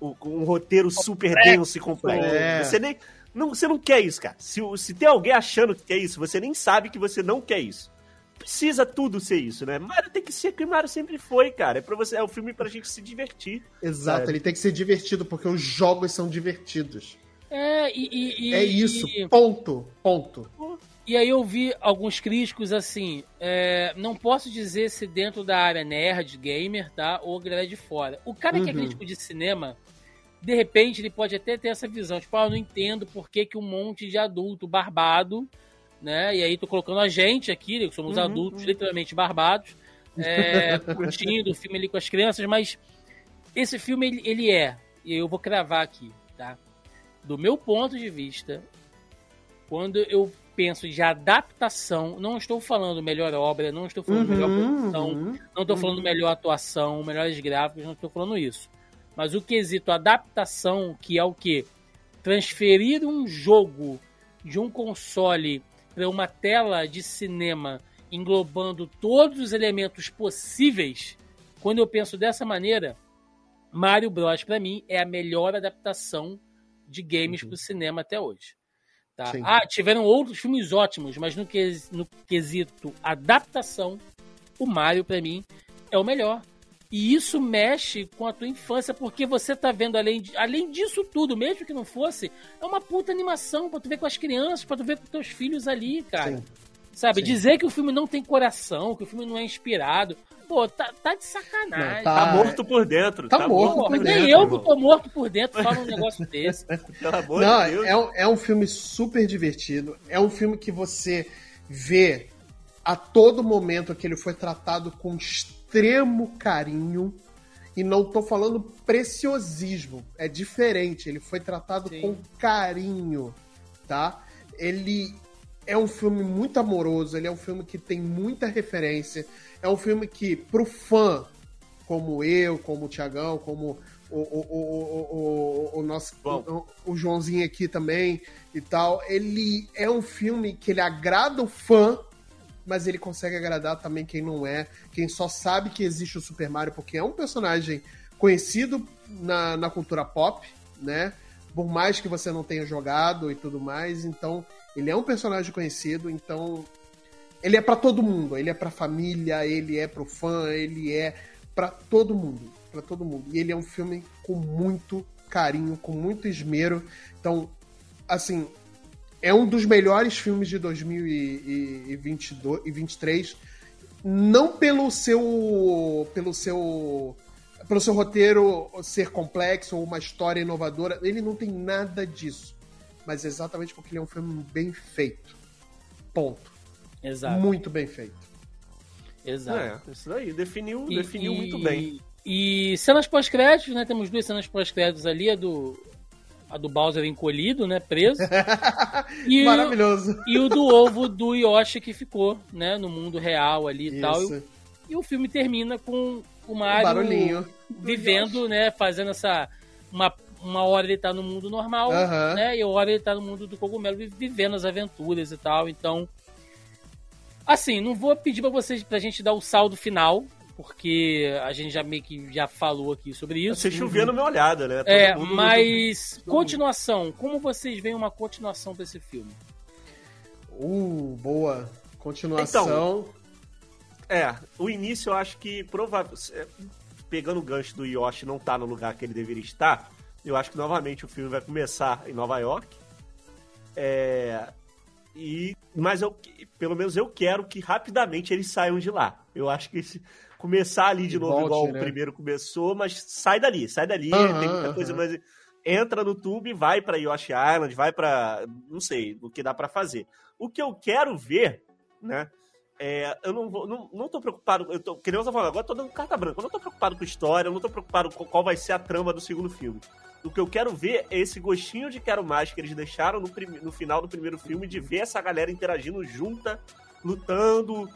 um- 0.00 0.44
roteiro 0.44 0.90
super 0.90 1.32
denso 1.44 1.76
e 1.78 1.80
complexo. 1.80 2.24
É. 2.34 2.64
Você 2.64 2.78
nem. 2.78 2.96
Não, 3.34 3.50
você 3.54 3.68
não 3.68 3.78
quer 3.78 4.00
isso, 4.00 4.20
cara. 4.20 4.34
Se, 4.38 4.60
se 4.76 4.94
tem 4.94 5.06
alguém 5.06 5.32
achando 5.32 5.74
que 5.74 5.84
quer 5.84 5.96
isso, 5.98 6.18
você 6.18 6.40
nem 6.40 6.54
sabe 6.54 6.88
que 6.90 6.98
você 6.98 7.22
não 7.22 7.40
quer 7.40 7.60
isso. 7.60 7.90
Precisa 8.38 8.86
tudo 8.86 9.20
ser 9.20 9.36
isso, 9.36 9.66
né? 9.66 9.78
Mario 9.78 10.10
tem 10.10 10.22
que 10.22 10.32
ser 10.32 10.48
o 10.48 10.52
que 10.52 10.64
Mario 10.64 10.88
sempre 10.88 11.18
foi, 11.18 11.50
cara. 11.50 11.78
É, 11.78 11.82
pra 11.82 11.96
você, 11.96 12.16
é 12.16 12.22
um 12.24 12.28
filme 12.28 12.52
pra 12.54 12.68
gente 12.68 12.88
se 12.88 13.02
divertir. 13.02 13.62
Exato, 13.82 14.20
Sabe? 14.20 14.32
ele 14.32 14.40
tem 14.40 14.52
que 14.52 14.58
ser 14.58 14.72
divertido, 14.72 15.24
porque 15.24 15.48
os 15.48 15.60
jogos 15.60 16.12
são 16.12 16.28
divertidos. 16.28 17.18
É, 17.50 17.90
e, 17.96 18.08
e- 18.12 18.50
e- 18.50 18.54
é 18.54 18.62
isso, 18.64 19.06
E, 19.08 19.26
ponto, 19.26 19.86
ponto. 20.02 20.50
e 21.06 21.16
aí 21.16 21.28
eu 21.30 21.42
vi 21.42 21.74
alguns 21.80 22.20
críticos 22.20 22.72
assim. 22.72 23.24
é, 23.40 23.92
não 23.96 24.14
posso 24.14 24.50
dizer 24.50 24.90
se 24.90 25.06
dentro 25.06 25.42
da 25.42 25.56
área 25.58 25.82
nerd, 25.84 26.36
gamer, 26.38 26.90
tá? 26.92 27.20
Ou 27.22 27.40
galera 27.40 27.66
de 27.66 27.76
fora. 27.76 28.20
O 28.24 28.34
cara 28.34 28.60
que 28.60 28.68
é 28.68 28.72
Uhum. 28.72 28.78
crítico 28.80 29.04
de 29.04 29.16
cinema, 29.16 29.76
de 30.42 30.54
repente, 30.54 31.00
ele 31.00 31.10
pode 31.10 31.34
até 31.34 31.56
ter 31.56 31.68
essa 31.68 31.88
visão. 31.88 32.20
Tipo, 32.20 32.36
ah, 32.36 32.44
eu 32.44 32.50
não 32.50 32.56
entendo 32.56 33.06
por 33.06 33.28
que, 33.30 33.44
que 33.46 33.56
um 33.58 33.62
monte 33.62 34.08
de 34.08 34.18
adulto 34.18 34.68
barbado, 34.68 35.48
né? 36.00 36.36
E 36.36 36.42
aí 36.42 36.56
tô 36.56 36.66
colocando 36.66 37.00
a 37.00 37.08
gente 37.08 37.50
aqui, 37.50 37.78
né, 37.78 37.88
que 37.88 37.94
somos 37.94 38.16
Uhum, 38.16 38.22
adultos 38.22 38.62
uhum. 38.62 38.68
literalmente 38.68 39.14
barbados, 39.14 39.76
é, 40.16 40.78
curtindo 40.94 41.50
o 41.50 41.54
filme 41.54 41.78
ali 41.78 41.88
com 41.88 41.96
as 41.96 42.08
crianças, 42.08 42.44
mas 42.46 42.78
esse 43.54 43.78
filme 43.78 44.06
ele, 44.06 44.22
ele 44.24 44.50
é, 44.50 44.76
e 45.04 45.14
eu 45.14 45.28
vou 45.28 45.38
cravar 45.38 45.82
aqui, 45.82 46.12
tá? 46.36 46.56
Do 47.24 47.36
meu 47.36 47.56
ponto 47.56 47.98
de 47.98 48.08
vista, 48.08 48.62
quando 49.68 49.98
eu 49.98 50.32
penso 50.56 50.88
de 50.88 51.00
adaptação, 51.00 52.18
não 52.18 52.36
estou 52.36 52.60
falando 52.60 53.02
melhor 53.02 53.32
obra, 53.34 53.70
não 53.70 53.86
estou 53.86 54.02
falando 54.02 54.28
melhor 54.28 54.48
produção, 54.48 55.08
uhum. 55.10 55.38
não 55.54 55.62
estou 55.62 55.76
falando 55.76 56.02
melhor 56.02 56.32
atuação, 56.32 57.04
melhores 57.04 57.38
gráficos, 57.38 57.84
não 57.84 57.92
estou 57.92 58.10
falando 58.10 58.36
isso. 58.36 58.68
Mas 59.14 59.34
o 59.34 59.42
quesito 59.42 59.92
adaptação, 59.92 60.96
que 61.00 61.18
é 61.18 61.24
o 61.24 61.34
que? 61.34 61.64
Transferir 62.22 63.06
um 63.06 63.26
jogo 63.26 64.00
de 64.44 64.58
um 64.58 64.70
console 64.70 65.62
para 65.98 66.08
uma 66.08 66.28
tela 66.28 66.86
de 66.86 67.02
cinema 67.02 67.80
englobando 68.10 68.86
todos 68.86 69.40
os 69.40 69.52
elementos 69.52 70.08
possíveis, 70.08 71.18
quando 71.60 71.80
eu 71.80 71.88
penso 71.88 72.16
dessa 72.16 72.44
maneira, 72.44 72.96
Mario 73.72 74.08
Bros 74.08 74.44
para 74.44 74.60
mim 74.60 74.84
é 74.88 75.00
a 75.00 75.04
melhor 75.04 75.56
adaptação 75.56 76.38
de 76.86 77.02
games 77.02 77.42
Uhum. 77.42 77.48
para 77.48 77.54
o 77.54 77.58
cinema 77.58 78.00
até 78.02 78.20
hoje. 78.20 78.56
Tá? 79.16 79.32
Ah, 79.42 79.66
tiveram 79.66 80.04
outros 80.04 80.38
filmes 80.38 80.72
ótimos, 80.72 81.16
mas 81.16 81.34
no, 81.34 81.44
que, 81.44 81.76
no 81.90 82.06
quesito 82.28 82.94
adaptação, 83.02 83.98
o 84.56 84.66
Mario 84.66 85.04
para 85.04 85.20
mim 85.20 85.44
é 85.90 85.98
o 85.98 86.04
melhor. 86.04 86.40
E 86.90 87.12
isso 87.14 87.38
mexe 87.40 88.08
com 88.16 88.26
a 88.26 88.32
tua 88.32 88.48
infância, 88.48 88.94
porque 88.94 89.26
você 89.26 89.54
tá 89.54 89.70
vendo 89.72 89.96
além, 89.98 90.22
de- 90.22 90.34
além 90.36 90.70
disso 90.70 91.04
tudo, 91.04 91.36
mesmo 91.36 91.66
que 91.66 91.74
não 91.74 91.84
fosse, 91.84 92.32
é 92.60 92.64
uma 92.64 92.80
puta 92.80 93.12
animação 93.12 93.68
pra 93.68 93.78
tu 93.78 93.88
ver 93.90 93.98
com 93.98 94.06
as 94.06 94.16
crianças, 94.16 94.64
pra 94.64 94.76
tu 94.76 94.84
ver 94.84 94.96
com 94.98 95.04
teus 95.04 95.26
filhos 95.26 95.68
ali, 95.68 96.02
cara. 96.02 96.38
Sim. 96.38 96.44
Sabe? 96.94 97.20
Sim. 97.20 97.26
Dizer 97.26 97.58
que 97.58 97.66
o 97.66 97.70
filme 97.70 97.92
não 97.92 98.06
tem 98.06 98.24
coração, 98.24 98.96
que 98.96 99.02
o 99.04 99.06
filme 99.06 99.24
não 99.26 99.36
é 99.38 99.42
inspirado, 99.44 100.16
pô, 100.48 100.66
tá, 100.66 100.90
tá 101.02 101.14
de 101.14 101.24
sacanagem. 101.24 101.96
Não, 101.96 102.02
Tá 102.04 102.22
Ah, 102.30 102.34
morto 102.34 102.64
por 102.64 102.84
dentro. 102.86 103.28
tá 103.28 103.46
morto 103.46 103.74
Pô, 103.76 103.82
por 103.84 103.90
nem 103.92 104.02
dentro, 104.02 104.22
eu 104.30 104.40
irmão. 104.40 104.58
que 104.58 104.64
tô 104.64 104.76
morto 104.76 105.10
por 105.10 105.28
dentro 105.30 105.62
falo 105.62 105.82
um 105.82 105.84
negócio 105.84 106.26
desse. 106.26 106.64
Pelo 106.66 107.16
amor 107.16 107.40
Não, 107.42 107.64
de 107.64 107.70
Deus. 107.70 107.86
é, 107.86 107.96
um- 107.96 108.10
é 108.14 108.26
um 108.28 108.36
filme 108.36 108.66
super 108.66 109.26
divertido. 109.26 109.96
É 110.08 110.18
um 110.18 110.30
filme 110.30 110.56
que 110.56 110.72
você 110.72 111.30
vê 111.68 112.28
a 112.84 112.96
todo 112.96 113.44
momento 113.44 113.94
que 113.94 114.06
ele 114.06 114.16
foi 114.16 114.32
tratado 114.34 114.90
com 114.90 115.18
extremo 115.68 116.32
carinho. 116.38 117.14
E 117.76 117.84
não 117.84 118.04
tô 118.04 118.22
falando 118.22 118.60
preciosismo. 118.84 120.04
É 120.16 120.26
diferente. 120.26 121.08
Ele 121.08 121.20
foi 121.20 121.38
tratado 121.38 121.88
Sim. 121.90 122.00
com 122.00 122.16
carinho, 122.36 123.32
tá? 123.86 124.24
Ele 124.58 125.14
é 125.64 125.78
um 125.78 125.86
filme 125.86 126.24
muito 126.24 126.58
amoroso. 126.58 127.16
Ele 127.16 127.28
é 127.28 127.30
um 127.30 127.36
filme 127.36 127.62
que 127.62 127.78
tem 127.78 128.00
muita 128.00 128.46
referência. 128.48 129.24
É 129.62 129.68
um 129.68 129.76
filme 129.76 130.08
que, 130.08 130.34
pro 130.34 130.64
fã, 130.64 131.24
como 131.86 132.24
eu, 132.24 132.58
como 132.58 132.86
o 132.86 132.88
Tiagão, 132.88 133.38
como 133.38 133.78
o, 134.10 134.18
o, 134.18 135.70
o, 135.70 135.78
o, 135.78 135.82
nosso 135.82 136.16
o 136.84 136.96
Joãozinho 136.96 137.44
aqui 137.44 137.68
também 137.68 138.22
e 138.54 138.60
tal, 138.60 139.00
ele 139.06 139.68
é 139.74 139.88
um 139.88 140.02
filme 140.02 140.54
que 140.54 140.72
ele 140.72 140.80
agrada 140.80 141.42
o 141.42 141.46
fã, 141.46 141.98
mas 142.68 142.86
ele 142.86 142.98
consegue 142.98 143.34
agradar 143.34 143.80
também 143.80 144.04
quem 144.04 144.20
não 144.20 144.46
é, 144.46 144.66
quem 144.92 145.08
só 145.08 145.26
sabe 145.26 145.70
que 145.70 145.82
existe 145.82 146.18
o 146.18 146.20
Super 146.20 146.50
Mario, 146.50 146.74
porque 146.74 146.98
é 146.98 147.02
um 147.02 147.12
personagem 147.12 147.82
conhecido 148.18 148.86
na, 149.08 149.56
na 149.56 149.70
cultura 149.70 150.04
pop, 150.04 150.46
né? 150.80 151.14
Por 151.54 151.66
mais 151.66 151.98
que 151.98 152.08
você 152.08 152.30
não 152.30 152.44
tenha 152.44 152.66
jogado 152.66 153.32
e 153.32 153.34
tudo 153.34 153.58
mais, 153.58 154.04
então 154.04 154.44
ele 154.76 154.90
é 154.90 154.94
um 154.94 155.02
personagem 155.02 155.50
conhecido, 155.50 156.10
então 156.10 156.62
ele 157.42 157.56
é 157.56 157.60
pra 157.62 157.74
todo 157.74 158.02
mundo, 158.02 158.36
ele 158.36 158.50
é 158.50 158.54
pra 158.54 158.70
família, 158.70 159.46
ele 159.46 159.78
é 159.78 159.88
pro 159.88 160.04
fã, 160.04 160.50
ele 160.50 160.92
é 160.92 161.14
pra 161.54 161.68
todo 161.68 162.14
mundo, 162.14 162.52
para 162.70 162.82
todo 162.82 163.04
mundo. 163.04 163.24
E 163.32 163.38
ele 163.38 163.50
é 163.50 163.56
um 163.56 163.62
filme 163.62 164.04
com 164.22 164.34
muito 164.34 165.06
carinho, 165.30 165.76
com 165.78 165.92
muito 165.92 166.28
esmero. 166.28 166.84
Então, 167.18 167.48
assim, 168.06 168.46
é 169.20 169.32
um 169.34 169.46
dos 169.46 169.64
melhores 169.64 170.16
filmes 170.18 170.48
de 170.48 170.58
2022 170.58 172.60
e 172.64 172.70
23, 172.70 173.36
não 174.04 174.56
pelo 174.56 174.90
seu 174.90 176.08
pelo 176.14 176.32
seu 176.34 177.16
pelo 177.68 177.80
seu 177.80 177.94
roteiro 177.94 178.70
ser 178.82 179.10
complexo 179.10 179.76
ou 179.76 179.84
uma 179.84 179.98
história 179.98 180.40
inovadora, 180.40 180.98
ele 181.02 181.20
não 181.20 181.34
tem 181.34 181.50
nada 181.50 182.06
disso. 182.06 182.56
Mas 183.04 183.24
exatamente 183.24 183.74
porque 183.74 183.90
ele 183.90 183.98
é 183.98 184.02
um 184.02 184.06
filme 184.06 184.44
bem 184.52 184.72
feito. 184.72 185.36
Ponto. 186.14 186.50
Exato, 187.02 187.40
Muito 187.40 187.68
bem 187.70 187.86
feito. 187.86 188.14
exato. 189.24 189.88
É, 189.88 189.92
isso 189.92 190.08
daí. 190.08 190.32
Definiu, 190.32 190.86
E- 190.90 190.96
definiu 190.96 191.32
e- 191.32 191.36
muito 191.36 191.58
bem. 191.58 192.00
E 192.24 192.76
cenas 192.78 193.06
pós-créditos, 193.06 193.74
né? 193.74 193.84
Temos 193.84 194.10
duas 194.10 194.24
cenas 194.26 194.46
pós-créditos 194.46 195.06
ali, 195.06 195.30
a 195.30 195.36
do, 195.36 195.78
a 196.50 196.56
do 196.56 196.68
Bowser 196.68 197.04
encolhido, 197.04 197.66
né? 197.66 197.78
Preso. 197.80 198.22
E, 199.26 199.44
Maravilhoso. 199.44 200.18
e 200.26 200.38
o 200.38 200.48
do 200.48 200.64
ovo 200.66 201.08
do 201.08 201.34
Yoshi 201.34 201.80
que 201.80 201.92
ficou, 201.92 202.38
né? 202.52 202.76
No 202.78 202.88
mundo 202.88 203.18
real 203.18 203.66
ali 203.68 203.88
e 203.88 204.00
tal. 204.00 204.22
Isso. 204.22 204.42
E 204.88 204.96
o 204.96 205.02
filme 205.02 205.28
termina 205.28 205.78
com 205.78 206.22
o 206.46 206.52
O 206.52 206.54
Mario 206.54 206.84
barulhinho. 206.84 207.42
do 207.68 207.80
vivendo, 207.84 208.48
né? 208.48 208.70
Fazendo 208.70 209.10
essa. 209.10 209.48
Uma, 209.92 210.12
uma 210.40 210.62
hora 210.64 210.86
ele 210.86 210.96
tá 210.98 211.12
no 211.12 211.22
mundo 211.22 211.48
normal, 211.50 211.90
né? 212.34 212.56
E 212.56 212.64
outra 212.64 212.80
hora 212.80 212.90
ele 212.92 213.00
tá 213.02 213.14
no 213.14 213.20
mundo 213.22 213.46
do 213.46 213.56
cogumelo, 213.56 213.96
vi- 213.96 214.06
vivendo 214.08 214.54
as 214.56 214.64
aventuras 214.64 215.30
e 215.32 215.36
tal. 215.36 215.68
Então. 215.68 216.08
Assim, 217.46 217.80
não 217.80 217.94
vou 217.94 218.14
pedir 218.14 218.42
pra 218.42 218.50
vocês 218.50 218.82
pra 218.82 218.98
gente 218.98 219.22
dar 219.22 219.32
o 219.32 219.40
saldo 219.40 219.74
final, 219.76 220.24
porque 220.58 221.32
a 221.44 221.52
gente 221.52 221.70
já 221.70 221.84
meio 221.84 222.02
que 222.02 222.32
já 222.32 222.48
falou 222.48 222.92
aqui 222.92 223.14
sobre 223.14 223.38
isso. 223.46 223.60
Você 223.60 223.70
chovendo 223.70 224.12
minha 224.12 224.24
olhada, 224.24 224.66
né? 224.66 224.78
Todo 224.78 224.88
É, 224.88 225.14
mundo- 225.14 225.32
mas 225.36 226.20
continuação, 226.26 227.12
como 227.12 227.38
vocês 227.38 227.78
veem 227.80 227.94
uma 227.94 228.10
continuação 228.10 228.74
pra 228.74 228.82
esse 228.82 228.98
filme? 228.98 229.30
Uh, 230.50 231.16
boa. 231.22 231.70
Continuação. 232.00 233.04
É, 234.08 234.34
o 234.58 234.68
início 234.68 235.10
eu 235.10 235.14
acho 235.14 235.38
que 235.38 235.62
provavelmente. 235.62 236.32
Pegando 237.08 237.38
o 237.38 237.42
gancho 237.42 237.76
do 237.76 237.86
Yoshi 237.86 238.26
não 238.26 238.38
tá 238.38 238.58
no 238.58 238.66
lugar 238.66 238.94
que 238.94 239.04
ele 239.04 239.14
deveria 239.14 239.42
estar, 239.42 239.90
eu 240.24 240.36
acho 240.36 240.50
que 240.50 240.56
novamente 240.58 241.04
o 241.04 241.08
filme 241.08 241.30
vai 241.30 241.40
começar 241.40 242.02
em 242.06 242.12
Nova 242.12 242.36
York. 242.40 242.66
É, 243.76 244.48
e 245.14 245.56
mas 245.74 246.02
eu, 246.02 246.14
pelo 246.58 246.74
menos 246.74 246.96
eu 246.96 247.08
quero 247.08 247.44
que 247.44 247.60
rapidamente 247.60 248.34
eles 248.34 248.50
saiam 248.50 248.78
de 248.80 248.90
lá. 248.90 249.24
Eu 249.34 249.48
acho 249.48 249.70
que 249.70 249.82
se 249.82 250.02
começar 250.38 250.86
ali 250.86 251.06
de 251.06 251.18
novo 251.18 251.32
Volte, 251.32 251.46
igual 251.46 251.72
né? 251.72 251.80
o 251.80 251.82
primeiro 251.82 252.12
começou, 252.12 252.74
mas 252.74 253.02
sai 253.02 253.40
dali, 253.40 253.68
sai 253.68 253.86
dali, 253.86 254.10
tem 254.10 254.48
muita 254.48 254.72
coisa 254.72 254.92
aham. 254.92 254.96
mais 254.98 255.20
entra 255.64 256.02
no 256.02 256.14
tube, 256.14 256.54
vai 256.54 256.80
pra 256.80 256.96
Yoshi 256.96 257.32
Island, 257.32 257.74
vai 257.74 257.92
pra. 257.92 258.44
não 258.70 258.80
sei, 258.80 259.18
o 259.20 259.28
que 259.28 259.42
dá 259.42 259.52
pra 259.52 259.68
fazer. 259.68 260.06
O 260.38 260.48
que 260.48 260.62
eu 260.62 260.74
quero 260.74 261.16
ver, 261.18 261.62
né? 262.00 262.30
É, 262.80 263.18
eu 263.24 263.32
não 263.32 263.50
vou, 263.50 263.66
não, 263.66 263.90
não 263.92 264.08
tô 264.08 264.20
preocupado, 264.20 264.72
eu 264.72 264.78
tô, 264.78 264.96
que 264.96 265.10
nem 265.10 265.18
eu 265.18 265.24
tô 265.24 265.32
falando, 265.32 265.48
agora 265.48 265.64
eu 265.64 265.66
tô 265.66 265.74
dando 265.74 265.90
carta 265.90 266.16
branca, 266.16 266.38
eu 266.38 266.44
não 266.44 266.50
tô 266.50 266.60
preocupado 266.60 266.96
com 266.96 267.02
história, 267.02 267.48
eu 267.48 267.52
não 267.52 267.60
tô 267.60 267.68
preocupado 267.68 268.08
com 268.10 268.24
qual 268.24 268.44
vai 268.44 268.56
ser 268.56 268.72
a 268.72 268.78
trama 268.78 269.12
do 269.12 269.20
segundo 269.20 269.50
filme. 269.50 269.80
O 270.22 270.30
que 270.30 270.38
eu 270.38 270.46
quero 270.46 270.72
ver 270.74 271.04
é 271.10 271.18
esse 271.18 271.40
gostinho 271.40 271.90
de 271.90 271.98
quero 272.00 272.22
mais 272.22 272.52
que 272.52 272.60
eles 272.60 272.74
deixaram 272.74 273.20
no, 273.20 273.28
no 273.62 273.72
final 273.72 274.00
do 274.00 274.08
primeiro 274.08 274.38
filme, 274.38 274.66
de 274.66 274.78
ver 274.78 274.98
essa 274.98 275.20
galera 275.20 275.50
interagindo 275.50 276.04
junta, 276.04 276.60
lutando, 277.04 277.88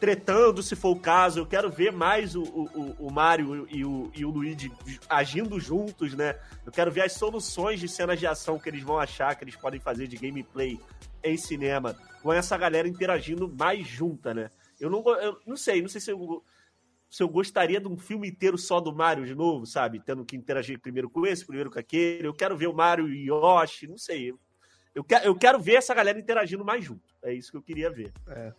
tretando, 0.00 0.62
se 0.62 0.76
for 0.76 0.90
o 0.90 1.00
caso. 1.00 1.40
Eu 1.40 1.46
quero 1.46 1.70
ver 1.70 1.90
mais 1.92 2.34
o, 2.34 2.42
o, 2.42 2.96
o- 3.06 3.10
Mario 3.12 3.66
e 3.70 3.84
o, 3.84 4.10
e 4.14 4.24
o 4.24 4.30
Luigi 4.30 4.70
agindo 5.08 5.58
juntos, 5.58 6.14
né? 6.14 6.38
Eu 6.64 6.72
quero 6.72 6.90
ver 6.90 7.02
as 7.02 7.12
soluções 7.12 7.80
de 7.80 7.88
cenas 7.88 8.18
de 8.18 8.26
ação 8.26 8.58
que 8.58 8.68
eles 8.68 8.82
vão 8.82 8.98
achar 8.98 9.34
que 9.34 9.44
eles 9.44 9.56
podem 9.56 9.80
fazer 9.80 10.06
de 10.06 10.16
gameplay 10.16 10.78
em 11.24 11.36
cinema 11.36 11.96
com 12.22 12.32
essa 12.32 12.56
galera 12.56 12.86
interagindo 12.86 13.48
mais 13.48 13.86
junta, 13.86 14.34
né? 14.34 14.50
Eu 14.78 14.90
não, 14.90 15.02
eu 15.20 15.40
não 15.46 15.56
sei, 15.56 15.80
não 15.80 15.88
sei 15.88 16.00
se 16.00 16.10
eu, 16.10 16.44
se 17.08 17.22
eu 17.22 17.28
gostaria 17.28 17.80
de 17.80 17.88
um 17.88 17.96
filme 17.96 18.28
inteiro 18.28 18.58
só 18.58 18.80
do 18.80 18.94
Mario 18.94 19.24
de 19.24 19.34
novo, 19.34 19.64
sabe? 19.64 20.00
Tendo 20.04 20.24
que 20.24 20.36
interagir 20.36 20.78
primeiro 20.78 21.08
com 21.08 21.26
esse, 21.26 21.44
primeiro 21.46 21.70
com 21.70 21.78
aquele. 21.78 22.26
Eu 22.28 22.34
quero 22.34 22.56
ver 22.56 22.66
o 22.66 22.74
Mario 22.74 23.08
e 23.08 23.28
Yoshi, 23.30 23.86
não 23.86 23.96
sei. 23.96 24.34
Eu, 24.94 25.04
eu 25.24 25.34
quero 25.34 25.58
ver 25.58 25.74
essa 25.76 25.94
galera 25.94 26.18
interagindo 26.18 26.64
mais 26.64 26.84
junto. 26.84 27.02
É 27.22 27.32
isso 27.32 27.50
que 27.50 27.56
eu 27.56 27.62
queria 27.62 27.90
ver. 27.90 28.12
É, 28.28 28.52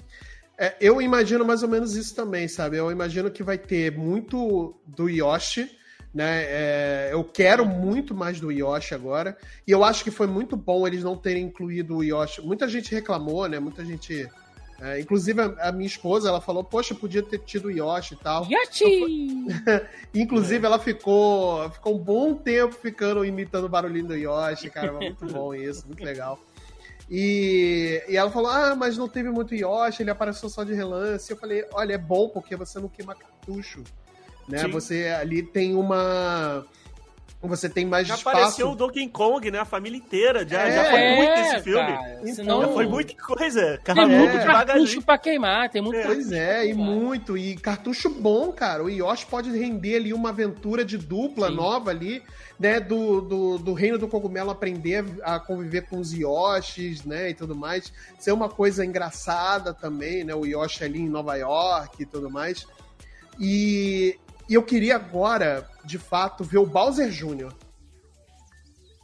eu 0.80 1.02
imagino 1.02 1.46
mais 1.46 1.62
ou 1.62 1.70
menos 1.70 1.96
isso 1.96 2.16
também, 2.16 2.48
sabe? 2.48 2.78
Eu 2.78 2.92
imagino 2.92 3.30
que 3.30 3.44
vai 3.44 3.58
ter 3.58 3.96
muito 3.96 4.76
do 4.88 5.08
Yoshi, 5.08 5.70
né? 6.14 6.46
É, 6.48 7.10
eu 7.12 7.24
quero 7.24 7.64
muito 7.64 8.16
mais 8.16 8.40
do 8.40 8.52
Yoshi 8.52 8.96
agora. 8.96 9.38
E 9.68 9.72
eu 9.72 9.84
acho 9.84 10.04
que 10.04 10.10
foi 10.10 10.26
muito 10.26 10.58
bom 10.58 10.88
eles 10.88 11.04
não 11.04 11.16
terem 11.16 11.44
incluído 11.44 11.98
o 11.98 12.04
Yoshi. 12.04 12.42
Muita 12.42 12.68
gente 12.68 12.94
reclamou, 12.94 13.48
né? 13.48 13.60
Muita 13.60 13.86
gente. 13.86 14.28
é, 14.82 15.00
inclusive 15.00 15.40
a, 15.40 15.70
a 15.70 15.72
minha 15.72 15.86
esposa, 15.86 16.30
ela 16.30 16.42
falou, 16.42 16.64
poxa, 16.64 16.96
podia 16.96 17.22
ter 17.22 17.38
tido 17.40 17.66
o 17.66 17.72
Yoshi 17.72 18.16
e 18.16 18.18
tal. 18.18 18.48
Yachi! 18.50 19.46
Inclusive, 20.12 20.66
ela 20.66 20.80
ficou, 20.80 21.70
ficou 21.70 21.96
um 21.96 22.00
bom 22.00 22.34
tempo 22.34 22.74
ficando 22.74 23.24
imitando 23.24 23.66
o 23.66 23.70
barulhinho 23.70 24.08
do 24.08 24.16
Yoshi, 24.16 24.72
cara. 24.72 24.94
Muito 24.94 25.24
bom 25.28 25.54
isso, 25.54 25.86
muito 25.86 26.04
legal. 26.04 26.40
E, 27.10 28.04
e 28.08 28.18
ela 28.18 28.30
falou: 28.30 28.50
Ah, 28.50 28.76
mas 28.76 28.98
não 28.98 29.08
teve 29.08 29.30
muito 29.30 29.56
Yoshi, 29.56 30.04
ele 30.04 30.12
apareceu 30.12 30.50
só 30.50 30.64
de 30.64 30.74
relance. 30.74 31.32
Eu 31.32 31.38
falei: 31.38 31.66
Olha, 31.74 31.94
é 31.94 31.98
bom 31.98 32.30
porque 32.30 32.56
você 32.56 32.80
não 32.80 32.90
queima 32.90 33.16
cartucho. 33.16 33.84
Né? 34.48 34.60
Sim. 34.60 34.72
Você 34.72 35.08
ali 35.08 35.44
tem 35.44 35.76
uma. 35.76 36.66
Você 37.40 37.70
tem 37.70 37.86
mais 37.86 38.08
Já 38.08 38.16
espaço. 38.16 38.36
apareceu 38.36 38.72
o 38.72 38.76
Donkey 38.76 39.08
Kong, 39.10 39.52
né? 39.52 39.60
A 39.60 39.66
família 39.66 39.96
inteira. 39.98 40.46
Já, 40.46 40.64
É, 40.64 40.72
já 40.72 40.86
foi 40.90 41.16
muito 41.16 41.40
esse 41.40 41.60
filme. 41.62 41.94
Cara, 41.94 42.20
Então, 42.24 42.36
senão 42.36 42.62
Já 42.62 42.68
foi 42.70 42.86
muita 42.88 43.14
coisa. 43.24 43.62
tem 43.62 43.96
Caramba, 43.96 44.08
muito 44.18 44.38
É. 44.38 44.44
cartucho 44.44 45.02
pra 45.04 45.18
queimar, 45.20 45.70
tem 45.70 45.82
muito 45.82 46.02
Pois 46.04 46.32
é, 46.32 46.66
e 46.68 46.74
muito. 46.74 47.38
E 47.38 47.56
cartucho 47.56 48.10
bom, 48.10 48.52
cara. 48.52 48.84
O 48.84 48.90
Yoshi 48.90 49.28
pode 49.28 49.52
render 49.56 49.98
ali 49.98 50.14
uma 50.14 50.30
aventura 50.30 50.84
de 50.84 50.98
dupla 50.98 51.50
Sim. 51.50 51.56
nova 51.56 51.92
ali, 51.92 52.24
né? 52.60 52.80
Do, 52.80 53.22
do, 53.22 53.58
do 53.60 53.74
reino 53.74 54.00
do 54.00 54.08
cogumelo 54.08 54.50
aprender 54.50 55.06
a 55.22 55.40
conviver 55.40 55.84
com 55.88 56.00
os 56.00 56.12
Yoshis, 56.12 57.06
né? 57.06 57.30
E 57.30 57.34
tudo 57.36 57.56
mais. 57.56 57.94
Ser 58.18 58.32
uma 58.32 58.50
coisa 58.50 58.84
engraçada 58.84 59.76
também, 59.76 60.24
né? 60.24 60.34
O 60.34 60.44
Yoshi 60.44 60.84
ali 60.84 61.00
em 61.02 61.08
Nova 61.10 61.36
York 61.36 62.02
e 62.02 62.06
tudo 62.06 62.32
mais. 62.32 62.66
E, 63.40 64.18
e 64.50 64.54
eu 64.56 64.64
queria 64.64 64.96
agora, 64.96 65.70
de 65.88 65.98
fato, 65.98 66.44
ver 66.44 66.58
o 66.60 66.66
Bowser 66.66 67.10
Jr. 67.10 67.52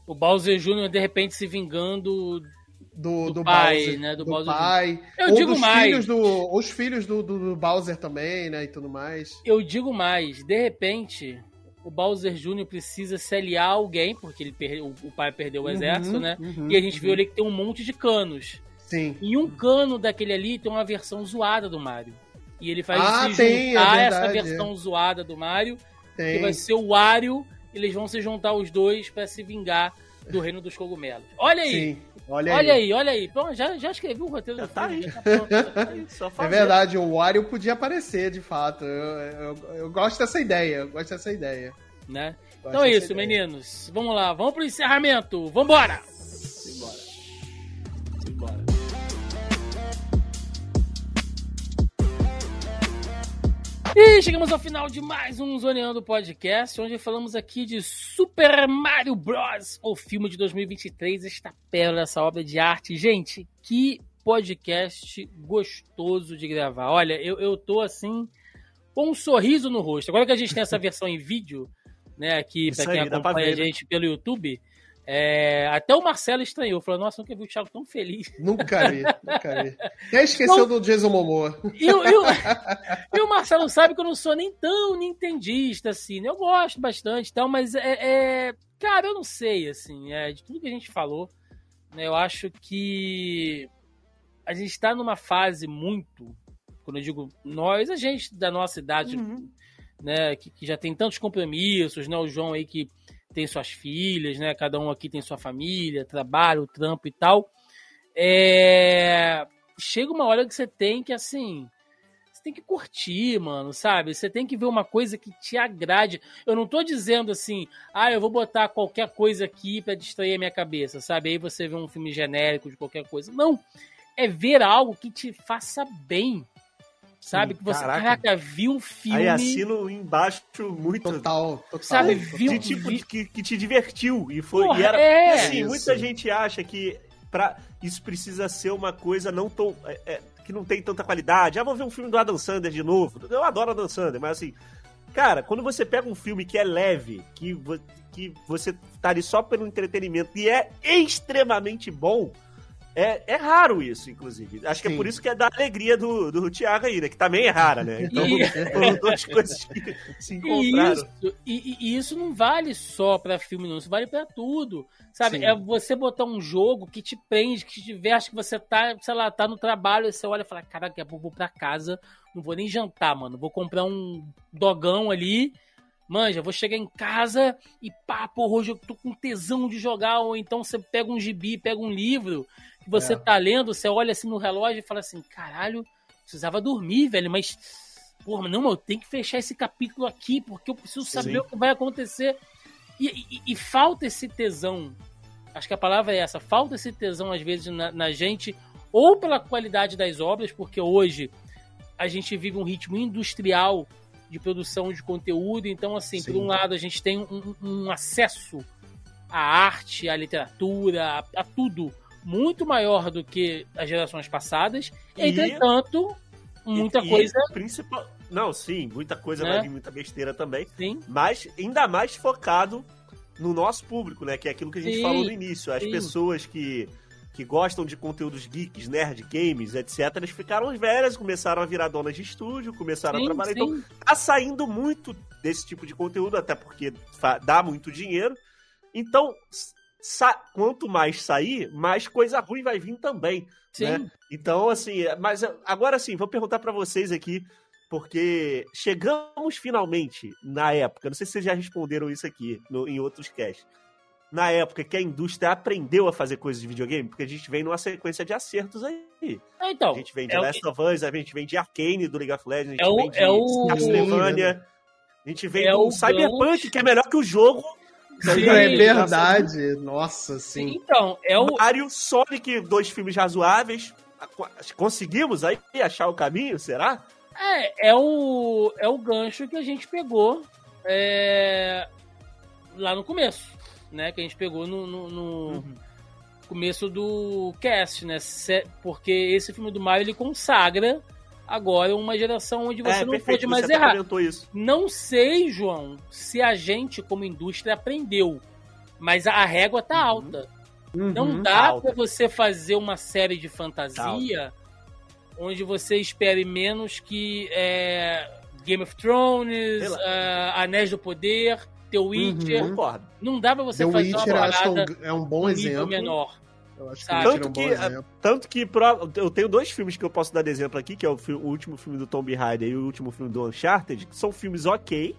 O 0.05 0.13
Bowser 0.13 0.57
Jr. 0.59 0.89
de 0.89 0.99
repente 0.99 1.33
se 1.33 1.47
vingando. 1.47 2.41
Do, 2.95 3.27
Do 3.27 3.33
do, 3.35 3.43
pai, 3.43 3.77
Bowser, 3.77 3.99
né, 3.99 4.15
do 4.15 4.23
do, 4.23 4.29
Bowser 4.31 4.53
pai. 4.53 4.99
Eu 5.17 5.29
Ou 5.29 5.35
digo 5.35 5.57
mais. 5.57 5.83
filhos 5.83 6.05
do, 6.05 6.55
os 6.55 6.69
filhos 6.69 7.05
do, 7.07 7.23
do, 7.23 7.55
Bowser 7.55 7.97
também, 7.97 8.51
né? 8.51 8.65
E 8.65 8.67
tudo 8.67 8.87
mais. 8.87 9.31
Eu 9.43 9.63
digo 9.63 9.91
mais, 9.91 10.43
de 10.43 10.61
repente, 10.61 11.41
o 11.83 11.89
Bowser 11.89 12.33
Jr. 12.33 12.65
precisa 12.67 13.17
se 13.17 13.33
aliar 13.35 13.69
a 13.69 13.71
alguém, 13.71 14.13
porque 14.15 14.43
ele 14.43 14.51
perde- 14.51 14.81
o, 14.81 14.93
o 15.03 15.11
pai 15.11 15.31
perdeu 15.31 15.63
o 15.63 15.69
exército, 15.69 16.17
Uhum, 16.17 16.21
né? 16.21 16.37
uhum, 16.39 16.69
e 16.69 16.75
a 16.77 16.81
gente 16.81 16.97
uhum. 16.97 17.01
viu 17.01 17.13
ali 17.13 17.25
que 17.25 17.33
tem 17.35 17.43
um 17.43 17.49
monte 17.49 17.83
de 17.83 17.93
canos. 17.93 18.61
Sim. 18.77 19.17
E 19.19 19.35
um 19.35 19.49
cano 19.49 19.97
daquele 19.97 20.33
ali 20.33 20.59
tem 20.59 20.71
uma 20.71 20.83
versão 20.85 21.25
zoada 21.25 21.67
do 21.67 21.79
Mario. 21.79 22.13
E 22.61 22.69
ele 22.69 22.83
vai 22.83 22.97
Ah, 22.99 23.27
se 23.31 23.37
tem, 23.37 23.69
é 23.75 23.79
juntar 23.79 23.91
a 23.93 24.01
essa 24.01 24.21
verdade, 24.27 24.47
versão 24.49 24.75
zoada 24.75 25.23
do 25.23 25.35
Mario, 25.35 25.77
que 26.15 26.23
Tem. 26.23 26.41
vai 26.41 26.53
ser 26.53 26.73
o 26.73 26.87
Wario. 26.87 27.45
Eles 27.73 27.93
vão 27.93 28.07
se 28.07 28.21
juntar 28.21 28.53
os 28.53 28.69
dois 28.69 29.09
pra 29.09 29.25
se 29.27 29.41
vingar 29.43 29.93
do 30.29 30.39
reino 30.39 30.61
dos 30.61 30.77
cogumelos. 30.77 31.25
Olha 31.37 31.63
aí! 31.63 31.71
Sim. 31.95 32.01
Olha, 32.29 32.53
Olha 32.55 32.73
aí. 32.73 32.83
aí, 32.83 32.93
olha 32.93 33.11
aí. 33.11 33.27
Pronto, 33.27 33.53
já, 33.53 33.77
já 33.77 33.91
escrevi 33.91 34.21
o 34.21 34.27
roteiro 34.27 34.57
Já 34.61 34.65
do 34.65 34.71
tá 34.73 34.87
filme. 34.87 35.05
aí. 35.05 35.11
já 35.11 35.21
pronto, 35.21 35.49
já 35.51 35.63
tá 35.63 35.89
aí. 35.89 36.05
Só 36.07 36.31
É 36.39 36.47
verdade, 36.47 36.97
o 36.97 37.15
Wario 37.15 37.43
podia 37.43 37.73
aparecer, 37.73 38.31
de 38.31 38.39
fato. 38.39 38.85
Eu, 38.85 39.19
eu, 39.19 39.57
eu 39.75 39.89
gosto 39.91 40.19
dessa 40.19 40.39
ideia. 40.39 40.75
Eu 40.77 40.87
gosto 40.89 41.09
dessa 41.09 41.33
ideia. 41.33 41.73
Né? 42.07 42.33
Gosto 42.61 42.69
Então 42.69 42.83
é 42.85 42.91
isso, 42.91 43.11
ideia. 43.11 43.27
meninos. 43.27 43.91
Vamos 43.93 44.15
lá, 44.15 44.31
vamos 44.31 44.53
pro 44.53 44.63
encerramento. 44.63 45.47
Vambora! 45.47 45.99
E 53.95 54.23
chegamos 54.23 54.51
ao 54.51 54.57
final 54.57 54.87
de 54.89 54.99
mais 54.99 55.39
um 55.39 55.55
Zoneando 55.59 56.01
Podcast, 56.01 56.81
onde 56.81 56.97
falamos 56.97 57.35
aqui 57.35 57.63
de 57.63 57.79
Super 57.79 58.67
Mario 58.67 59.15
Bros., 59.15 59.79
o 59.83 59.95
filme 59.95 60.27
de 60.29 60.35
2023, 60.35 61.25
esta 61.25 61.53
pérola, 61.69 62.01
essa 62.01 62.19
obra 62.23 62.43
de 62.43 62.57
arte. 62.57 62.97
Gente, 62.97 63.47
que 63.61 64.01
podcast 64.23 65.29
gostoso 65.37 66.35
de 66.35 66.47
gravar. 66.47 66.89
Olha, 66.89 67.21
eu, 67.21 67.39
eu 67.39 67.55
tô 67.55 67.81
assim, 67.81 68.27
com 68.95 69.11
um 69.11 69.13
sorriso 69.13 69.69
no 69.69 69.79
rosto. 69.79 70.09
Agora 70.09 70.25
que 70.25 70.31
a 70.31 70.37
gente 70.37 70.55
tem 70.55 70.63
essa 70.63 70.79
versão 70.79 71.07
em 71.07 71.19
vídeo, 71.19 71.69
né, 72.17 72.39
aqui, 72.39 72.69
Isso 72.69 72.83
pra 72.83 72.93
quem 72.93 73.01
aí, 73.01 73.07
acompanha 73.07 73.47
a 73.47 73.49
né? 73.51 73.55
gente 73.55 73.85
pelo 73.85 74.05
YouTube, 74.05 74.59
é, 75.05 75.67
até 75.67 75.93
o 75.95 76.01
Marcelo 76.01 76.41
estranhou, 76.41 76.79
falou, 76.81 76.99
nossa, 77.01 77.21
nunca 77.21 77.35
vi 77.35 77.43
o 77.43 77.47
Thiago 77.47 77.69
tão 77.69 77.85
feliz. 77.85 78.31
Nunca 78.39 78.89
vi, 78.89 79.03
nunca 79.23 79.63
vi. 79.63 79.75
Até 80.07 80.23
esqueceu 80.23 80.65
do 80.65 80.79
Jason 80.79 81.09
Momoa. 81.09 81.59
E, 81.73 81.91
o- 81.91 82.03
e 82.05 82.15
o- 82.15 82.23
e 83.17 83.21
o 83.21 83.27
Marcelo 83.29 83.67
sabe 83.67 83.93
que 83.95 83.99
eu 83.99 84.05
não 84.05 84.15
sou 84.15 84.35
nem 84.35 84.51
tão 84.53 84.97
nintendista, 84.97 85.89
assim, 85.89 86.21
né? 86.21 86.29
Eu 86.29 86.37
gosto 86.37 86.79
bastante 86.79 87.29
e 87.29 87.33
tal, 87.33 87.47
mas 87.49 87.75
é, 87.75 87.97
é- 88.49 88.53
Cara, 88.79 89.07
eu 89.07 89.13
não 89.13 89.23
sei, 89.23 89.69
assim, 89.69 90.11
é, 90.13 90.31
de 90.33 90.43
tudo 90.43 90.59
que 90.59 90.67
a 90.67 90.71
gente 90.71 90.91
falou, 90.91 91.29
né? 91.95 92.05
Eu 92.07 92.15
acho 92.15 92.49
que 92.61 93.69
a 94.45 94.53
gente 94.53 94.77
tá 94.79 94.93
numa 94.95 95.15
fase 95.15 95.67
muito. 95.67 96.35
Quando 96.83 96.97
eu 96.97 97.03
digo 97.03 97.29
nós, 97.45 97.89
a 97.89 97.95
gente 97.95 98.33
da 98.35 98.51
nossa 98.51 98.79
idade, 98.79 99.15
né? 100.01 100.35
Que, 100.35 100.49
que 100.49 100.65
já 100.65 100.75
tem 100.77 100.93
tantos 100.93 101.17
compromissos, 101.17 102.07
né? 102.09 102.17
O 102.17 102.27
João 102.27 102.51
aí 102.53 102.65
que 102.65 102.89
tem 103.33 103.47
suas 103.47 103.69
filhas, 103.69 104.37
né? 104.39 104.53
Cada 104.53 104.79
um 104.79 104.89
aqui 104.89 105.09
tem 105.09 105.21
sua 105.21 105.37
família, 105.37 106.05
trabalho, 106.05 106.67
trampo 106.67 107.07
e 107.07 107.11
tal. 107.11 107.49
É... 108.15 109.45
Chega 109.77 110.11
uma 110.11 110.25
hora 110.25 110.45
que 110.45 110.53
você 110.53 110.67
tem 110.67 111.03
que, 111.03 111.11
assim, 111.11 111.67
você 112.31 112.43
tem 112.43 112.53
que 112.53 112.61
curtir, 112.61 113.39
mano, 113.39 113.73
sabe? 113.73 114.13
Você 114.13 114.29
tem 114.29 114.45
que 114.45 114.57
ver 114.57 114.65
uma 114.65 114.83
coisa 114.83 115.17
que 115.17 115.31
te 115.39 115.57
agrade. 115.57 116.21
Eu 116.45 116.55
não 116.55 116.67
tô 116.67 116.83
dizendo 116.83 117.31
assim, 117.31 117.67
ah, 117.93 118.11
eu 118.11 118.21
vou 118.21 118.29
botar 118.29 118.69
qualquer 118.69 119.09
coisa 119.09 119.45
aqui 119.45 119.81
pra 119.81 119.95
distrair 119.95 120.35
a 120.35 120.37
minha 120.37 120.51
cabeça, 120.51 121.01
sabe? 121.01 121.29
Aí 121.29 121.37
você 121.37 121.67
vê 121.67 121.75
um 121.75 121.87
filme 121.87 122.11
genérico 122.11 122.69
de 122.69 122.77
qualquer 122.77 123.07
coisa. 123.07 123.31
Não. 123.31 123.59
É 124.15 124.27
ver 124.27 124.61
algo 124.61 124.95
que 124.95 125.09
te 125.09 125.33
faça 125.33 125.85
bem. 126.05 126.45
Sabe? 127.25 127.53
Sim, 127.53 127.59
que 127.59 127.63
você, 127.63 127.79
caraca. 127.79 128.01
caraca, 128.01 128.35
viu 128.35 128.71
um 128.73 128.79
filme. 128.81 129.17
Aí 129.19 129.29
assino 129.29 129.89
embaixo 129.89 130.41
muito. 130.77 131.03
Total, 131.11 131.57
total. 131.71 131.79
Sabe, 131.83 132.15
total. 132.17 132.37
viu- 132.37 132.51
de 132.51 132.59
tipo 132.59 132.89
de- 132.91 133.05
que, 133.05 133.25
que 133.25 133.41
te 133.41 133.55
divertiu. 133.55 134.27
E 134.29 134.41
foi. 134.41 134.65
Porra, 134.67 134.79
e 134.79 134.83
era, 134.83 134.99
é. 134.99 135.33
assim, 135.35 135.59
Isso. 135.59 135.69
muita 135.69 135.97
gente 135.97 136.29
acha 136.29 136.61
que 136.63 136.99
pra, 137.31 137.55
isso 137.81 138.01
precisa 138.03 138.49
ser 138.49 138.71
uma 138.71 138.91
coisa 138.91 139.31
não 139.31 139.49
tão. 139.49 139.73
é, 139.85 139.99
é, 140.05 140.21
que 140.45 140.51
não 140.51 140.65
tem 140.65 140.81
tanta 140.81 141.01
qualidade. 141.05 141.57
Ah, 141.57 141.63
vou 141.63 141.73
ver 141.77 141.83
um 141.83 141.89
filme 141.89 142.11
do 142.11 142.17
Adam 142.17 142.37
Sandler 142.37 142.71
de 142.73 142.83
novo. 142.83 143.21
Eu 143.29 143.41
adoro 143.43 143.71
Adam 143.71 143.87
Sandler, 143.87 144.19
mas 144.19 144.31
assim. 144.37 144.53
Cara, 145.13 145.41
quando 145.43 145.63
você 145.63 145.85
pega 145.85 146.09
um 146.09 146.15
filme 146.15 146.43
que 146.43 146.57
é 146.57 146.63
leve, 146.63 147.23
que, 147.35 147.55
que 148.11 148.33
você 148.47 148.73
tá 149.01 149.09
ali 149.09 149.21
só 149.23 149.41
pelo 149.43 149.65
entretenimento 149.65 150.31
e 150.35 150.49
é 150.49 150.69
extremamente 150.83 151.89
bom, 151.91 152.31
É, 152.95 153.23
é 153.33 153.35
raro 153.35 153.81
isso, 153.81 154.11
inclusive. 154.11 154.65
Acho 154.67 154.81
que 154.81 154.87
Sim. 154.87 154.93
é 154.93 154.97
por 154.97 155.07
isso 155.07 155.19
que 155.21 155.27
é 155.27 155.33
da 155.33 155.49
alegria 155.51 155.97
do, 155.97 156.31
do 156.31 156.51
Thiago 156.51 156.85
aí, 156.85 157.01
né? 157.01 157.09
Que 157.09 157.17
também 157.17 157.45
é 157.45 157.49
rara, 157.49 157.83
né? 157.83 158.03
Então, 158.13 158.25
E- 158.27 158.45
foram 158.71 158.95
duas 158.97 159.25
coisas 159.25 159.65
que 159.65 159.95
se 160.19 160.35
E 160.35 160.37
encontraram. 160.37 160.93
isso, 160.93 161.07
e, 161.45 161.53
e- 161.71 161.77
e 161.79 161.97
isso 161.97 162.15
não 162.15 162.33
vale 162.35 162.75
só 162.75 163.17
pra 163.17 163.39
filme, 163.39 163.67
não. 163.67 163.77
Isso 163.79 163.89
vale 163.89 164.05
pra 164.05 164.25
tudo. 164.27 164.85
Sabe? 165.11 165.39
Sim. 165.39 165.45
É 165.45 165.55
você 165.55 165.95
botar 165.95 166.25
um 166.25 166.39
jogo 166.39 166.85
que 166.85 167.01
te 167.01 167.17
prende, 167.27 167.65
que 167.65 167.73
te 167.73 167.83
diverte, 167.83 168.29
que 168.29 168.35
você 168.35 168.59
tá, 168.59 168.95
sei 169.01 169.13
lá, 169.15 169.31
tá 169.31 169.47
no 169.47 169.57
trabalho, 169.57 170.07
e 170.07 170.13
você 170.13 170.27
olha 170.27 170.43
e 170.43 170.45
fala, 170.45 170.61
caraca, 170.61 170.99
eu 171.01 171.05
vou 171.05 171.31
pra 171.31 171.47
casa, 171.49 171.99
não 172.35 172.43
vou 172.43 172.55
nem 172.55 172.67
jantar, 172.67 173.15
mano. 173.15 173.37
Vou 173.39 173.49
comprar 173.49 173.83
um 173.85 174.23
dogão 174.51 175.09
ali. 175.09 175.51
Manja, 176.07 176.41
vou 176.41 176.51
chegar 176.51 176.75
em 176.77 176.85
casa 176.85 177.57
e 177.81 177.89
pá, 178.05 178.27
porra, 178.27 178.53
hoje 178.55 178.71
eu 178.71 178.77
tô 178.77 178.93
com 178.93 179.13
tesão 179.15 179.67
de 179.69 179.79
jogar. 179.79 180.19
Ou 180.19 180.35
então 180.35 180.63
você 180.63 180.77
pega 180.77 181.11
um 181.11 181.19
gibi, 181.19 181.57
pega 181.57 181.79
um 181.79 181.89
livro 181.89 182.45
você 182.87 183.13
É. 183.13 183.15
tá 183.17 183.37
lendo, 183.37 183.73
você 183.73 183.87
olha 183.87 184.11
assim 184.11 184.27
no 184.29 184.37
relógio 184.37 184.79
e 184.79 184.87
fala 184.87 184.99
assim, 184.99 185.21
caralho, 185.21 185.85
precisava 186.21 186.59
dormir, 186.61 187.09
velho, 187.09 187.29
mas. 187.29 187.57
Porra, 188.23 188.47
não, 188.47 188.69
eu 188.69 188.77
tenho 188.77 189.01
que 189.01 189.07
fechar 189.07 189.37
esse 189.39 189.53
capítulo 189.53 190.07
aqui, 190.07 190.39
porque 190.39 190.71
eu 190.71 190.75
preciso 190.75 191.05
saber 191.05 191.31
Sim. 191.33 191.37
o 191.39 191.43
que 191.43 191.57
vai 191.57 191.69
acontecer. 191.69 192.37
E, 192.99 193.07
e- 193.09 193.41
e 193.47 193.55
falta 193.55 194.05
esse 194.05 194.29
tesão. 194.29 194.95
Acho 195.53 195.67
que 195.67 195.73
a 195.73 195.77
palavra 195.77 196.13
é 196.13 196.19
essa. 196.19 196.39
Falta 196.39 196.75
esse 196.75 196.91
tesão, 196.93 197.33
às 197.33 197.41
vezes, 197.41 197.67
na, 197.67 197.91
na 197.91 198.11
gente, 198.13 198.55
ou 198.93 199.17
pela 199.17 199.39
qualidade 199.41 199.97
das 199.97 200.21
obras, 200.21 200.51
porque 200.53 200.79
hoje 200.79 201.29
a 201.97 202.07
gente 202.07 202.37
vive 202.37 202.57
um 202.57 202.63
ritmo 202.63 202.95
industrial 202.97 203.85
de 204.29 204.39
produção 204.39 204.93
de 204.93 205.03
conteúdo. 205.03 205.67
Então, 205.67 205.95
assim, 205.97 206.19
Sim. 206.21 206.31
por 206.31 206.39
um 206.41 206.45
lado, 206.47 206.73
a 206.73 206.77
gente 206.77 207.03
tem 207.03 207.17
um, 207.19 207.53
um 207.61 207.91
acesso 207.91 208.59
à 209.29 209.39
arte, 209.39 210.07
à 210.07 210.15
literatura, 210.15 211.19
a, 211.19 211.41
a 211.41 211.43
tudo 211.43 211.93
muito 212.23 212.65
maior 212.65 213.09
do 213.11 213.23
que 213.23 213.65
as 213.75 213.87
gerações 213.89 214.27
passadas. 214.27 214.91
E- 215.17 215.27
Entretanto, 215.27 216.15
muita 216.65 216.99
E- 216.99 217.05
e 217.05 217.09
coisa, 217.09 217.39
Principal... 217.53 218.05
Não, 218.31 218.51
sim, 218.51 218.89
muita 218.91 219.15
coisa 219.15 219.43
Né? 219.43 219.49
vai 219.51 219.61
vir, 219.61 219.69
muita 219.69 219.91
besteira 219.91 220.33
também. 220.33 220.65
sim. 220.77 220.99
Mas 221.07 221.47
ainda 221.57 221.87
mais 221.87 222.15
focado 222.15 222.83
no 223.39 223.53
nosso 223.53 223.85
público, 223.85 224.25
né? 224.25 224.37
Que 224.37 224.47
é 224.47 224.51
aquilo 224.51 224.71
que 224.71 224.79
a 224.79 224.81
gente 224.81 224.97
Sim, 224.97 225.01
falou 225.03 225.23
no 225.23 225.31
início. 225.31 225.71
As 225.73 225.83
sim. 225.83 225.91
pessoas 225.91 226.45
que, 226.45 226.87
que 227.33 227.43
gostam 227.43 227.83
de 227.85 227.95
conteúdos 227.97 228.45
geeks, 228.47 228.87
nerd, 228.87 229.23
games, 229.31 229.75
etc., 229.75 230.11
elas 230.15 230.29
ficaram 230.29 230.75
velhas, 230.77 231.17
começaram 231.17 231.61
a 231.61 231.65
virar 231.65 231.87
donas 231.89 232.15
de 232.15 232.21
estúdio, 232.21 232.73
começaram 232.75 233.17
a 233.17 233.21
sim, 233.21 233.25
trabalhar. 233.25 233.51
Então, 233.51 233.83
tá 234.05 234.15
saindo 234.15 234.65
muito 234.67 235.15
desse 235.43 235.65
tipo 235.67 235.85
de 235.85 235.93
conteúdo, 235.95 236.37
até 236.37 236.55
porque 236.55 236.93
dá 237.43 237.61
muito 237.61 237.91
dinheiro. 237.91 238.35
Então, 238.93 239.33
quanto 240.53 240.87
mais 240.87 241.21
sair, 241.21 241.71
mais 241.71 242.07
coisa 242.07 242.39
ruim 242.39 242.61
vai 242.63 242.79
vir 242.79 242.97
também. 242.97 243.47
Sim. 243.71 243.85
né? 243.85 244.11
Então, 244.31 244.69
assim, 244.69 245.03
mas 245.19 245.43
agora 245.65 245.97
sim, 245.97 246.15
vou 246.15 246.27
perguntar 246.27 246.59
pra 246.59 246.71
vocês 246.71 247.11
aqui, 247.11 247.43
porque 247.89 248.65
chegamos 248.73 249.57
finalmente 249.57 250.29
na 250.43 250.73
época, 250.73 251.09
não 251.09 251.15
sei 251.15 251.25
se 251.25 251.33
vocês 251.33 251.45
já 251.45 251.53
responderam 251.53 252.09
isso 252.09 252.25
aqui 252.25 252.61
no- 252.69 252.87
em 252.87 252.99
outros 252.99 253.29
casts, 253.29 253.65
na 254.31 254.49
época 254.51 254.83
que 254.83 254.97
a 254.97 255.01
indústria 255.01 255.51
aprendeu 255.51 256.07
a 256.07 256.13
fazer 256.13 256.37
coisas 256.37 256.61
de 256.61 256.67
videogame, 256.67 257.07
porque 257.09 257.23
a 257.23 257.27
gente 257.27 257.49
vem 257.51 257.63
numa 257.63 257.77
sequência 257.77 258.25
de 258.25 258.33
acertos 258.33 258.83
aí. 258.83 259.39
Ah, 259.59 259.71
Então, 259.71 259.91
A 259.91 259.95
gente 259.95 260.13
vem 260.13 260.27
de 260.27 260.35
é 260.35 260.39
o- 260.39 260.41
Last 260.41 260.67
of 260.67 260.81
Us, 260.81 261.03
a 261.03 261.11
gente 261.11 261.33
vem 261.33 261.45
de 261.45 261.55
Arcane 261.57 262.07
do 262.07 262.17
League 262.17 262.31
of 262.33 262.43
Legends, 262.47 262.69
a 262.69 262.71
gente 262.71 262.83
É 262.83 262.87
o- 262.89 262.95
vem 262.95 263.09
de 263.11 263.19
é 263.19 263.29
o- 263.29 263.67
Castlevania, 263.69 264.65
a 265.25 265.29
gente 265.29 265.47
vem 265.47 265.67
É 265.67 265.71
do 265.71 265.87
o 265.87 265.91
Cyberpunk, 265.91 266.45
gancho. 266.45 266.71
que 266.71 266.77
é 266.79 266.83
melhor 266.83 267.07
que 267.09 267.17
o 267.17 267.23
jogo. 267.23 267.63
Sim. 268.21 268.49
É 268.49 268.67
verdade. 268.75 269.75
Nossa, 269.81 270.39
sim. 270.39 270.73
Então, 270.75 271.17
é 271.25 271.37
o, 271.37 271.47
Mario, 271.57 271.89
Sonic, 271.89 272.61
dois 272.61 272.89
filmes 272.89 273.15
razoáveis. 273.15 273.93
Conseguimos 274.77 275.43
aí 275.43 275.59
achar 275.83 276.07
o 276.07 276.13
caminho, 276.13 276.57
será? 276.57 277.03
É, 277.37 277.89
é 277.89 277.95
o, 277.95 278.73
é 278.77 278.87
o 278.87 278.97
gancho 278.97 279.47
que 279.47 279.57
a 279.57 279.61
gente 279.61 279.87
pegou 279.87 280.43
é, 280.85 281.87
lá 282.77 282.95
no 282.95 283.03
começo, 283.03 283.43
né? 283.91 284.11
Que 284.11 284.21
a 284.21 284.23
gente 284.23 284.35
pegou 284.35 284.65
no, 284.67 284.85
no- 284.87 285.09
no 285.09 285.23
Uhum. 285.55 285.75
começo 286.47 286.89
do 286.89 287.53
cast, 287.59 288.05
né? 288.05 288.17
Porque 288.81 289.11
esse 289.11 289.51
filme 289.51 289.71
do 289.71 289.79
Mario, 289.79 290.03
ele 290.05 290.13
consagra 290.13 291.01
agora 291.47 291.95
uma 291.95 292.17
geração 292.17 292.67
onde 292.67 292.81
você 292.81 293.01
é, 293.01 293.05
não 293.05 293.11
perfeito, 293.11 293.41
pode 293.41 293.47
mais 293.47 293.69
errar. 293.69 293.95
Não 294.53 294.87
sei, 294.89 295.49
João, 295.51 295.97
se 296.09 296.41
a 296.41 296.55
gente, 296.55 297.01
como 297.01 297.23
indústria, 297.25 297.73
aprendeu. 297.73 298.39
Mas 298.99 299.27
a 299.27 299.45
régua 299.45 299.81
tá 299.81 299.95
Uhum. 300.03 300.09
alta. 300.09 300.47
Não 300.93 301.27
Uhum. 301.31 301.41
dá 301.43 301.67
alta. 301.67 301.87
pra 301.87 301.95
você 301.95 302.29
fazer 302.29 302.75
uma 302.75 302.95
série 302.97 303.35
de 303.37 303.49
Tá 303.49 303.55
fantasia 303.57 304.53
onde 305.37 305.63
você 305.63 305.97
espere 305.97 306.45
menos 306.45 306.99
que 306.99 307.49
é, 307.51 308.29
Game 308.63 308.83
of 308.83 308.95
Thrones, 308.95 309.83
é, 309.91 310.51
Anéis 310.55 310.91
do 310.91 310.97
Poder, 310.97 311.59
The 311.91 311.97
Witcher. 311.99 312.61
Uhum. 312.63 312.69
Concordo. 312.69 313.05
Não 313.21 313.39
dá 313.39 313.55
pra 313.55 313.63
você 313.65 313.83
The 313.85 313.91
fazer 313.91 314.15
Witcher 314.15 314.35
uma 314.35 314.43
acho 314.45 314.61
que 314.61 314.67
é 314.67 314.71
parada 314.71 314.91
um, 315.01 315.05
é 315.05 315.13
um 315.13 315.25
bom 315.25 315.49
exemplo. 315.49 315.87
menor. 315.87 316.37
Eu 316.77 316.89
acho 316.89 317.01
que 317.01 317.05
Sabe? 317.05 317.25
É 317.25 317.29
um 317.29 317.39
Tanto 317.39 317.51
que. 317.53 318.03
Tanto 318.21 318.49
que 318.49 318.65
pro- 318.65 319.11
eu 319.15 319.29
tenho 319.29 319.47
dois 319.47 319.69
filmes 319.71 319.95
que 319.97 320.03
eu 320.03 320.09
posso 320.09 320.33
dar 320.33 320.41
de 320.41 320.49
exemplo 320.49 320.79
aqui, 320.79 320.95
que 320.95 321.05
é 321.05 321.09
o, 321.09 321.17
fi- 321.17 321.33
o 321.33 321.39
último 321.45 321.77
filme 321.77 321.97
do 321.99 322.07
Tomb 322.07 322.33
Raider 322.33 322.69
e 322.69 322.75
o 322.75 322.83
último 322.85 323.11
filme 323.11 323.31
do 323.31 323.47
Uncharted, 323.47 324.07
que 324.07 324.15
são 324.15 324.31
filmes 324.31 324.65
ok, 324.65 325.15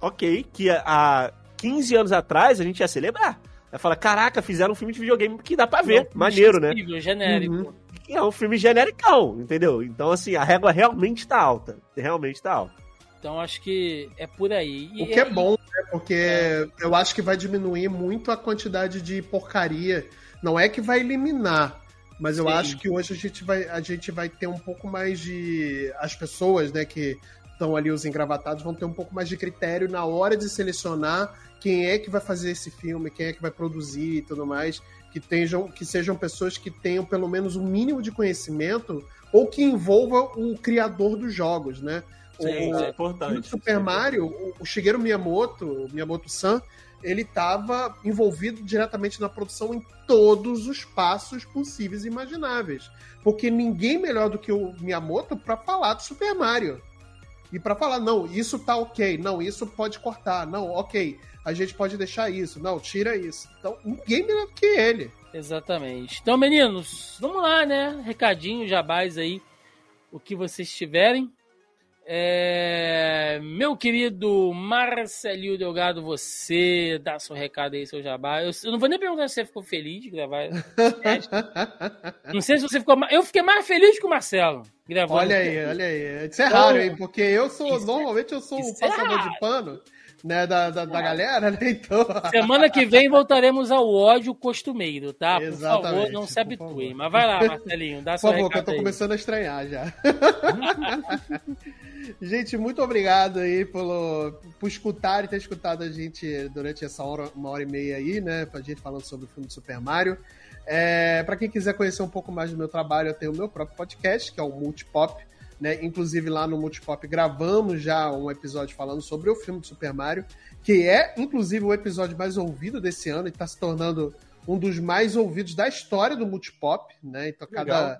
ok, 0.00 0.46
que 0.52 0.70
há 0.70 1.32
15 1.56 1.96
anos 1.96 2.12
atrás 2.12 2.60
a 2.60 2.64
gente 2.64 2.80
ia 2.80 2.88
celebrar. 2.88 3.40
Ia 3.72 3.78
falar, 3.78 3.96
caraca, 3.96 4.40
fizeram 4.40 4.72
um 4.72 4.76
filme 4.76 4.92
de 4.92 5.00
videogame 5.00 5.38
que 5.38 5.56
dá 5.56 5.66
pra 5.66 5.82
ver, 5.82 6.04
Não, 6.04 6.10
maneiro, 6.14 6.60
né? 6.60 6.72
genérico. 7.00 7.54
Uhum. 7.54 7.72
É 8.08 8.22
um 8.22 8.30
filme 8.30 8.56
genericão, 8.56 9.40
entendeu? 9.40 9.82
Então, 9.82 10.12
assim, 10.12 10.36
a 10.36 10.44
régua 10.44 10.70
realmente 10.70 11.26
tá 11.26 11.40
alta. 11.40 11.76
Realmente 11.96 12.40
tá 12.40 12.52
alta. 12.52 12.72
Então 13.18 13.40
acho 13.40 13.60
que 13.60 14.08
é 14.16 14.26
por 14.28 14.52
aí. 14.52 14.88
E 14.94 15.02
O 15.02 15.06
que 15.08 15.18
é 15.18 15.24
bom, 15.28 15.52
né? 15.52 15.82
Porque 15.90 16.68
eu 16.80 16.94
acho 16.94 17.12
que 17.12 17.20
vai 17.20 17.36
diminuir 17.36 17.88
muito 17.88 18.30
a 18.30 18.36
quantidade 18.36 19.02
de 19.02 19.20
porcaria. 19.22 20.06
Não 20.42 20.58
é 20.58 20.68
que 20.68 20.80
vai 20.80 21.00
eliminar, 21.00 21.80
mas 22.20 22.38
eu 22.38 22.44
Sim. 22.46 22.52
acho 22.52 22.78
que 22.78 22.88
hoje 22.88 23.12
a 23.12 23.16
gente 23.16 23.42
vai, 23.44 23.68
a 23.68 23.80
gente 23.80 24.10
vai 24.10 24.28
ter 24.28 24.46
um 24.46 24.58
pouco 24.58 24.86
mais 24.86 25.18
de. 25.20 25.92
As 25.98 26.14
pessoas, 26.14 26.72
né, 26.72 26.84
que 26.84 27.18
estão 27.52 27.74
ali, 27.74 27.90
os 27.90 28.04
engravatados, 28.04 28.62
vão 28.62 28.74
ter 28.74 28.84
um 28.84 28.92
pouco 28.92 29.14
mais 29.14 29.28
de 29.28 29.36
critério 29.36 29.88
na 29.90 30.04
hora 30.04 30.36
de 30.36 30.48
selecionar 30.48 31.32
quem 31.60 31.86
é 31.86 31.98
que 31.98 32.10
vai 32.10 32.20
fazer 32.20 32.50
esse 32.50 32.70
filme, 32.70 33.10
quem 33.10 33.26
é 33.26 33.32
que 33.32 33.40
vai 33.40 33.50
produzir 33.50 34.16
e 34.18 34.22
tudo 34.22 34.46
mais. 34.46 34.80
Que, 35.12 35.18
tenham, 35.20 35.66
que 35.68 35.84
sejam 35.86 36.14
pessoas 36.14 36.58
que 36.58 36.70
tenham 36.70 37.02
pelo 37.02 37.26
menos 37.26 37.56
um 37.56 37.64
mínimo 37.64 38.02
de 38.02 38.10
conhecimento 38.12 39.02
ou 39.32 39.46
que 39.46 39.62
envolva 39.62 40.20
o 40.38 40.56
criador 40.58 41.16
dos 41.16 41.32
jogos, 41.32 41.80
né? 41.80 42.02
Sim, 42.38 42.46
O- 42.46 42.50
é 42.78 42.82
no 42.82 42.88
importante. 42.90 43.48
Super 43.48 43.80
Mario, 43.80 44.26
o- 44.26 44.54
o 44.60 44.64
Shigeru 44.66 44.98
Miyamoto, 44.98 45.64
o 45.66 45.88
Miyamoto-san, 45.90 46.60
ele 47.02 47.22
estava 47.22 47.96
envolvido 48.04 48.62
diretamente 48.62 49.20
na 49.20 49.28
produção 49.28 49.74
em 49.74 49.84
todos 50.06 50.66
os 50.66 50.84
passos 50.84 51.44
possíveis 51.44 52.04
e 52.04 52.08
imagináveis. 52.08 52.90
Porque 53.22 53.50
ninguém 53.50 53.98
melhor 53.98 54.30
do 54.30 54.38
que 54.38 54.52
o 54.52 54.72
Miyamoto 54.80 55.36
para 55.36 55.56
falar 55.56 55.94
do 55.94 56.02
Super 56.02 56.34
Mario. 56.34 56.80
E 57.52 57.58
para 57.58 57.76
falar, 57.76 58.00
não, 58.00 58.26
isso 58.26 58.58
tá 58.58 58.76
ok, 58.76 59.18
não, 59.18 59.40
isso 59.40 59.66
pode 59.66 59.98
cortar, 60.00 60.46
não, 60.46 60.70
ok, 60.70 61.18
a 61.44 61.52
gente 61.52 61.74
pode 61.74 61.96
deixar 61.96 62.28
isso, 62.28 62.60
não, 62.60 62.80
tira 62.80 63.16
isso. 63.16 63.48
Então, 63.58 63.78
ninguém 63.84 64.26
melhor 64.26 64.46
do 64.46 64.52
que 64.52 64.66
ele. 64.66 65.12
Exatamente. 65.32 66.18
Então, 66.20 66.36
meninos, 66.36 67.16
vamos 67.20 67.40
lá, 67.42 67.64
né? 67.64 68.02
Recadinho, 68.04 68.66
jabás 68.66 69.16
aí, 69.16 69.40
o 70.10 70.18
que 70.18 70.34
vocês 70.34 70.68
tiverem. 70.74 71.30
É, 72.08 73.40
Meu 73.42 73.76
querido 73.76 74.52
Marcelinho 74.54 75.58
Delgado, 75.58 76.02
você 76.02 77.00
dá 77.02 77.18
seu 77.18 77.34
recado 77.34 77.74
aí, 77.74 77.84
seu 77.84 78.00
jabá. 78.00 78.42
Eu, 78.42 78.50
eu 78.64 78.70
não 78.72 78.78
vou 78.78 78.88
nem 78.88 78.98
perguntar 78.98 79.26
se 79.28 79.34
você 79.34 79.44
ficou 79.44 79.62
feliz 79.62 80.02
de 80.02 80.10
gravar. 80.10 80.48
não 82.32 82.40
sei 82.40 82.58
se 82.58 82.62
você 82.68 82.78
ficou. 82.78 82.96
Eu 83.10 83.22
fiquei 83.24 83.42
mais 83.42 83.66
feliz 83.66 83.98
que 83.98 84.06
o 84.06 84.08
Marcelo 84.10 84.62
gravando. 84.88 85.18
Olha 85.20 85.36
aí, 85.36 85.66
olha 85.66 85.84
aí. 85.84 86.28
Isso 86.28 86.42
é 86.42 86.46
Então, 86.46 86.58
raro, 86.60 86.80
hein? 86.80 86.94
Porque 86.96 87.20
eu 87.22 87.50
sou, 87.50 87.76
é- 87.76 87.84
normalmente 87.84 88.32
eu 88.32 88.40
sou 88.40 88.58
o 88.58 88.68
é 88.68 88.72
passador 88.88 89.16
raro. 89.18 89.30
de 89.32 89.38
pano, 89.40 89.80
né, 90.22 90.46
da, 90.46 90.70
da, 90.70 90.84
da 90.84 91.02
galera, 91.02 91.50
né? 91.50 91.58
Então. 91.68 92.06
Semana 92.30 92.70
que 92.70 92.84
vem 92.86 93.08
voltaremos 93.08 93.72
ao 93.72 93.92
ódio 93.92 94.32
costumeiro, 94.32 95.12
tá? 95.12 95.40
Por 95.40 95.46
favor, 95.52 95.54
Exatamente, 95.56 96.12
não 96.12 96.24
se 96.24 96.34
por 96.34 96.40
habituem. 96.40 96.68
favor. 96.90 96.94
Mas 96.94 97.10
vai 97.12 97.26
lá, 97.26 97.44
Marcelinho, 97.48 98.00
dá 98.02 98.12
Por 98.12 98.18
seu 98.20 98.30
favor, 98.32 98.50
que 98.50 98.58
eu 98.58 98.64
tô 98.64 98.70
aí. 98.70 98.76
começando 98.76 99.10
a 99.10 99.16
estranhar 99.16 99.66
já. 99.66 99.92
gente, 102.20 102.56
muito 102.56 102.82
obrigado 102.82 103.38
aí 103.38 103.64
pelo, 103.64 104.32
por 104.58 104.68
escutar 104.68 105.24
e 105.24 105.28
ter 105.28 105.36
escutado 105.36 105.82
a 105.82 105.90
gente 105.90 106.48
durante 106.50 106.84
essa 106.84 107.02
hora, 107.02 107.30
uma 107.34 107.50
hora 107.50 107.62
e 107.62 107.66
meia 107.66 107.96
aí, 107.96 108.20
né? 108.20 108.46
Pra 108.46 108.60
gente 108.60 108.80
falando 108.80 109.04
sobre 109.04 109.26
o 109.26 109.28
filme 109.28 109.46
do 109.46 109.52
Super 109.52 109.80
Mario. 109.80 110.18
É, 110.66 111.22
para 111.22 111.36
quem 111.36 111.48
quiser 111.48 111.74
conhecer 111.74 112.02
um 112.02 112.08
pouco 112.08 112.32
mais 112.32 112.50
do 112.50 112.56
meu 112.56 112.68
trabalho, 112.68 113.08
eu 113.08 113.14
tenho 113.14 113.32
o 113.32 113.36
meu 113.36 113.48
próprio 113.48 113.76
podcast, 113.76 114.32
que 114.32 114.40
é 114.40 114.42
o 114.42 114.50
Multipop. 114.50 115.24
Né? 115.60 115.82
Inclusive 115.82 116.28
lá 116.28 116.46
no 116.46 116.58
Multipop 116.58 117.06
gravamos 117.06 117.80
já 117.80 118.12
um 118.12 118.30
episódio 118.30 118.76
falando 118.76 119.00
sobre 119.00 119.30
o 119.30 119.34
filme 119.34 119.60
do 119.60 119.66
Super 119.66 119.92
Mario, 119.92 120.24
que 120.62 120.86
é 120.86 121.14
inclusive 121.16 121.64
o 121.64 121.72
episódio 121.72 122.16
mais 122.16 122.36
ouvido 122.36 122.80
desse 122.80 123.08
ano 123.08 123.28
e 123.28 123.30
está 123.30 123.46
se 123.46 123.58
tornando 123.58 124.14
um 124.46 124.58
dos 124.58 124.78
mais 124.78 125.16
ouvidos 125.16 125.54
da 125.54 125.66
história 125.66 126.16
do 126.16 126.26
Multipop, 126.26 126.94
né? 127.02 127.30
Então, 127.30 127.48
cada, 127.50 127.98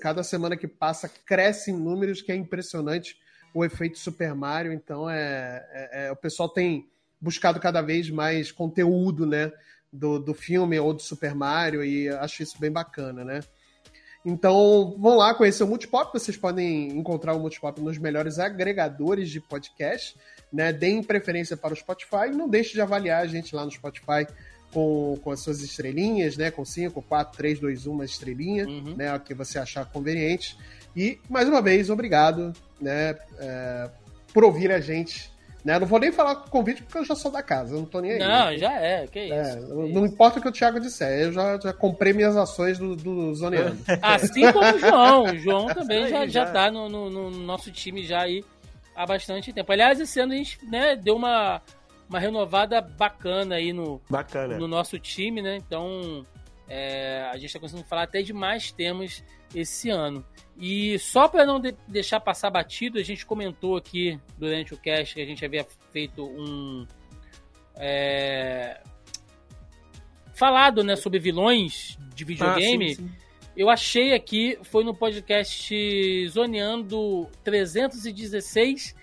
cada 0.00 0.22
semana 0.22 0.56
que 0.56 0.66
passa 0.66 1.08
cresce 1.08 1.70
em 1.70 1.76
números, 1.76 2.22
que 2.22 2.32
é 2.32 2.36
impressionante 2.36 3.16
o 3.54 3.64
efeito 3.64 3.98
Super 3.98 4.34
Mario. 4.34 4.72
Então, 4.72 5.08
é, 5.08 5.64
é, 5.72 6.06
é 6.06 6.12
o 6.12 6.16
pessoal 6.16 6.48
tem 6.48 6.88
buscado 7.20 7.60
cada 7.60 7.80
vez 7.80 8.10
mais 8.10 8.50
conteúdo, 8.50 9.24
né? 9.24 9.52
Do, 9.90 10.18
do 10.18 10.34
filme 10.34 10.76
ou 10.80 10.92
do 10.92 11.00
Super 11.00 11.36
Mario, 11.36 11.84
e 11.84 12.08
acho 12.08 12.42
isso 12.42 12.58
bem 12.58 12.70
bacana, 12.70 13.24
né? 13.24 13.40
Então, 14.24 14.96
vão 14.98 15.16
lá 15.16 15.34
conhecer 15.34 15.62
o 15.62 15.66
Multipop. 15.66 16.18
Vocês 16.18 16.36
podem 16.36 16.88
encontrar 16.88 17.34
o 17.34 17.38
Multipop 17.38 17.80
nos 17.80 17.98
melhores 17.98 18.38
agregadores 18.38 19.28
de 19.28 19.38
podcast. 19.38 20.16
Né? 20.50 20.72
Deem 20.72 21.02
preferência 21.02 21.56
para 21.56 21.74
o 21.74 21.76
Spotify. 21.76 22.30
Não 22.32 22.48
deixe 22.48 22.72
de 22.72 22.80
avaliar 22.80 23.22
a 23.22 23.26
gente 23.26 23.54
lá 23.54 23.64
no 23.64 23.70
Spotify 23.70 24.26
com, 24.72 25.18
com 25.22 25.30
as 25.30 25.40
suas 25.40 25.60
estrelinhas, 25.60 26.38
né? 26.38 26.50
Com 26.50 26.64
5, 26.64 27.02
4, 27.02 27.36
3, 27.36 27.60
2, 27.60 27.86
1, 27.86 27.92
uma 27.92 28.04
estrelinha, 28.04 28.66
uhum. 28.66 28.96
né? 28.96 29.14
O 29.14 29.20
que 29.20 29.34
você 29.34 29.58
achar 29.58 29.84
conveniente. 29.84 30.56
E, 30.96 31.18
mais 31.28 31.48
uma 31.48 31.60
vez, 31.60 31.90
obrigado 31.90 32.52
né? 32.80 33.16
É, 33.38 33.90
por 34.32 34.44
ouvir 34.44 34.70
a 34.70 34.80
gente 34.80 35.32
né? 35.64 35.78
Não 35.78 35.86
vou 35.86 35.98
nem 35.98 36.12
falar 36.12 36.36
com 36.36 36.46
o 36.46 36.50
convite 36.50 36.82
porque 36.82 36.98
eu 36.98 37.04
já 37.06 37.14
sou 37.14 37.30
da 37.30 37.42
casa, 37.42 37.74
eu 37.74 37.78
não 37.78 37.86
tô 37.86 37.98
nem 37.98 38.12
aí. 38.12 38.18
Não, 38.18 38.58
já 38.58 38.72
é, 38.74 39.06
que 39.06 39.18
é, 39.18 39.26
isso. 39.28 39.58
É, 39.58 39.60
não 39.94 40.04
importa 40.04 40.38
o 40.38 40.42
que 40.42 40.48
o 40.48 40.52
Thiago 40.52 40.78
disser, 40.78 41.22
eu 41.22 41.32
já, 41.32 41.58
já 41.58 41.72
comprei 41.72 42.12
minhas 42.12 42.36
ações 42.36 42.78
do, 42.78 42.94
do 42.94 43.34
Zoneano. 43.34 43.78
Assim 44.02 44.52
como 44.52 44.74
o 44.74 44.78
João. 44.78 45.22
O 45.24 45.38
João 45.38 45.66
também 45.68 46.06
já, 46.08 46.26
já 46.26 46.44
tá 46.44 46.70
no, 46.70 46.90
no, 46.90 47.08
no, 47.08 47.30
nosso 47.30 47.72
time 47.72 48.04
já 48.04 48.20
aí 48.20 48.44
há 48.94 49.06
bastante 49.06 49.54
tempo. 49.54 49.72
Aliás, 49.72 49.98
esse 49.98 50.20
ano 50.20 50.34
a 50.34 50.36
gente 50.36 50.62
né, 50.66 50.96
deu 50.96 51.16
uma, 51.16 51.62
uma 52.10 52.18
renovada 52.18 52.82
bacana 52.82 53.54
aí 53.54 53.72
no, 53.72 54.02
bacana. 54.10 54.58
no 54.58 54.68
nosso 54.68 54.98
time, 54.98 55.40
né? 55.40 55.56
Então 55.56 56.26
é, 56.68 57.26
a 57.32 57.36
gente 57.36 57.46
está 57.46 57.58
conseguindo 57.58 57.88
falar 57.88 58.02
até 58.02 58.20
de 58.20 58.34
mais 58.34 58.70
temas 58.70 59.24
esse 59.54 59.88
ano. 59.88 60.22
E 60.56 60.98
só 60.98 61.26
para 61.26 61.44
não 61.44 61.58
de 61.58 61.74
deixar 61.88 62.20
passar 62.20 62.50
batido, 62.50 62.98
a 62.98 63.02
gente 63.02 63.26
comentou 63.26 63.76
aqui 63.76 64.18
durante 64.38 64.72
o 64.72 64.76
cast 64.76 65.14
que 65.14 65.20
a 65.20 65.26
gente 65.26 65.44
havia 65.44 65.66
feito 65.90 66.24
um. 66.24 66.86
É, 67.76 68.80
falado 70.32 70.84
né, 70.84 70.94
sobre 70.94 71.18
vilões 71.18 71.98
de 72.14 72.24
videogame. 72.24 72.92
Ah, 72.92 72.94
sim, 72.94 73.02
sim. 73.02 73.12
Eu 73.56 73.70
achei 73.70 74.12
aqui, 74.12 74.58
foi 74.62 74.82
no 74.82 74.94
podcast 74.94 76.28
Zoneando 76.28 77.28
316, 77.44 78.94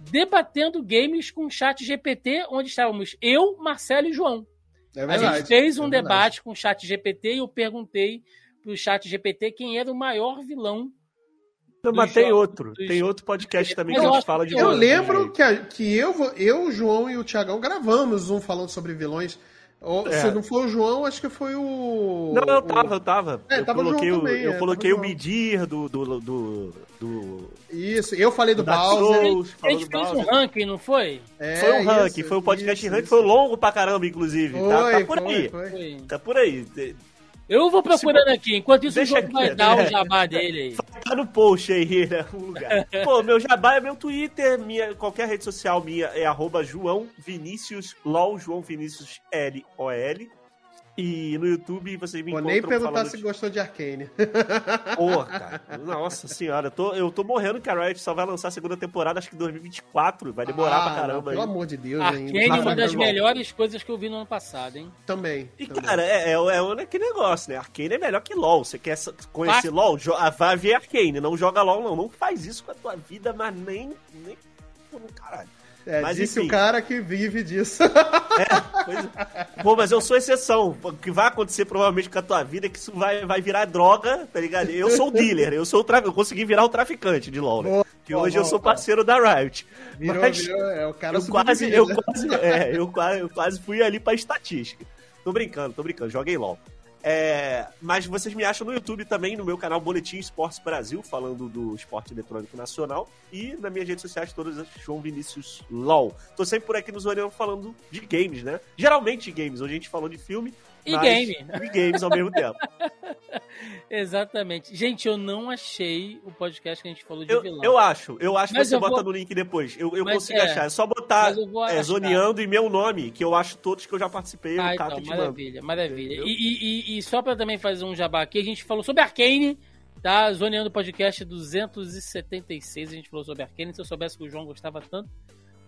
debatendo 0.00 0.82
games 0.82 1.30
com 1.30 1.48
chat 1.48 1.84
GPT, 1.84 2.44
onde 2.50 2.68
estávamos 2.68 3.16
eu, 3.22 3.56
Marcelo 3.58 4.08
e 4.08 4.12
João. 4.12 4.46
É 4.96 5.06
verdade, 5.06 5.24
a 5.24 5.38
gente 5.38 5.46
fez 5.46 5.78
um 5.78 5.86
é 5.86 5.90
debate 5.90 6.42
com 6.42 6.50
o 6.50 6.56
chat 6.56 6.84
GPT 6.84 7.34
e 7.34 7.38
eu 7.38 7.46
perguntei 7.46 8.22
pro 8.62 8.76
chat 8.76 9.08
GPT 9.08 9.52
quem 9.52 9.78
era 9.78 9.90
o 9.90 9.94
maior 9.94 10.40
vilão 10.44 10.92
não, 11.82 11.92
mas 11.92 12.12
tem 12.12 12.32
outro. 12.32 12.74
Tem 12.74 13.02
outro 13.02 13.24
podcast 13.24 13.74
também 13.74 13.98
que 13.98 14.04
a 14.04 14.12
gente 14.12 14.26
fala 14.26 14.46
de 14.46 14.54
Eu 14.54 14.68
lembro 14.68 15.30
que, 15.32 15.42
a, 15.42 15.56
que 15.56 15.96
eu, 15.96 16.32
eu, 16.36 16.64
o 16.64 16.72
João 16.72 17.10
e 17.10 17.16
o 17.16 17.24
Tiagão 17.24 17.60
gravamos 17.60 18.30
um 18.30 18.40
falando 18.40 18.68
sobre 18.68 18.92
vilões. 18.92 19.38
Ou, 19.80 20.06
é. 20.06 20.20
Se 20.20 20.30
não 20.30 20.42
foi 20.42 20.66
o 20.66 20.68
João, 20.68 21.06
acho 21.06 21.22
que 21.22 21.30
foi 21.30 21.54
o. 21.54 22.34
Não, 22.34 22.54
eu 22.54 22.60
tava, 22.60 22.94
eu 22.96 23.00
tava. 23.00 23.40
É, 23.48 23.60
eu 23.60 23.64
tava 23.64 23.82
coloquei, 23.82 24.12
o, 24.12 24.18
também, 24.18 24.42
eu 24.42 24.52
é, 24.52 24.58
coloquei 24.58 24.92
o 24.92 25.00
Medir 25.00 25.66
do, 25.66 25.88
do, 25.88 26.20
do, 26.20 26.74
do, 27.00 27.50
Isso, 27.70 28.14
eu 28.14 28.30
falei 28.30 28.54
do, 28.54 28.62
do 28.62 28.70
Bowser. 28.70 29.56
A 29.62 29.70
gente 29.70 29.86
fez 29.86 30.10
um 30.10 30.20
ranking, 30.20 30.66
não 30.66 30.76
foi? 30.76 31.22
É, 31.38 31.56
foi 31.56 31.72
um 31.72 31.84
ranking, 31.86 32.22
foi 32.22 32.36
um 32.36 32.42
podcast 32.42 32.84
isso, 32.84 32.94
ranking, 32.94 33.06
isso. 33.06 33.16
foi 33.16 33.24
longo 33.24 33.56
pra 33.56 33.72
caramba, 33.72 34.06
inclusive. 34.06 34.58
Foi, 34.58 34.68
tá, 34.68 34.90
tá, 34.90 35.06
por 35.06 35.18
foi, 35.18 35.34
aí. 35.34 35.48
Foi. 35.48 35.96
Tá 36.06 36.18
por 36.18 36.36
aí. 36.36 36.66
Eu 37.50 37.68
vou 37.68 37.82
procurando 37.82 38.28
aqui, 38.28 38.58
enquanto 38.58 38.86
isso 38.86 38.94
Deixa 38.94 39.18
o 39.18 39.20
João 39.22 39.32
vai 39.32 39.52
dar 39.56 39.76
o 39.76 39.84
jabá 39.90 40.24
dele 40.24 40.60
aí. 40.60 40.76
Tá 41.04 41.16
no 41.16 41.26
post 41.26 41.72
aí, 41.72 42.06
né? 42.06 42.24
Um 42.32 42.46
lugar. 42.46 42.86
Pô, 43.02 43.24
meu 43.24 43.40
jabá 43.40 43.74
é 43.74 43.80
meu 43.80 43.96
Twitter, 43.96 44.56
minha, 44.56 44.94
qualquer 44.94 45.26
rede 45.26 45.42
social 45.42 45.82
minha 45.82 46.06
é 46.06 46.24
arroba 46.24 46.62
João 46.62 47.08
Vinícius 47.18 47.96
LOL, 48.04 48.38
João 48.38 48.60
Vinícius 48.62 49.20
L-O-L. 49.32 50.30
E 50.96 51.38
no 51.38 51.46
YouTube 51.46 51.96
vocês 51.96 52.24
me 52.24 52.32
Vou 52.32 52.40
nem 52.40 52.60
perguntar 52.60 53.04
se 53.06 53.16
de... 53.16 53.22
gostou 53.22 53.48
de 53.48 53.58
Arcane. 53.58 54.10
Porra, 54.96 55.24
cara. 55.60 55.78
Nossa 55.78 56.28
senhora, 56.28 56.66
eu 56.66 56.70
tô, 56.70 56.92
eu 56.92 57.10
tô 57.10 57.24
morrendo 57.24 57.60
que 57.60 57.70
a 57.70 57.74
Riot 57.74 57.98
só 58.00 58.12
vai 58.12 58.26
lançar 58.26 58.48
a 58.48 58.50
segunda 58.50 58.76
temporada, 58.76 59.18
acho 59.18 59.28
que 59.28 59.34
em 59.34 59.38
2024. 59.38 60.32
Vai 60.32 60.46
demorar 60.46 60.78
ah, 60.78 60.82
pra 60.82 60.94
caramba. 60.94 61.32
Não, 61.32 61.40
pelo 61.40 61.42
amor 61.42 61.66
de 61.66 61.76
Deus, 61.76 62.02
Arcane 62.02 62.38
é 62.38 62.52
uma 62.52 62.76
das 62.76 62.94
melhores 62.94 63.52
coisas 63.52 63.82
que 63.82 63.90
eu 63.90 63.96
vi 63.96 64.08
no 64.08 64.16
ano 64.16 64.26
passado, 64.26 64.76
hein? 64.76 64.92
Também. 65.06 65.50
E, 65.58 65.66
também. 65.66 65.82
cara, 65.82 66.02
é, 66.02 66.32
é, 66.32 66.32
é 66.32 66.82
aquele 66.82 67.04
negócio, 67.04 67.52
né? 67.52 67.58
Arcane 67.58 67.94
é 67.94 67.98
melhor 67.98 68.20
que 68.20 68.34
LOL. 68.34 68.64
Você 68.64 68.78
quer 68.78 68.98
conhecer 69.32 69.70
Faz... 69.70 69.72
LOL? 69.72 69.98
Vai 70.36 70.56
ver 70.56 70.74
Arcane. 70.74 71.20
Não 71.20 71.36
joga 71.36 71.62
LOL, 71.62 71.82
não. 71.82 71.96
Não 71.96 72.08
faz 72.08 72.44
isso 72.44 72.64
com 72.64 72.72
a 72.72 72.74
tua 72.74 72.96
vida, 72.96 73.32
mas 73.32 73.54
nem. 73.54 73.94
nem... 74.12 74.36
Caralho. 75.14 75.59
É, 75.86 76.00
mas, 76.00 76.16
disse 76.16 76.38
enfim. 76.38 76.48
o 76.48 76.50
cara 76.50 76.80
que 76.82 77.00
vive 77.00 77.42
disso. 77.42 77.82
É, 77.82 78.82
pois, 78.84 78.98
é. 78.98 79.62
Pô, 79.62 79.76
mas 79.76 79.90
eu 79.90 80.00
sou 80.00 80.16
exceção. 80.16 80.76
O 80.82 80.92
que 80.92 81.10
vai 81.10 81.26
acontecer 81.26 81.64
provavelmente 81.64 82.08
com 82.08 82.18
a 82.18 82.22
tua 82.22 82.42
vida 82.42 82.66
é 82.66 82.68
que 82.70 82.78
isso 82.78 82.92
vai, 82.94 83.24
vai 83.26 83.40
virar 83.40 83.64
droga, 83.64 84.26
tá 84.32 84.40
ligado? 84.40 84.70
Eu 84.70 84.90
sou 84.90 85.08
o 85.08 85.10
dealer, 85.10 85.52
eu 85.52 85.64
sou 85.64 85.80
o 85.80 85.84
tra... 85.84 85.98
eu 85.98 86.12
consegui 86.12 86.44
virar 86.44 86.64
o 86.64 86.68
traficante 86.68 87.30
de 87.30 87.40
LoL, 87.40 87.62
né? 87.62 87.82
que 88.04 88.14
hoje 88.14 88.36
eu 88.36 88.44
sou 88.44 88.58
parceiro 88.58 89.04
da 89.04 89.18
Riot. 89.18 89.66
Virou, 89.98 90.20
mas 90.20 90.38
virou, 90.38 90.70
é 90.70 90.86
o 90.86 90.94
cara 90.94 91.16
eu 91.16 91.26
quase, 91.26 91.70
eu 91.70 91.86
quase, 91.86 92.34
é, 92.34 92.76
eu 92.76 92.88
quase, 92.88 93.20
eu 93.20 93.28
quase 93.28 93.60
fui 93.60 93.82
ali 93.82 94.00
pra 94.00 94.14
estatística. 94.14 94.84
Tô 95.22 95.32
brincando, 95.32 95.74
tô 95.74 95.82
brincando, 95.82 96.10
joguei 96.10 96.36
LoL. 96.36 96.58
É, 97.02 97.66
mas 97.80 98.04
vocês 98.06 98.34
me 98.34 98.44
acham 98.44 98.66
no 98.66 98.72
YouTube 98.74 99.04
também, 99.04 99.36
no 99.36 99.44
meu 99.44 99.56
canal 99.56 99.80
Boletim 99.80 100.18
Esportes 100.18 100.58
Brasil, 100.58 101.02
falando 101.02 101.48
do 101.48 101.74
esporte 101.74 102.12
eletrônico 102.12 102.56
nacional. 102.56 103.08
E 103.32 103.56
nas 103.58 103.72
minhas 103.72 103.88
redes 103.88 104.02
sociais 104.02 104.32
todas, 104.32 104.66
João 104.84 105.00
Vinícius 105.00 105.62
LOL. 105.70 106.14
Tô 106.36 106.44
sempre 106.44 106.66
por 106.66 106.76
aqui 106.76 106.92
nos 106.92 107.06
olhando 107.06 107.30
falando 107.30 107.74
de 107.90 108.00
games, 108.00 108.42
né? 108.42 108.60
Geralmente 108.76 109.30
games. 109.30 109.60
Hoje 109.60 109.72
a 109.72 109.74
gente 109.76 109.88
falou 109.88 110.08
de 110.08 110.18
filme, 110.18 110.52
e 110.84 110.96
game. 110.98 111.36
E 111.54 111.68
games 111.68 112.02
ao 112.02 112.10
mesmo 112.10 112.30
tempo. 112.30 112.58
Exatamente. 113.90 114.74
Gente, 114.74 115.08
eu 115.08 115.16
não 115.16 115.50
achei 115.50 116.20
o 116.24 116.30
podcast 116.30 116.82
que 116.82 116.88
a 116.88 116.92
gente 116.92 117.04
falou 117.04 117.24
de 117.24 117.32
eu, 117.32 117.42
vilão. 117.42 117.64
Eu 117.64 117.76
acho. 117.76 118.16
Eu 118.20 118.36
acho 118.36 118.54
mas 118.54 118.68
que 118.68 118.74
você 118.74 118.78
bota 118.78 118.96
vou... 118.96 119.04
no 119.04 119.10
link 119.12 119.34
depois. 119.34 119.76
Eu, 119.78 119.94
eu 119.96 120.04
consigo 120.04 120.38
é, 120.38 120.42
achar. 120.42 120.66
É 120.66 120.68
só 120.68 120.86
botar 120.86 121.34
é, 121.70 121.82
zoneando 121.82 122.40
e 122.40 122.46
meu 122.46 122.68
nome, 122.70 123.10
que 123.10 123.24
eu 123.24 123.34
acho 123.34 123.58
todos 123.58 123.86
que 123.86 123.92
eu 123.92 123.98
já 123.98 124.08
participei. 124.08 124.58
Ah, 124.58 124.74
então, 124.74 125.00
maravilha, 125.04 125.62
maravilha. 125.62 126.22
E, 126.24 126.92
e, 126.94 126.98
e, 126.98 127.02
só 127.02 127.20
pra 127.20 127.34
também 127.34 127.58
fazer 127.58 127.84
um 127.84 127.94
jabá 127.94 128.22
aqui, 128.22 128.38
a 128.38 128.44
gente 128.44 128.62
falou 128.64 128.84
sobre 128.84 129.02
Arcane, 129.02 129.58
tá? 130.00 130.32
Zoneando 130.32 130.70
podcast 130.70 131.24
276, 131.24 132.90
a 132.90 132.92
gente 132.92 133.08
falou 133.08 133.24
sobre 133.24 133.42
Arcane. 133.42 133.74
Se 133.74 133.80
eu 133.80 133.84
soubesse 133.84 134.16
que 134.16 134.24
o 134.24 134.28
João 134.28 134.44
gostava 134.44 134.80
tanto, 134.80 135.10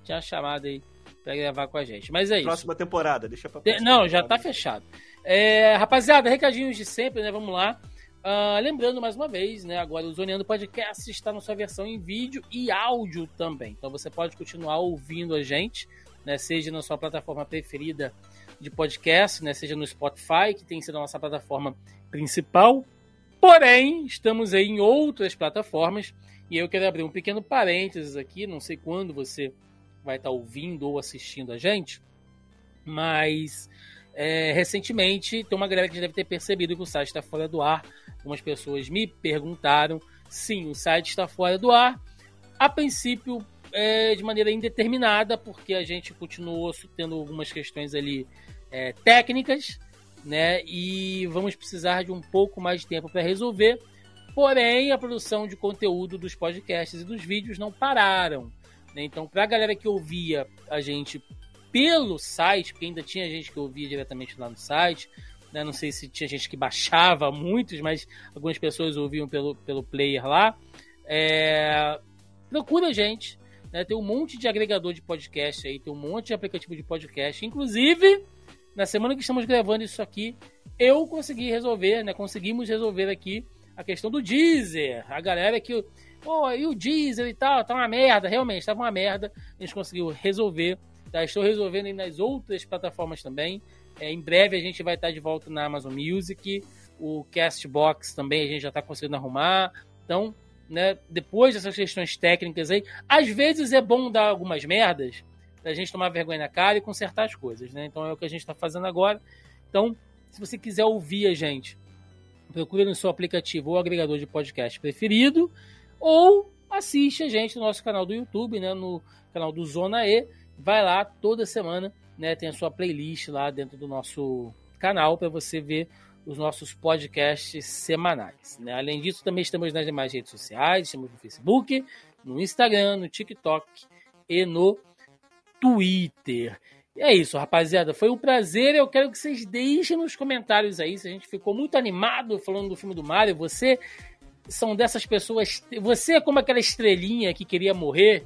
tinha 0.04 0.20
chamado 0.20 0.66
aí 0.66 0.82
pra 1.22 1.36
gravar 1.36 1.68
com 1.68 1.78
a 1.78 1.84
gente. 1.84 2.12
Mas 2.12 2.30
é 2.30 2.36
isso. 2.38 2.46
Próxima 2.46 2.74
temporada, 2.74 3.28
deixa 3.28 3.48
pra 3.48 3.60
próxima 3.60 3.84
Não, 3.84 4.08
já 4.08 4.22
tá 4.22 4.38
fechado. 4.38 4.84
É, 5.24 5.76
rapaziada, 5.76 6.28
recadinhos 6.28 6.76
de 6.76 6.84
sempre, 6.84 7.22
né? 7.22 7.30
Vamos 7.30 7.52
lá. 7.52 7.80
Uh, 8.24 8.62
lembrando 8.62 9.00
mais 9.00 9.16
uma 9.16 9.26
vez, 9.26 9.64
né? 9.64 9.78
Agora 9.78 10.06
o 10.06 10.12
Zoneando 10.12 10.44
Podcast 10.44 11.10
está 11.10 11.32
na 11.32 11.40
sua 11.40 11.56
versão 11.56 11.86
em 11.86 11.98
vídeo 11.98 12.42
e 12.52 12.70
áudio 12.70 13.28
também. 13.36 13.74
Então 13.76 13.90
você 13.90 14.08
pode 14.08 14.36
continuar 14.36 14.78
ouvindo 14.78 15.34
a 15.34 15.42
gente, 15.42 15.88
né? 16.24 16.38
Seja 16.38 16.70
na 16.70 16.82
sua 16.82 16.96
plataforma 16.96 17.44
preferida 17.44 18.12
de 18.60 18.70
podcast, 18.70 19.42
né? 19.42 19.52
Seja 19.52 19.74
no 19.74 19.84
Spotify, 19.84 20.54
que 20.56 20.64
tem 20.64 20.80
sido 20.80 20.98
a 20.98 21.00
nossa 21.00 21.18
plataforma 21.18 21.74
principal. 22.10 22.84
Porém, 23.40 24.06
estamos 24.06 24.54
aí 24.54 24.68
em 24.68 24.78
outras 24.78 25.34
plataformas. 25.34 26.14
E 26.48 26.56
eu 26.56 26.68
quero 26.68 26.86
abrir 26.86 27.02
um 27.02 27.10
pequeno 27.10 27.42
parênteses 27.42 28.14
aqui. 28.14 28.46
Não 28.46 28.60
sei 28.60 28.76
quando 28.76 29.12
você 29.12 29.52
vai 30.04 30.16
estar 30.16 30.30
ouvindo 30.30 30.88
ou 30.88 30.98
assistindo 30.98 31.52
a 31.52 31.58
gente, 31.58 32.02
mas 32.84 33.68
é, 34.14 34.52
recentemente 34.52 35.44
tem 35.44 35.56
uma 35.56 35.66
galera 35.66 35.88
que 35.88 35.94
já 35.94 36.02
deve 36.02 36.14
ter 36.14 36.24
percebido 36.24 36.76
que 36.76 36.82
o 36.82 36.86
site 36.86 37.08
está 37.08 37.22
fora 37.22 37.48
do 37.48 37.62
ar. 37.62 37.84
Algumas 38.18 38.40
pessoas 38.40 38.88
me 38.88 39.06
perguntaram. 39.06 40.00
Sim, 40.28 40.68
o 40.68 40.74
site 40.74 41.10
está 41.10 41.26
fora 41.26 41.58
do 41.58 41.70
ar. 41.70 42.00
A 42.58 42.68
princípio, 42.68 43.44
é, 43.72 44.14
de 44.14 44.22
maneira 44.22 44.50
indeterminada, 44.50 45.36
porque 45.38 45.74
a 45.74 45.82
gente 45.82 46.12
continuou 46.12 46.72
tendo 46.96 47.14
algumas 47.14 47.50
questões 47.50 47.94
ali 47.94 48.26
é, 48.70 48.92
técnicas, 48.92 49.78
né? 50.24 50.62
E 50.64 51.26
vamos 51.28 51.56
precisar 51.56 52.04
de 52.04 52.12
um 52.12 52.20
pouco 52.20 52.60
mais 52.60 52.82
de 52.82 52.86
tempo 52.86 53.10
para 53.10 53.22
resolver. 53.22 53.80
Porém, 54.34 54.92
a 54.92 54.98
produção 54.98 55.46
de 55.46 55.56
conteúdo 55.56 56.16
dos 56.16 56.34
podcasts 56.34 57.00
e 57.00 57.04
dos 57.04 57.22
vídeos 57.22 57.58
não 57.58 57.72
pararam. 57.72 58.50
Né? 58.94 59.04
Então, 59.04 59.26
para 59.26 59.44
a 59.44 59.46
galera 59.46 59.74
que 59.74 59.88
ouvia 59.88 60.46
a 60.68 60.80
gente 60.80 61.22
pelo 61.70 62.18
site, 62.18 62.72
porque 62.72 62.86
ainda 62.86 63.02
tinha 63.02 63.28
gente 63.28 63.50
que 63.50 63.58
ouvia 63.58 63.88
diretamente 63.88 64.38
lá 64.38 64.48
no 64.48 64.56
site, 64.56 65.08
né? 65.52 65.64
não 65.64 65.72
sei 65.72 65.90
se 65.90 66.08
tinha 66.08 66.28
gente 66.28 66.48
que 66.48 66.56
baixava 66.56 67.30
muitos, 67.32 67.80
mas 67.80 68.06
algumas 68.34 68.58
pessoas 68.58 68.96
ouviam 68.96 69.28
pelo, 69.28 69.54
pelo 69.54 69.82
player 69.82 70.26
lá. 70.26 70.56
É... 71.06 71.98
Procura 72.50 72.88
a 72.88 72.92
gente, 72.92 73.38
né? 73.72 73.84
tem 73.84 73.96
um 73.96 74.02
monte 74.02 74.38
de 74.38 74.46
agregador 74.46 74.92
de 74.92 75.00
podcast 75.00 75.66
aí, 75.66 75.78
tem 75.78 75.92
um 75.92 75.96
monte 75.96 76.28
de 76.28 76.34
aplicativo 76.34 76.76
de 76.76 76.82
podcast, 76.82 77.44
inclusive 77.44 78.24
na 78.74 78.86
semana 78.86 79.14
que 79.14 79.20
estamos 79.20 79.44
gravando 79.44 79.84
isso 79.84 80.00
aqui, 80.00 80.36
eu 80.78 81.06
consegui 81.06 81.50
resolver, 81.50 82.02
né? 82.02 82.14
Conseguimos 82.14 82.68
resolver 82.68 83.10
aqui 83.10 83.44
a 83.76 83.84
questão 83.84 84.10
do 84.10 84.22
Deezer. 84.22 85.04
A 85.10 85.20
galera 85.20 85.60
que. 85.60 85.84
Pô, 86.22 86.50
e 86.52 86.66
o 86.66 86.74
Deezer 86.74 87.26
e 87.26 87.34
tal, 87.34 87.64
tá 87.64 87.74
uma 87.74 87.88
merda. 87.88 88.28
Realmente, 88.28 88.64
tava 88.64 88.80
uma 88.80 88.90
merda. 88.90 89.32
A 89.58 89.62
gente 89.62 89.74
conseguiu 89.74 90.08
resolver. 90.08 90.78
Tá? 91.10 91.22
Estou 91.24 91.42
resolvendo 91.42 91.86
aí 91.86 91.92
nas 91.92 92.18
outras 92.18 92.64
plataformas 92.64 93.22
também. 93.22 93.60
É, 94.00 94.10
em 94.10 94.20
breve 94.20 94.56
a 94.56 94.60
gente 94.60 94.82
vai 94.82 94.94
estar 94.94 95.10
de 95.10 95.20
volta 95.20 95.50
na 95.50 95.64
Amazon 95.64 95.92
Music. 95.92 96.62
O 96.98 97.24
Castbox 97.30 98.14
também 98.14 98.44
a 98.44 98.46
gente 98.46 98.62
já 98.62 98.68
está 98.68 98.80
conseguindo 98.80 99.16
arrumar. 99.16 99.72
Então, 100.04 100.34
né, 100.68 100.96
depois 101.10 101.54
dessas 101.54 101.74
questões 101.74 102.16
técnicas 102.16 102.70
aí, 102.70 102.82
às 103.08 103.28
vezes 103.28 103.72
é 103.72 103.80
bom 103.80 104.10
dar 104.10 104.28
algumas 104.28 104.64
merdas, 104.64 105.22
a 105.64 105.74
gente 105.74 105.92
tomar 105.92 106.08
vergonha 106.08 106.38
na 106.38 106.48
cara 106.48 106.78
e 106.78 106.80
consertar 106.80 107.24
as 107.24 107.34
coisas, 107.34 107.72
né? 107.72 107.84
Então 107.84 108.04
é 108.06 108.12
o 108.12 108.16
que 108.16 108.24
a 108.24 108.28
gente 108.28 108.40
está 108.40 108.54
fazendo 108.54 108.86
agora. 108.86 109.20
Então, 109.68 109.94
se 110.30 110.40
você 110.40 110.56
quiser 110.56 110.84
ouvir 110.84 111.26
a 111.26 111.34
gente, 111.34 111.76
procure 112.52 112.84
no 112.84 112.94
seu 112.94 113.10
aplicativo 113.10 113.70
ou 113.70 113.78
agregador 113.78 114.18
de 114.18 114.26
podcast 114.26 114.80
preferido, 114.80 115.50
ou 116.02 116.52
assiste 116.68 117.22
a 117.22 117.28
gente 117.28 117.54
no 117.54 117.62
nosso 117.62 117.82
canal 117.82 118.04
do 118.04 118.12
YouTube, 118.12 118.58
né? 118.58 118.74
No 118.74 119.00
canal 119.32 119.52
do 119.52 119.64
Zona 119.64 120.04
E. 120.04 120.26
Vai 120.58 120.82
lá 120.82 121.04
toda 121.04 121.46
semana, 121.46 121.92
né? 122.18 122.34
Tem 122.34 122.48
a 122.48 122.52
sua 122.52 122.72
playlist 122.72 123.28
lá 123.28 123.50
dentro 123.50 123.78
do 123.78 123.86
nosso 123.86 124.52
canal 124.80 125.16
para 125.16 125.28
você 125.28 125.60
ver 125.60 125.88
os 126.26 126.36
nossos 126.36 126.74
podcasts 126.74 127.64
semanais. 127.64 128.58
Né? 128.60 128.72
Além 128.72 129.00
disso, 129.00 129.24
também 129.24 129.42
estamos 129.42 129.72
nas 129.72 129.86
demais 129.86 130.12
redes 130.12 130.30
sociais, 130.30 130.88
estamos 130.88 131.10
no 131.10 131.18
Facebook, 131.18 131.84
no 132.24 132.40
Instagram, 132.40 132.96
no 132.96 133.08
TikTok 133.08 133.66
e 134.28 134.44
no 134.44 134.78
Twitter. 135.60 136.60
E 136.94 137.00
é 137.00 137.14
isso, 137.14 137.38
rapaziada. 137.38 137.94
Foi 137.94 138.10
um 138.10 138.18
prazer. 138.18 138.74
Eu 138.74 138.86
quero 138.86 139.10
que 139.10 139.18
vocês 139.18 139.46
deixem 139.46 139.96
nos 139.96 140.14
comentários 140.14 140.78
aí 140.78 140.98
se 140.98 141.08
a 141.08 141.10
gente 141.10 141.26
ficou 141.26 141.54
muito 141.54 141.76
animado 141.76 142.38
falando 142.38 142.68
do 142.68 142.76
filme 142.76 142.94
do 142.94 143.02
Mario. 143.02 143.34
Você 143.36 143.78
são 144.48 144.74
dessas 144.74 145.06
pessoas. 145.06 145.62
Você 145.80 146.14
é 146.14 146.20
como 146.20 146.38
aquela 146.38 146.58
estrelinha 146.58 147.32
que 147.32 147.44
queria 147.44 147.74
morrer, 147.74 148.24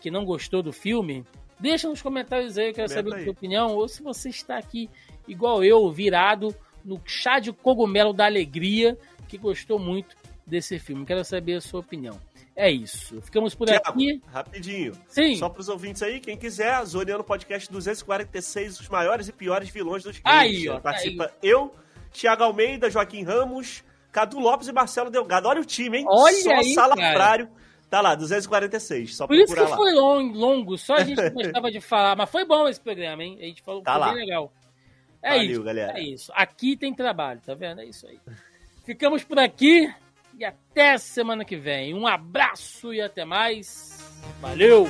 que 0.00 0.10
não 0.10 0.24
gostou 0.24 0.62
do 0.62 0.72
filme. 0.72 1.24
Deixa 1.58 1.88
nos 1.88 2.00
comentários 2.00 2.56
aí, 2.56 2.68
eu 2.68 2.74
quero 2.74 2.88
saber 2.88 3.14
a 3.14 3.22
sua 3.22 3.32
opinião. 3.32 3.74
Ou 3.74 3.88
se 3.88 4.02
você 4.02 4.28
está 4.28 4.56
aqui, 4.56 4.88
igual 5.26 5.64
eu, 5.64 5.90
virado 5.90 6.54
no 6.84 7.00
chá 7.04 7.38
de 7.38 7.52
cogumelo 7.52 8.12
da 8.12 8.26
alegria, 8.26 8.96
que 9.26 9.36
gostou 9.36 9.78
muito 9.78 10.16
desse 10.46 10.78
filme. 10.78 11.04
Quero 11.04 11.24
saber 11.24 11.54
a 11.54 11.60
sua 11.60 11.80
opinião. 11.80 12.18
É 12.56 12.70
isso. 12.70 13.20
Ficamos 13.20 13.54
por 13.54 13.68
Tiago, 13.68 13.88
aqui. 13.88 14.20
Rapidinho. 14.26 14.92
Sim. 15.06 15.36
Só 15.36 15.48
para 15.48 15.60
os 15.60 15.68
ouvintes 15.68 16.02
aí, 16.02 16.18
quem 16.18 16.36
quiser, 16.36 16.84
Zoniano 16.84 17.22
Podcast 17.22 17.70
246, 17.70 18.80
os 18.80 18.88
maiores 18.88 19.28
e 19.28 19.32
piores 19.32 19.68
vilões 19.68 20.02
dos 20.02 20.18
games. 20.18 20.40
Aí, 20.40 20.68
ó. 20.68 20.80
Participa 20.80 21.26
aí. 21.26 21.30
eu, 21.40 21.72
Tiago 22.10 22.42
Almeida, 22.42 22.90
Joaquim 22.90 23.22
Ramos, 23.22 23.84
Cadu 24.12 24.38
Lopes 24.38 24.68
e 24.68 24.72
Marcelo 24.72 25.10
Delgado. 25.10 25.48
Olha 25.48 25.60
o 25.60 25.64
time, 25.64 25.98
hein? 25.98 26.04
Olha 26.08 26.42
Só 26.42 26.50
aí, 26.52 26.74
salafrário. 26.74 27.48
Tá 27.90 28.00
lá, 28.02 28.14
246. 28.14 29.16
Só 29.16 29.26
Por 29.26 29.36
isso 29.36 29.54
que 29.54 29.60
lá. 29.60 29.74
foi 29.76 29.92
longo, 29.92 30.36
longo, 30.36 30.76
só 30.76 30.94
a 30.96 31.04
gente 31.04 31.16
gostava 31.30 31.70
de 31.70 31.80
falar. 31.80 32.16
Mas 32.16 32.28
foi 32.30 32.44
bom 32.44 32.68
esse 32.68 32.80
programa, 32.80 33.22
hein? 33.22 33.38
A 33.40 33.44
gente 33.44 33.62
falou 33.62 33.82
tá 33.82 33.92
foi 33.92 34.00
lá. 34.00 34.12
bem 34.12 34.26
legal. 34.26 34.52
É 35.22 35.30
Valeu, 35.30 35.50
isso, 35.50 35.62
galera. 35.62 35.98
é 35.98 36.02
isso. 36.02 36.32
Aqui 36.34 36.76
tem 36.76 36.94
trabalho, 36.94 37.40
tá 37.44 37.54
vendo? 37.54 37.80
É 37.80 37.86
isso 37.86 38.06
aí. 38.06 38.18
Ficamos 38.84 39.24
por 39.24 39.38
aqui 39.38 39.92
e 40.38 40.44
até 40.44 40.96
semana 40.98 41.44
que 41.44 41.56
vem. 41.56 41.94
Um 41.94 42.06
abraço 42.06 42.92
e 42.92 43.00
até 43.00 43.24
mais. 43.24 43.98
Valeu! 44.40 44.86